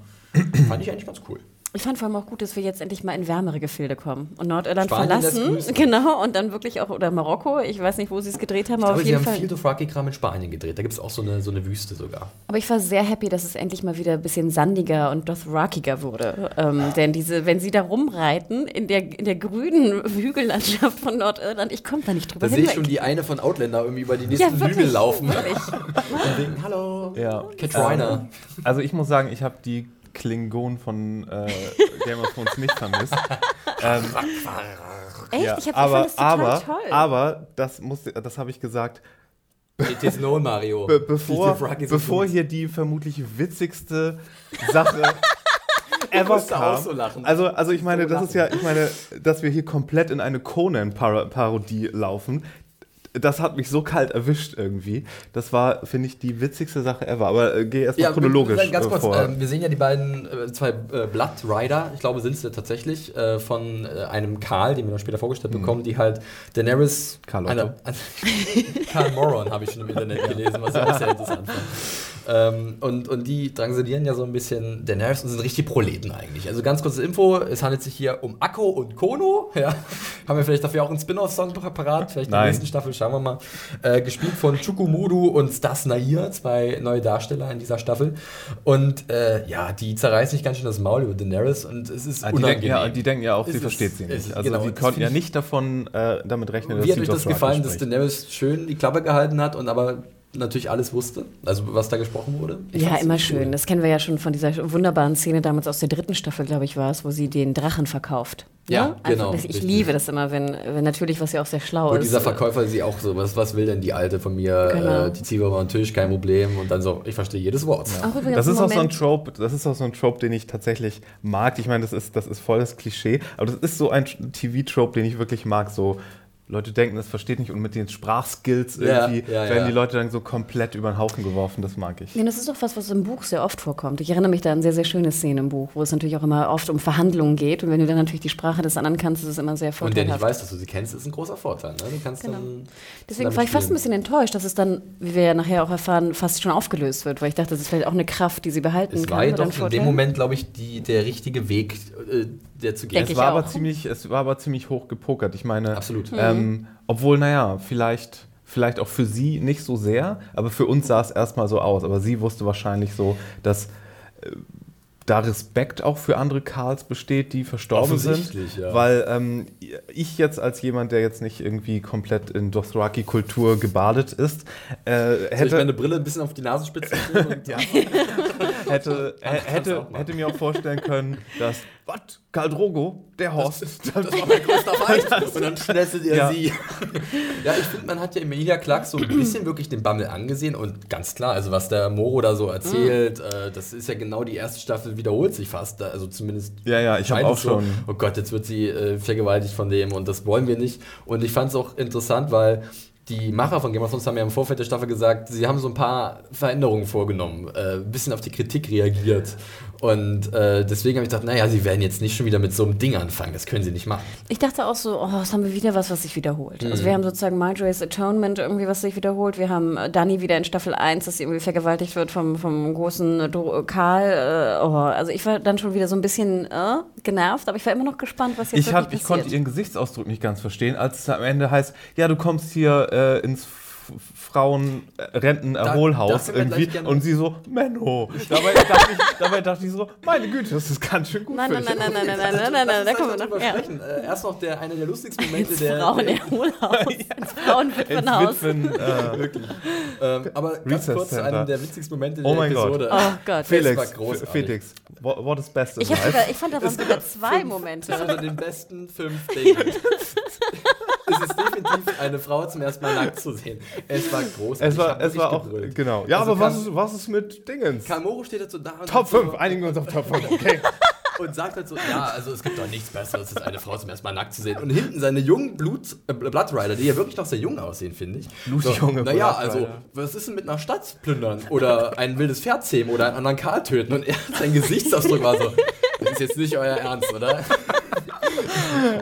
Fand 0.69 0.83
ich 0.83 0.91
eigentlich 0.91 1.07
ganz 1.07 1.21
cool. 1.29 1.41
Ich 1.77 1.83
fand 1.83 1.99
vor 1.99 2.07
allem 2.09 2.17
auch 2.17 2.25
gut, 2.27 2.41
dass 2.41 2.57
wir 2.57 2.63
jetzt 2.63 2.81
endlich 2.81 3.05
mal 3.05 3.13
in 3.13 3.29
wärmere 3.29 3.61
Gefilde 3.61 3.97
kommen 3.97 4.33
und 4.39 4.49
Nordirland 4.49 4.89
Spanien 4.91 5.21
verlassen. 5.21 5.75
Genau, 5.75 6.23
und 6.23 6.35
dann 6.35 6.51
wirklich 6.51 6.81
auch, 6.81 6.89
oder 6.89 7.11
Marokko, 7.11 7.61
ich 7.61 7.79
weiß 7.79 7.99
nicht, 7.99 8.11
wo 8.11 8.19
sie 8.21 8.31
es 8.31 8.39
gedreht 8.39 8.71
haben, 8.71 8.81
Ich 8.81 8.87
aber 8.87 8.95
glaube, 8.95 9.01
auf 9.01 9.03
sie 9.03 9.09
jeden 9.11 9.19
haben 9.19 9.25
Fall. 9.25 9.35
viel 9.41 9.49
Dothraki-Kram 9.49 10.07
in 10.07 10.13
Spanien 10.15 10.51
gedreht. 10.51 10.79
Da 10.79 10.83
gibt 10.83 10.95
es 10.95 10.99
auch 10.99 11.11
so 11.11 11.21
eine, 11.21 11.43
so 11.43 11.51
eine 11.51 11.67
Wüste 11.67 11.95
sogar. 11.95 12.31
Aber 12.49 12.57
ich 12.57 12.69
war 12.71 12.81
sehr 12.81 13.03
happy, 13.03 13.29
dass 13.29 13.45
es 13.45 13.55
endlich 13.57 13.83
mal 13.83 13.99
wieder 13.99 14.15
ein 14.15 14.23
bisschen 14.23 14.51
sandiger 14.51 15.11
und 15.11 15.29
Dothrakiger 15.29 16.01
wurde. 16.01 16.51
Ähm, 16.57 16.83
denn 16.97 17.13
diese, 17.13 17.45
wenn 17.45 17.61
sie 17.61 17.71
da 17.71 17.83
rumreiten 17.83 18.67
in 18.67 18.87
der, 18.87 19.19
in 19.19 19.27
der 19.27 19.37
grünen 19.37 20.03
Hügellandschaft 20.15 20.99
von 20.99 21.19
Nordirland, 21.19 21.73
ich 21.73 21.85
komme 21.85 22.03
da 22.07 22.15
nicht 22.15 22.33
drüber 22.33 22.49
Da 22.49 22.55
sehe 22.55 22.65
ich 22.65 22.73
schon 22.73 22.85
die 22.85 23.01
eine 23.01 23.23
von 23.23 23.39
Outlander 23.39 23.83
irgendwie 23.83 24.03
über 24.03 24.17
die 24.17 24.25
ja, 24.25 24.31
nächsten 24.31 24.61
wirklich, 24.61 24.79
Hügel 24.79 24.93
laufen. 24.93 25.29
Wirklich. 25.29 25.57
Und 25.73 26.39
denken, 26.39 26.63
hallo, 26.63 27.13
Ja. 27.17 27.45
Katrina. 27.59 28.29
Also 28.65 28.81
ich 28.81 28.93
muss 28.95 29.09
sagen, 29.09 29.29
ich 29.31 29.43
habe 29.43 29.57
die 29.65 29.89
Klingonen 30.17 30.79
von 30.79 31.29
äh, 31.29 31.53
Game 32.05 32.19
of 32.21 32.33
Thrones 32.35 32.57
nicht 32.59 32.77
vermisst. 32.79 33.15
ähm, 33.83 34.05
Echt? 35.31 35.45
ja, 35.45 35.59
ich, 35.59 35.69
hab, 35.69 35.77
aber, 35.77 36.03
das 36.05 36.17
total 36.17 36.41
aber, 36.41 36.63
toll. 36.65 36.91
aber, 36.91 37.47
das, 37.57 37.81
muss, 37.81 38.01
das 38.05 38.39
habe 38.39 38.51
ich 38.51 38.61
gesagt, 38.61 39.03
It 39.79 40.03
is 40.03 40.17
known, 40.17 40.43
Mario. 40.43 40.87
be 40.87 40.99
bevor, 41.01 41.55
bevor 41.55 42.25
hier 42.25 42.45
die 42.45 42.67
vermutlich 42.67 43.23
witzigste 43.39 44.19
Sache 44.73 45.03
ever 46.11 46.35
musste 46.37 46.57
auch 46.57 46.61
kam. 46.77 46.83
so 46.83 46.93
lachen. 46.93 47.25
Also, 47.27 47.49
also 47.49 47.73
ich 47.73 47.83
meine, 47.83 48.05
So 48.05 48.15
das 48.15 48.23
ist 48.25 48.35
ja, 48.35 48.47
ich 48.49 48.63
meine, 48.63 48.89
dass 49.23 49.43
wir 49.43 49.51
hier 49.51 49.65
komplett 49.65 50.11
in 50.11 50.21
eine 50.21 50.41
Conan-Parodie 50.41 51.91
laufen. 51.93 52.45
Das 53.21 53.41
hat 53.41 53.57
mich 53.57 53.69
so 53.69 53.83
kalt 53.83 54.11
erwischt 54.11 54.55
irgendwie. 54.57 55.05
Das 55.33 55.53
war, 55.53 55.85
finde 55.87 56.09
ich, 56.09 56.19
die 56.19 56.41
witzigste 56.41 56.83
Sache 56.83 57.07
ever. 57.07 57.27
Aber 57.27 57.57
äh, 57.57 57.65
geh 57.65 57.83
erstmal 57.85 58.13
chronologisch 58.13 58.59
wir- 58.61 58.71
ganz 58.71 58.87
äh, 58.87 58.89
kurz, 58.89 59.01
vor. 59.03 59.17
ähm, 59.21 59.41
wir 59.41 59.49
sehen 59.49 59.63
ja 59.63 59.69
die 59.69 59.77
beiden, 59.77 60.27
äh, 60.27 60.53
zwei 60.53 60.69
äh, 60.71 61.07
Blood 61.11 61.31
Rider, 61.49 61.91
ich 61.95 62.01
glaube, 62.01 62.21
sind 62.21 62.35
es 62.35 62.43
ja 62.43 62.51
tatsächlich, 62.51 63.17
äh, 63.17 63.39
von 63.39 63.85
äh, 63.85 64.05
einem 64.05 64.41
Karl, 64.41 64.75
den 64.75 64.87
wir 64.87 64.93
noch 64.93 64.99
später 65.01 65.19
vorgestellt 65.19 65.53
bekommen, 65.53 65.83
die 65.83 65.97
halt 65.97 66.21
Daenerys. 66.55 67.19
Karl 67.27 67.45
Otto. 67.45 67.53
Eine, 67.53 67.75
eine, 67.85 67.97
Karl 68.93 69.11
Moron 69.13 69.51
habe 69.51 69.65
ich 69.65 69.71
schon 69.73 69.83
im 69.83 69.89
Internet 69.89 70.29
gelesen, 70.29 70.57
was 70.61 70.75
ich 70.75 70.81
auch 70.81 70.99
sehr 70.99 71.09
interessant 71.11 71.47
fand. 71.47 71.59
Ähm, 72.29 72.77
und, 72.81 73.09
und 73.09 73.27
die 73.27 73.55
drangsalieren 73.55 74.05
ja 74.05 74.15
so 74.15 74.25
ein 74.25 74.33
bisschen 74.33 74.85
Daenerys 74.85 75.23
und 75.23 75.31
sind 75.31 75.41
richtig 75.43 75.67
Proleten 75.67 76.11
eigentlich. 76.13 76.49
Also 76.49 76.63
ganz 76.63 76.83
kurze 76.83 77.03
Info, 77.03 77.37
es 77.39 77.63
handelt 77.63 77.83
sich 77.83 77.95
hier 77.95 78.19
um 78.23 78.37
Akko 78.41 78.69
und 78.71 78.97
Kono. 78.97 79.51
Ja. 79.55 79.75
Haben 80.29 80.39
wir 80.39 80.45
vielleicht 80.45 80.65
dafür 80.65 80.83
auch 80.83 80.91
einen 80.91 80.99
Spin-off-Song 80.99 81.53
parat, 81.53 82.11
vielleicht 82.11 82.29
in 82.29 82.33
der 82.33 82.47
nächsten 82.47 82.67
Staffel, 82.67 82.93
schauen 82.93 83.13
wir 83.13 83.21
mal. 83.21 83.39
Äh, 83.83 84.01
gespielt 84.03 84.33
von 84.33 84.57
Chukumudu 84.57 85.29
und 85.29 85.53
Stas 85.53 85.87
Nair, 85.87 86.31
zwei 86.33 86.79
neue 86.83 87.01
Darsteller 87.01 87.51
in 87.53 87.59
dieser 87.59 87.79
Staffel. 87.79 88.15
Und 88.65 89.09
äh, 89.11 89.47
ja, 89.49 89.73
die 89.73 89.95
zerreißen 89.95 90.37
sich 90.37 90.45
ganz 90.45 90.57
schön 90.59 90.67
das 90.67 90.79
Maul 90.79 91.03
über 91.05 91.15
Daenerys 91.15 91.65
und 91.65 91.89
es 91.91 92.07
ist 92.07 92.25
Ah, 92.25 92.31
die, 92.31 92.37
unangenehm. 92.37 92.61
denken, 92.63 92.67
ja, 92.67 92.89
die 92.89 93.03
denken 93.03 93.23
ja 93.25 93.35
auch, 93.37 93.47
Es 93.47 93.53
sie 93.53 93.59
ist- 93.59 93.63
versteht 93.63 93.97
sie 93.97 94.05
es 94.05 94.27
nicht. 94.27 94.37
Also 94.37 94.51
genau, 94.51 94.65
die 94.65 94.73
konnten 94.73 95.01
ja 95.01 95.07
ich- 95.09 95.13
nicht 95.13 95.35
davon 95.35 95.87
äh, 95.93 96.19
damit 96.25 96.53
rechnen, 96.53 96.77
dass 96.79 96.87
Wie 96.87 96.91
hat 96.91 96.97
sie 96.97 97.03
euch 97.03 97.09
das 97.09 97.25
gefallen, 97.25 97.63
dass 97.63 97.75
spricht. 97.75 97.93
Daenerys 97.93 98.27
schön 98.33 98.67
die 98.67 98.75
Klappe 98.75 99.03
gehalten 99.03 99.41
hat 99.41 99.55
und 99.57 99.69
aber 99.69 100.03
natürlich 100.39 100.71
alles 100.71 100.93
wusste? 100.93 101.25
Also 101.45 101.63
was 101.69 101.89
da 101.89 101.97
gesprochen 101.97 102.41
wurde? 102.41 102.59
Ich 102.73 102.83
Ja, 102.83 102.89
immer 102.91 102.99
ziemlich 103.17 103.31
cool. 103.33 103.39
schön. 103.41 103.53
Das 103.53 103.67
kennen 103.67 103.83
wir 103.83 103.91
ja 103.91 103.99
schon 103.99 104.19
von 104.19 104.33
dieser 104.33 104.73
wunderbaren 104.73 105.17
Szene 105.17 105.41
damals 105.41 105.67
aus 105.67 105.79
der 105.79 105.89
dritten 105.89 106.15
Staffel, 106.15 106.45
glaube 106.47 106.65
ich, 106.65 106.77
war 106.77 106.91
es, 106.91 107.05
wo 107.05 107.11
sie 107.11 107.29
den 107.29 107.55
Drachen 107.55 107.87
verkauft. 107.87 108.47
Ja, 108.69 108.97
Einfach, 109.05 109.11
genau, 109.11 109.31
das- 109.33 109.45
Ich 109.45 109.51
richtig. 109.51 109.63
liebe 109.65 109.93
das 109.93 110.09
immer, 110.09 110.33
wenn, 110.33 110.49
wenn 110.73 110.83
natürlich, 110.83 111.21
was 111.21 111.31
ja 111.31 111.41
auch 111.41 111.47
sehr 111.47 111.61
schlau 111.61 111.91
Und 111.91 111.99
ist. 111.99 112.07
dieser 112.07 112.21
Verkäufer 112.21 112.67
sie 112.67 112.83
auch 112.83 112.99
so, 112.99 113.15
was, 113.15 113.37
was 113.37 113.55
will 113.55 113.65
denn 113.65 113.81
die 113.81 113.93
Alte 113.93 114.19
von 114.19 114.35
mir? 114.35 114.71
Genau. 114.73 115.07
Äh, 115.07 115.13
die 115.13 115.23
Zwiebel 115.23 115.53
war 115.53 115.61
am 115.61 115.69
Tisch, 115.69 115.93
kein 115.93 116.09
Problem. 116.11 116.59
Und 116.59 116.69
dann 116.69 116.83
so, 116.83 117.01
ich 117.05 117.15
verstehe 117.15 117.41
jedes 117.41 117.65
Wort. 117.65 117.89
Auch 118.03 118.17
übrigens 118.17 118.35
Das 118.35 118.49
ist 118.49 118.59
auch 118.61 118.69
so 118.73 118.81
ein 118.81 118.89
Trope, 118.89 119.31
das 119.31 119.53
ist 119.53 119.69
auch 119.69 119.77
so 119.77 119.85
ein 119.85 119.93
Trope, 119.93 120.19
den 120.19 120.33
ich 120.33 120.49
tatsächlich 120.49 121.01
mag. 121.23 121.61
Ich 121.61 121.69
meine, 121.69 121.83
das 121.83 121.93
ist, 121.93 122.17
das 122.17 122.27
ist 122.27 122.41
voll 122.41 122.59
das 122.59 122.77
Klischee, 122.77 123.21
aber 123.37 123.47
das 123.47 123.55
ist 123.55 123.79
so 123.79 123.91
ein 123.91 124.05
TV-Trope, 124.33 124.95
den 125.01 125.05
ich 125.09 125.17
wirklich 125.19 125.45
mag. 125.47 125.71
So 125.71 125.99
Leute 126.49 126.73
denken, 126.73 126.95
das 126.95 127.09
versteht 127.09 127.41
nicht 127.41 127.51
und 127.51 127.59
mit 127.59 127.75
den 127.75 127.89
Sprachskills 127.89 128.77
Ja, 128.77 129.09
irgendwie 129.09 129.31
ja, 129.33 129.45
werden 129.49 129.59
ja. 129.59 129.67
die 129.67 129.73
Leute 129.73 129.97
dann 129.97 130.11
so 130.11 130.21
komplett 130.21 130.77
über 130.77 130.93
den 130.93 130.99
Haufen 130.99 131.25
geworfen. 131.25 131.61
Das 131.61 131.77
mag 131.77 132.01
ich. 132.01 132.15
Ja, 132.15 132.23
das 132.23 132.37
ist 132.37 132.49
doch 132.49 132.55
was, 132.61 132.77
was 132.77 132.89
im 132.91 133.03
Buch 133.03 133.25
sehr 133.25 133.43
oft 133.45 133.61
vorkommt. 133.61 134.01
Ich 134.01 134.11
erinnere 134.11 134.31
mich 134.31 134.43
da 134.43 134.53
an 134.53 134.63
sehr, 134.63 134.73
sehr 134.73 134.85
schöne 134.85 135.11
Szenen 135.11 135.39
im 135.39 135.49
Buch, 135.49 135.71
wo 135.75 135.83
es 135.83 135.91
natürlich 135.91 136.17
auch 136.17 136.23
immer 136.23 136.49
oft 136.51 136.71
um 136.71 136.79
Verhandlungen 136.79 137.35
geht. 137.35 137.65
Und 137.65 137.71
wenn 137.71 137.81
du 137.81 137.87
dann 137.87 137.97
natürlich 137.97 138.21
die 138.21 138.29
Sprache 138.29 138.63
des 138.63 138.77
anderen 138.77 138.97
kannst, 138.97 139.25
ist 139.25 139.29
es 139.31 139.39
immer 139.39 139.57
sehr 139.57 139.71
Und 139.71 139.97
der 139.97 140.05
vorteilhaft. 140.05 140.21
nicht 140.21 140.29
weiß, 140.29 140.39
dass 140.41 140.51
du 140.51 140.57
sie 140.57 140.67
kennst, 140.67 140.95
ist 140.95 141.05
ein 141.05 141.11
großer 141.11 141.37
Vorteil. 141.37 141.73
Ne? 141.73 141.79
Du 141.91 141.99
kannst 142.05 142.23
Genau. 142.23 142.35
dann 142.39 142.63
Deswegen 143.11 143.35
war 143.37 143.43
ich 143.43 143.51
fast 143.51 143.71
ein 143.71 143.75
bisschen 143.75 143.93
enttäuscht, 143.93 144.35
dass 144.37 144.45
es 144.45 144.55
dann, 144.55 144.83
wie 145.01 145.17
wir 145.17 145.23
ja 145.23 145.35
nachher 145.35 145.65
auch 145.65 145.71
erfahren, 145.71 146.15
fast 146.15 146.43
schon 146.43 146.53
aufgelöst 146.53 147.05
wird, 147.07 147.23
weil 147.23 147.29
ich 147.31 147.35
dachte, 147.35 147.51
das 147.51 147.61
ist 147.61 147.69
vielleicht 147.69 147.87
auch 147.89 147.93
eine 147.93 148.05
Kraft, 148.05 148.45
die 148.45 148.51
sie 148.53 148.61
behalten 148.61 148.95
Es 148.97 149.07
kann. 149.07 149.17
war 149.19 149.25
ja 149.25 149.35
oder 149.35 149.43
ein 149.45 149.51
doch 149.51 149.65
in 149.65 149.71
dem 149.71 149.85
Moment, 149.85 150.15
glaube 150.15 150.35
ich, 150.35 150.53
die, 150.53 150.81
der 150.81 151.05
richtige 151.05 151.49
Weg, 151.49 151.75
äh, 152.11 152.27
der 152.63 152.75
zu 152.75 152.87
gehen. 152.87 153.05
Es 153.05 153.17
war, 153.17 153.27
aber 153.27 153.47
ziemlich, 153.47 153.87
es 153.87 154.09
war 154.11 154.21
aber 154.21 154.39
ziemlich 154.39 154.71
hoch 154.71 154.89
gepokert. 154.89 155.35
Ich 155.35 155.45
meine, 155.45 155.77
Absolut. 155.77 156.11
Ähm, 156.17 156.67
obwohl, 156.87 157.19
naja, 157.19 157.59
vielleicht, 157.59 158.27
vielleicht 158.45 158.79
auch 158.81 158.89
für 158.89 159.05
sie 159.07 159.41
nicht 159.41 159.63
so 159.63 159.77
sehr, 159.77 160.21
aber 160.35 160.51
für 160.51 160.67
uns 160.67 160.87
sah 160.87 161.01
es 161.01 161.11
erstmal 161.11 161.49
so 161.49 161.61
aus. 161.61 161.85
Aber 161.85 162.01
sie 162.01 162.21
wusste 162.21 162.47
wahrscheinlich 162.47 162.95
so, 162.95 163.17
dass 163.43 163.67
äh, 164.23 164.31
da 165.05 165.21
Respekt 165.21 165.85
auch 165.85 165.99
für 165.99 166.17
andere 166.17 166.41
Karls 166.41 166.83
besteht, 166.83 167.33
die 167.33 167.45
verstorben 167.45 167.97
sind. 167.97 168.11
Offensichtlich, 168.15 168.57
ja. 168.57 168.75
Weil 168.75 169.05
ähm, 169.09 169.47
ich 169.95 170.19
jetzt 170.19 170.41
als 170.41 170.63
jemand, 170.63 170.91
der 170.91 171.01
jetzt 171.01 171.23
nicht 171.23 171.41
irgendwie 171.41 171.81
komplett 171.81 172.31
in 172.31 172.51
Dothraki-Kultur 172.51 173.61
gebadet 173.61 174.13
ist, 174.15 174.47
äh, 174.85 174.97
Soll 174.99 175.29
ich 175.31 175.39
hätte. 175.39 175.57
meine 175.59 175.73
Brille 175.75 175.95
ein 175.95 176.03
bisschen 176.03 176.23
auf 176.23 176.35
die 176.35 176.43
Nasenspitze? 176.43 176.97
Und 177.15 177.47
ja. 177.47 177.57
hätte, 178.69 179.15
hä- 179.21 179.41
hätte, 179.47 179.87
hätte 179.93 180.13
mir 180.15 180.27
auch 180.27 180.35
vorstellen 180.35 180.81
können, 180.81 181.19
dass, 181.39 181.59
was, 181.87 182.21
Karl 182.33 182.51
Drogo, 182.51 183.05
der 183.19 183.33
Horst, 183.33 183.63
Das 183.63 183.95
war 183.95 184.27
mein 184.27 184.43
größter 184.43 184.75
Feind. 185.11 185.35
Und 185.37 185.41
dann 185.43 185.57
schnettet 185.57 186.05
er 186.05 186.17
Ja. 186.17 186.33
sie. 186.33 186.53
Ja, 187.45 187.53
ich 187.57 187.65
finde, 187.65 187.87
man 187.87 188.01
hat 188.01 188.15
ja 188.17 188.23
Emilia 188.23 188.57
Clarke 188.59 188.87
so 188.87 188.99
ein 188.99 189.07
bisschen 189.07 189.47
wirklich 189.47 189.69
den 189.69 189.83
Bammel 189.85 190.07
angesehen 190.09 190.57
und 190.57 190.91
ganz 190.91 191.15
klar, 191.15 191.33
also 191.35 191.53
was 191.53 191.69
der 191.69 191.89
Moro 191.89 192.21
da 192.21 192.35
so 192.35 192.49
erzählt, 192.49 193.21
äh, 193.21 193.53
das 193.53 193.73
ist 193.73 193.89
ja 193.89 193.95
genau 193.95 194.25
die 194.25 194.35
erste 194.35 194.59
Staffel, 194.61 194.97
wiederholt 194.97 195.35
sich 195.35 195.49
fast. 195.49 195.81
Also 195.81 196.09
zumindest. 196.09 196.55
Ja, 196.65 196.81
ja, 196.81 196.99
ich 196.99 197.09
hab 197.11 197.19
scheint 197.19 197.29
auch 197.29 197.37
es 197.37 197.43
so, 197.43 197.49
schon- 197.51 197.65
Oh 197.87 197.95
Gott, 197.95 198.17
jetzt 198.17 198.33
wird 198.33 198.45
sie 198.47 198.69
äh, 198.69 198.99
vergewaltigt 198.99 199.55
von 199.55 199.69
dem 199.71 199.93
und 199.93 200.09
das 200.09 200.27
wollen 200.27 200.49
wir 200.49 200.59
nicht. 200.59 200.83
Und 201.05 201.23
ich 201.23 201.31
fand 201.31 201.51
es 201.51 201.55
auch 201.55 201.77
interessant, 201.79 202.31
weil. 202.33 202.65
Die 203.09 203.31
Macher 203.31 203.61
von 203.61 203.73
Game 203.73 203.83
of 203.83 203.91
Thrones 203.91 204.05
haben 204.09 204.17
ja 204.17 204.25
im 204.25 204.33
Vorfeld 204.33 204.59
der 204.59 204.65
Staffel 204.65 204.89
gesagt, 204.89 205.29
sie 205.29 205.47
haben 205.47 205.61
so 205.61 205.69
ein 205.69 205.75
paar 205.75 206.21
Veränderungen 206.33 206.87
vorgenommen, 206.87 207.49
äh, 207.55 207.75
ein 207.75 207.91
bisschen 207.93 208.13
auf 208.13 208.21
die 208.21 208.31
Kritik 208.31 208.69
reagiert. 208.69 209.37
Und 209.81 210.33
äh, 210.33 210.65
deswegen 210.65 210.97
habe 210.99 211.05
ich 211.05 211.11
gedacht, 211.11 211.23
naja, 211.25 211.47
sie 211.49 211.65
werden 211.65 211.83
jetzt 211.83 212.01
nicht 212.01 212.17
schon 212.17 212.25
wieder 212.27 212.39
mit 212.41 212.53
so 212.53 212.65
einem 212.65 212.79
Ding 212.79 212.97
anfangen, 212.97 213.33
das 213.35 213.45
können 213.47 213.63
sie 213.63 213.71
nicht 213.71 213.87
machen. 213.87 214.03
Ich 214.29 214.39
dachte 214.41 214.65
auch 214.67 214.75
so, 214.75 214.99
oh, 215.01 215.09
was 215.13 215.33
haben 215.35 215.45
wir 215.45 215.53
wieder 215.53 215.75
was, 215.75 215.91
was 215.91 216.03
sich 216.03 216.17
wiederholt. 216.17 216.65
Also 216.65 216.83
Mhm. 216.83 216.87
wir 216.87 216.95
haben 216.95 217.03
sozusagen 217.05 217.37
Marjorie's 217.39 217.81
Atonement 217.83 218.39
irgendwie, 218.41 218.67
was 218.67 218.81
sich 218.81 218.97
wiederholt. 218.97 219.39
Wir 219.39 219.51
haben 219.51 219.77
äh, 219.77 219.89
Dani 219.91 220.21
wieder 220.23 220.37
in 220.37 220.45
Staffel 220.45 220.75
1, 220.75 221.05
dass 221.05 221.19
sie 221.19 221.25
irgendwie 221.25 221.41
vergewaltigt 221.41 221.95
wird 221.95 222.11
vom, 222.11 222.37
vom 222.37 222.73
großen 222.75 223.31
Dro- 223.31 223.63
Karl. 223.65 224.61
Äh, 224.63 224.65
oh, 224.67 224.73
also 224.79 225.13
ich 225.13 225.25
war 225.27 225.39
dann 225.39 225.59
schon 225.59 225.75
wieder 225.75 225.87
so 225.89 225.95
ein 225.95 226.01
bisschen 226.01 226.47
äh, 226.47 226.79
genervt, 227.05 227.47
aber 227.49 227.57
ich 227.57 227.67
war 227.67 227.73
immer 227.75 227.85
noch 227.85 227.99
gespannt, 227.99 228.35
was 228.39 228.51
jetzt 228.53 228.67
Ich, 228.67 228.73
hab, 228.75 228.87
wirklich 228.87 229.03
ich 229.03 229.07
konnte 229.07 229.25
passiert. 229.25 229.41
ihren 229.41 229.45
Gesichtsausdruck 229.45 230.07
nicht 230.09 230.23
ganz 230.23 230.41
verstehen, 230.41 230.75
als 230.75 231.01
es 231.01 231.09
am 231.11 231.23
Ende 231.23 231.51
heißt, 231.51 231.75
ja, 231.97 232.09
du 232.09 232.17
kommst 232.17 232.51
hier 232.53 232.89
äh, 232.97 233.19
ins 233.21 233.47
Frauenrentenerholhaus 234.33 236.27
Da- 236.27 236.33
irgendwie 236.35 236.69
und 236.81 237.03
sie 237.03 237.13
so, 237.15 237.37
Menno. 237.49 238.11
Dabei 238.29 238.53
dachte, 238.55 238.93
ich, 238.93 238.99
dabei 239.19 239.41
dachte 239.41 239.65
ich 239.67 239.73
so, 239.73 239.89
meine 240.05 240.29
Güte, 240.29 240.55
das 240.55 240.71
ist 240.71 240.81
ganz 240.81 241.09
schön 241.11 241.25
gut 241.25 241.37
Nein, 241.37 241.49
für 241.53 241.61
nein, 241.61 241.65
nein, 241.79 241.93
nein, 241.93 242.07
nein, 242.07 242.19
nein, 242.19 242.33
nein, 242.35 242.53
nein, 242.53 242.67
nein, 242.67 242.85
da 242.87 242.95
kommen 242.95 243.11
wir 243.11 243.17
noch. 243.17 243.27
drüber 243.27 243.41
Ja. 243.43 243.51
sprechen. 243.51 243.81
Äh, 243.81 244.05
erst 244.05 244.25
noch 244.25 244.39
der, 244.39 244.61
einer 244.61 244.75
der 244.75 244.87
lustigsten 244.87 245.25
Momente 245.27 245.51
Ins 245.53 245.61
der. 245.61 245.79
Frauenerholhaus, 245.81 246.87
ins 246.91 247.05
Ins 247.17 247.33
Frauenwitwenhaus. 247.33 248.43
Witwen, 248.43 248.75
äh, 248.75 248.79
Wirklich. 249.19 249.45
Ähm, 250.01 250.31
aber 250.35 250.59
ganz 250.59 250.87
kurz 250.87 251.09
Center. 251.11 251.25
einer 251.25 251.45
der 251.45 251.63
witzigsten 251.63 251.97
Momente 251.97 252.21
Oh 252.25 252.29
der 252.31 252.35
mein 252.37 252.55
Gott. 252.55 252.67
Episode. 252.75 252.91
Oh 252.93 253.13
Gott. 253.25 253.47
Felix, 253.47 253.77
war 253.77 253.87
großartig. 253.87 254.29
Felix, 254.31 254.75
what, 255.01 255.25
what 255.25 255.39
is 255.39 255.49
best 255.49 255.77
in 255.77 255.83
Ich, 255.83 255.91
hab 255.93 255.99
life? 255.99 256.11
sogar, 256.11 256.29
ich 256.31 256.37
fand, 256.37 256.55
da 256.55 256.61
waren 256.63 256.71
sogar 256.77 257.01
zwei 257.01 257.45
Momente. 257.45 257.97
Unter 257.97 258.17
den 258.17 258.35
besten 258.37 258.89
fünf 258.89 259.27
Dingen. 259.35 259.57
es 261.07 261.21
ist 261.21 261.39
definitiv 261.39 262.01
eine 262.01 262.19
Frau 262.19 262.47
zum 262.47 262.63
ersten 262.63 262.85
Mal 262.85 262.95
nackt 262.95 263.21
zu 263.21 263.33
sehen. 263.33 263.61
Es 263.89 264.13
war 264.13 264.23
großartig. 264.23 264.75
Es 264.75 264.79
war, 264.79 265.01
es 265.01 265.17
war 265.17 265.33
auch, 265.33 265.45
gebrüllt. 265.45 265.75
genau. 265.75 266.05
Ja, 266.07 266.21
Also 266.21 266.33
aber 266.33 266.41
was 266.41 266.57
ist, 266.57 266.75
was 266.75 266.95
ist 266.95 267.09
mit 267.09 267.49
Dingens? 267.49 267.85
Kamoro 267.85 268.25
steht 268.25 268.41
dazu 268.41 268.59
da 268.59 268.73
und, 268.73 268.89
Top 268.89 269.09
sagt 269.09 269.23
5, 269.23 269.33
so, 269.33 269.39
einigen 269.39 269.63
wir 269.63 269.69
uns 269.69 269.79
auf 269.79 269.87
Top 269.87 270.07
5, 270.07 270.31
okay. 270.31 270.61
und 271.19 271.35
sagt 271.35 271.57
halt 271.57 271.69
so, 271.69 271.77
ja, 271.77 272.05
also 272.05 272.33
es 272.33 272.43
gibt 272.43 272.59
doch 272.59 272.67
nichts 272.67 272.91
Besseres, 272.91 273.35
als 273.37 273.47
eine 273.47 273.59
Frau 273.59 273.77
zum 273.77 273.89
ersten 273.89 274.05
Mal 274.05 274.13
nackt 274.13 274.35
zu 274.35 274.43
sehen. 274.43 274.59
Und 274.59 274.71
hinten 274.71 275.01
seine 275.01 275.21
jungen 275.21 275.57
Blut, 275.57 275.97
äh, 276.07 276.13
Blood 276.13 276.53
Rider, 276.53 276.77
die 276.77 276.85
ja 276.85 276.97
wirklich 276.97 277.17
noch 277.17 277.27
sehr 277.27 277.39
jung 277.39 277.59
aussehen, 277.59 277.95
finde 277.95 278.21
ich. 278.21 278.29
Blutjunge 278.45 278.99
So, 278.99 279.05
naja, 279.05 279.33
also, 279.33 279.67
was 279.95 280.15
ist 280.15 280.29
denn 280.29 280.35
mit 280.35 280.49
einer 280.49 280.59
Stadt 280.59 280.99
plündern? 281.03 281.43
Oder 281.51 281.99
ein 281.99 282.19
wildes 282.19 282.41
Pferd 282.41 282.65
zähmen 282.65 282.93
oder 282.93 283.07
einen 283.07 283.17
anderen 283.17 283.37
Karl 283.37 283.63
töten? 283.63 283.93
Und 283.93 284.07
er, 284.07 284.15
sein 284.39 284.53
Gesichtsausdruck 284.53 285.23
war 285.23 285.37
so, 285.39 285.53
das 286.01 286.13
ist 286.13 286.21
jetzt 286.21 286.37
nicht 286.37 286.57
euer 286.57 286.77
Ernst, 286.77 287.13
oder? 287.15 287.45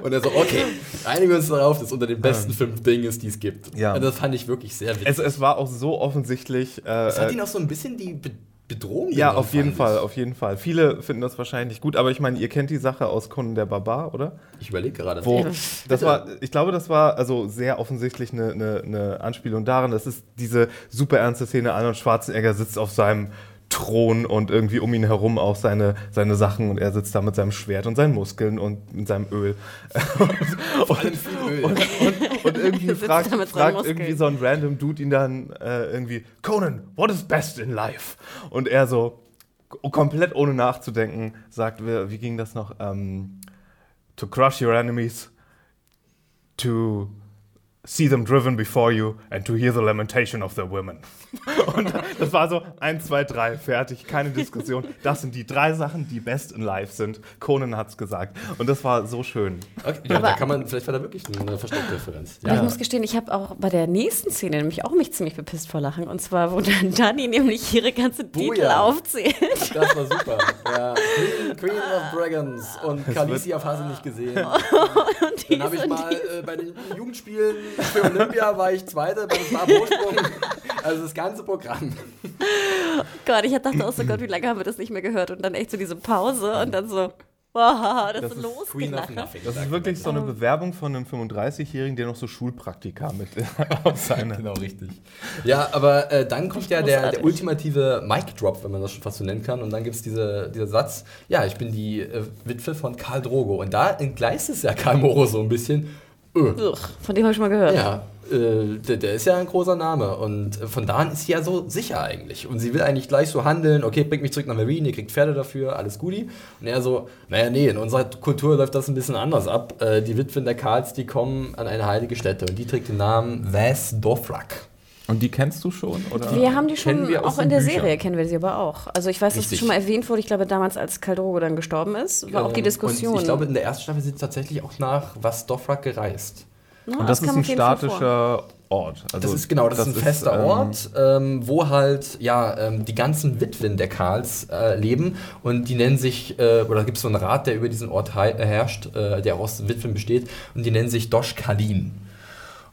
Und 0.02 0.12
er 0.12 0.20
so, 0.20 0.28
okay, 0.28 0.64
einigen 1.04 1.30
wir 1.30 1.36
uns 1.38 1.48
darauf, 1.48 1.78
dass 1.80 1.92
unter 1.92 2.06
den 2.06 2.20
besten 2.20 2.52
fünf 2.52 2.82
Dingen 2.82 3.04
ist, 3.04 3.22
die 3.22 3.28
es 3.28 3.38
gibt. 3.40 3.76
Ja. 3.76 3.94
Und 3.94 4.02
das 4.02 4.16
fand 4.16 4.34
ich 4.34 4.48
wirklich 4.48 4.74
sehr 4.76 4.90
witzig. 4.94 5.08
Es, 5.08 5.18
es 5.18 5.40
war 5.40 5.58
auch 5.58 5.68
so 5.68 6.00
offensichtlich. 6.00 6.84
Äh, 6.86 7.06
Es 7.08 7.18
hat 7.18 7.30
äh, 7.30 7.34
ihn 7.34 7.40
auch 7.40 7.46
so 7.46 7.58
ein 7.58 7.66
bisschen 7.68 7.96
die 7.96 8.14
Be 8.14 8.30
Bedrohung 8.66 9.12
ja, 9.12 9.34
auf 9.34 9.52
jeden 9.52 9.74
Fall, 9.74 9.98
auf 9.98 10.16
jeden 10.16 10.34
Fall. 10.34 10.56
Viele 10.56 11.02
finden 11.02 11.20
das 11.20 11.36
wahrscheinlich 11.36 11.82
gut, 11.82 11.96
aber 11.96 12.10
ich 12.10 12.18
meine, 12.18 12.38
ihr 12.38 12.48
kennt 12.48 12.70
die 12.70 12.78
Sache 12.78 13.08
aus 13.08 13.28
Conan 13.28 13.54
der 13.54 13.66
Barbar, 13.66 14.14
oder? 14.14 14.38
Ich 14.58 14.70
überlege 14.70 14.96
gerade. 15.02 15.22
Wo, 15.26 15.40
Ja. 15.40 15.50
das 15.86 16.00
war, 16.00 16.24
ich 16.40 16.50
glaube, 16.50 16.72
das 16.72 16.88
war 16.88 17.18
also 17.18 17.46
sehr 17.46 17.78
offensichtlich 17.78 18.32
eine, 18.32 18.52
eine, 18.52 18.80
eine 18.82 19.20
Anspielung 19.20 19.66
daran. 19.66 19.90
Das 19.90 20.06
ist 20.06 20.24
diese 20.38 20.68
super 20.88 21.18
ernste 21.18 21.44
Szene. 21.46 21.74
Arnold 21.74 21.98
Schwarzenegger 21.98 22.54
sitzt 22.54 22.78
auf 22.78 22.90
seinem 22.90 23.28
Thron 23.74 24.24
und 24.24 24.52
irgendwie 24.52 24.78
um 24.78 24.94
ihn 24.94 25.02
herum 25.02 25.36
auch 25.36 25.56
seine, 25.56 25.96
seine 26.12 26.36
Sachen 26.36 26.70
und 26.70 26.78
er 26.78 26.92
sitzt 26.92 27.12
da 27.12 27.22
mit 27.22 27.34
seinem 27.34 27.50
Schwert 27.50 27.88
und 27.88 27.96
seinen 27.96 28.14
Muskeln 28.14 28.60
und 28.60 28.94
mit 28.94 29.08
seinem 29.08 29.26
Öl. 29.32 29.56
Allem 30.88 31.14
viel 31.14 31.38
Öl. 31.50 31.64
Und, 31.64 31.72
und, 31.72 32.44
und 32.44 32.56
irgendwie 32.56 32.94
fragt, 32.94 33.34
fragt 33.48 33.84
irgendwie 33.84 34.12
so 34.12 34.26
ein 34.26 34.38
random 34.40 34.78
Dude 34.78 35.02
ihn 35.02 35.10
dann 35.10 35.50
äh, 35.60 35.90
irgendwie, 35.90 36.24
Conan, 36.42 36.84
what 36.94 37.10
is 37.10 37.24
best 37.24 37.58
in 37.58 37.72
life? 37.72 38.16
Und 38.50 38.68
er 38.68 38.86
so, 38.86 39.24
komplett 39.90 40.36
ohne 40.36 40.54
nachzudenken, 40.54 41.34
sagt, 41.50 41.84
wie, 41.84 42.10
wie 42.10 42.18
ging 42.18 42.36
das 42.36 42.54
noch? 42.54 42.76
Ähm, 42.78 43.40
to 44.14 44.28
crush 44.28 44.62
your 44.62 44.72
enemies, 44.72 45.32
to 46.58 47.10
see 47.84 48.08
them 48.08 48.24
driven 48.24 48.56
before 48.56 48.92
you 48.92 49.16
and 49.30 49.44
to 49.44 49.54
hear 49.54 49.72
the 49.72 49.82
lamentation 49.82 50.44
of 50.44 50.54
their 50.54 50.70
women. 50.70 51.00
Und 51.76 51.92
das 52.18 52.32
war 52.32 52.48
so, 52.48 52.62
eins, 52.80 53.06
zwei, 53.06 53.24
drei, 53.24 53.56
fertig, 53.58 54.06
keine 54.06 54.30
Diskussion. 54.30 54.84
Das 55.02 55.20
sind 55.20 55.34
die 55.34 55.46
drei 55.46 55.72
Sachen, 55.74 56.08
die 56.08 56.20
best 56.20 56.52
in 56.52 56.62
life 56.62 56.92
sind. 56.92 57.20
Conan 57.40 57.76
hat's 57.76 57.96
gesagt. 57.96 58.36
Und 58.58 58.68
das 58.68 58.82
war 58.84 59.06
so 59.06 59.22
schön. 59.22 59.60
Okay, 59.84 59.98
ja, 60.08 60.16
Aber- 60.16 60.28
da 60.28 60.34
kann 60.34 60.48
man, 60.48 60.66
vielleicht 60.66 60.86
war 60.86 60.94
da 60.94 61.02
wirklich 61.02 61.22
eine 61.38 61.58
versteckte 61.58 61.94
Referenz. 61.94 62.38
Aber 62.44 62.54
Ich 62.54 62.62
muss 62.62 62.78
gestehen, 62.78 63.02
ich 63.02 63.16
habe 63.16 63.32
auch 63.34 63.54
bei 63.56 63.68
der 63.68 63.86
nächsten 63.86 64.30
Szene 64.30 64.58
nämlich 64.58 64.84
auch 64.84 64.92
mich 64.92 65.12
ziemlich 65.12 65.34
bepisst 65.36 65.68
vor 65.70 65.80
Lachen. 65.80 66.08
Und 66.08 66.20
zwar, 66.20 66.52
wo 66.52 66.60
dann 66.60 66.92
Dani 66.94 67.28
nämlich 67.28 67.72
ihre 67.74 67.92
ganze 67.92 68.30
Titel 68.30 68.60
ja. 68.60 68.80
aufzählt. 68.80 69.34
Das 69.74 69.96
war 69.96 70.04
super. 70.06 70.38
Ja. 70.66 70.94
Queen, 70.94 71.56
Queen 71.56 71.76
of 71.76 72.18
Dragons 72.18 72.78
und 72.84 73.14
Khaleesi 73.14 73.54
auf 73.54 73.64
Hase 73.64 73.84
nicht 73.86 74.02
gesehen. 74.02 74.34
Und 74.44 75.50
Dann 75.50 75.62
habe 75.62 75.76
ich 75.76 75.86
mal 75.86 76.12
äh, 76.12 76.42
bei 76.44 76.56
den 76.56 76.74
Jugendspielen 76.96 77.56
für 77.92 78.02
Olympia 78.04 78.56
war 78.56 78.72
ich 78.72 78.84
Zweiter 78.86 79.26
beim 79.26 79.38
Stabhochsprung. 79.38 80.16
Also 80.82 81.02
das 81.02 81.14
ganze 81.28 81.42
Programm. 81.42 81.92
Gott, 83.26 83.44
ich 83.44 83.52
dachte 83.52 83.86
auch 83.86 83.92
so, 83.92 84.04
Gott, 84.04 84.20
wie 84.20 84.26
lange 84.26 84.48
haben 84.48 84.58
wir 84.58 84.64
das 84.64 84.78
nicht 84.78 84.90
mehr 84.90 85.02
gehört? 85.02 85.30
Und 85.30 85.42
dann 85.42 85.54
echt 85.54 85.70
so 85.70 85.76
diese 85.76 85.96
Pause 85.96 86.60
und 86.60 86.72
dann 86.72 86.88
so, 86.88 87.12
wow, 87.52 88.12
das, 88.12 88.22
Das 88.22 88.32
ist. 88.32 88.42
Nothing. 88.74 89.16
Das 89.44 89.56
ist 89.56 89.70
wirklich 89.70 90.02
so 90.02 90.10
eine 90.10 90.20
Bewerbung 90.20 90.72
von 90.72 90.94
einem 90.94 91.06
35-Jährigen, 91.06 91.96
der 91.96 92.06
noch 92.06 92.16
so 92.16 92.26
Schulpraktika 92.26 93.12
mit 93.12 93.28
auf 93.84 93.98
seine. 93.98 94.36
Genau, 94.36 94.52
richtig. 94.54 94.90
Ja, 95.44 95.68
aber 95.72 96.10
äh, 96.12 96.26
dann 96.26 96.48
kommt 96.48 96.68
ja 96.68 96.82
der, 96.82 97.12
der 97.12 97.24
ultimative 97.24 98.04
Mic-Drop, 98.06 98.62
wenn 98.64 98.72
man 98.72 98.82
das 98.82 98.92
schon 98.92 99.02
fast 99.02 99.18
so 99.18 99.24
nennen 99.24 99.42
kann. 99.42 99.62
Und 99.62 99.72
dann 99.72 99.84
gibt 99.84 99.96
es 99.96 100.02
diese, 100.02 100.50
dieser 100.52 100.66
Satz, 100.66 101.04
ja, 101.28 101.44
ich 101.44 101.56
bin 101.56 101.72
die 101.72 102.00
äh, 102.00 102.24
Witwe 102.44 102.74
von 102.74 102.96
Karl 102.96 103.22
Drogo. 103.22 103.62
Und 103.62 103.72
da 103.72 103.90
entgleist 103.90 104.50
es 104.50 104.62
ja 104.62 104.74
Karl 104.74 104.98
Moro 104.98 105.24
so 105.26 105.40
ein 105.40 105.48
bisschen. 105.48 105.96
Öh. 106.36 106.50
Ugh, 106.50 106.78
von 107.00 107.14
dem 107.14 107.24
habe 107.24 107.30
ich 107.30 107.36
schon 107.36 107.48
mal 107.48 107.48
gehört. 107.48 107.76
Ja, 107.76 108.02
äh, 108.30 108.78
der, 108.78 108.96
der 108.96 109.14
ist 109.14 109.26
ja 109.26 109.36
ein 109.36 109.46
großer 109.46 109.76
Name 109.76 110.16
und 110.16 110.56
von 110.56 110.86
da 110.86 110.96
an 110.96 111.12
ist 111.12 111.26
sie 111.26 111.32
ja 111.32 111.42
so 111.42 111.68
sicher 111.68 112.02
eigentlich. 112.02 112.46
Und 112.46 112.58
sie 112.58 112.74
will 112.74 112.82
eigentlich 112.82 113.08
gleich 113.08 113.28
so 113.30 113.44
handeln, 113.44 113.84
okay, 113.84 114.04
bringt 114.04 114.22
mich 114.22 114.32
zurück 114.32 114.46
nach 114.46 114.56
Marine, 114.56 114.88
ihr 114.88 114.94
kriegt 114.94 115.10
Pferde 115.10 115.34
dafür, 115.34 115.76
alles 115.76 115.98
Guti. 115.98 116.28
Und 116.60 116.66
er 116.66 116.82
so, 116.82 117.08
naja, 117.28 117.50
nee, 117.50 117.68
in 117.68 117.76
unserer 117.76 118.04
Kultur 118.04 118.56
läuft 118.56 118.74
das 118.74 118.88
ein 118.88 118.94
bisschen 118.94 119.16
anders 119.16 119.48
ab. 119.48 119.80
Äh, 119.82 120.02
die 120.02 120.16
Witwen 120.16 120.44
der 120.44 120.54
Karls, 120.54 120.92
die 120.92 121.06
kommen 121.06 121.54
an 121.56 121.66
eine 121.66 121.86
heilige 121.86 122.16
Stätte 122.16 122.46
und 122.46 122.58
die 122.58 122.66
trägt 122.66 122.88
den 122.88 122.96
Namen 122.96 123.52
Vas 123.52 123.94
Dofrak. 124.00 124.68
Und 125.06 125.20
die 125.20 125.30
kennst 125.30 125.62
du 125.62 125.70
schon? 125.70 126.02
Oder? 126.14 126.34
Wir 126.34 126.54
haben 126.54 126.66
die 126.66 126.78
schon, 126.78 126.94
Kennen 126.94 127.08
wir 127.08 127.26
aus 127.26 127.38
auch 127.38 127.42
in 127.42 127.50
der 127.50 127.58
Büchern. 127.58 127.74
Serie 127.74 127.98
kennen 127.98 128.16
wir 128.16 128.26
sie 128.26 128.36
aber 128.36 128.58
auch. 128.58 128.86
Also 128.94 129.10
ich 129.10 129.20
weiß, 129.20 129.34
dass 129.34 129.44
es 129.44 129.50
Richtig. 129.50 129.58
schon 129.58 129.68
mal 129.68 129.74
erwähnt 129.74 130.08
wurde, 130.08 130.20
ich 130.20 130.26
glaube 130.26 130.46
damals, 130.46 130.78
als 130.78 131.02
Caldrogo 131.02 131.40
dann 131.40 131.56
gestorben 131.56 131.94
ist, 131.94 132.32
war 132.32 132.46
auch 132.46 132.52
die 132.52 132.60
Ähm, 132.60 132.64
Diskussion. 132.64 133.12
Und 133.12 133.18
ich 133.18 133.24
glaube, 133.26 133.44
in 133.44 133.52
der 133.52 133.64
ersten 133.64 133.82
Staffel 133.82 134.00
sind 134.00 134.14
sie 134.14 134.20
tatsächlich 134.20 134.62
auch 134.62 134.78
nach 134.78 135.14
Vas 135.20 135.44
Dofrak 135.44 135.82
gereist. 135.82 136.46
Ja, 136.86 136.98
Und 136.98 137.08
das, 137.08 137.20
ist 137.20 137.26
kam 137.26 137.38
ein 137.38 137.44
statischer 137.44 138.44
Ort. 138.68 139.04
Also 139.12 139.28
Das 139.28 139.34
ist 139.34 139.48
genau, 139.48 139.68
das, 139.68 139.78
ist 139.78 139.86
ein 139.86 139.94
fester 139.94 140.34
ähm, 140.34 140.44
Ort, 140.44 140.90
ähm, 140.96 141.46
wo 141.46 141.68
halt 141.68 142.18
ja 142.20 142.56
ähm, 142.58 142.84
die 142.84 142.94
ganzen 142.94 143.40
Witwen 143.40 143.76
der 143.76 143.88
Karls 143.88 144.48
äh, 144.50 144.76
leben 144.78 145.16
und 145.42 145.68
die 145.68 145.74
nennen 145.74 145.98
sich, 145.98 146.38
äh, 146.38 146.62
oder 146.62 146.84
gibt 146.84 146.96
es 146.96 147.02
so 147.02 147.08
einen 147.08 147.16
Rat, 147.16 147.46
der 147.46 147.56
über 147.56 147.68
diesen 147.68 147.88
Ort 147.88 148.10
äh, 148.16 148.44
herrscht, 148.44 148.94
äh, 148.94 149.22
der 149.22 149.36
aus 149.36 149.68
Witwen 149.68 149.94
besteht 149.94 150.28
und 150.54 150.64
die 150.64 150.70
nennen 150.70 150.88
sich 150.88 151.10
Dosh 151.10 151.34
Kalin. 151.34 151.92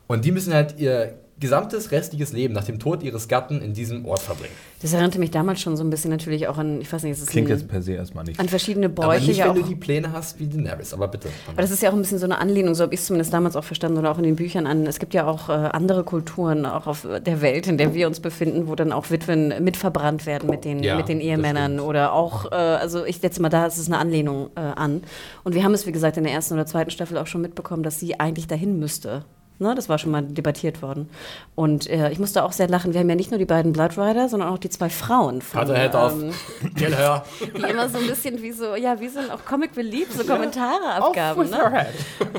Und 0.08 0.26
die 0.26 0.32
müssen 0.32 0.54
halt 0.54 0.78
ihr 0.78 1.14
gesamtes 1.42 1.92
restliches 1.92 2.32
Leben 2.32 2.54
nach 2.54 2.64
dem 2.64 2.80
Tod 2.80 3.04
ihres 3.04 3.28
Gatten 3.28 3.62
in 3.62 3.74
diesem 3.74 4.06
Ort 4.06 4.20
verbringen. 4.22 4.54
Das 4.82 4.94
erinnerte 4.94 5.20
mich 5.20 5.32
damals 5.32 5.60
schon 5.60 5.76
so 5.76 5.84
ein 5.84 5.90
bisschen 5.90 6.10
natürlich 6.12 6.48
auch 6.48 6.58
an, 6.58 6.80
ich 6.82 6.92
weiß 6.92 7.04
nicht, 7.04 7.12
es 7.14 7.20
ist 7.20 7.30
Klingt 7.30 7.50
ein, 7.50 7.58
jetzt 7.58 7.68
per 7.68 7.82
se 7.82 7.94
erstmal 7.94 8.24
nicht. 8.24 8.40
an 8.40 8.48
verschiedene 8.48 8.86
Aber 8.86 8.96
Bräuche 9.08 9.26
nicht, 9.26 9.38
ja 9.38 9.46
wenn 9.46 9.52
auch. 9.52 9.56
du 9.56 9.64
die 9.64 9.76
Pläne 9.76 10.14
hast 10.14 10.40
wie 10.40 10.48
Daenerys, 10.48 10.94
aber 10.94 11.08
bitte. 11.10 11.28
Aber 11.52 11.62
das 11.62 11.72
ist 11.72 11.84
ja 11.84 11.90
auch 11.90 11.94
ein 11.94 12.02
bisschen 12.02 12.20
so 12.20 12.26
eine 12.26 12.38
Anlehnung, 12.40 12.74
so 12.76 12.84
habe 12.84 12.94
ich 12.94 13.02
es 13.02 13.08
zumindest 13.08 13.34
damals 13.34 13.56
auch 13.56 13.64
verstanden 13.64 13.98
oder 13.98 14.12
auch 14.12 14.18
in 14.18 14.24
den 14.24 14.36
Büchern 14.38 14.66
an. 14.68 14.86
Es 14.88 15.00
gibt 15.00 15.14
ja 15.14 15.28
auch 15.28 15.50
äh, 15.50 15.52
andere 15.52 16.04
Kulturen, 16.04 16.66
auch 16.66 16.88
auf 16.88 17.06
der 17.26 17.42
Welt, 17.42 17.68
in 17.68 17.78
der 17.78 17.94
wir 17.94 18.08
uns 18.08 18.20
befinden, 18.20 18.68
wo 18.68 18.76
dann 18.76 18.92
auch 18.92 19.10
Witwen 19.10 19.54
mitverbrannt 19.64 20.26
werden 20.26 20.50
mit 20.50 20.64
den, 20.64 20.82
Ja, 20.84 20.96
mit 20.96 21.10
den 21.10 21.20
Ehemännern 21.20 21.80
oder 21.80 22.14
auch, 22.14 22.52
äh, 22.52 22.56
also 22.56 23.04
ich 23.04 23.18
setze 23.20 23.42
mal 23.42 23.50
da, 23.50 23.66
es 23.66 23.78
ist 23.78 23.88
eine 23.88 23.98
Anlehnung 23.98 24.52
äh, 24.56 24.60
an. 24.60 25.02
Und 25.44 25.56
wir 25.56 25.64
haben 25.64 25.74
es, 25.74 25.88
wie 25.88 25.92
gesagt, 25.92 26.18
in 26.18 26.24
der 26.24 26.34
ersten 26.34 26.54
oder 26.54 26.66
zweiten 26.68 26.92
Staffel 26.92 27.18
auch 27.18 27.28
schon 27.28 27.42
mitbekommen, 27.42 27.82
dass 27.84 28.00
sie 28.00 28.20
eigentlich 28.20 28.48
dahin 28.48 28.78
müsste. 28.80 29.26
Ne? 29.62 29.74
Das 29.76 29.88
war 29.88 29.98
schon 30.00 30.12
mal 30.12 30.22
debattiert 30.24 30.82
worden. 30.82 31.10
Und 31.56 31.90
äh, 31.90 32.12
ich 32.12 32.20
musste 32.20 32.44
auch 32.44 32.52
sehr 32.52 32.68
lachen. 32.68 32.94
Wir 32.94 33.00
haben 33.00 33.10
ja 33.10 33.16
nicht 33.16 33.32
nur 33.32 33.38
die 33.38 33.46
beiden 33.46 33.72
Blood 33.74 33.98
Rider, 33.98 34.28
sondern 34.28 34.50
auch 34.50 34.58
die 34.58 34.70
zwei 34.70 34.90
Frauen. 34.90 35.42
Von, 35.42 35.62
Hatte 35.62 35.78
Head 35.78 35.96
auf. 35.96 36.14
ähm, 36.14 36.34
Gell, 36.76 36.96
hör. 36.98 37.24
die 37.40 37.62
immer 37.70 37.88
so 37.88 37.98
ein 38.00 38.08
bisschen 38.08 38.42
wie 38.42 38.52
so, 38.52 38.76
ja, 38.76 39.00
wie 39.00 39.08
so 39.08 39.20
auch 39.20 39.46
Comic 39.46 39.78
Relief, 39.78 40.08
so 40.12 40.24
Kommentare 40.26 40.84
abgaben. 40.96 41.50
Ne? 41.50 41.86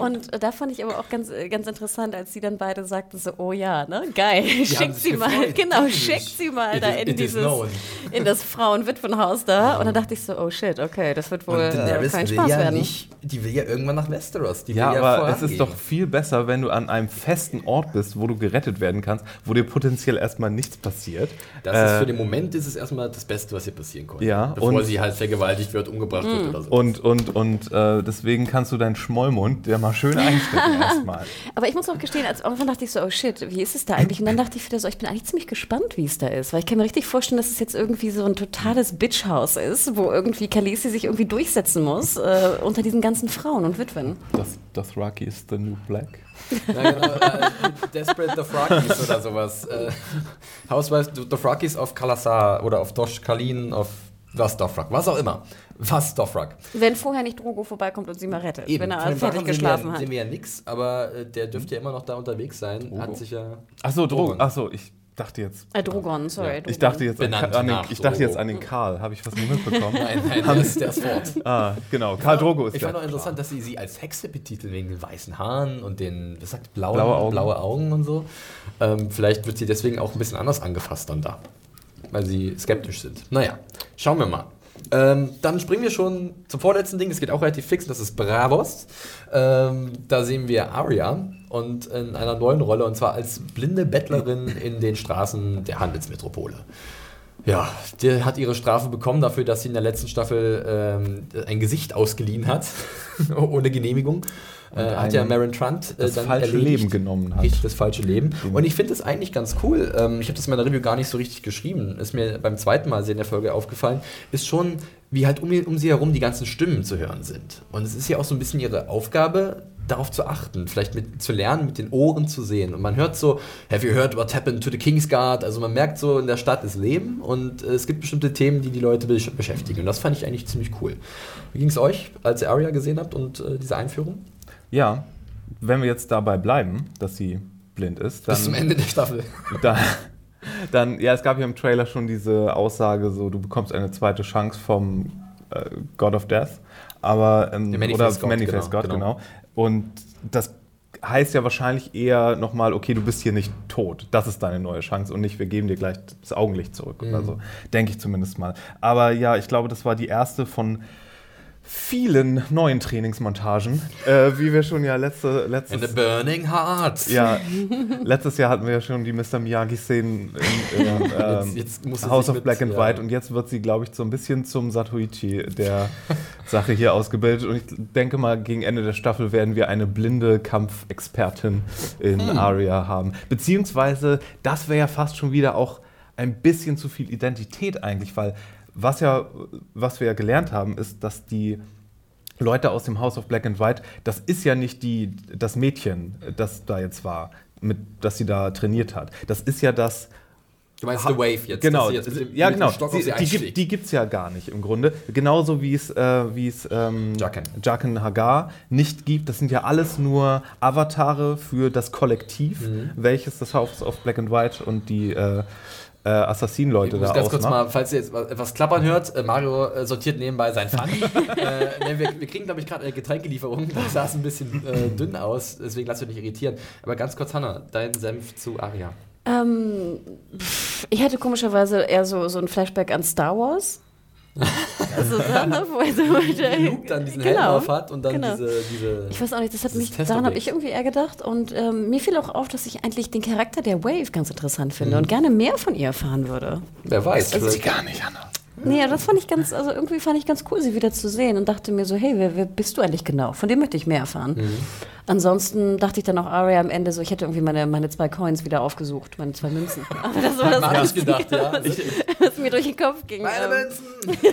Und 0.01 0.33
äh, 0.35 0.39
da 0.39 0.53
fand 0.53 0.73
ich 0.73 0.83
aber 0.85 0.99
auch 0.99 1.09
ganz, 1.09 1.31
äh, 1.31 1.49
ganz 1.49 1.67
interessant, 1.67 2.15
als 2.15 2.33
sie 2.33 2.41
dann 2.41 2.59
beide 2.59 2.85
sagten 2.85 3.19
so, 3.19 3.33
oh 3.39 3.53
ja, 3.53 3.87
ne, 3.87 4.03
geil, 4.15 4.43
haben 4.45 4.65
schickt 4.67 4.95
sie 4.97 5.13
mal, 5.17 5.29
gefreut. 5.31 5.55
genau, 5.55 5.77
Natürlich. 5.83 6.05
schickt 6.05 6.37
sie 6.39 6.51
mal 6.51 6.77
It 6.77 6.83
da 6.83 6.89
is- 6.91 7.09
in 7.09 7.17
dieses, 7.17 7.47
in 8.11 8.25
das 8.25 8.43
Frauenwitwenhaus 8.43 9.45
da. 9.45 9.77
Und 9.79 9.87
dann 9.87 9.95
dachte 9.95 10.15
ich 10.15 10.23
so, 10.23 10.37
oh 10.39 10.51
shit, 10.51 10.81
okay, 10.81 11.15
das 11.15 11.31
wird 11.31 11.47
wohl 11.47 11.57
Und 11.57 11.63
äh, 11.79 12.09
kein 12.11 12.29
will 12.29 12.35
Spaß 12.37 12.51
ja 12.51 12.59
werden. 12.59 12.79
nicht, 12.79 13.09
die 13.23 13.45
will 13.45 13.53
ja 13.53 13.65
irgendwann 13.65 13.97
nach 13.97 14.11
Westeros. 14.11 14.65
Die 14.65 14.73
Ja, 14.73 14.89
will 14.91 14.97
ja 15.03 15.03
aber 15.17 15.29
es 15.29 15.43
ist 15.43 15.61
doch 15.61 15.75
viel 15.75 16.07
besser, 16.07 16.47
wenn 16.47 16.63
du 16.63 16.71
an 16.71 16.89
einem 16.89 17.09
festen 17.13 17.63
Ort 17.67 17.93
bist, 17.93 18.19
wo 18.19 18.27
du 18.27 18.37
gerettet 18.37 18.81
werden 18.81 19.01
kannst, 19.03 19.25
wo 19.45 19.55
dir 19.55 19.65
potenziell 19.65 20.17
erstmal 20.17 20.51
nichts 20.51 20.77
passiert. 20.77 21.31
Das 21.63 21.77
ist 21.77 21.97
Äh, 21.97 21.99
für 22.01 22.07
den 22.07 22.17
Moment 22.17 22.55
ist 22.55 22.67
es 22.67 22.75
erstmal 22.77 23.11
das 23.11 23.25
Beste, 23.25 23.55
was 23.55 23.67
ihr 23.67 23.73
passieren 23.75 24.07
konnte. 24.07 24.25
Ja, 24.25 24.47
Bevor 24.55 24.73
und- 24.73 24.85
sie 24.85 24.99
halt 25.01 25.15
vergewaltigt 25.15 25.73
wird, 25.75 25.89
umgebracht 25.89 26.25
wird 26.25 26.49
oder 26.49 26.63
so. 26.63 26.71
Und, 26.71 26.99
und, 27.01 27.35
und 27.37 27.71
äh, 27.71 28.03
deswegen 28.03 28.47
kannst 28.47 28.73
du 28.73 28.77
deinen 28.79 28.97
Schmollmund 28.97 29.67
ja 29.67 29.79
mal 29.79 29.93
schön 29.93 30.17
einstecken 30.19 30.73
erstmal. 30.81 31.25
Aber 31.55 31.69
ich 31.69 31.75
muss 31.75 31.89
auch 31.89 31.99
gestehen, 31.99 32.27
als 32.27 32.41
irgendwann 32.41 32.67
dachte 32.67 32.85
ich 32.85 32.91
so, 32.91 33.03
oh 33.03 33.11
shit, 33.11 33.41
wie 33.55 33.63
ist 33.63 33.75
es 33.75 33.85
da 33.85 33.95
eigentlich? 33.95 34.21
Und 34.21 34.27
dann 34.27 34.37
dachte 34.37 34.57
ich 34.57 34.65
wieder 34.67 34.79
so, 34.81 34.89
ich 34.89 34.99
bin 34.99 35.09
eigentlich 35.09 35.25
ziemlich 35.25 35.47
gespannt, 35.47 35.97
wie 35.97 36.05
es 36.05 36.19
da 36.19 36.29
ist. 36.29 36.53
Weil 36.53 36.61
ich 36.61 36.67
kann 36.67 36.79
mir 36.79 36.85
richtig 36.85 37.07
vorstellen, 37.07 37.37
dass 37.37 37.51
es 37.51 37.59
jetzt 37.59 37.75
irgendwie 37.75 38.11
so 38.11 38.25
ein 38.25 38.35
totales 38.37 38.95
Bitchhaus 38.99 39.57
ist, 39.57 39.97
wo 39.97 40.11
irgendwie 40.11 40.49
Khaleesi 40.49 40.91
sich 40.91 41.05
irgendwie 41.05 41.27
durchsetzen 41.27 41.83
muss 41.85 42.17
äh, 42.17 42.51
unter 42.63 42.83
diesen 42.83 43.01
ganzen 43.01 43.29
Frauen 43.29 43.65
und 43.65 43.79
Witwen. 43.79 44.17
Das, 44.33 44.59
das 44.73 44.97
Rocky 44.97 45.25
ist 45.25 45.51
the 45.51 45.59
new 45.59 45.77
black. 45.87 46.09
Ja, 46.67 46.91
genau, 46.91 47.13
äh, 47.15 47.51
Desperate 47.95 48.37
Dothraki 48.37 48.87
oder 49.03 49.21
sowas. 49.21 49.65
Äh, 49.65 49.91
Housewives 50.69 51.13
Dothraki 51.13 51.77
auf 51.77 51.95
Kalasar 51.95 52.65
oder 52.65 52.81
auf 52.81 52.93
Dosh 52.93 53.21
Kalin, 53.21 53.73
auf 53.73 53.89
was 54.35 54.57
Dothrak, 54.57 54.91
was 54.91 55.09
auch 55.09 55.19
immer. 55.19 55.43
Was 55.79 56.15
Dothrak. 56.15 56.57
Wenn 56.73 56.97
vorher 56.97 57.23
nicht 57.23 57.39
Drogo 57.39 57.65
vorbeikommt 57.65 58.09
und 58.09 58.19
sie 58.19 58.27
mal 58.27 58.41
rettet, 58.41 58.69
wenn 58.69 58.79
Von 58.79 58.91
er 58.91 59.01
fertig 59.01 59.21
Drachen 59.21 59.35
sehen 59.39 59.47
geschlafen 59.47 59.85
wir, 59.85 59.93
hat. 59.93 59.99
sehen 59.99 60.11
wir 60.11 60.19
ja 60.19 60.25
nix, 60.25 60.63
aber 60.65 61.15
äh, 61.15 61.27
der 61.27 61.47
dürfte 61.49 61.75
ja 61.75 61.81
immer 61.81 61.93
noch 61.93 62.03
da 62.03 62.15
unterwegs 62.15 62.59
sein. 62.59 62.99
Hat 62.99 63.17
sich 63.17 63.31
ja. 63.31 63.59
Achso. 63.83 64.07
Drogon. 64.07 64.41
Achso, 64.41 64.71
ich 64.71 64.93
dachte 65.17 65.43
jetzt. 65.43 65.67
Äh, 65.73 65.83
Drogon, 65.83 66.29
sorry. 66.29 66.49
Ja, 66.49 66.55
Drogon. 66.61 66.71
Ich 66.71 66.79
dachte 66.79 67.05
jetzt 67.05 67.21
an, 67.21 67.31
Benannt 67.31 67.55
an 67.55 67.67
den, 67.67 67.79
ich 67.91 68.01
dachte 68.01 68.21
jetzt 68.21 68.37
an 68.37 68.49
den 68.49 68.61
Karl. 68.61 69.01
Habe 69.01 69.15
ich 69.15 69.25
was 69.27 69.35
nicht 69.35 69.51
mitbekommen? 69.51 69.93
Nein, 70.03 70.23
nein, 70.27 70.45
der 70.45 70.57
ist, 70.57 70.81
der 70.81 70.93
fort. 70.93 71.33
ah, 71.45 71.75
genau. 71.91 72.17
Karl 72.17 72.39
Drogo 72.39 72.67
ist 72.67 72.75
Ich 72.75 72.81
der. 72.81 72.89
fand 72.91 72.99
auch 72.99 73.05
interessant, 73.05 73.39
dass 73.39 73.51
sie 73.51 73.61
sie 73.61 73.77
als 73.79 74.01
Hexe 74.01 74.29
betiteln 74.29 74.73
wegen 74.73 74.89
den 74.89 75.03
weißen 75.03 75.39
Haaren 75.39 75.83
und 75.83 76.01
den, 76.01 76.37
was 76.41 76.51
sagt, 76.51 76.73
blauen, 76.75 76.95
Blaue 76.95 77.15
Augen. 77.17 77.31
blaue 77.33 77.59
Augen 77.59 77.93
und 77.93 78.05
so. 78.05 78.25
Ähm, 78.81 79.11
vielleicht 79.11 79.47
wird 79.47 79.59
sie 79.59 79.67
deswegen 79.67 79.99
auch 79.99 80.13
ein 80.15 80.19
bisschen 80.19 80.39
anders 80.39 80.63
angefasst 80.63 81.11
dann 81.11 81.21
da, 81.21 81.39
weil 82.11 82.25
sie 82.25 82.57
skeptisch 82.59 83.03
sind. 83.03 83.31
Naja, 83.31 83.59
schauen 83.97 84.19
wir 84.19 84.27
mal. 84.27 84.47
Ähm, 84.91 85.31
dann 85.43 85.61
springen 85.61 85.83
wir 85.83 85.91
schon 85.91 86.35
zum 86.49 86.59
vorletzten 86.59 86.99
Ding, 86.99 87.09
das 87.09 87.21
geht 87.21 87.31
auch 87.31 87.41
relativ 87.41 87.67
fix, 87.67 87.87
das 87.87 88.01
ist 88.01 88.17
Bravos. 88.17 88.87
Ähm, 89.33 89.93
da 90.09 90.25
sehen 90.25 90.49
wir 90.49 90.73
Arya 90.73 91.19
und 91.53 91.87
in 91.87 92.17
einer 92.17 92.39
neuen 92.39 92.63
Rolle, 92.63 92.87
und 92.87 92.97
zwar 92.97 93.13
als 93.13 93.41
blinde 93.41 93.85
Bettlerin 93.85 94.49
in 94.49 94.81
den 94.81 94.97
Straßen 94.97 95.65
der 95.65 95.81
Handelsmetropole. 95.81 96.55
Ja, 97.45 97.69
die 98.01 98.25
hat 98.25 98.39
ihre 98.39 98.55
Strafe 98.55 98.89
bekommen 98.89 99.21
dafür, 99.21 99.45
dass 99.45 99.63
sie 99.63 99.69
in 99.69 99.75
der 99.75 99.83
letzten 99.83 100.09
Staffel 100.09 100.65
ähm, 100.67 101.45
ein 101.47 101.61
Gesicht 101.61 101.95
ausgeliehen 101.95 102.47
hat, 102.47 102.67
ohne 103.37 103.71
Genehmigung. 103.71 104.25
Äh, 104.75 104.97
hat 104.97 105.13
ja 105.13 105.23
Maren 105.27 105.53
Trant 105.53 105.91
äh, 105.91 105.95
das 106.03 106.15
dann 106.15 106.27
falsche 106.27 106.53
erledigt. 106.53 106.79
Leben 106.79 106.91
genommen 106.91 107.35
hat. 107.35 107.43
Richtig, 107.43 107.61
das 107.61 107.75
falsche 107.75 108.01
Leben. 108.01 108.31
Und 108.51 108.65
ich 108.65 108.75
finde 108.75 108.91
das 108.91 109.03
eigentlich 109.03 109.31
ganz 109.33 109.57
cool. 109.63 109.93
Ähm, 109.95 110.23
ich 110.23 110.29
habe 110.29 110.37
das 110.37 110.47
in 110.47 110.53
meiner 110.53 110.65
Review 110.65 110.81
gar 110.81 110.97
nicht 110.97 111.09
so 111.09 111.19
richtig 111.19 111.43
geschrieben. 111.43 111.99
Ist 111.99 112.15
mir 112.15 112.39
beim 112.39 112.57
zweiten 112.57 112.89
Mal 112.89 113.05
sehen 113.05 113.19
der 113.19 113.27
Folge 113.27 113.53
aufgefallen. 113.53 114.01
Ist 114.31 114.47
schon, 114.47 114.77
wie 115.11 115.27
halt 115.27 115.43
um, 115.43 115.51
um 115.67 115.77
sie 115.77 115.91
herum 115.91 116.15
die 116.15 116.21
ganzen 116.21 116.47
Stimmen 116.47 116.85
zu 116.85 116.97
hören 116.97 117.23
sind. 117.23 117.61
Und 117.71 117.83
es 117.83 117.95
ist 117.95 118.09
ja 118.09 118.17
auch 118.17 118.25
so 118.25 118.35
ein 118.35 118.39
bisschen 118.39 118.61
ihre 118.61 118.89
Aufgabe, 118.89 119.65
darauf 119.89 120.11
zu 120.11 120.27
achten, 120.27 120.69
vielleicht 120.69 120.95
mit, 120.95 121.23
zu 121.23 121.33
lernen, 121.33 121.67
mit 121.67 121.79
den 121.79 121.91
Ohren 121.91 122.29
zu 122.29 122.43
sehen. 122.43 122.75
Und 122.75 122.81
man 122.81 122.97
hört 122.97 123.17
so, 123.17 123.41
have 123.71 123.87
you 123.87 123.95
heard 123.95 124.17
what 124.17 124.35
happened 124.35 124.63
to 124.63 124.71
the 124.71 124.79
King's 124.79 125.09
Guard? 125.09 125.45
Also 125.45 125.61
man 125.61 125.73
merkt 125.73 125.99
so, 125.99 126.19
in 126.19 126.27
der 126.27 126.37
Stadt 126.37 126.65
ist 126.65 126.77
Leben 126.77 127.21
und 127.21 127.63
äh, 127.63 127.75
es 127.75 127.87
gibt 127.87 128.01
bestimmte 128.01 128.33
Themen, 128.33 128.63
die 128.63 128.71
die 128.71 128.81
Leute 128.81 129.07
besch 129.07 129.31
beschäftigen. 129.31 129.81
Und 129.81 129.87
das 129.87 129.99
fand 129.99 130.17
ich 130.17 130.27
eigentlich 130.27 130.47
ziemlich 130.47 130.71
cool. 130.81 130.97
Wie 131.53 131.59
ging 131.59 131.69
es 131.69 131.79
euch, 131.79 132.13
als 132.23 132.43
ihr 132.43 132.51
Arya 132.51 132.71
gesehen 132.71 132.99
habt 132.99 133.15
und 133.15 133.41
äh, 133.41 133.59
diese 133.59 133.77
Einführung? 133.77 134.25
Ja, 134.71 135.05
wenn 135.61 135.81
wir 135.81 135.89
jetzt 135.89 136.11
dabei 136.11 136.39
bleiben, 136.39 136.87
dass 136.99 137.17
sie 137.17 137.41
blind 137.75 137.99
ist, 137.99 138.29
dann. 138.29 138.37
Bis 138.37 138.45
zum 138.45 138.55
Ende 138.55 138.75
der 138.75 138.85
Staffel. 138.85 139.25
Da, 139.63 139.77
dann, 140.73 140.99
ja, 140.99 141.13
es 141.13 141.23
gab 141.23 141.39
ja 141.39 141.45
im 141.45 141.55
Trailer 141.55 141.87
schon 141.87 142.07
diese 142.07 142.57
Aussage, 142.57 143.11
so 143.11 143.31
du 143.31 143.41
bekommst 143.41 143.73
eine 143.73 143.91
zweite 143.91 144.23
Chance 144.23 144.59
vom 144.59 145.13
äh, 145.51 145.71
God 145.97 146.15
of 146.15 146.27
Death, 146.27 146.61
aber 147.01 147.51
ähm, 147.53 147.71
Manifest 147.71 148.01
oder 148.01 148.13
God, 148.13 148.29
Manifest 148.29 148.71
genau, 148.71 148.83
God, 148.83 148.91
genau. 148.91 149.21
Und 149.55 149.93
das 150.31 150.55
heißt 151.05 151.35
ja 151.35 151.43
wahrscheinlich 151.43 151.95
eher 151.95 152.37
nochmal, 152.37 152.73
okay, 152.73 152.95
du 152.95 153.01
bist 153.01 153.23
hier 153.23 153.33
nicht 153.33 153.53
tot. 153.69 154.07
Das 154.11 154.27
ist 154.27 154.43
deine 154.43 154.61
neue 154.61 154.81
Chance 154.81 155.13
und 155.13 155.21
nicht, 155.21 155.39
wir 155.39 155.47
geben 155.47 155.69
dir 155.69 155.77
gleich 155.77 155.97
das 156.21 156.33
Augenlicht 156.33 156.77
zurück. 156.77 157.03
Mhm. 157.03 157.15
Also 157.15 157.39
denke 157.73 157.93
ich 157.93 157.99
zumindest 157.99 158.39
mal. 158.39 158.55
Aber 158.81 159.11
ja, 159.11 159.37
ich 159.37 159.49
glaube, 159.49 159.69
das 159.69 159.85
war 159.85 159.97
die 159.97 160.07
erste 160.07 160.47
von 160.47 160.83
vielen 161.65 162.43
neuen 162.51 162.81
Trainingsmontagen, 162.81 163.81
äh, 164.05 164.33
wie 164.37 164.53
wir 164.53 164.63
schon 164.63 164.83
ja 164.85 164.97
letzte, 164.97 165.47
letztes 165.47 165.81
And 165.81 165.85
a 165.99 166.03
burning 166.19 166.51
heart. 166.51 167.07
ja, 167.09 167.39
letztes 168.03 168.37
Jahr 168.37 168.51
hatten 168.51 168.67
wir 168.67 168.73
ja 168.75 168.81
schon 168.81 169.05
die 169.05 169.13
Mr. 169.13 169.39
Miyagi-Szenen 169.39 170.35
in, 170.77 170.81
in 170.81 170.87
ähm, 171.19 171.53
Jetzt- 171.57 171.85
jetzt 171.87 172.09
House 172.09 172.29
of 172.29 172.35
mit- 172.37 172.45
Black 172.45 172.61
and 172.63 172.73
ja. 172.73 172.79
White 172.79 173.01
und 173.01 173.11
jetzt 173.11 173.33
wird 173.33 173.49
sie, 173.49 173.61
glaube 173.63 173.85
ich, 173.85 173.95
so 173.95 174.03
ein 174.03 174.11
bisschen 174.11 174.45
zum 174.45 174.71
Satoichi 174.71 175.45
der 175.47 175.89
Sache 176.47 176.73
hier 176.73 176.93
ausgebildet. 176.95 177.47
Und 177.49 177.57
ich 177.57 177.63
denke 177.69 178.19
mal, 178.19 178.43
gegen 178.43 178.63
Ende 178.63 178.83
der 178.83 178.93
Staffel 178.93 179.31
werden 179.33 179.55
wir 179.55 179.69
eine 179.69 179.87
blinde 179.87 180.41
Kampfexpertin 180.41 181.63
in 182.01 182.21
Hm. 182.29 182.39
Aria 182.39 182.87
haben. 182.89 183.13
Beziehungsweise, 183.29 184.19
das 184.43 184.69
wäre 184.69 184.81
ja 184.81 184.87
fast 184.89 185.17
schon 185.17 185.33
wieder 185.33 185.55
auch 185.55 185.81
ein 186.17 186.35
bisschen 186.43 186.77
zu 186.77 186.89
viel 186.89 187.11
Identität 187.11 187.83
eigentlich, 187.85 188.17
weil 188.17 188.35
was 188.75 189.01
ja, 189.01 189.27
was 189.75 190.01
wir 190.01 190.07
ja 190.09 190.13
gelernt 190.15 190.53
haben, 190.53 190.77
ist, 190.79 191.03
dass 191.05 191.27
die 191.27 191.59
Leute 192.39 192.71
aus 192.71 192.85
dem 192.85 192.99
House 192.99 193.19
of 193.19 193.27
Black 193.27 193.47
and 193.47 193.61
White, 193.61 193.83
das 194.05 194.19
ist 194.21 194.45
ja 194.45 194.55
nicht 194.55 194.83
die, 194.83 195.15
das 195.35 195.55
Mädchen, 195.57 196.17
das 196.37 196.65
da 196.65 196.81
jetzt 196.81 197.05
war, 197.05 197.31
mit, 197.61 197.79
das 198.01 198.19
sie 198.19 198.27
da 198.27 198.51
trainiert 198.51 198.95
hat. 198.97 199.11
Das 199.27 199.41
ist 199.41 199.61
ja 199.61 199.71
das. 199.73 200.09
Du 200.81 200.87
meinst 200.87 201.07
The 201.07 201.17
Wave 201.17 201.47
jetzt? 201.47 201.61
Genau, 201.61 201.91
jetzt 201.91 202.09
mit 202.09 202.19
dem- 202.31 202.35
ja, 202.35 202.49
mit 202.49 202.57
genau. 202.59 202.73
Stock 202.73 202.91
Sie, 202.91 203.03
sie 203.03 203.13
die 203.17 203.25
gibt 203.27 203.57
die 203.57 203.69
gibt's 203.69 203.93
ja 203.93 204.05
gar 204.05 204.31
nicht 204.31 204.49
im 204.49 204.61
Grunde. 204.63 204.93
Genauso 205.15 205.63
wie 205.63 205.75
es, 205.75 205.91
äh, 205.91 206.35
wie 206.35 206.49
es 206.49 206.67
ähm, 206.73 207.15
Jaqen. 207.15 207.45
Jaqen 207.63 208.03
Hagar 208.03 208.51
nicht 208.69 209.07
gibt. 209.07 209.29
Das 209.29 209.39
sind 209.39 209.53
ja 209.53 209.63
alles 209.63 209.99
nur 209.99 210.43
Avatare 210.59 211.37
für 211.37 211.71
das 211.71 211.93
Kollektiv, 211.93 212.63
Mhm. 212.63 212.91
welches 212.97 213.39
das 213.39 213.55
House 213.55 213.81
of 213.81 213.97
Black 213.99 214.19
and 214.19 214.33
White 214.33 214.65
und 214.65 214.89
die 214.89 215.13
äh, 215.15 215.45
äh, 216.05 216.27
muss 216.99 217.09
da 217.09 217.15
ganz 217.15 217.29
kurz 217.29 217.45
mal, 217.45 217.69
falls 217.69 217.93
ihr 217.93 218.01
jetzt 218.01 218.13
etwas 218.13 218.55
klappern 218.55 218.83
hört, 218.83 219.15
äh, 219.15 219.23
Mario 219.23 219.67
äh, 219.67 219.87
sortiert 219.87 220.19
nebenbei 220.19 220.51
sein 220.53 220.69
Pfand. 220.69 220.93
äh, 221.37 221.99
wir, 221.99 222.21
wir 222.21 222.27
kriegen, 222.27 222.45
glaube 222.45 222.61
ich, 222.61 222.67
gerade 222.67 222.83
eine 222.83 222.93
Getränkelieferung. 222.93 223.69
Das 223.73 223.93
sah 223.93 224.09
ein 224.13 224.23
bisschen 224.23 224.67
äh, 224.67 224.89
dünn 224.89 225.15
aus, 225.15 225.59
deswegen 225.59 225.87
lass 225.87 226.01
dich 226.01 226.09
nicht 226.09 226.19
irritieren. 226.19 226.57
Aber 226.83 226.97
ganz 226.97 227.15
kurz, 227.15 227.35
Hanna, 227.35 227.63
dein 227.71 227.95
Senf 227.95 228.35
zu 228.35 228.59
Aria. 228.59 228.93
Ähm, 229.25 230.01
pff, 230.37 230.87
ich 230.91 231.03
hatte 231.03 231.19
komischerweise 231.19 231.83
eher 231.83 232.05
so, 232.05 232.27
so 232.27 232.41
ein 232.41 232.49
Flashback 232.49 232.93
an 232.93 233.05
Star 233.05 233.39
Wars. 233.39 233.81
also, 234.97 235.19
da, 235.19 235.47
ne, 235.47 235.67
wo 235.71 235.79
er 235.81 235.93
so 235.93 236.03
Luke 236.03 236.87
dann 236.87 237.05
diesen 237.05 237.21
Helm 237.23 237.37
auf 237.39 237.69
hat 237.69 237.91
und 237.91 238.03
dann 238.03 238.15
genau. 238.15 238.33
diese, 238.33 238.51
diese. 238.73 239.07
Ich 239.11 239.21
weiß 239.21 239.33
auch 239.35 239.41
nicht, 239.41 239.53
das 239.53 239.65
hat 239.65 239.75
mich, 239.75 239.91
daran 239.95 240.25
habe 240.25 240.39
ich 240.39 240.49
irgendwie 240.49 240.69
eher 240.69 240.83
gedacht. 240.85 241.21
Und 241.23 241.53
ähm, 241.55 241.91
mir 241.91 242.01
fiel 242.01 242.17
auch 242.17 242.31
auf, 242.35 242.49
dass 242.49 242.65
ich 242.67 242.83
eigentlich 242.85 243.11
den 243.11 243.21
Charakter 243.21 243.61
der 243.63 243.85
Wave 243.85 244.11
ganz 244.11 244.31
interessant 244.31 244.73
finde 244.73 244.97
Mhm. 244.97 245.03
und 245.03 245.09
gerne 245.09 245.29
mehr 245.31 245.59
von 245.59 245.75
ihr 245.75 245.89
erfahren 245.89 246.29
würde. 246.29 246.63
wer 246.85 247.05
weiß. 247.05 247.35
Also, 247.35 247.47
vielleicht- 247.49 247.65
Gar 247.65 247.83
nicht, 247.83 248.03
Anna. 248.05 248.21
Nee, 248.65 248.79
ja, 248.79 248.87
das 248.87 249.05
fand 249.05 249.19
ich 249.19 249.27
ganz, 249.27 249.53
also 249.53 249.71
irgendwie 249.73 249.99
fand 249.99 250.17
ich 250.19 250.25
ganz 250.27 250.45
cool, 250.51 250.61
sie 250.63 250.75
wieder 250.75 250.93
zu 250.93 251.09
sehen 251.09 251.37
und 251.37 251.49
dachte 251.49 251.73
mir 251.73 251.85
so, 251.85 251.97
hey, 251.97 252.15
wer, 252.17 252.37
wer 252.37 252.45
bist 252.45 252.77
du 252.77 252.83
eigentlich 252.83 253.03
genau? 253.03 253.33
Von 253.33 253.49
dem 253.49 253.59
möchte 253.59 253.77
ich 253.77 253.87
mehr 253.87 253.99
erfahren. 254.01 254.35
Mhm. 254.37 254.57
Ansonsten 255.07 255.79
dachte 255.79 256.01
ich 256.01 256.05
dann 256.05 256.17
auch 256.19 256.27
Arya 256.27 256.61
am 256.61 256.71
Ende 256.71 256.93
so, 256.93 257.01
ich 257.01 257.11
hätte 257.11 257.25
irgendwie 257.25 257.41
meine, 257.41 257.67
meine 257.67 257.89
zwei 257.91 258.09
Coins 258.09 258.45
wieder 258.45 258.61
aufgesucht, 258.61 259.19
meine 259.19 259.33
zwei 259.33 259.49
Münzen. 259.51 259.85
Aber 260.03 260.21
das 260.21 260.39
war 260.39 260.51
das, 260.61 260.61
ich 260.61 260.79
Einzige, 260.79 261.01
gedacht, 261.01 261.31
ja. 261.33 261.53
was, 261.53 261.79
was 262.21 262.39
mir 262.39 262.51
durch 262.51 262.65
den 262.67 262.77
Kopf 262.77 263.07
ging. 263.07 263.23
Meine 263.23 263.45
Ähm, 263.45 263.51
Münzen! 263.51 264.33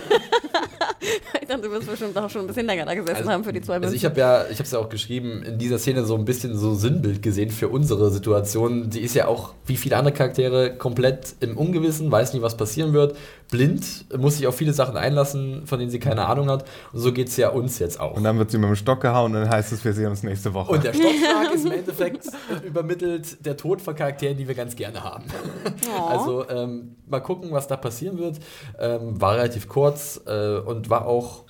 dachte, 1.50 1.62
du 1.62 1.70
wirst 1.72 1.88
bestimmt 1.90 2.16
auch 2.16 2.30
schon 2.30 2.42
ein 2.42 2.46
bisschen 2.46 2.66
länger 2.66 2.86
da 2.86 2.94
gesessen 2.94 3.16
Also- 3.16 3.30
haben 3.30 3.44
für 3.44 3.52
die 3.52 3.60
zwei 3.60 3.74
Also 3.74 3.86
Münzen. 3.86 3.96
ich 3.96 4.04
habe 4.04 4.20
ja, 4.20 4.44
ich 4.44 4.54
habe 4.58 4.62
es 4.64 4.70
ja 4.70 4.78
auch 4.78 4.88
geschrieben, 4.88 5.42
in 5.42 5.58
dieser 5.58 5.78
Szene 5.78 6.04
so 6.04 6.14
ein 6.14 6.24
bisschen 6.24 6.56
so 6.56 6.74
Sinnbild 6.74 7.22
gesehen 7.22 7.50
für 7.50 7.68
unsere 7.68 8.10
Situation. 8.10 8.90
Die 8.90 9.00
ist 9.00 9.14
ja 9.14 9.26
auch, 9.26 9.54
wie 9.66 9.76
viele 9.76 9.96
andere 9.96 10.14
Charaktere, 10.14 10.74
komplett 10.76 11.34
im 11.40 11.56
Ungewissen, 11.56 12.10
weiß 12.10 12.34
nie, 12.34 12.42
was 12.42 12.56
passieren 12.56 12.92
wird, 12.92 13.16
blind, 13.50 14.04
muss 14.16 14.36
sich 14.36 14.46
auf 14.46 14.56
viele 14.56 14.72
Sachen 14.72 14.96
einlassen, 14.96 15.66
von 15.66 15.78
denen 15.78 15.90
sie 15.90 15.98
keine 15.98 16.26
Ahnung 16.26 16.48
hat. 16.48 16.64
Und 16.92 17.00
so 17.00 17.12
geht 17.12 17.28
es 17.28 17.36
ja 17.36 17.48
uns 17.48 17.78
jetzt 17.80 17.98
auch. 17.98 18.16
Und 18.16 18.22
dann 18.24 18.38
wird 18.38 18.50
sie 18.52 18.58
mit 18.58 18.68
dem 18.68 18.76
Stock 18.76 19.00
gehauen 19.00 19.34
und 19.34 19.40
dann 19.42 19.50
heißt 19.50 19.72
es, 19.72 19.84
wir 19.84 19.92
sehen 19.92 20.06
uns 20.06 20.22
nächste 20.22 20.54
Woche. 20.54 20.59
Und 20.68 20.84
der 20.84 20.92
Stockschlag 20.92 21.54
ist 21.54 21.66
im 21.66 21.72
Endeffekt 21.72 22.26
äh, 22.26 22.66
übermittelt 22.66 23.44
der 23.44 23.56
Tod 23.56 23.80
von 23.80 23.94
Charakteren, 23.94 24.36
die 24.36 24.46
wir 24.46 24.54
ganz 24.54 24.76
gerne 24.76 25.02
haben. 25.02 25.24
Oh. 25.98 26.06
Also 26.06 26.48
ähm, 26.48 26.96
mal 27.08 27.20
gucken, 27.20 27.50
was 27.52 27.66
da 27.66 27.76
passieren 27.76 28.18
wird. 28.18 28.38
Ähm, 28.78 29.20
war 29.20 29.34
relativ 29.36 29.68
kurz 29.68 30.20
äh, 30.26 30.58
und 30.58 30.90
war 30.90 31.06
auch 31.06 31.44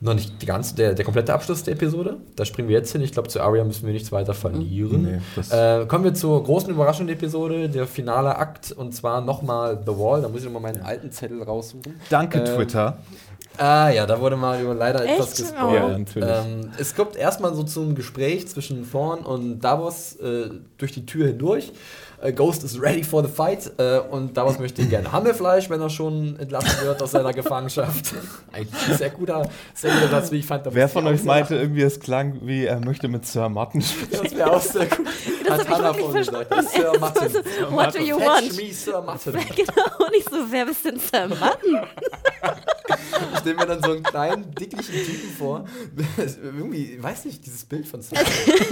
noch 0.00 0.14
nicht 0.14 0.42
die 0.42 0.46
ganze, 0.46 0.74
der, 0.74 0.92
der 0.92 1.04
komplette 1.04 1.32
Abschluss 1.32 1.62
der 1.62 1.74
Episode. 1.74 2.18
Da 2.36 2.44
springen 2.44 2.68
wir 2.68 2.76
jetzt 2.76 2.92
hin. 2.92 3.00
Ich 3.00 3.12
glaube, 3.12 3.28
zu 3.28 3.40
Arya 3.40 3.64
müssen 3.64 3.86
wir 3.86 3.92
nichts 3.94 4.12
weiter 4.12 4.34
verlieren. 4.34 5.20
Nee, 5.36 5.56
äh, 5.56 5.86
kommen 5.86 6.04
wir 6.04 6.12
zur 6.12 6.42
großen 6.44 6.68
Überraschung 6.68 7.06
der 7.06 7.16
Episode, 7.16 7.70
der 7.70 7.86
finale 7.86 8.36
Akt, 8.36 8.70
und 8.72 8.92
zwar 8.92 9.22
nochmal 9.22 9.80
The 9.86 9.92
Wall. 9.92 10.20
Da 10.20 10.28
muss 10.28 10.40
ich 10.40 10.44
nochmal 10.44 10.72
meinen 10.72 10.84
alten 10.84 11.10
Zettel 11.10 11.42
raussuchen. 11.42 11.98
Danke, 12.10 12.40
Ähm, 12.40 12.54
Twitter. 12.54 12.98
Ah 13.56 13.90
ja, 13.90 14.06
da 14.06 14.20
wurde 14.20 14.36
mal 14.36 14.60
über 14.60 14.74
leider 14.74 15.04
Echt? 15.04 15.14
etwas 15.14 15.36
gespoilt. 15.36 15.74
Ja, 15.74 15.98
natürlich. 15.98 16.28
Ähm, 16.28 16.70
es 16.78 16.94
kommt 16.94 17.16
erstmal 17.16 17.54
so 17.54 17.62
zum 17.62 17.94
Gespräch 17.94 18.48
zwischen 18.48 18.90
Thorn 18.90 19.20
und 19.20 19.60
Davos 19.60 20.16
äh, 20.16 20.50
durch 20.76 20.92
die 20.92 21.06
Tür 21.06 21.28
hindurch. 21.28 21.72
Äh, 22.24 22.32
Ghost 22.32 22.64
is 22.64 22.80
ready 22.80 23.04
for 23.04 23.22
the 23.22 23.28
fight 23.28 23.70
äh, 23.76 23.98
und 23.98 24.34
Davos 24.34 24.58
möchte 24.58 24.82
gerne 24.86 25.12
Hammelfleisch, 25.12 25.68
wenn 25.68 25.80
er 25.80 25.90
schon 25.90 26.38
entlassen 26.38 26.86
wird 26.86 27.02
aus 27.02 27.10
seiner 27.10 27.34
Gefangenschaft. 27.34 28.14
Ein 28.52 28.66
sehr 28.96 29.10
guter, 29.10 29.46
sehr 29.74 29.92
guter 29.92 30.08
Satz, 30.08 30.32
wie 30.32 30.38
ich 30.38 30.46
fand. 30.46 30.64
da 30.64 30.74
Wer 30.74 30.88
von 30.88 31.04
ich 31.04 31.12
euch 31.20 31.24
meinte 31.24 31.54
irgendwie, 31.54 31.82
es 31.82 32.00
klang 32.00 32.38
wie, 32.42 32.64
er 32.64 32.80
möchte 32.80 33.08
mit 33.08 33.26
Sir 33.26 33.50
Martin 33.50 33.82
spielen? 33.82 34.22
Das 34.22 34.34
wäre 34.34 34.50
auch 34.52 34.60
sehr 34.60 34.86
gut. 34.86 35.06
Das 35.44 35.58
Hat 35.58 35.66
ich 35.66 35.74
Hannah 35.74 35.88
wirklich 35.88 36.06
vorhin 36.06 36.24
gesagt. 36.24 36.54
verstanden. 36.54 36.90
Sir 36.92 36.98
Martin. 37.00 37.76
What 37.76 37.94
do 37.94 37.98
you 37.98 38.16
Fetch 38.18 38.26
want? 38.26 38.56
me, 38.56 38.72
Sir 38.72 39.02
Martin. 39.02 39.32
Genau, 39.34 40.10
nicht 40.10 40.30
so, 40.30 40.36
wer 40.48 40.64
bist 40.64 40.84
denn 40.86 40.98
Sir 40.98 41.28
Martin? 41.28 41.80
Ich 43.34 43.38
stelle 43.40 43.56
mir 43.56 43.66
dann 43.66 43.82
so 43.82 43.92
einen 43.92 44.02
kleinen, 44.02 44.54
dicklichen 44.54 44.94
Typen 44.94 45.30
vor. 45.38 45.66
Irgendwie, 46.42 46.96
weiß 47.02 47.26
nicht, 47.26 47.44
dieses 47.44 47.62
Bild 47.66 47.86
von 47.86 48.00
Sir 48.00 48.16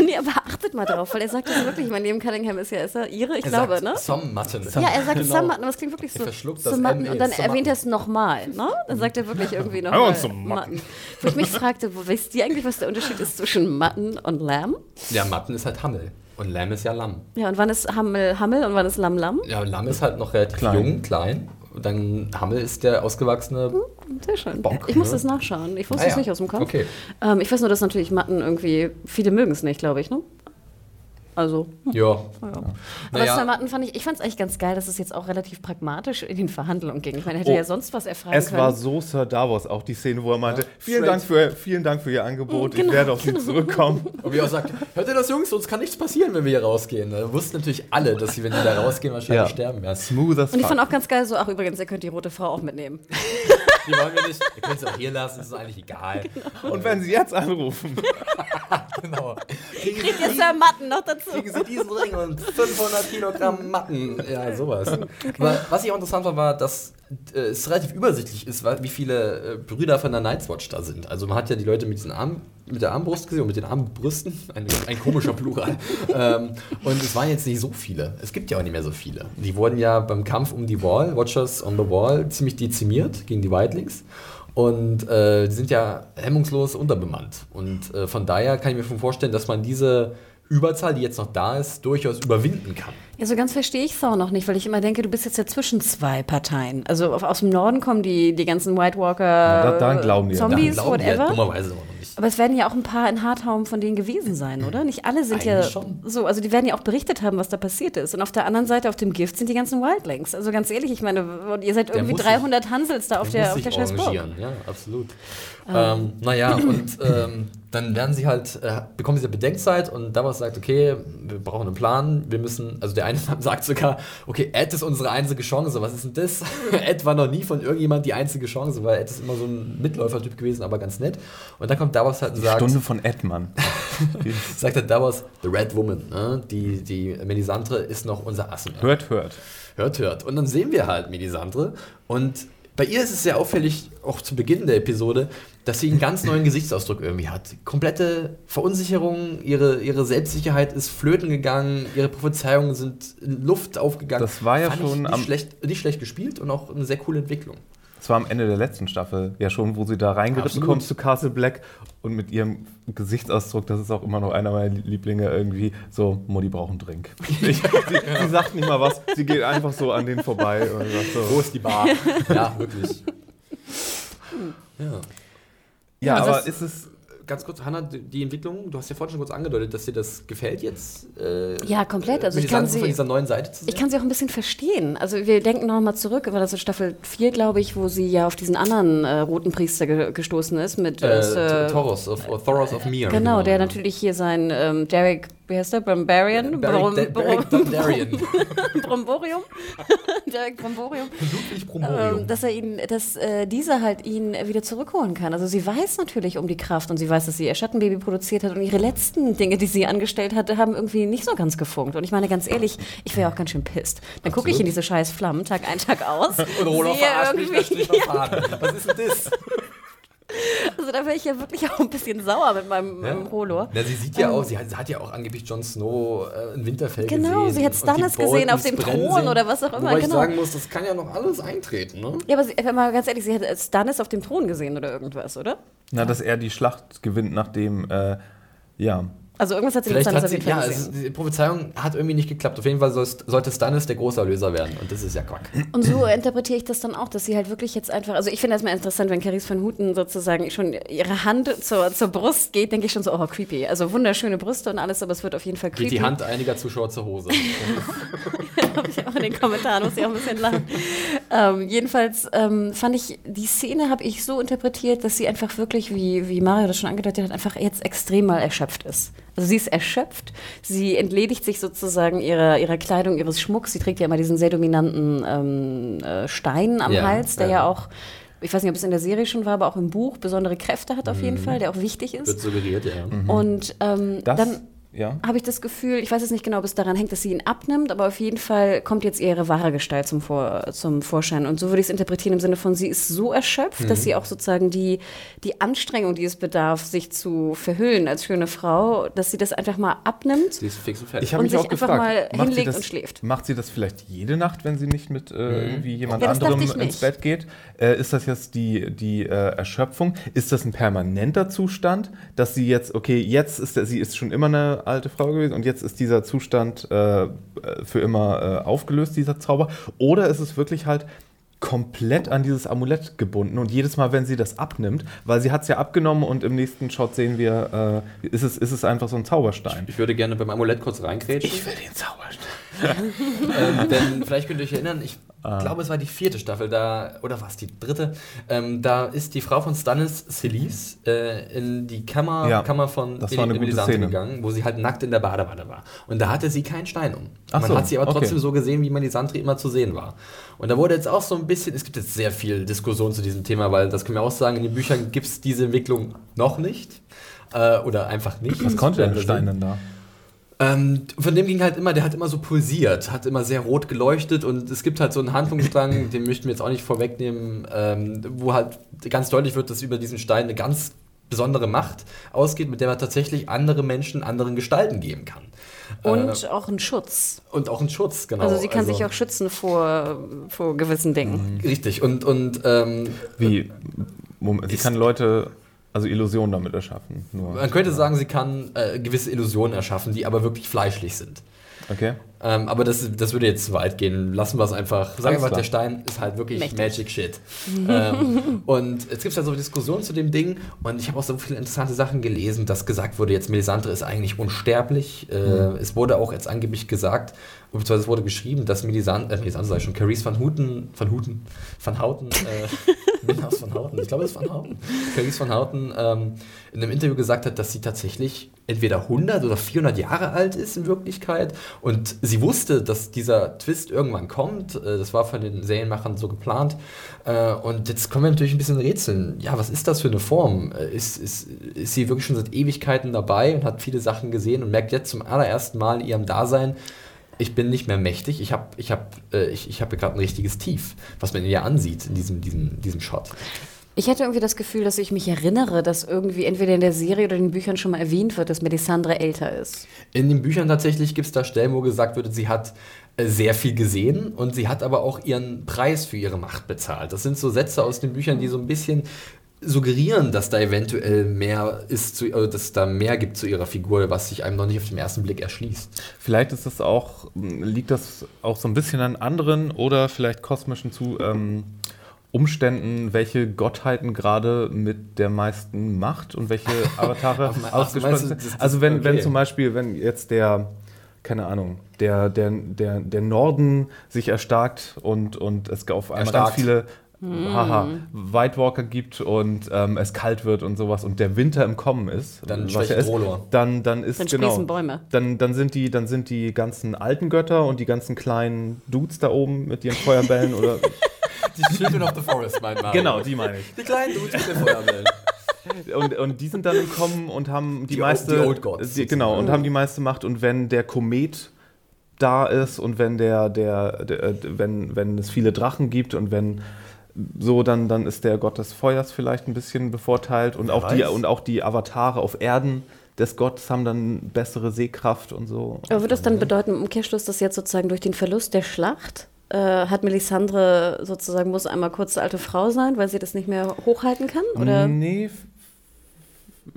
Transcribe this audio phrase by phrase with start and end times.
[0.03, 1.89] nee, aber achtet mal drauf, weil er sagt das wirklich.
[1.89, 3.95] Mein Liam Cunningham ist ja, ist er ihre, ich Er glaube, sagt ne?
[3.99, 4.63] Som Mutton.
[4.83, 5.33] Ja, er sagt Genau.
[5.33, 6.71] Sam Mutton, aber es klingt wirklich so.
[6.71, 8.69] M, und dann erwähnt er es nochmal, ne?
[8.89, 10.81] Dann sagt er wirklich irgendwie nochmal uns zum Mutton.
[11.21, 14.41] Wo ich mich fragte, wo, wisst ihr eigentlich, was der Unterschied ist zwischen Mutton und
[14.41, 14.77] Lamb?
[15.11, 16.13] Ja, Mutton ist halt Hammel.
[16.37, 17.21] Und Lamm ist ja Lamm.
[17.35, 19.41] Ja, und wann ist Hammel Hammel und wann ist Lamm Lamm?
[19.47, 20.75] Ja, Lamm ist halt noch relativ Klein.
[20.75, 21.49] jung, klein.
[21.75, 23.73] Und dann Hammel ist der ausgewachsene.
[24.27, 24.61] Sehr schön.
[24.61, 25.13] Bock, ich muss ne?
[25.15, 25.77] das nachschauen.
[25.77, 26.19] Ich wusste Ah es ja.
[26.19, 26.63] nicht aus dem Kopf.
[26.63, 26.87] Okay.
[27.21, 30.21] Ähm, ich weiß nur, dass natürlich Matten irgendwie, viele mögen es nicht, glaube ich, ne?
[31.35, 32.03] Also, hm, Ja.
[32.03, 32.21] ja.
[32.43, 32.75] Aber
[33.11, 33.35] Naja.
[33.37, 35.63] Sir Martin fand ich, ich fand es eigentlich ganz geil, dass es jetzt auch relativ
[35.63, 37.17] pragmatisch in den Verhandlungen ging.
[37.17, 37.57] Ich meine, er hätte Oh.
[37.57, 38.59] ja sonst was erfragen Es können.
[38.61, 41.05] war so Sir Davos, auch die Szene, wo er meinte, Ja, vielen.
[41.05, 44.07] Dank für, vielen Dank für Ihr Angebot, Genau, ich werde auf Sie zurückkommen.
[44.23, 45.53] Und wie er auch sagt, hört ihr das, Jungs?
[45.53, 47.11] Uns kann nichts passieren, wenn wir hier rausgehen.
[47.11, 49.49] Da wussten natürlich alle, dass sie, wenn sie da rausgehen, wahrscheinlich Ja.
[49.49, 49.97] sterben werden.
[49.97, 52.31] Smooth as Und ich fand auch ganz geil so, ach übrigens, ihr könnt die rote
[52.31, 53.01] Frau auch mitnehmen.
[53.87, 54.41] Die wollen wir nicht.
[54.57, 56.23] Ihr könnt sie auch hier lassen, ist uns eigentlich egal.
[56.63, 57.97] Und wenn Sie jetzt anrufen,
[59.03, 59.37] Genau.
[59.81, 61.31] Kriegen Kriegt ihr Sir Martin noch dazu?
[61.31, 64.23] kriegen Sie diesen Ring und 500 Kilogramm Matten.
[64.31, 64.89] Ja, sowas.
[64.89, 66.93] Aber was ich auch interessant fand, war, dass
[67.35, 71.11] äh, es relativ übersichtlich ist, wie viele äh, Brüder von der Night's Watch da sind.
[71.11, 73.57] Also man hat ja die Leute mit, diesen Arm, mit der Armbrust gesehen und mit
[73.57, 74.33] den Armbrüsten.
[74.55, 75.77] Ein, ein komischer Plural.
[76.15, 76.51] ähm,
[76.85, 78.15] und es waren jetzt nicht so viele.
[78.23, 79.27] Es gibt ja auch nicht mehr so viele.
[79.37, 83.43] Die wurden ja beim Kampf um die Wall, Watchers on the Wall, ziemlich dezimiert gegen
[83.43, 84.05] die Whitelings.
[84.55, 87.47] Und äh, die sind ja hemmungslos unterbemannt.
[87.53, 90.15] Und äh, von daher kann ich mir schon vorstellen, dass man diese
[90.49, 92.93] Überzahl, die jetzt noch da ist, durchaus überwinden kann.
[93.19, 95.25] Ja, so ganz verstehe ich es auch noch nicht, weil ich immer denke, du bist
[95.25, 96.85] jetzt ja zwischen zwei Parteien.
[96.89, 100.41] Also aus dem Norden kommen die, die ganzen White Walker, Ja, da- glauben die ja.
[100.41, 101.29] Zombies, glauben die ja whatever.
[101.31, 102.19] dummerweise auch noch nicht.
[102.19, 104.85] Aber es werden ja auch ein paar in Hardhome von denen gewesen sein, oder?
[104.85, 106.01] Nicht alle sind ja Eigentlich schon.
[106.05, 108.15] so, also die werden ja auch berichtet haben, was da passiert ist.
[108.15, 110.35] Und auf der anderen Seite, auf dem Gift, sind die ganzen Wildlings.
[110.35, 111.25] Also ganz ehrlich, ich meine,
[111.63, 114.13] ihr seid irgendwie muss sich- 300 Hansels da auf Der der, auf der scheiß Burg.
[114.15, 114.25] ja,
[114.67, 115.07] absolut.
[115.69, 120.57] Ähm, naja, und ähm, dann werden sie halt, äh, bekommen sie Bedenkzeit und Davos sagt,
[120.57, 124.83] okay, wir brauchen einen Plan, wir müssen, also der eine sagt sogar, okay, Ed ist
[124.83, 126.43] unsere einzige Chance, was ist denn das?
[126.73, 129.81] Ed war noch nie von irgendjemand die einzige Chance, weil Ed ist immer so ein
[129.81, 131.19] Mitläufertyp gewesen, aber ganz nett.
[131.59, 133.49] Und dann kommt Davos halt und sagt, Stunde von Edmann.
[134.57, 136.43] sagt halt Davos, the Red Woman, ne?
[136.51, 138.75] die, die Melisandre ist noch unser Assen.
[138.81, 139.35] hört, hört.
[139.77, 140.25] Hört, hört.
[140.25, 141.73] Und dann sehen wir halt Melisandre.
[142.07, 142.47] Und
[142.77, 145.29] bei ihr ist es sehr auffällig, auch zu Beginn der Episode,
[145.65, 147.55] dass sie einen ganz neuen Gesichtsausdruck irgendwie hat.
[147.65, 154.23] Komplette Verunsicherung, ihre, ihre Selbstsicherheit ist flöten gegangen, ihre Prophezeiungen sind in Luft aufgegangen.
[154.23, 156.97] Das war ja Fand schon nicht am- schlecht, nicht schlecht gespielt und auch eine sehr
[156.97, 157.57] coole Entwicklung.
[158.03, 160.69] Das war am Ende der letzten Staffel ja schon, wo sie da reingeritten Absolut.
[160.69, 161.61] kommt zu Castle Black
[162.01, 166.49] und mit ihrem Gesichtsausdruck, das ist auch immer noch einer meiner Lieblinge, irgendwie so, Mutti
[166.49, 167.11] braucht einen Drink.
[167.29, 167.63] Ich, sie,
[168.23, 171.31] sie sagt nicht mal was, sie geht einfach so an denen vorbei und sagt so.
[171.31, 171.87] Wo ist die Bar?
[172.29, 173.05] ja, wirklich.
[174.81, 174.85] Ja.
[174.85, 175.01] Ja,
[176.01, 176.89] Ja, aber ist es.
[177.27, 180.27] Ganz kurz, Hanna, die Entwicklung, du hast ja vorhin schon kurz angedeutet, dass dir das
[180.27, 181.07] gefällt jetzt.
[181.19, 182.25] Äh, Ja, komplett.
[182.25, 183.69] Also ich kann sie- von dieser neuen Seite zu sehen.
[183.69, 184.97] Ich kann sie auch ein bisschen verstehen.
[184.97, 188.07] Also wir denken noch mal zurück, war das in Staffel 4, glaube ich, wo sie
[188.09, 192.29] ja auf diesen anderen äh, roten Priester ge gestoßen ist mit äh, äh, Thoros of,
[192.29, 193.09] or Thoros of Mir.
[193.09, 195.81] Genau, der natürlich hier sein ähm, Derek, wie heißt der?
[195.81, 196.61] Brambarian?
[196.61, 196.95] Brom-.
[198.83, 199.43] Bromborium?
[200.33, 201.09] Derek Bromborium.
[201.67, 202.19] Bromborium.
[202.21, 205.33] Ähm, dass er ihn, dass äh, dieser halt ihn wieder zurückholen kann.
[205.33, 208.45] Also sie weiß natürlich um die Kraft und sie weiß, dass sie ihr Schattenbaby produziert
[208.45, 211.97] hat und ihre letzten Dinge, die sie angestellt hatte, haben irgendwie nicht so ganz gefunkt.
[211.97, 214.01] Und ich meine ganz ehrlich, ich wäre auch ganz schön pisst.
[214.23, 216.39] Dann gucke ich in diese scheiß Flammen Tag ein, Tag aus.
[216.65, 218.45] Und sehe verarscht mich, da irgendwie- Strich auf Faden.
[218.61, 219.31] Was ist denn das?
[220.93, 223.17] Da wäre ich ja wirklich auch ein bisschen sauer mit meinem Ja.
[223.31, 223.69] Holo.
[223.73, 226.29] Na, sie sieht ja Ähm, auch, sie hat, sie hat ja auch angeblich Jon Snow
[226.35, 227.55] äh, in Winterfell Genau, gesehen.
[227.61, 229.29] sie hat Stannis gesehen auf dem Thron sehen.
[229.29, 230.17] oder was auch immer, Wobei ich genau.
[230.17, 232.19] sagen muss, das kann ja noch alles eintreten, ne?
[232.27, 234.93] Ja, aber sie, wenn mal ganz ehrlich, sie hat Stannis auf dem Thron gesehen oder
[234.93, 235.59] irgendwas, oder?
[235.91, 238.17] Na, dass er die Schlacht gewinnt, nachdem, äh,
[238.79, 239.05] ja.
[239.39, 241.03] Also irgendwas hat sie Vielleicht hat sie, ja, es, gesehen.
[241.05, 242.59] die Prophezeiung hat irgendwie nicht geklappt.
[242.59, 244.77] Auf jeden Fall soll- sollte Stannis der große Erlöser werden.
[244.81, 245.51] Und das ist ja Quack.
[245.73, 248.41] Und so interpretiere ich das dann auch, dass sie halt wirklich jetzt einfach, also ich
[248.41, 252.53] finde das mal interessant, wenn Carice van Houten sozusagen schon ihre Hand zur, zur Brust
[252.53, 253.67] geht, denke ich schon so, oh, creepy.
[253.67, 255.91] Also wunderschöne Brüste und alles, aber es wird auf jeden Fall creepy.
[255.91, 257.31] Geht die Hand einiger Zuschauer zur Hose.
[258.77, 260.65] habe ich auch in den Kommentaren, muss ich auch ein bisschen lachen.
[261.31, 265.95] Ähm, jedenfalls ähm, fand ich, die Szene habe ich so interpretiert, dass sie einfach wirklich,
[265.95, 269.13] wie, wie Mario das schon angedeutet hat, einfach jetzt extrem mal erschöpft ist.
[269.37, 270.33] Also sie ist erschöpft,
[270.63, 273.73] sie entledigt sich sozusagen ihrer, ihrer Kleidung, ihres Schmucks.
[273.73, 277.53] Sie trägt ja immer diesen sehr dominanten ähm, äh, Stein am Ja, Hals, der ja.
[277.53, 277.89] ja auch,
[278.41, 280.57] ich weiß nicht, ob es in der Serie schon war, aber auch im Buch besondere
[280.57, 282.41] Kräfte hat auf jeden Fall, der auch wichtig Wird ist.
[282.41, 282.93] suggeriert, ja.
[283.33, 284.61] Und ähm, Das, dann
[284.93, 285.19] ja.
[285.27, 287.33] habe ich das Gefühl, ich weiß jetzt nicht genau, ob es daran hängt, dass sie
[287.33, 291.47] ihn abnimmt, aber auf jeden Fall kommt jetzt ihre wahre Gestalt zum, Vor zum Vorschein.
[291.47, 294.15] Und so würde ich es interpretieren im Sinne von, sie ist so erschöpft, dass sie
[294.15, 294.99] auch sozusagen die,
[295.45, 299.79] die Anstrengung, die es bedarf, sich zu verhüllen als schöne Frau, dass sie das einfach
[299.79, 300.55] mal abnimmt.
[300.55, 301.29] Sie ist fix und fertig.
[301.29, 303.23] Ich habe Und mich sich auch einfach gefragt, mal macht sie hinlegt das, und schläft.
[303.23, 306.61] Macht sie das vielleicht jede Nacht, wenn sie nicht mit äh, irgendwie jemand Ja, anderem
[306.61, 306.99] ins.
[306.99, 307.47] Bett geht?
[307.83, 310.15] Äh, ist das jetzt die, die äh, Erschöpfung?
[310.35, 314.31] Ist das ein permanenter Zustand, dass sie jetzt, okay, jetzt ist der, sie ist schon
[314.31, 317.27] immer eine alte Frau gewesen und jetzt ist dieser Zustand äh,
[317.85, 319.69] für immer äh, aufgelöst, dieser Zauber?
[319.99, 321.07] Oder ist es wirklich halt
[321.59, 325.63] komplett an dieses Amulett gebunden und jedes Mal, wenn sie das abnimmt, weil sie hat
[325.63, 329.09] es ja abgenommen und im nächsten Shot sehen wir, äh, ist, es, ist es einfach
[329.09, 329.85] so ein Zauberstein.
[329.89, 331.51] Ich würde gerne beim Amulett kurz reingrätschen.
[331.67, 332.62] will den Zauberstein.
[332.83, 335.59] Ähm, denn vielleicht könnt ihr euch erinnern, ich Ah.
[335.59, 338.13] glaube, es war die vierte Staffel, da, oder war es die dritte?
[338.49, 343.19] Ähm, da ist die Frau von Stannis, Celise, äh, in die Kammer, Ja, Kammer von
[343.19, 345.83] Melisandre gegangen, wo sie halt nackt in der Badewanne war.
[346.07, 347.31] Und da hatte sie keinen Stein um.
[347.51, 348.21] Ach Man so, hat sie aber okay.
[348.21, 350.15] trotzdem so gesehen, wie Melisandre immer zu sehen war.
[350.59, 353.21] Und da wurde jetzt auch so ein bisschen, es gibt jetzt sehr viel Diskussion zu
[353.21, 356.15] diesem Thema, weil das können wir auch sagen, in den Büchern gibt es diese Entwicklung
[356.37, 357.03] noch nicht.
[357.53, 358.65] Äh, oder einfach nicht.
[358.65, 359.77] Was konnte wir Stein denn da?
[360.63, 363.89] Ähm, von dem ging halt immer, der hat immer so pulsiert, hat immer sehr rot
[363.89, 367.67] geleuchtet und es gibt halt so einen Handlungsstrang, den möchten wir jetzt auch nicht vorwegnehmen,
[367.75, 368.79] ähm, wo halt
[369.11, 370.93] ganz deutlich wird, dass über diesen Stein eine ganz
[371.31, 375.43] besondere Macht ausgeht, mit der man tatsächlich andere Menschen anderen Gestalten geben kann.
[376.03, 377.43] Und Äh, auch ein Schutz.
[377.51, 378.45] und auch einen Schutz, genau.
[378.45, 380.19] Also sie kann sich auch schützen vor,
[380.49, 381.61] vor gewissen Dingen.
[381.65, 383.09] Richtig, und, und ähm,
[383.39, 383.71] Wie?
[384.41, 385.51] Moment, sie kann Leute,
[385.93, 387.27] also Illusionen damit erschaffen.
[387.33, 387.55] Nur.
[387.55, 391.43] man könnte sagen, sie kann äh, gewisse Illusionen erschaffen, die aber wirklich fleischlich sind.
[391.89, 392.15] Okay.
[392.43, 394.35] Ähm, aber das, das würde jetzt zu weit gehen.
[394.35, 395.17] Lassen wir es einfach.
[395.19, 396.79] Sagen wir mal, der Stein ist halt wirklich Mächtig.
[396.79, 397.41] Magic Shit.
[397.89, 400.57] ähm, und jetzt gibt es ja so Diskussionen zu dem Ding.
[400.83, 404.03] Und ich habe auch so viele interessante Sachen gelesen, dass gesagt wurde, jetzt Melisandre ist
[404.03, 405.29] eigentlich unsterblich.
[405.31, 405.35] Äh,
[405.79, 407.35] Es wurde auch jetzt angeblich gesagt,
[407.71, 411.11] beziehungsweise es wurde geschrieben, dass Melisandre, äh, Melisandre sag ich schon, Carice van Houten, van
[411.11, 411.43] Houten,
[411.83, 414.79] van Houten, äh, bin aus van Houten, ich glaube, es ist van Houten.
[415.15, 416.35] Carice van Houten ähm,
[416.73, 420.77] in einem Interview gesagt hat, dass sie tatsächlich entweder 100 oder 400 Jahre alt ist
[420.77, 421.53] in Wirklichkeit.
[421.81, 424.75] Und sie wusste, dass dieser Twist irgendwann kommt.
[424.77, 426.77] Äh, Das war von den Serienmachern so geplant.
[427.25, 429.37] Äh, Und jetzt kommen wir natürlich ein bisschen rätseln.
[429.41, 430.73] Ja, was ist das für eine Form?
[430.73, 434.63] Äh, Ist, ist, ist sie wirklich schon seit Ewigkeiten dabei und hat viele Sachen gesehen
[434.63, 436.77] und merkt jetzt zum allerersten Mal in ihrem Dasein,
[437.39, 440.59] ich bin nicht mehr mächtig, ich habe ich hab, ich, ich hab gerade ein richtiges
[440.59, 443.31] Tief, was man ihr ansieht in diesem, diesem, diesem Shot.
[443.95, 447.27] Ich hatte irgendwie das Gefühl, dass ich mich erinnere, dass irgendwie entweder in der Serie
[447.27, 449.87] oder in den Büchern schon mal erwähnt wird, dass Melisandre älter ist.
[450.15, 452.73] In den Büchern tatsächlich gibt es da Stellen, wo gesagt wird, sie hat
[453.19, 457.13] äh, sehr viel gesehen und sie hat aber auch ihren Preis für ihre Macht bezahlt.
[457.13, 459.03] Das sind so Sätze aus den Büchern, die so ein bisschen
[459.61, 464.09] suggerieren, dass da eventuell mehr ist, zu, äh, dass da mehr gibt zu ihrer Figur,
[464.09, 466.03] was sich einem noch nicht auf den ersten Blick erschließt.
[466.19, 470.93] Vielleicht ist das auch, liegt das auch so ein bisschen an anderen oder vielleicht kosmischen
[470.93, 471.65] zu ähm,
[472.33, 477.55] Umständen, welche Gottheiten gerade mit der meisten Macht und welche Avatare
[477.95, 478.57] du, sind.
[478.59, 479.23] Also wenn, wenn okay.
[479.23, 480.71] zum Beispiel, wenn jetzt der,
[481.23, 486.35] keine Ahnung, der, der, der, der Norden sich erstarkt und, und es auf einmal ganz
[486.35, 486.61] Erstarkt.
[486.61, 486.87] viele
[487.23, 491.77] haha, White Walker gibt und ähm, es kalt wird und sowas und der Winter im
[491.77, 493.13] Kommen ist, Dann was ja ist,
[493.51, 495.03] dann, dann ist Dann genau, Bäume.
[495.11, 499.19] dann, dann, sind die, dann sind die ganzen alten Götter und die ganzen kleinen Dudes
[499.21, 500.79] da oben mit ihren Feuerbällen oder.
[501.57, 502.93] Die Children of the Forest, mein Name.
[502.93, 503.75] genau, die meine ich.
[503.75, 505.05] Die kleinen Dudes mit den Feuerbällen.
[505.95, 508.35] Und, und die sind dann im Kommen und haben die, Die meiste.
[508.35, 510.25] Die Old Gods die, genau, und haben die meiste Macht.
[510.25, 511.51] Und wenn der Komet
[512.19, 516.31] da ist und wenn der, der, der, äh, wenn, wenn es viele Drachen gibt und
[516.31, 516.61] wenn
[517.39, 520.89] so, dann, dann ist der Gott des Feuers vielleicht ein bisschen bevorteilt und, Wer auch
[520.93, 521.11] die, weiß.
[521.11, 522.83] und auch die Avatare auf Erden
[523.19, 525.81] des Gottes haben dann bessere Sehkraft und so.
[525.91, 529.29] Aber würde das dann bedeuten, im Umkehrschluss, dass jetzt sozusagen durch den Verlust der Schlacht
[529.53, 533.77] äh, hat Melisandre sozusagen, muss einmal kurz alte Frau sein, weil sie das nicht mehr
[533.85, 534.45] hochhalten kann?
[534.57, 534.89] Oder?
[534.89, 535.31] Nee,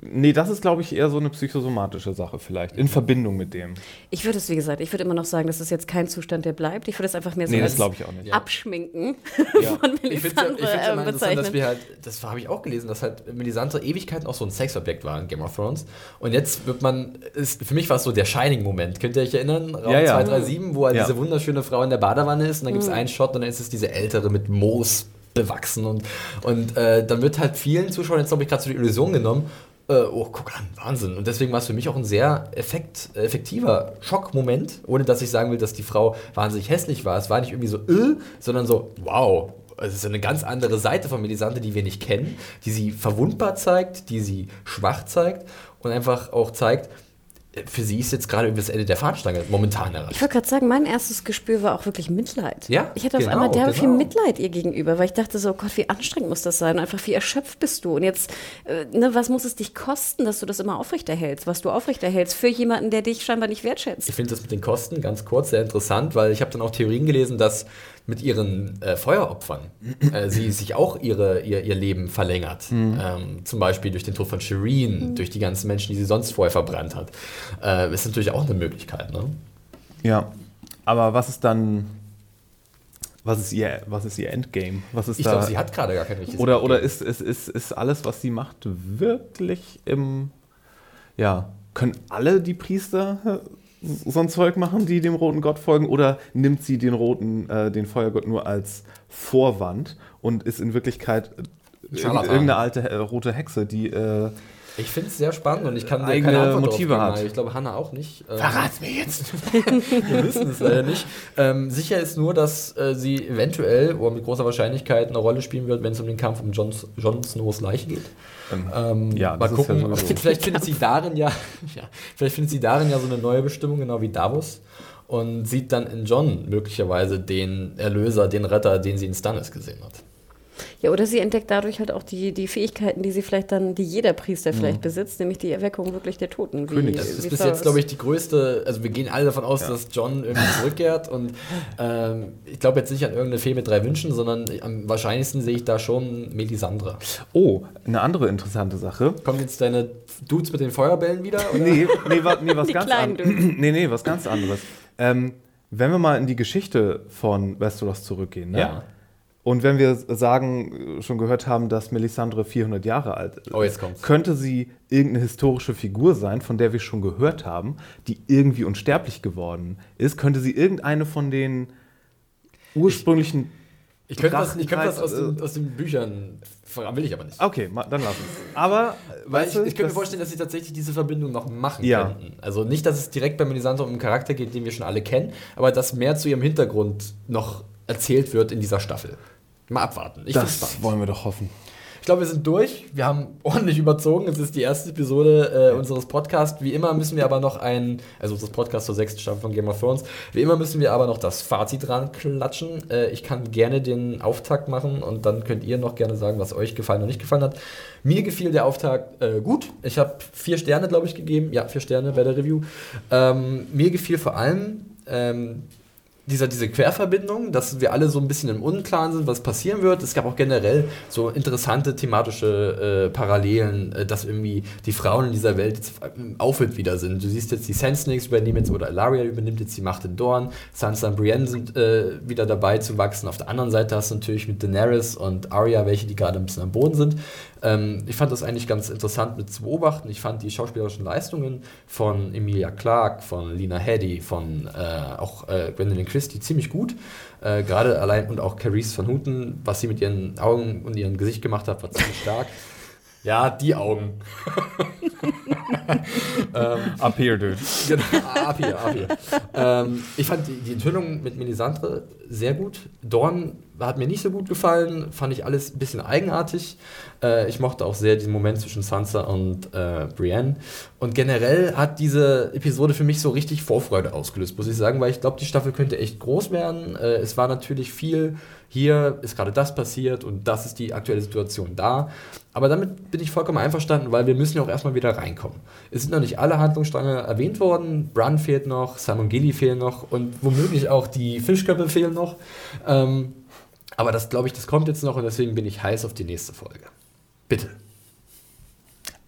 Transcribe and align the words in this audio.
nee, 0.00 0.32
das 0.32 0.48
ist, 0.48 0.62
glaube 0.62 0.82
ich, 0.82 0.94
eher 0.94 1.08
so 1.10 1.18
eine 1.18 1.30
psychosomatische 1.30 2.12
Sache 2.12 2.38
vielleicht, 2.38 2.76
in 2.76 2.88
Verbindung 2.88 3.36
mit 3.36 3.54
dem. 3.54 3.74
Ich 4.10 4.24
würde 4.24 4.38
es, 4.38 4.48
wie 4.48 4.56
gesagt, 4.56 4.80
ich 4.80 4.92
würde 4.92 5.04
immer 5.04 5.14
noch 5.14 5.24
sagen, 5.24 5.46
das 5.46 5.60
ist 5.60 5.70
jetzt 5.70 5.86
kein 5.86 6.08
Zustand, 6.08 6.44
der 6.44 6.52
bleibt. 6.52 6.88
Ich 6.88 6.98
würde 6.98 7.06
es 7.06 7.14
einfach 7.14 7.36
mehr 7.36 7.46
so 7.46 7.52
Nee, 7.52 7.60
das 7.60 7.72
als 7.72 7.76
glaube 7.76 7.94
ich 7.98 8.04
auch 8.04 8.12
nicht. 8.12 8.32
Abschminken 8.32 9.16
Ja. 9.62 9.76
von 9.80 9.92
Ich 10.02 10.20
finde 10.20 10.42
es 10.42 10.60
Melisandre 10.60 10.64
ja, 10.64 10.88
äh, 10.88 10.92
immer 10.92 11.06
interessant, 11.06 11.38
dass 11.38 11.52
wir 11.52 11.66
halt, 11.66 11.78
das 12.02 12.22
habe 12.24 12.40
ich 12.40 12.48
auch 12.48 12.62
gelesen, 12.62 12.88
dass 12.88 13.02
halt 13.02 13.32
Melisandre 13.32 13.82
Ewigkeiten 13.82 14.26
auch 14.26 14.34
so 14.34 14.44
ein 14.44 14.50
Sexobjekt 14.50 15.04
war 15.04 15.20
in 15.20 15.28
Game 15.28 15.42
of 15.42 15.54
Thrones. 15.54 15.86
Und 16.18 16.32
jetzt 16.32 16.66
wird 16.66 16.82
man, 16.82 17.18
ist, 17.34 17.64
für 17.64 17.74
mich 17.74 17.88
war 17.88 17.96
es 17.96 18.02
so 18.04 18.12
der 18.12 18.24
Shining-Moment. 18.24 19.00
Könnt 19.00 19.16
ihr 19.16 19.22
euch 19.22 19.34
erinnern? 19.34 19.74
Raum 19.74 19.92
Ja, 19.92 20.00
ja. 20.00 20.24
237, 20.24 20.74
wo 20.74 20.86
halt 20.86 20.96
Ja. 20.96 21.04
diese 21.04 21.16
wunderschöne 21.16 21.62
Frau 21.62 21.82
in 21.82 21.90
der 21.90 21.98
Badewanne 21.98 22.46
ist 22.48 22.60
und 22.60 22.66
dann 22.66 22.72
gibt 22.74 22.84
es 22.84 22.90
einen 22.90 23.08
Shot 23.08 23.34
und 23.34 23.42
dann 23.42 23.50
ist 23.50 23.60
es 23.60 23.68
diese 23.68 23.90
ältere 23.92 24.30
mit 24.30 24.48
Moos 24.48 25.06
bewachsen 25.36 25.84
und, 25.84 26.02
und 26.42 26.76
äh, 26.76 27.06
dann 27.06 27.20
wird 27.22 27.38
halt 27.38 27.56
vielen 27.56 27.92
Zuschauern 27.92 28.20
jetzt, 28.20 28.28
glaube 28.28 28.42
ich, 28.42 28.48
gerade 28.48 28.62
so 28.62 28.70
die 28.70 28.76
Illusion 28.76 29.12
genommen, 29.12 29.50
äh, 29.88 30.02
oh, 30.02 30.28
guck 30.30 30.56
an, 30.56 30.66
Wahnsinn. 30.76 31.16
Und 31.16 31.26
deswegen 31.26 31.52
war 31.52 31.58
es 31.58 31.66
für 31.66 31.72
mich 31.72 31.88
auch 31.88 31.96
ein 31.96 32.04
sehr 32.04 32.50
effekt, 32.52 33.10
effektiver 33.14 33.94
Schockmoment, 34.00 34.80
ohne 34.86 35.04
dass 35.04 35.22
ich 35.22 35.30
sagen 35.30 35.50
will, 35.50 35.58
dass 35.58 35.72
die 35.72 35.82
Frau 35.82 36.16
wahnsinnig 36.34 36.70
hässlich 36.70 37.04
war. 37.04 37.18
Es 37.18 37.30
war 37.30 37.40
nicht 37.40 37.50
irgendwie 37.50 37.68
so, 37.68 37.78
äh, 37.78 38.16
sondern 38.40 38.66
so, 38.66 38.92
wow. 39.02 39.52
Es 39.78 39.94
ist 39.94 40.06
eine 40.06 40.20
ganz 40.20 40.42
andere 40.42 40.78
Seite 40.78 41.08
von 41.08 41.20
Melisandre, 41.20 41.60
die 41.60 41.74
wir 41.74 41.82
nicht 41.82 42.00
kennen, 42.00 42.38
die 42.64 42.70
sie 42.70 42.92
verwundbar 42.92 43.56
zeigt, 43.56 44.08
die 44.08 44.20
sie 44.20 44.48
schwach 44.64 45.04
zeigt 45.04 45.46
und 45.80 45.90
einfach 45.90 46.32
auch 46.32 46.50
zeigt, 46.50 46.88
für 47.64 47.82
sie 47.82 47.98
ist 47.98 48.12
jetzt 48.12 48.28
gerade 48.28 48.52
das 48.52 48.68
Ende 48.68 48.84
der 48.84 48.96
Fahnenstange 48.96 49.44
momentan 49.48 49.88
Ich 49.90 49.94
erreicht. 49.94 50.20
wollte 50.20 50.32
gerade 50.34 50.48
sagen, 50.48 50.68
mein 50.68 50.84
erstes 50.84 51.24
Gespür 51.24 51.62
war 51.62 51.74
auch 51.74 51.86
wirklich 51.86 52.10
Mitleid. 52.10 52.68
Ja, 52.68 52.90
Ich 52.94 53.04
hatte 53.04 53.16
auf 53.16 53.22
genau, 53.22 53.32
einmal 53.34 53.50
derbe 53.50 53.72
viel 53.72 53.84
genau. 53.84 53.96
Mitleid 53.96 54.38
ihr 54.38 54.50
gegenüber, 54.50 54.98
weil 54.98 55.06
ich 55.06 55.12
dachte 55.14 55.38
so, 55.38 55.50
oh 55.50 55.54
Gott, 55.54 55.76
wie 55.76 55.88
anstrengend 55.88 56.28
muss 56.28 56.42
das 56.42 56.58
sein? 56.58 56.78
Einfach, 56.78 56.98
wie 57.06 57.14
erschöpft 57.14 57.58
bist 57.58 57.84
du? 57.84 57.96
Und 57.96 58.02
jetzt, 58.02 58.30
äh, 58.64 58.84
ne, 58.96 59.14
was 59.14 59.28
muss 59.28 59.44
es 59.44 59.54
dich 59.54 59.74
kosten, 59.74 60.24
dass 60.24 60.40
du 60.40 60.46
das 60.46 60.60
immer 60.60 60.78
aufrechterhältst, 60.78 61.46
was 61.46 61.62
du 61.62 61.70
aufrechterhältst 61.70 62.34
für 62.34 62.48
jemanden, 62.48 62.90
der 62.90 63.02
dich 63.02 63.24
scheinbar 63.24 63.48
nicht 63.48 63.64
wertschätzt? 63.64 64.08
Ich 64.08 64.14
finde 64.14 64.30
das 64.30 64.42
mit 64.42 64.50
den 64.50 64.60
Kosten 64.60 65.00
ganz 65.00 65.24
kurz 65.24 65.50
sehr 65.50 65.62
interessant, 65.62 66.14
weil 66.14 66.32
ich 66.32 66.40
habe 66.42 66.50
dann 66.50 66.60
auch 66.62 66.70
Theorien 66.70 67.06
gelesen, 67.06 67.38
dass 67.38 67.66
mit 68.06 68.22
ihren 68.22 68.80
äh, 68.82 68.96
Feueropfern 68.96 69.60
äh, 70.12 70.30
sie 70.30 70.50
sich 70.52 70.74
auch 70.74 71.00
ihre, 71.00 71.40
ihr, 71.40 71.64
ihr 71.64 71.74
Leben 71.74 72.08
verlängert. 72.08 72.66
Ähm, 72.70 73.44
zum 73.44 73.58
Beispiel 73.58 73.90
durch 73.90 74.04
den 74.04 74.14
Tod 74.14 74.28
von 74.28 74.40
Shireen, 74.40 75.14
durch 75.14 75.30
die 75.30 75.38
ganzen 75.38 75.66
Menschen, 75.66 75.92
die 75.92 75.98
sie 75.98 76.04
sonst 76.04 76.32
vorher 76.32 76.50
verbrannt 76.50 76.94
hat. 76.94 77.10
Äh, 77.62 77.92
ist 77.92 78.06
natürlich 78.06 78.30
auch 78.30 78.44
eine 78.44 78.54
Möglichkeit. 78.54 79.12
Ne? 79.12 79.24
Ja, 80.02 80.32
aber 80.84 81.14
was 81.14 81.28
ist 81.28 81.42
dann, 81.42 81.86
was 83.24 83.40
ist 83.40 83.52
ihr, 83.52 83.82
was 83.86 84.04
ist 84.04 84.18
ihr 84.18 84.30
Endgame? 84.30 84.82
Was 84.92 85.08
ist 85.08 85.18
Ich 85.18 85.24
glaube, 85.24 85.44
sie 85.44 85.58
hat 85.58 85.72
gerade 85.72 85.94
gar 85.94 86.04
kein 86.04 86.18
richtiges 86.18 86.40
oder, 86.40 86.62
oder 86.62 86.80
Endgame. 86.80 86.86
ist, 86.86 87.20
ist, 87.20 87.20
ist, 87.20 87.48
ist 87.48 87.72
alles, 87.72 88.04
was 88.04 88.22
sie 88.22 88.30
macht, 88.30 88.56
wirklich 88.62 89.80
im, 89.84 90.30
ja, 91.16 91.50
können 91.74 91.96
alle 92.08 92.40
die 92.40 92.54
Priester 92.54 93.18
äh, 93.24 93.48
so 93.82 94.20
ein 94.20 94.28
Zeug 94.28 94.56
machen, 94.56 94.86
die 94.86 95.00
dem 95.00 95.14
roten 95.14 95.40
Gott 95.40 95.58
folgen, 95.58 95.86
oder 95.86 96.18
nimmt 96.34 96.62
sie 96.62 96.78
den 96.78 96.94
roten, 96.94 97.48
äh, 97.50 97.70
den 97.70 97.86
Feuergott 97.86 98.26
nur 98.26 98.46
als 98.46 98.84
Vorwand 99.08 99.96
und 100.20 100.42
ist 100.42 100.60
in 100.60 100.74
Wirklichkeit 100.74 101.30
äh, 101.92 101.98
Scharlatan. 101.98 102.30
irgendeine 102.30 102.56
alte 102.56 102.88
äh, 102.88 102.94
rote 102.96 103.32
Hexe, 103.32 103.66
die 103.66 103.88
äh, 103.90 104.30
Ich 104.78 104.90
finde 104.90 105.08
es 105.08 105.16
sehr 105.16 105.32
spannend 105.32 105.66
und 105.66 105.76
ich 105.76 105.86
kann 105.86 106.00
dir 106.00 106.08
Eigene 106.08 106.32
keine 106.32 106.44
Antwort 106.44 106.72
Motive 106.72 107.00
hat. 107.00 107.22
Ich 107.22 107.32
glaube, 107.32 107.54
Hannah 107.54 107.76
auch 107.76 107.92
nicht. 107.92 108.24
Ähm, 108.28 108.36
Verrat's 108.36 108.80
mir 108.80 108.90
jetzt! 108.90 109.32
Wir 109.52 110.24
wissen 110.24 110.50
es 110.50 110.60
leider 110.60 110.82
nicht. 110.82 111.06
Ähm, 111.36 111.70
sicher 111.70 111.98
ist 111.98 112.18
nur, 112.18 112.34
dass 112.34 112.76
äh, 112.76 112.94
sie 112.94 113.26
eventuell 113.26 113.94
oder 113.94 114.14
mit 114.14 114.24
großer 114.24 114.44
Wahrscheinlichkeit 114.44 115.08
eine 115.08 115.18
Rolle 115.18 115.40
spielen 115.40 115.66
wird, 115.66 115.82
wenn 115.82 115.92
es 115.92 116.00
um 116.00 116.06
den 116.06 116.18
Kampf 116.18 116.40
um 116.40 116.52
Jon, 116.52 116.74
Jon 116.96 117.22
Snows 117.22 117.60
Leiche 117.60 117.86
geht. 117.86 118.04
Ähm, 118.74 119.16
ja, 119.16 119.36
mal 119.36 119.46
ist 119.46 119.50
ja 119.52 119.56
gucken. 119.56 119.80
sowieso. 119.80 120.14
vielleicht 120.16 120.44
findet 120.44 120.64
sie 120.64 120.74
darin 120.78 121.16
ja, 121.16 121.32
ja, 121.74 121.82
vielleicht 122.14 122.34
findet 122.34 122.50
sie 122.50 122.60
darin 122.60 122.90
ja 122.90 122.98
so 122.98 123.06
eine 123.06 123.18
neue 123.18 123.42
Bestimmung, 123.42 123.78
genau 123.78 124.00
wie 124.00 124.10
Davos. 124.10 124.60
Und 125.08 125.46
sieht 125.46 125.70
dann 125.70 125.86
in 125.86 126.04
Jon 126.04 126.48
möglicherweise 126.48 127.20
den 127.20 127.78
Erlöser, 127.78 128.26
den 128.26 128.44
Retter, 128.44 128.80
den 128.80 128.98
sie 128.98 129.06
in 129.06 129.14
Stannis 129.14 129.52
gesehen 129.52 129.78
hat. 129.84 130.02
Ja, 130.80 130.90
oder 130.90 131.06
sie 131.06 131.18
entdeckt 131.18 131.50
dadurch 131.50 131.78
halt 131.78 131.90
auch 131.90 132.02
die, 132.02 132.32
die 132.32 132.48
Fähigkeiten, 132.48 133.02
die 133.02 133.10
sie 133.10 133.22
vielleicht 133.22 133.52
dann, 133.52 133.74
die 133.74 133.82
jeder 133.82 134.12
Priester 134.12 134.52
vielleicht 134.52 134.80
besitzt, 134.80 135.18
nämlich 135.20 135.38
die 135.38 135.50
Erweckung 135.52 135.92
wirklich 135.92 136.18
der 136.18 136.30
Toten. 136.30 136.70
Wie, 136.70 136.74
König. 136.74 136.96
Das 136.96 137.08
ist 137.08 137.28
bis 137.28 137.38
jetzt, 137.42 137.62
glaube 137.62 137.78
ich, 137.78 137.86
die 137.86 137.98
größte. 137.98 138.64
Also, 138.66 138.82
wir 138.82 138.90
gehen 138.90 139.08
alle 139.08 139.26
davon 139.26 139.44
aus, 139.44 139.62
Ja. 139.62 139.68
dass 139.68 139.88
John 139.92 140.24
irgendwie 140.24 140.46
zurückkehrt. 140.60 141.08
Und 141.08 141.32
ähm, 141.78 142.32
ich 142.44 142.58
glaube 142.60 142.80
jetzt 142.80 142.90
nicht 142.90 143.04
an 143.04 143.10
irgendeine 143.12 143.38
Fee 143.38 143.54
mit 143.54 143.68
drei 143.68 143.84
Wünschen, 143.84 144.12
sondern 144.12 144.44
am 144.62 144.88
wahrscheinlichsten 144.88 145.40
sehe 145.42 145.56
ich 145.56 145.64
da 145.64 145.78
schon 145.78 146.34
Melisandre. 146.34 146.98
Oh, 147.32 147.62
eine 147.84 148.00
andere 148.00 148.28
interessante 148.28 148.76
Sache. 148.78 149.14
Kommen 149.24 149.40
jetzt 149.40 149.60
deine 149.60 149.90
Dudes 150.28 150.52
mit 150.52 150.60
den 150.60 150.70
Feuerbällen 150.70 151.22
wieder? 151.22 151.40
Oder? 151.52 151.58
Nee, 151.64 151.86
nee, 152.08 152.24
wa, 152.24 152.36
nee 152.42 152.56
was 152.56 152.68
ganz 152.68 152.90
anderes. 152.90 153.28
Nee, 153.58 153.72
nee, 153.72 153.90
was 153.90 154.04
ganz 154.04 154.26
anderes. 154.26 154.60
Ähm, 154.98 155.32
wenn 155.70 155.90
wir 155.90 155.98
mal 155.98 156.16
in 156.18 156.26
die 156.26 156.36
Geschichte 156.36 157.00
von 157.08 157.58
Westeros 157.60 158.04
zurückgehen, 158.04 158.52
ne? 158.52 158.58
Ja. 158.60 158.82
Und 159.46 159.62
wenn 159.62 159.78
wir 159.78 159.94
sagen, 159.94 161.00
schon 161.02 161.18
gehört 161.18 161.46
haben, 161.46 161.68
dass 161.68 161.92
Melisandre 161.92 162.44
400 162.44 162.84
Jahre 162.84 163.16
alt 163.16 163.36
ist, 163.36 163.52
Oh, 163.54 163.62
könnte 164.02 164.34
sie 164.34 164.72
irgendeine 164.88 165.20
historische 165.20 165.72
Figur 165.72 166.16
sein, 166.16 166.40
von 166.40 166.58
der 166.58 166.72
wir 166.72 166.80
schon 166.80 167.00
gehört 167.00 167.46
haben, 167.46 167.76
die 168.08 168.18
irgendwie 168.26 168.64
unsterblich 168.64 169.22
geworden 169.22 169.78
ist? 169.98 170.16
Könnte 170.16 170.40
sie 170.40 170.50
irgendeine 170.50 171.06
von 171.06 171.30
den 171.30 171.68
ursprünglichen. 172.74 173.52
Ich 174.08 174.16
könnte 174.16 174.36
das, 174.36 174.56
ich 174.56 174.66
könnte 174.66 174.86
das 174.86 174.98
aus, 174.98 175.14
den, 175.14 175.40
aus 175.40 175.54
den 175.54 175.70
Büchern 175.76 176.40
will 176.94 177.04
ich 177.04 177.14
aber 177.14 177.22
nicht. 177.22 177.40
Okay, 177.40 177.70
dann 177.72 178.00
lass 178.02 178.16
uns. 178.18 178.28
Aber, 178.54 178.96
Weil 179.26 179.46
ich, 179.46 179.54
ich 179.54 179.76
könnte 179.76 179.84
mir 179.84 179.90
vorstellen, 179.90 180.18
dass 180.18 180.30
sie 180.30 180.36
tatsächlich 180.38 180.72
diese 180.72 180.92
Verbindung 180.92 181.30
noch 181.30 181.48
machen 181.48 181.84
Ja. 181.84 182.08
könnten. 182.08 182.36
Also 182.40 182.64
nicht, 182.64 182.84
dass 182.84 182.98
es 182.98 183.10
direkt 183.10 183.38
bei 183.38 183.44
Melisandre 183.44 183.84
um 183.84 183.90
einen 183.90 184.00
Charakter 184.00 184.34
geht, 184.34 184.54
den 184.54 184.64
wir 184.64 184.72
schon 184.72 184.86
alle 184.86 185.02
kennen, 185.02 185.32
aber 185.54 185.70
dass 185.70 185.92
mehr 185.92 186.16
zu 186.16 186.28
ihrem 186.28 186.42
Hintergrund 186.42 187.14
noch 187.28 187.62
erzählt 187.86 188.34
wird 188.34 188.50
in 188.50 188.58
dieser 188.58 188.80
Staffel. 188.80 189.16
Mal 189.68 189.82
abwarten. 189.82 190.22
Ich 190.26 190.34
das 190.34 190.82
wollen 190.82 191.00
wir 191.00 191.06
doch 191.06 191.24
hoffen. 191.24 191.50
Ich 192.06 192.08
glaube, 192.08 192.20
wir 192.20 192.28
sind 192.28 192.46
durch. 192.46 192.84
Wir 192.92 193.04
haben 193.04 193.26
ordentlich 193.42 193.78
überzogen. 193.78 194.28
Es 194.28 194.38
ist 194.38 194.54
die 194.54 194.62
erste 194.62 194.90
Episode 194.90 195.72
äh, 195.72 195.76
unseres 195.76 196.06
Podcasts. 196.06 196.62
Wie 196.62 196.72
immer 196.72 196.94
müssen 196.94 197.16
wir 197.16 197.24
aber 197.24 197.40
noch 197.40 197.56
ein, 197.56 198.00
also 198.20 198.34
unseres 198.34 198.52
Podcasts 198.52 198.86
zur 198.86 198.94
sechsten 198.94 199.18
Staffel 199.18 199.40
von 199.40 199.52
Game 199.52 199.66
of 199.66 199.80
Thrones. 199.80 200.04
Wie 200.32 200.40
immer 200.40 200.54
müssen 200.54 200.80
wir 200.80 200.92
aber 200.92 201.08
noch 201.08 201.18
das 201.18 201.42
Fazit 201.42 201.88
dran 201.88 202.12
klatschen. 202.12 202.88
Äh, 202.92 203.10
ich 203.10 203.24
kann 203.24 203.50
gerne 203.50 203.80
den 203.80 204.22
Auftakt 204.22 204.68
machen 204.68 205.02
und 205.02 205.26
dann 205.26 205.42
könnt 205.42 205.64
ihr 205.64 205.78
noch 205.78 205.96
gerne 205.96 206.14
sagen, 206.14 206.38
was 206.38 206.54
euch 206.54 206.76
gefallen 206.76 207.00
und 207.00 207.08
nicht 207.08 207.20
gefallen 207.20 207.42
hat. 207.42 207.56
Mir 208.04 208.22
gefiel 208.22 208.52
der 208.52 208.66
Auftakt 208.66 209.20
äh, 209.20 209.40
gut. 209.40 209.72
Ich 209.82 209.98
habe 209.98 210.14
vier 210.32 210.58
Sterne, 210.58 210.86
glaube 210.86 211.06
ich, 211.06 211.16
gegeben. 211.16 211.52
Ja, 211.52 211.66
vier 211.66 211.80
Sterne 211.80 212.12
bei 212.12 212.22
der 212.22 212.36
Review. 212.36 212.60
Ähm, 213.10 213.66
mir 213.72 213.90
gefiel 213.90 214.18
vor 214.18 214.36
allem 214.36 214.84
ähm, 215.08 215.64
dieser, 216.26 216.48
diese 216.48 216.68
Querverbindung, 216.68 217.52
dass 217.52 217.80
wir 217.80 217.92
alle 217.92 218.08
so 218.08 218.18
ein 218.18 218.26
bisschen 218.26 218.48
im 218.48 218.62
Unklaren 218.62 219.12
sind, 219.12 219.26
was 219.28 219.40
passieren 219.40 219.82
wird. 219.82 220.02
Es 220.02 220.12
gab 220.12 220.26
auch 220.26 220.34
generell 220.34 220.88
so 221.08 221.30
interessante 221.30 221.94
thematische 221.94 223.06
äh, 223.06 223.10
Parallelen, 223.10 223.92
äh, 223.92 224.04
dass 224.04 224.24
irgendwie 224.24 224.64
die 224.84 224.92
Frauen 224.92 225.26
in 225.26 225.32
dieser 225.32 225.56
Welt 225.56 225.76
jetzt 225.76 225.92
im 226.16 226.36
wieder 226.76 226.98
sind. 226.98 227.22
Du 227.22 227.28
siehst 227.28 227.52
jetzt, 227.52 227.68
die 227.68 227.72
Sand 227.72 227.96
Snakes 227.96 228.26
übernehmen 228.26 228.58
jetzt, 228.58 228.70
oder 228.70 228.90
Ilaria 228.90 229.22
übernimmt 229.22 229.60
jetzt 229.60 229.76
die 229.76 229.82
Macht 229.82 230.04
in 230.04 230.16
Dorn, 230.16 230.50
Sansa 230.72 231.08
und 231.08 231.16
Brienne 231.16 231.46
sind 231.46 231.76
äh, 231.76 232.12
wieder 232.26 232.44
dabei 232.44 232.78
zu 232.78 232.98
wachsen. 232.98 233.28
Auf 233.28 233.36
der 233.36 233.48
anderen 233.48 233.70
Seite 233.70 233.94
hast 233.94 234.10
du 234.10 234.16
natürlich 234.16 234.48
mit 234.48 234.62
Daenerys 234.62 235.16
und 235.16 235.52
Arya 235.52 235.86
welche, 235.86 236.06
die 236.06 236.16
gerade 236.16 236.38
ein 236.38 236.46
bisschen 236.46 236.64
am 236.64 236.72
Boden 236.72 236.94
sind. 236.94 237.16
Ähm, 237.66 238.04
ich 238.06 238.14
fand 238.14 238.30
das 238.30 238.44
eigentlich 238.44 238.68
ganz 238.68 238.90
interessant 238.90 239.36
mit 239.36 239.50
zu 239.52 239.62
beobachten. 239.62 240.08
Ich 240.08 240.20
fand 240.20 240.42
die 240.42 240.50
schauspielerischen 240.50 241.04
Leistungen 241.04 241.62
von 241.86 242.32
Emilia 242.32 242.70
Clarke, 242.70 243.22
von 243.22 243.56
Lena 243.56 243.76
Headey, 243.76 244.20
von 244.20 244.68
äh, 244.72 245.18
auch 245.18 245.48
äh, 245.48 245.72
Gwendolyn 245.74 246.06
Christie 246.06 246.38
ziemlich 246.38 246.70
gut. 246.70 246.94
Äh, 247.40 247.64
Gerade 247.64 248.00
allein 248.00 248.28
und 248.28 248.38
auch 248.38 248.56
Carice 248.56 248.96
van 248.96 249.08
Houten, 249.08 249.60
was 249.64 249.80
sie 249.80 249.88
mit 249.88 250.00
ihren 250.00 250.38
Augen 250.38 250.82
und 250.84 250.96
ihrem 250.96 251.16
Gesicht 251.16 251.42
gemacht 251.42 251.66
hat, 251.66 251.82
war 251.82 251.90
ziemlich 251.90 252.20
stark. 252.20 252.46
Ja, 253.26 253.50
die 253.50 253.74
Augen. 253.74 254.20
ähm, 256.54 256.78
up 257.00 257.18
here, 257.18 257.36
dude. 257.36 257.56
Genau, 257.88 258.04
ab 258.46 258.56
hier, 258.56 258.78
ab 258.78 258.92
hier. 258.92 259.08
ähm, 259.52 260.04
ich 260.16 260.28
fand 260.28 260.46
die, 260.46 260.60
die 260.60 260.74
Enthüllung 260.74 261.24
mit 261.24 261.36
Melisandre 261.36 262.04
sehr 262.28 262.54
gut. 262.54 262.78
Dorn 263.02 263.58
hat 263.80 263.98
mir 263.98 264.06
nicht 264.06 264.22
so 264.22 264.30
gut 264.30 264.48
gefallen, 264.48 265.10
fand 265.10 265.32
ich 265.32 265.44
alles 265.44 265.74
ein 265.74 265.78
bisschen 265.80 266.00
eigenartig. 266.00 266.78
Äh, 267.20 267.48
ich 267.48 267.58
mochte 267.58 267.84
auch 267.84 267.94
sehr 267.94 268.14
diesen 268.14 268.32
Moment 268.32 268.60
zwischen 268.60 268.82
Sansa 268.82 269.22
und 269.22 269.74
äh, 269.74 270.06
Brienne. 270.16 270.56
Und 271.00 271.16
generell 271.16 271.74
hat 271.74 271.98
diese 271.98 272.52
Episode 272.54 272.94
für 272.94 273.04
mich 273.04 273.20
so 273.20 273.30
richtig 273.30 273.62
Vorfreude 273.62 274.12
ausgelöst, 274.12 274.56
muss 274.56 274.68
ich 274.68 274.76
sagen, 274.76 275.00
weil 275.00 275.10
ich 275.10 275.20
glaube, 275.20 275.40
die 275.40 275.46
Staffel 275.46 275.72
könnte 275.72 275.98
echt 275.98 276.20
groß 276.20 276.52
werden. 276.52 276.94
Äh, 276.94 277.16
es 277.16 277.36
war 277.36 277.48
natürlich 277.48 277.92
viel, 277.92 278.36
hier 278.68 279.18
ist 279.22 279.36
gerade 279.36 279.52
das 279.52 279.74
passiert 279.74 280.24
und 280.24 280.48
das 280.48 280.66
ist 280.66 280.78
die 280.78 280.92
aktuelle 280.92 281.20
Situation 281.20 281.76
da. 281.76 282.10
Aber 282.52 282.68
damit 282.68 283.10
bin 283.10 283.20
ich 283.20 283.30
vollkommen 283.30 283.58
einverstanden, 283.58 284.12
weil 284.12 284.26
wir 284.26 284.34
müssen 284.34 284.56
ja 284.56 284.62
auch 284.62 284.68
erstmal 284.68 284.94
wieder 284.94 285.16
reinkommen. 285.16 285.60
Es 285.90 286.02
sind 286.02 286.12
noch 286.12 286.20
nicht 286.20 286.38
alle 286.38 286.58
Handlungsstränge 286.58 287.18
erwähnt 287.18 287.60
worden. 287.60 288.10
Bran 288.12 288.38
fehlt 288.38 288.66
noch, 288.66 288.98
Simon 288.98 289.28
Gilly 289.28 289.52
fehlen 289.52 289.78
noch 289.78 290.10
und 290.10 290.42
womöglich 290.42 290.88
auch 290.88 291.06
die 291.06 291.40
Fischköpfe 291.40 291.88
fehlen 291.88 292.14
noch. 292.14 292.36
Ähm, 292.86 293.34
aber 293.96 294.12
das 294.12 294.28
glaube 294.28 294.48
ich, 294.48 294.54
das 294.54 294.66
kommt 294.66 294.88
jetzt 294.88 295.02
noch 295.04 295.16
und 295.16 295.24
deswegen 295.24 295.54
bin 295.54 295.66
ich 295.66 295.82
heiß 295.82 296.04
auf 296.04 296.14
die 296.14 296.24
nächste 296.24 296.52
Folge. 296.52 296.80
Bitte. 297.48 297.70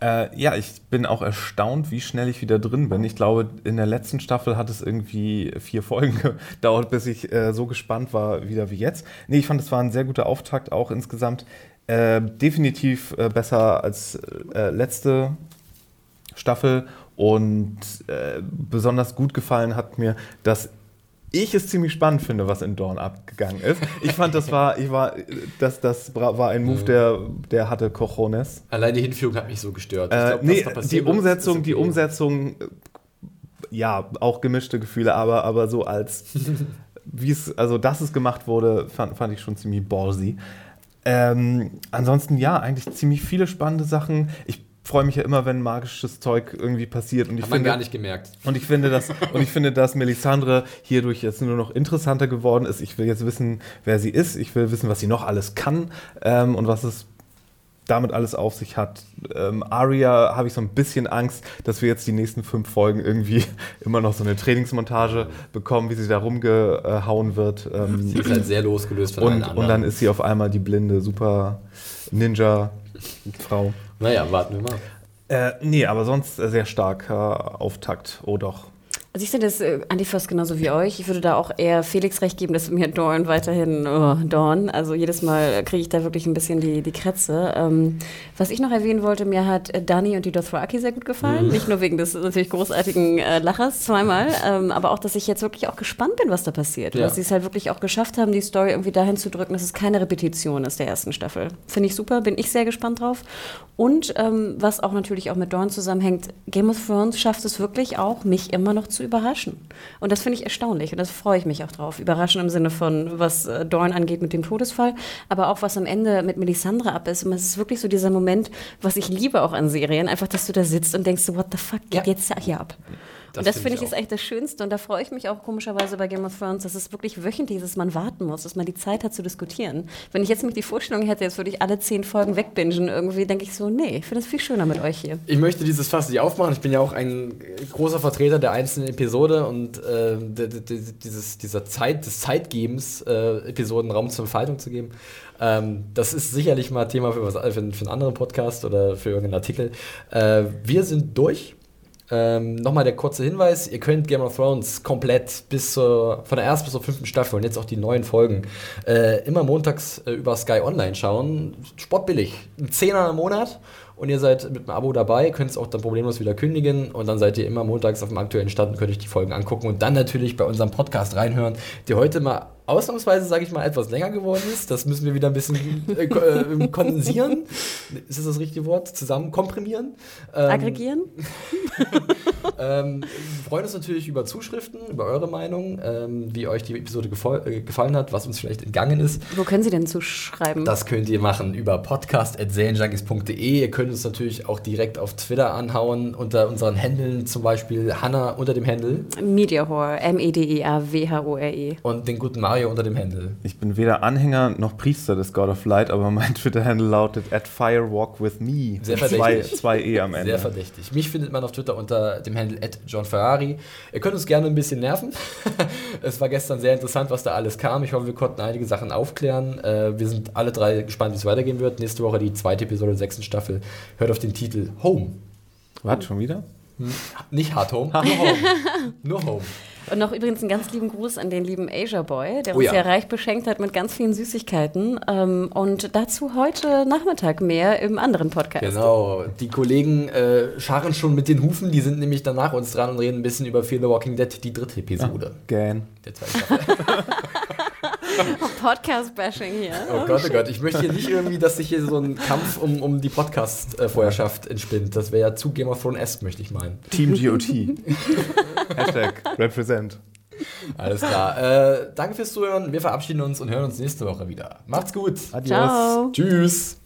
Äh, 0.00 0.36
ja, 0.38 0.54
ich 0.54 0.82
bin 0.90 1.06
auch 1.06 1.22
erstaunt, 1.22 1.90
wie 1.90 2.00
schnell 2.00 2.28
ich 2.28 2.40
wieder 2.40 2.58
drin 2.58 2.88
bin. 2.88 3.02
Ich 3.02 3.16
glaube, 3.16 3.50
in 3.64 3.76
der 3.76 3.86
letzten 3.86 4.20
Staffel 4.20 4.56
hat 4.56 4.70
es 4.70 4.80
irgendwie 4.80 5.52
vier 5.58 5.82
Folgen 5.82 6.20
gedauert, 6.54 6.90
bis 6.90 7.06
ich 7.06 7.32
äh, 7.32 7.52
so 7.52 7.66
gespannt 7.66 8.12
war, 8.12 8.48
wieder 8.48 8.70
wie 8.70 8.76
jetzt. 8.76 9.04
Nee, 9.26 9.38
ich 9.38 9.46
fand, 9.46 9.60
es 9.60 9.72
war 9.72 9.80
ein 9.80 9.90
sehr 9.90 10.04
guter 10.04 10.26
Auftakt, 10.26 10.70
auch 10.70 10.90
insgesamt. 10.90 11.44
Äh, 11.88 12.20
definitiv 12.20 13.14
äh, 13.18 13.28
besser 13.28 13.82
als 13.82 14.14
äh, 14.54 14.70
letzte 14.70 15.36
Staffel. 16.34 16.86
Und 17.16 17.78
äh, 18.06 18.40
besonders 18.42 19.16
gut 19.16 19.34
gefallen 19.34 19.74
hat 19.74 19.98
mir, 19.98 20.14
dass 20.44 20.70
ich 21.30 21.54
es 21.54 21.68
ziemlich 21.68 21.92
spannend 21.92 22.22
finde, 22.22 22.48
was 22.48 22.62
in 22.62 22.76
Dorn 22.76 22.98
abgegangen 22.98 23.60
ist. 23.60 23.80
Ich 24.02 24.12
fand, 24.12 24.34
das 24.34 24.50
war, 24.50 24.78
ich 24.78 24.90
war, 24.90 25.14
das, 25.58 25.80
das 25.80 26.14
war 26.14 26.48
ein 26.48 26.64
Move, 26.64 26.84
der, 26.84 27.18
der 27.50 27.68
hatte 27.70 27.90
Cojones. 27.90 28.64
Allein 28.70 28.94
die 28.94 29.02
Hinführung 29.02 29.36
hat 29.36 29.48
mich 29.48 29.60
so 29.60 29.72
gestört. 29.72 30.12
Äh, 30.12 30.38
glaub, 30.38 30.42
nee, 30.42 30.64
die 30.90 31.02
Umsetzung, 31.02 31.58
okay. 31.58 31.62
die 31.62 31.74
Umsetzung, 31.74 32.56
ja, 33.70 34.08
auch 34.20 34.40
gemischte 34.40 34.80
Gefühle, 34.80 35.14
aber, 35.14 35.44
aber 35.44 35.68
so 35.68 35.84
als, 35.84 36.24
wie 37.04 37.30
es, 37.30 37.56
also 37.58 37.76
dass 37.78 38.00
es 38.00 38.12
gemacht 38.12 38.46
wurde, 38.46 38.88
fand, 38.88 39.16
fand 39.16 39.32
ich 39.34 39.40
schon 39.40 39.56
ziemlich 39.56 39.86
ballsy. 39.86 40.36
Ähm, 41.04 41.72
ansonsten 41.90 42.36
ja, 42.38 42.58
eigentlich 42.58 42.94
ziemlich 42.94 43.22
viele 43.22 43.46
spannende 43.46 43.84
Sachen. 43.84 44.30
Ich 44.46 44.67
freue 44.88 45.04
mich 45.04 45.16
ja 45.16 45.22
immer, 45.22 45.44
wenn 45.44 45.60
magisches 45.60 46.18
Zeug 46.18 46.56
irgendwie 46.58 46.86
passiert. 46.86 47.28
Und 47.28 47.36
ich 47.36 47.42
Hat 47.42 47.50
finde, 47.50 47.68
man 47.68 47.72
gar 47.74 47.76
nicht 47.76 47.92
gemerkt. 47.92 48.30
Und 48.44 48.56
ich 48.56 48.64
finde, 48.64 48.88
dass, 48.88 49.10
und 49.32 49.42
ich 49.42 49.50
finde, 49.50 49.70
dass 49.70 49.94
Melisandre 49.94 50.64
hierdurch 50.82 51.22
jetzt 51.22 51.42
nur 51.42 51.56
noch 51.56 51.70
interessanter 51.70 52.26
geworden 52.26 52.64
ist. 52.64 52.80
Ich 52.80 52.96
will 52.96 53.06
jetzt 53.06 53.26
wissen, 53.26 53.60
wer 53.84 53.98
sie 53.98 54.08
ist. 54.08 54.36
Ich 54.36 54.54
will 54.54 54.70
wissen, 54.70 54.88
was 54.88 54.98
sie 54.98 55.06
noch 55.06 55.26
alles 55.26 55.54
kann 55.54 55.90
ähm, 56.22 56.54
und 56.54 56.66
was 56.66 56.84
es 56.84 57.06
damit 57.86 58.12
alles 58.12 58.34
auf 58.34 58.54
sich 58.54 58.78
hat. 58.78 59.02
Ähm, 59.34 59.62
Aria 59.62 60.34
habe 60.34 60.48
ich 60.48 60.54
so 60.54 60.60
ein 60.60 60.68
bisschen 60.70 61.06
Angst, 61.06 61.44
dass 61.64 61.82
wir 61.82 61.88
jetzt 61.88 62.06
die 62.06 62.12
nächsten 62.12 62.42
fünf 62.42 62.68
Folgen 62.68 63.00
irgendwie 63.00 63.44
immer 63.80 64.00
noch 64.00 64.14
so 64.14 64.24
eine 64.24 64.36
Trainingsmontage 64.36 65.26
bekommen, 65.52 65.90
wie 65.90 65.94
sie 65.94 66.08
da 66.08 66.16
rumgehauen 66.16 67.36
wird. 67.36 67.68
Ähm, 67.74 68.02
sie 68.02 68.18
ist 68.18 68.30
halt 68.30 68.46
sehr 68.46 68.62
losgelöst 68.62 69.16
von 69.16 69.24
und, 69.24 69.32
allen 69.32 69.42
anderen. 69.42 69.58
Und 69.58 69.68
dann 69.68 69.82
ist 69.82 69.98
sie 69.98 70.08
auf 70.08 70.22
einmal 70.22 70.48
die 70.48 70.58
blinde 70.58 71.02
Super 71.02 71.60
Ninja-Frau. 72.10 73.74
Naja, 74.00 74.30
warten 74.30 74.54
wir 74.54 74.62
mal. 74.62 74.78
Äh, 75.28 75.52
nee, 75.60 75.86
aber 75.86 76.04
sonst 76.04 76.36
sehr 76.36 76.64
starker 76.64 77.60
Auftakt. 77.60 78.20
Oh 78.24 78.36
doch. 78.38 78.68
Also 79.18 79.24
ich 79.24 79.30
sehe 79.32 79.40
das 79.40 79.60
äh, 79.60 79.80
Antifas 79.88 80.28
genauso 80.28 80.60
wie 80.60 80.70
euch. 80.70 81.00
Ich 81.00 81.08
würde 81.08 81.20
da 81.20 81.34
auch 81.34 81.50
eher 81.56 81.82
Felix 81.82 82.22
recht 82.22 82.38
geben, 82.38 82.52
dass 82.52 82.70
mir 82.70 82.86
Dorn 82.86 83.26
weiterhin 83.26 83.84
oh, 83.84 84.14
Dorn. 84.24 84.70
Also 84.70 84.94
jedes 84.94 85.22
Mal 85.22 85.64
kriege 85.64 85.80
ich 85.80 85.88
da 85.88 86.04
wirklich 86.04 86.24
ein 86.26 86.34
bisschen 86.34 86.60
die, 86.60 86.82
die 86.82 86.92
Krätze. 86.92 87.52
Ähm, 87.56 87.98
was 88.36 88.50
ich 88.50 88.60
noch 88.60 88.70
erwähnen 88.70 89.02
wollte, 89.02 89.24
mir 89.24 89.44
hat 89.44 89.74
äh, 89.74 89.82
Dani 89.82 90.14
und 90.14 90.24
die 90.24 90.30
Dothraki 90.30 90.78
sehr 90.78 90.92
gut 90.92 91.04
gefallen. 91.04 91.46
Mhm. 91.46 91.50
Nicht 91.50 91.66
nur 91.66 91.80
wegen 91.80 91.98
des 91.98 92.14
natürlich 92.14 92.48
großartigen 92.50 93.18
äh, 93.18 93.40
Lachers 93.40 93.80
zweimal, 93.80 94.28
ähm, 94.46 94.70
aber 94.70 94.92
auch, 94.92 95.00
dass 95.00 95.16
ich 95.16 95.26
jetzt 95.26 95.42
wirklich 95.42 95.66
auch 95.66 95.74
gespannt 95.74 96.14
bin, 96.14 96.30
was 96.30 96.44
da 96.44 96.52
passiert. 96.52 96.94
Ja. 96.94 97.00
Dass 97.00 97.16
sie 97.16 97.22
es 97.22 97.32
halt 97.32 97.42
wirklich 97.42 97.70
auch 97.70 97.80
geschafft 97.80 98.18
haben, 98.18 98.30
die 98.30 98.40
Story 98.40 98.70
irgendwie 98.70 98.92
dahin 98.92 99.16
zu 99.16 99.30
drücken, 99.30 99.52
dass 99.52 99.62
es 99.62 99.72
keine 99.72 100.00
Repetition 100.00 100.62
ist 100.62 100.78
der 100.78 100.86
ersten 100.86 101.12
Staffel. 101.12 101.48
Finde 101.66 101.88
ich 101.88 101.96
super, 101.96 102.20
bin 102.20 102.38
ich 102.38 102.52
sehr 102.52 102.64
gespannt 102.64 103.00
drauf. 103.00 103.24
Und 103.74 104.14
ähm, 104.16 104.54
was 104.58 104.80
auch 104.80 104.92
natürlich 104.92 105.32
auch 105.32 105.36
mit 105.36 105.52
Dorn 105.52 105.70
zusammenhängt, 105.70 106.28
Game 106.46 106.70
of 106.70 106.86
Thrones 106.86 107.18
schafft 107.18 107.44
es 107.44 107.58
wirklich 107.58 107.98
auch, 107.98 108.22
mich 108.22 108.52
immer 108.52 108.74
noch 108.74 108.86
zu 108.86 109.07
überraschen. 109.08 109.56
Und 110.00 110.12
das 110.12 110.22
finde 110.22 110.38
ich 110.38 110.44
erstaunlich 110.44 110.92
und 110.92 110.98
das 110.98 111.10
freue 111.10 111.38
ich 111.38 111.46
mich 111.46 111.64
auch 111.64 111.72
drauf. 111.72 111.98
Überraschen 111.98 112.40
im 112.40 112.50
Sinne 112.50 112.70
von, 112.70 113.18
was 113.18 113.46
äh, 113.46 113.66
Dorn 113.66 113.92
angeht 113.92 114.22
mit 114.22 114.32
dem 114.32 114.42
Todesfall, 114.42 114.94
aber 115.28 115.48
auch 115.48 115.62
was 115.62 115.76
am 115.76 115.86
Ende 115.86 116.22
mit 116.22 116.36
Melisandre 116.36 116.92
ab 116.92 117.08
ist. 117.08 117.24
Und 117.24 117.32
es 117.32 117.42
ist 117.42 117.58
wirklich 117.58 117.80
so 117.80 117.88
dieser 117.88 118.10
Moment, 118.10 118.50
was 118.80 118.96
ich 118.96 119.08
liebe 119.08 119.42
auch 119.42 119.52
an 119.52 119.68
Serien, 119.68 120.08
einfach, 120.08 120.28
dass 120.28 120.46
du 120.46 120.52
da 120.52 120.62
sitzt 120.62 120.94
und 120.94 121.06
denkst, 121.06 121.28
what 121.28 121.46
the 121.50 121.58
fuck 121.58 121.80
geht 121.90 122.06
ja. 122.06 122.12
jetzt 122.12 122.32
hier 122.40 122.60
ab? 122.60 122.76
Das 123.32 123.38
und 123.38 123.46
das 123.46 123.56
finde 123.56 123.74
ich, 123.74 123.82
ich 123.82 123.88
ist 123.88 123.94
eigentlich 123.94 124.08
das 124.08 124.20
Schönste 124.20 124.64
und 124.64 124.70
da 124.70 124.78
freue 124.78 125.02
ich 125.02 125.10
mich 125.10 125.28
auch 125.28 125.42
komischerweise 125.42 125.96
bei 125.96 126.08
Game 126.08 126.24
of 126.24 126.38
Thrones, 126.38 126.62
dass 126.62 126.74
es 126.74 126.92
wirklich 126.92 127.22
wöchentlich 127.24 127.58
ist, 127.58 127.64
dass 127.64 127.76
man 127.76 127.94
warten 127.94 128.24
muss, 128.24 128.42
dass 128.42 128.56
man 128.56 128.66
die 128.66 128.74
Zeit 128.74 129.04
hat 129.04 129.14
zu 129.14 129.22
diskutieren. 129.22 129.88
Wenn 130.12 130.22
ich 130.22 130.28
jetzt 130.28 130.42
nämlich 130.42 130.54
die 130.54 130.62
Vorstellung 130.62 131.02
hätte, 131.06 131.24
jetzt 131.24 131.38
würde 131.38 131.50
ich 131.50 131.62
alle 131.62 131.78
zehn 131.78 132.04
Folgen 132.04 132.36
wegbingen, 132.36 132.88
irgendwie 132.88 133.26
denke 133.26 133.44
ich 133.44 133.54
so, 133.54 133.70
nee, 133.70 133.98
ich 133.98 134.06
finde 134.06 134.20
es 134.20 134.26
viel 134.26 134.40
schöner 134.40 134.66
mit 134.66 134.80
euch 134.80 134.98
hier. 134.98 135.18
Ich 135.26 135.38
möchte 135.38 135.64
dieses 135.64 135.88
Fass 135.88 136.08
nicht 136.08 136.20
aufmachen. 136.20 136.52
Ich 136.52 136.60
bin 136.60 136.72
ja 136.72 136.80
auch 136.80 136.92
ein 136.92 137.34
großer 137.72 138.00
Vertreter 138.00 138.38
der 138.38 138.52
einzelnen 138.52 138.88
Episode 138.88 139.46
und 139.46 139.78
äh, 139.78 140.16
dieses, 140.18 141.38
dieser 141.38 141.64
Zeit, 141.64 142.06
des 142.06 142.20
Zeitgebens, 142.20 143.02
äh, 143.02 143.48
Episoden 143.48 143.90
Raum 143.90 144.10
zur 144.10 144.24
Entfaltung 144.24 144.58
zu 144.58 144.70
geben. 144.70 144.90
Ähm, 145.40 145.84
das 145.94 146.14
ist 146.14 146.32
sicherlich 146.32 146.70
mal 146.70 146.86
Thema 146.86 147.12
für, 147.12 147.22
was, 147.22 147.34
für, 147.34 147.52
für 147.52 147.60
einen 147.60 147.88
anderen 147.88 148.14
Podcast 148.14 148.64
oder 148.64 148.96
für 148.96 149.10
irgendeinen 149.10 149.34
Artikel. 149.34 149.72
Äh, 150.10 150.44
wir 150.64 150.84
sind 150.84 151.16
durch 151.16 151.54
ähm, 152.10 152.54
Nochmal 152.56 152.84
der 152.84 152.96
kurze 152.96 153.24
Hinweis: 153.24 153.68
Ihr 153.68 153.80
könnt 153.80 154.08
Game 154.08 154.20
of 154.20 154.36
Thrones 154.36 154.82
komplett 154.82 155.44
bis 155.48 155.74
zur, 155.74 156.22
von 156.24 156.36
der 156.36 156.44
ersten 156.46 156.64
bis 156.66 156.72
zur 156.72 156.82
fünften 156.82 157.06
Staffel 157.06 157.36
und 157.36 157.42
jetzt 157.42 157.58
auch 157.58 157.64
die 157.64 157.76
neuen 157.76 158.04
Folgen 158.04 158.42
äh, 158.86 159.24
immer 159.26 159.44
montags 159.44 159.98
äh, 160.06 160.12
über 160.12 160.36
Sky 160.36 160.60
Online 160.60 160.94
schauen. 160.94 161.56
Sportbillig. 161.76 162.34
Ein 162.58 162.72
Zehner 162.72 163.10
im 163.10 163.16
Monat 163.16 163.60
und 163.96 164.08
ihr 164.08 164.18
seid 164.18 164.44
mit 164.50 164.68
einem 164.68 164.70
Abo 164.70 164.92
dabei, 164.92 165.30
könnt 165.30 165.50
es 165.50 165.58
auch 165.58 165.66
dann 165.66 165.80
problemlos 165.80 166.20
wieder 166.20 166.34
kündigen 166.34 166.92
und 166.92 167.06
dann 167.06 167.18
seid 167.18 167.36
ihr 167.36 167.46
immer 167.46 167.64
montags 167.64 168.02
auf 168.02 168.08
dem 168.08 168.18
aktuellen 168.18 168.48
Stand 168.48 168.72
und 168.72 168.78
könnt 168.78 168.90
euch 168.90 168.98
die 168.98 169.08
Folgen 169.08 169.32
angucken 169.32 169.66
und 169.66 169.82
dann 169.82 169.92
natürlich 169.92 170.36
bei 170.36 170.44
unserem 170.44 170.70
Podcast 170.70 171.16
reinhören, 171.16 171.56
der 171.88 171.96
heute 171.96 172.20
mal 172.20 172.46
ausnahmsweise, 172.68 173.26
sage 173.26 173.44
ich 173.44 173.50
mal, 173.50 173.64
etwas 173.64 173.90
länger 173.90 174.10
geworden 174.10 174.42
ist. 174.52 174.70
Das 174.70 174.84
müssen 174.84 175.06
wir 175.06 175.14
wieder 175.14 175.28
ein 175.28 175.32
bisschen 175.32 175.56
äh, 175.88 176.04
äh, 176.04 176.68
kondensieren. 176.68 177.44
Ist 178.08 178.18
das 178.18 178.26
das 178.26 178.38
richtige 178.38 178.66
Wort? 178.66 178.88
Zusammen 178.88 179.30
komprimieren? 179.30 179.94
Ähm, 180.34 180.50
Aggregieren? 180.50 181.02
ähm, 182.58 183.00
wir 183.00 183.48
freuen 183.48 183.64
uns 183.64 183.72
natürlich 183.72 184.06
über 184.06 184.26
Zuschriften, 184.26 184.80
über 184.90 185.06
eure 185.06 185.28
Meinung, 185.28 185.80
ähm, 185.82 186.34
wie 186.34 186.46
euch 186.46 186.62
die 186.62 186.76
Episode 186.76 187.08
äh, 187.46 187.60
gefallen 187.62 187.96
hat, 187.96 188.12
was 188.12 188.26
uns 188.26 188.38
vielleicht 188.38 188.62
entgangen 188.62 189.00
ist. 189.00 189.22
Wo 189.36 189.44
können 189.44 189.62
Sie 189.62 189.70
denn 189.70 189.86
zuschreiben? 189.86 190.66
Das 190.66 190.84
könnt 190.84 191.08
ihr 191.08 191.20
machen 191.20 191.54
über 191.54 191.78
podcast.serienjunkies.de. 191.78 193.60
Ihr 193.60 193.70
könnt 193.70 193.90
uns 193.90 194.04
natürlich 194.04 194.46
auch 194.46 194.60
direkt 194.60 194.98
auf 194.98 195.14
Twitter 195.16 195.54
anhauen, 195.54 196.14
unter 196.14 196.48
unseren 196.48 196.74
Händeln, 196.74 197.26
zum 197.26 197.42
Beispiel 197.42 197.94
Hanna 197.94 198.32
unter 198.32 198.52
dem 198.52 198.64
Händel. 198.64 199.06
Mediahore, 199.22 200.00
M-E-D-E-A-W-H-O-R-E. 200.00 201.72
-E. 201.72 201.76
Und 201.82 202.06
den 202.06 202.18
guten 202.18 202.40
Mario 202.40 202.57
Mario 202.58 202.70
unter 202.70 202.82
dem 202.82 202.96
Handle? 202.96 203.36
Ich 203.44 203.58
bin 203.58 203.76
weder 203.76 204.02
Anhänger 204.02 204.50
noch 204.58 204.76
Priester 204.76 205.14
des 205.14 205.32
God 205.32 205.48
of 205.48 205.64
Light, 205.64 205.90
aber 205.90 206.10
mein 206.10 206.34
Twitter-Handle 206.34 206.88
lautet 206.88 207.32
at 207.32 207.46
Firewalk 207.46 208.20
with 208.20 208.40
me. 208.40 208.80
Sehr 208.82 208.98
verdächtig. 208.98 209.58
Zwei, 209.60 209.78
zwei 209.78 209.80
E 209.80 210.00
am 210.00 210.14
Ende. 210.14 210.32
Sehr 210.32 210.38
verdächtig. 210.40 210.92
Mich 210.92 211.08
findet 211.08 211.30
man 211.30 211.44
auf 211.44 211.52
Twitter 211.52 211.76
unter 211.76 212.20
dem 212.20 212.36
Handle 212.36 212.58
at 212.60 212.80
John 212.86 213.04
Ferrari. 213.04 213.58
Ihr 213.92 214.00
könnt 214.00 214.14
uns 214.14 214.26
gerne 214.26 214.48
ein 214.48 214.54
bisschen 214.54 214.80
nerven. 214.80 215.12
es 216.02 216.20
war 216.20 216.28
gestern 216.28 216.58
sehr 216.60 216.74
interessant, 216.74 217.10
was 217.10 217.22
da 217.22 217.32
alles 217.32 217.58
kam. 217.58 217.84
Ich 217.84 217.92
hoffe, 217.92 218.06
wir 218.06 218.14
konnten 218.14 218.40
einige 218.40 218.64
Sachen 218.64 218.90
aufklären. 218.90 219.62
Äh, 219.62 219.98
wir 219.98 220.08
sind 220.08 220.36
alle 220.36 220.50
drei 220.50 220.82
gespannt, 220.82 221.12
wie 221.12 221.18
es 221.18 221.24
weitergehen 221.24 221.60
wird. 221.60 221.78
Nächste 221.78 222.02
Woche 222.02 222.18
die 222.18 222.32
zweite 222.32 222.64
Episode 222.64 222.92
der 222.92 222.98
sechsten 222.98 223.22
Staffel. 223.22 223.60
Hört 223.98 224.10
auf 224.10 224.18
den 224.18 224.34
Titel 224.34 224.70
Home. 224.82 225.12
Was, 225.84 226.04
schon 226.04 226.18
wieder? 226.18 226.42
Hm, 226.78 226.92
nicht 227.30 227.54
Hard 227.54 227.72
Home, 227.72 227.90
nur 228.04 228.18
Home. 228.18 228.38
Nur 229.02 229.24
Home. 229.24 229.44
Und 229.90 229.98
noch 229.98 230.12
übrigens 230.12 230.40
einen 230.40 230.48
ganz 230.48 230.72
lieben 230.72 230.88
Gruß 230.88 231.18
an 231.18 231.30
den 231.30 231.44
lieben 231.44 231.68
Asia 231.70 232.02
Boy, 232.02 232.42
der 232.42 232.54
oh 232.54 232.58
uns 232.58 232.66
ja. 232.66 232.72
sehr 232.72 232.86
reich 232.86 233.08
beschenkt 233.08 233.46
hat 233.46 233.60
mit 233.60 233.72
ganz 233.72 233.94
vielen 233.94 234.14
Süßigkeiten. 234.14 235.00
Ähm, 235.08 235.50
und 235.52 235.94
dazu 235.94 236.34
heute 236.34 236.86
Nachmittag 236.86 237.40
mehr 237.40 237.80
im 237.80 237.98
anderen 237.98 238.30
Podcast. 238.30 238.64
Genau, 238.64 239.24
die 239.40 239.48
Kollegen 239.48 240.08
äh, 240.08 240.58
scharren 240.60 240.94
schon 240.94 241.14
mit 241.14 241.28
den 241.28 241.42
Hufen, 241.42 241.70
die 241.70 241.80
sind 241.80 241.98
nämlich 241.98 242.22
danach 242.22 242.52
uns 242.52 242.72
dran 242.72 242.90
und 242.90 242.98
reden 242.98 243.18
ein 243.18 243.22
bisschen 243.22 243.46
über 243.46 243.62
Fear 243.62 243.80
the 243.80 243.88
Walking 243.88 244.16
Dead, 244.16 244.42
die 244.42 244.52
dritte 244.52 244.80
Episode. 244.80 245.32
Ah, 245.34 245.40
gern. 245.46 245.82
Der 246.04 246.14
zweite 246.14 246.64
Podcast-Bashing 248.60 249.52
hier. 249.60 249.74
Oh 249.92 250.06
Gott, 250.06 250.22
oh 250.26 250.32
Gott, 250.32 250.48
ich 250.48 250.60
möchte 250.60 250.80
hier 250.80 250.92
nicht 250.92 251.08
irgendwie, 251.08 251.38
dass 251.38 251.56
sich 251.56 251.68
hier 251.68 251.84
so 251.84 251.98
ein 251.98 252.16
Kampf 252.16 252.58
um, 252.58 252.82
um 252.82 253.00
die 253.00 253.08
Podcast-Vorherrschaft 253.08 254.46
entspinnt. 254.46 254.96
Das 254.96 255.12
wäre 255.12 255.30
ja 255.30 255.36
zu 255.36 255.50
Game 255.52 255.68
of 255.68 255.80
Thrones-esque, 255.82 256.22
möchte 256.22 256.42
ich 256.42 256.50
meinen. 256.50 256.78
Team 256.90 257.12
GOT. 257.12 257.48
Hashtag 258.76 259.22
represent. 259.38 259.98
Alles 260.76 261.00
klar. 261.00 261.38
Äh, 261.38 261.90
danke 261.94 262.14
fürs 262.14 262.32
Zuhören. 262.32 262.72
Wir 262.72 262.80
verabschieden 262.80 263.20
uns 263.20 263.40
und 263.40 263.50
hören 263.50 263.64
uns 263.64 263.78
nächste 263.78 264.06
Woche 264.06 264.28
wieder. 264.28 264.60
Macht's 264.66 264.92
gut. 264.92 265.18
Adios. 265.32 265.48
Ciao. 265.48 266.10
Tschüss. 266.12 266.78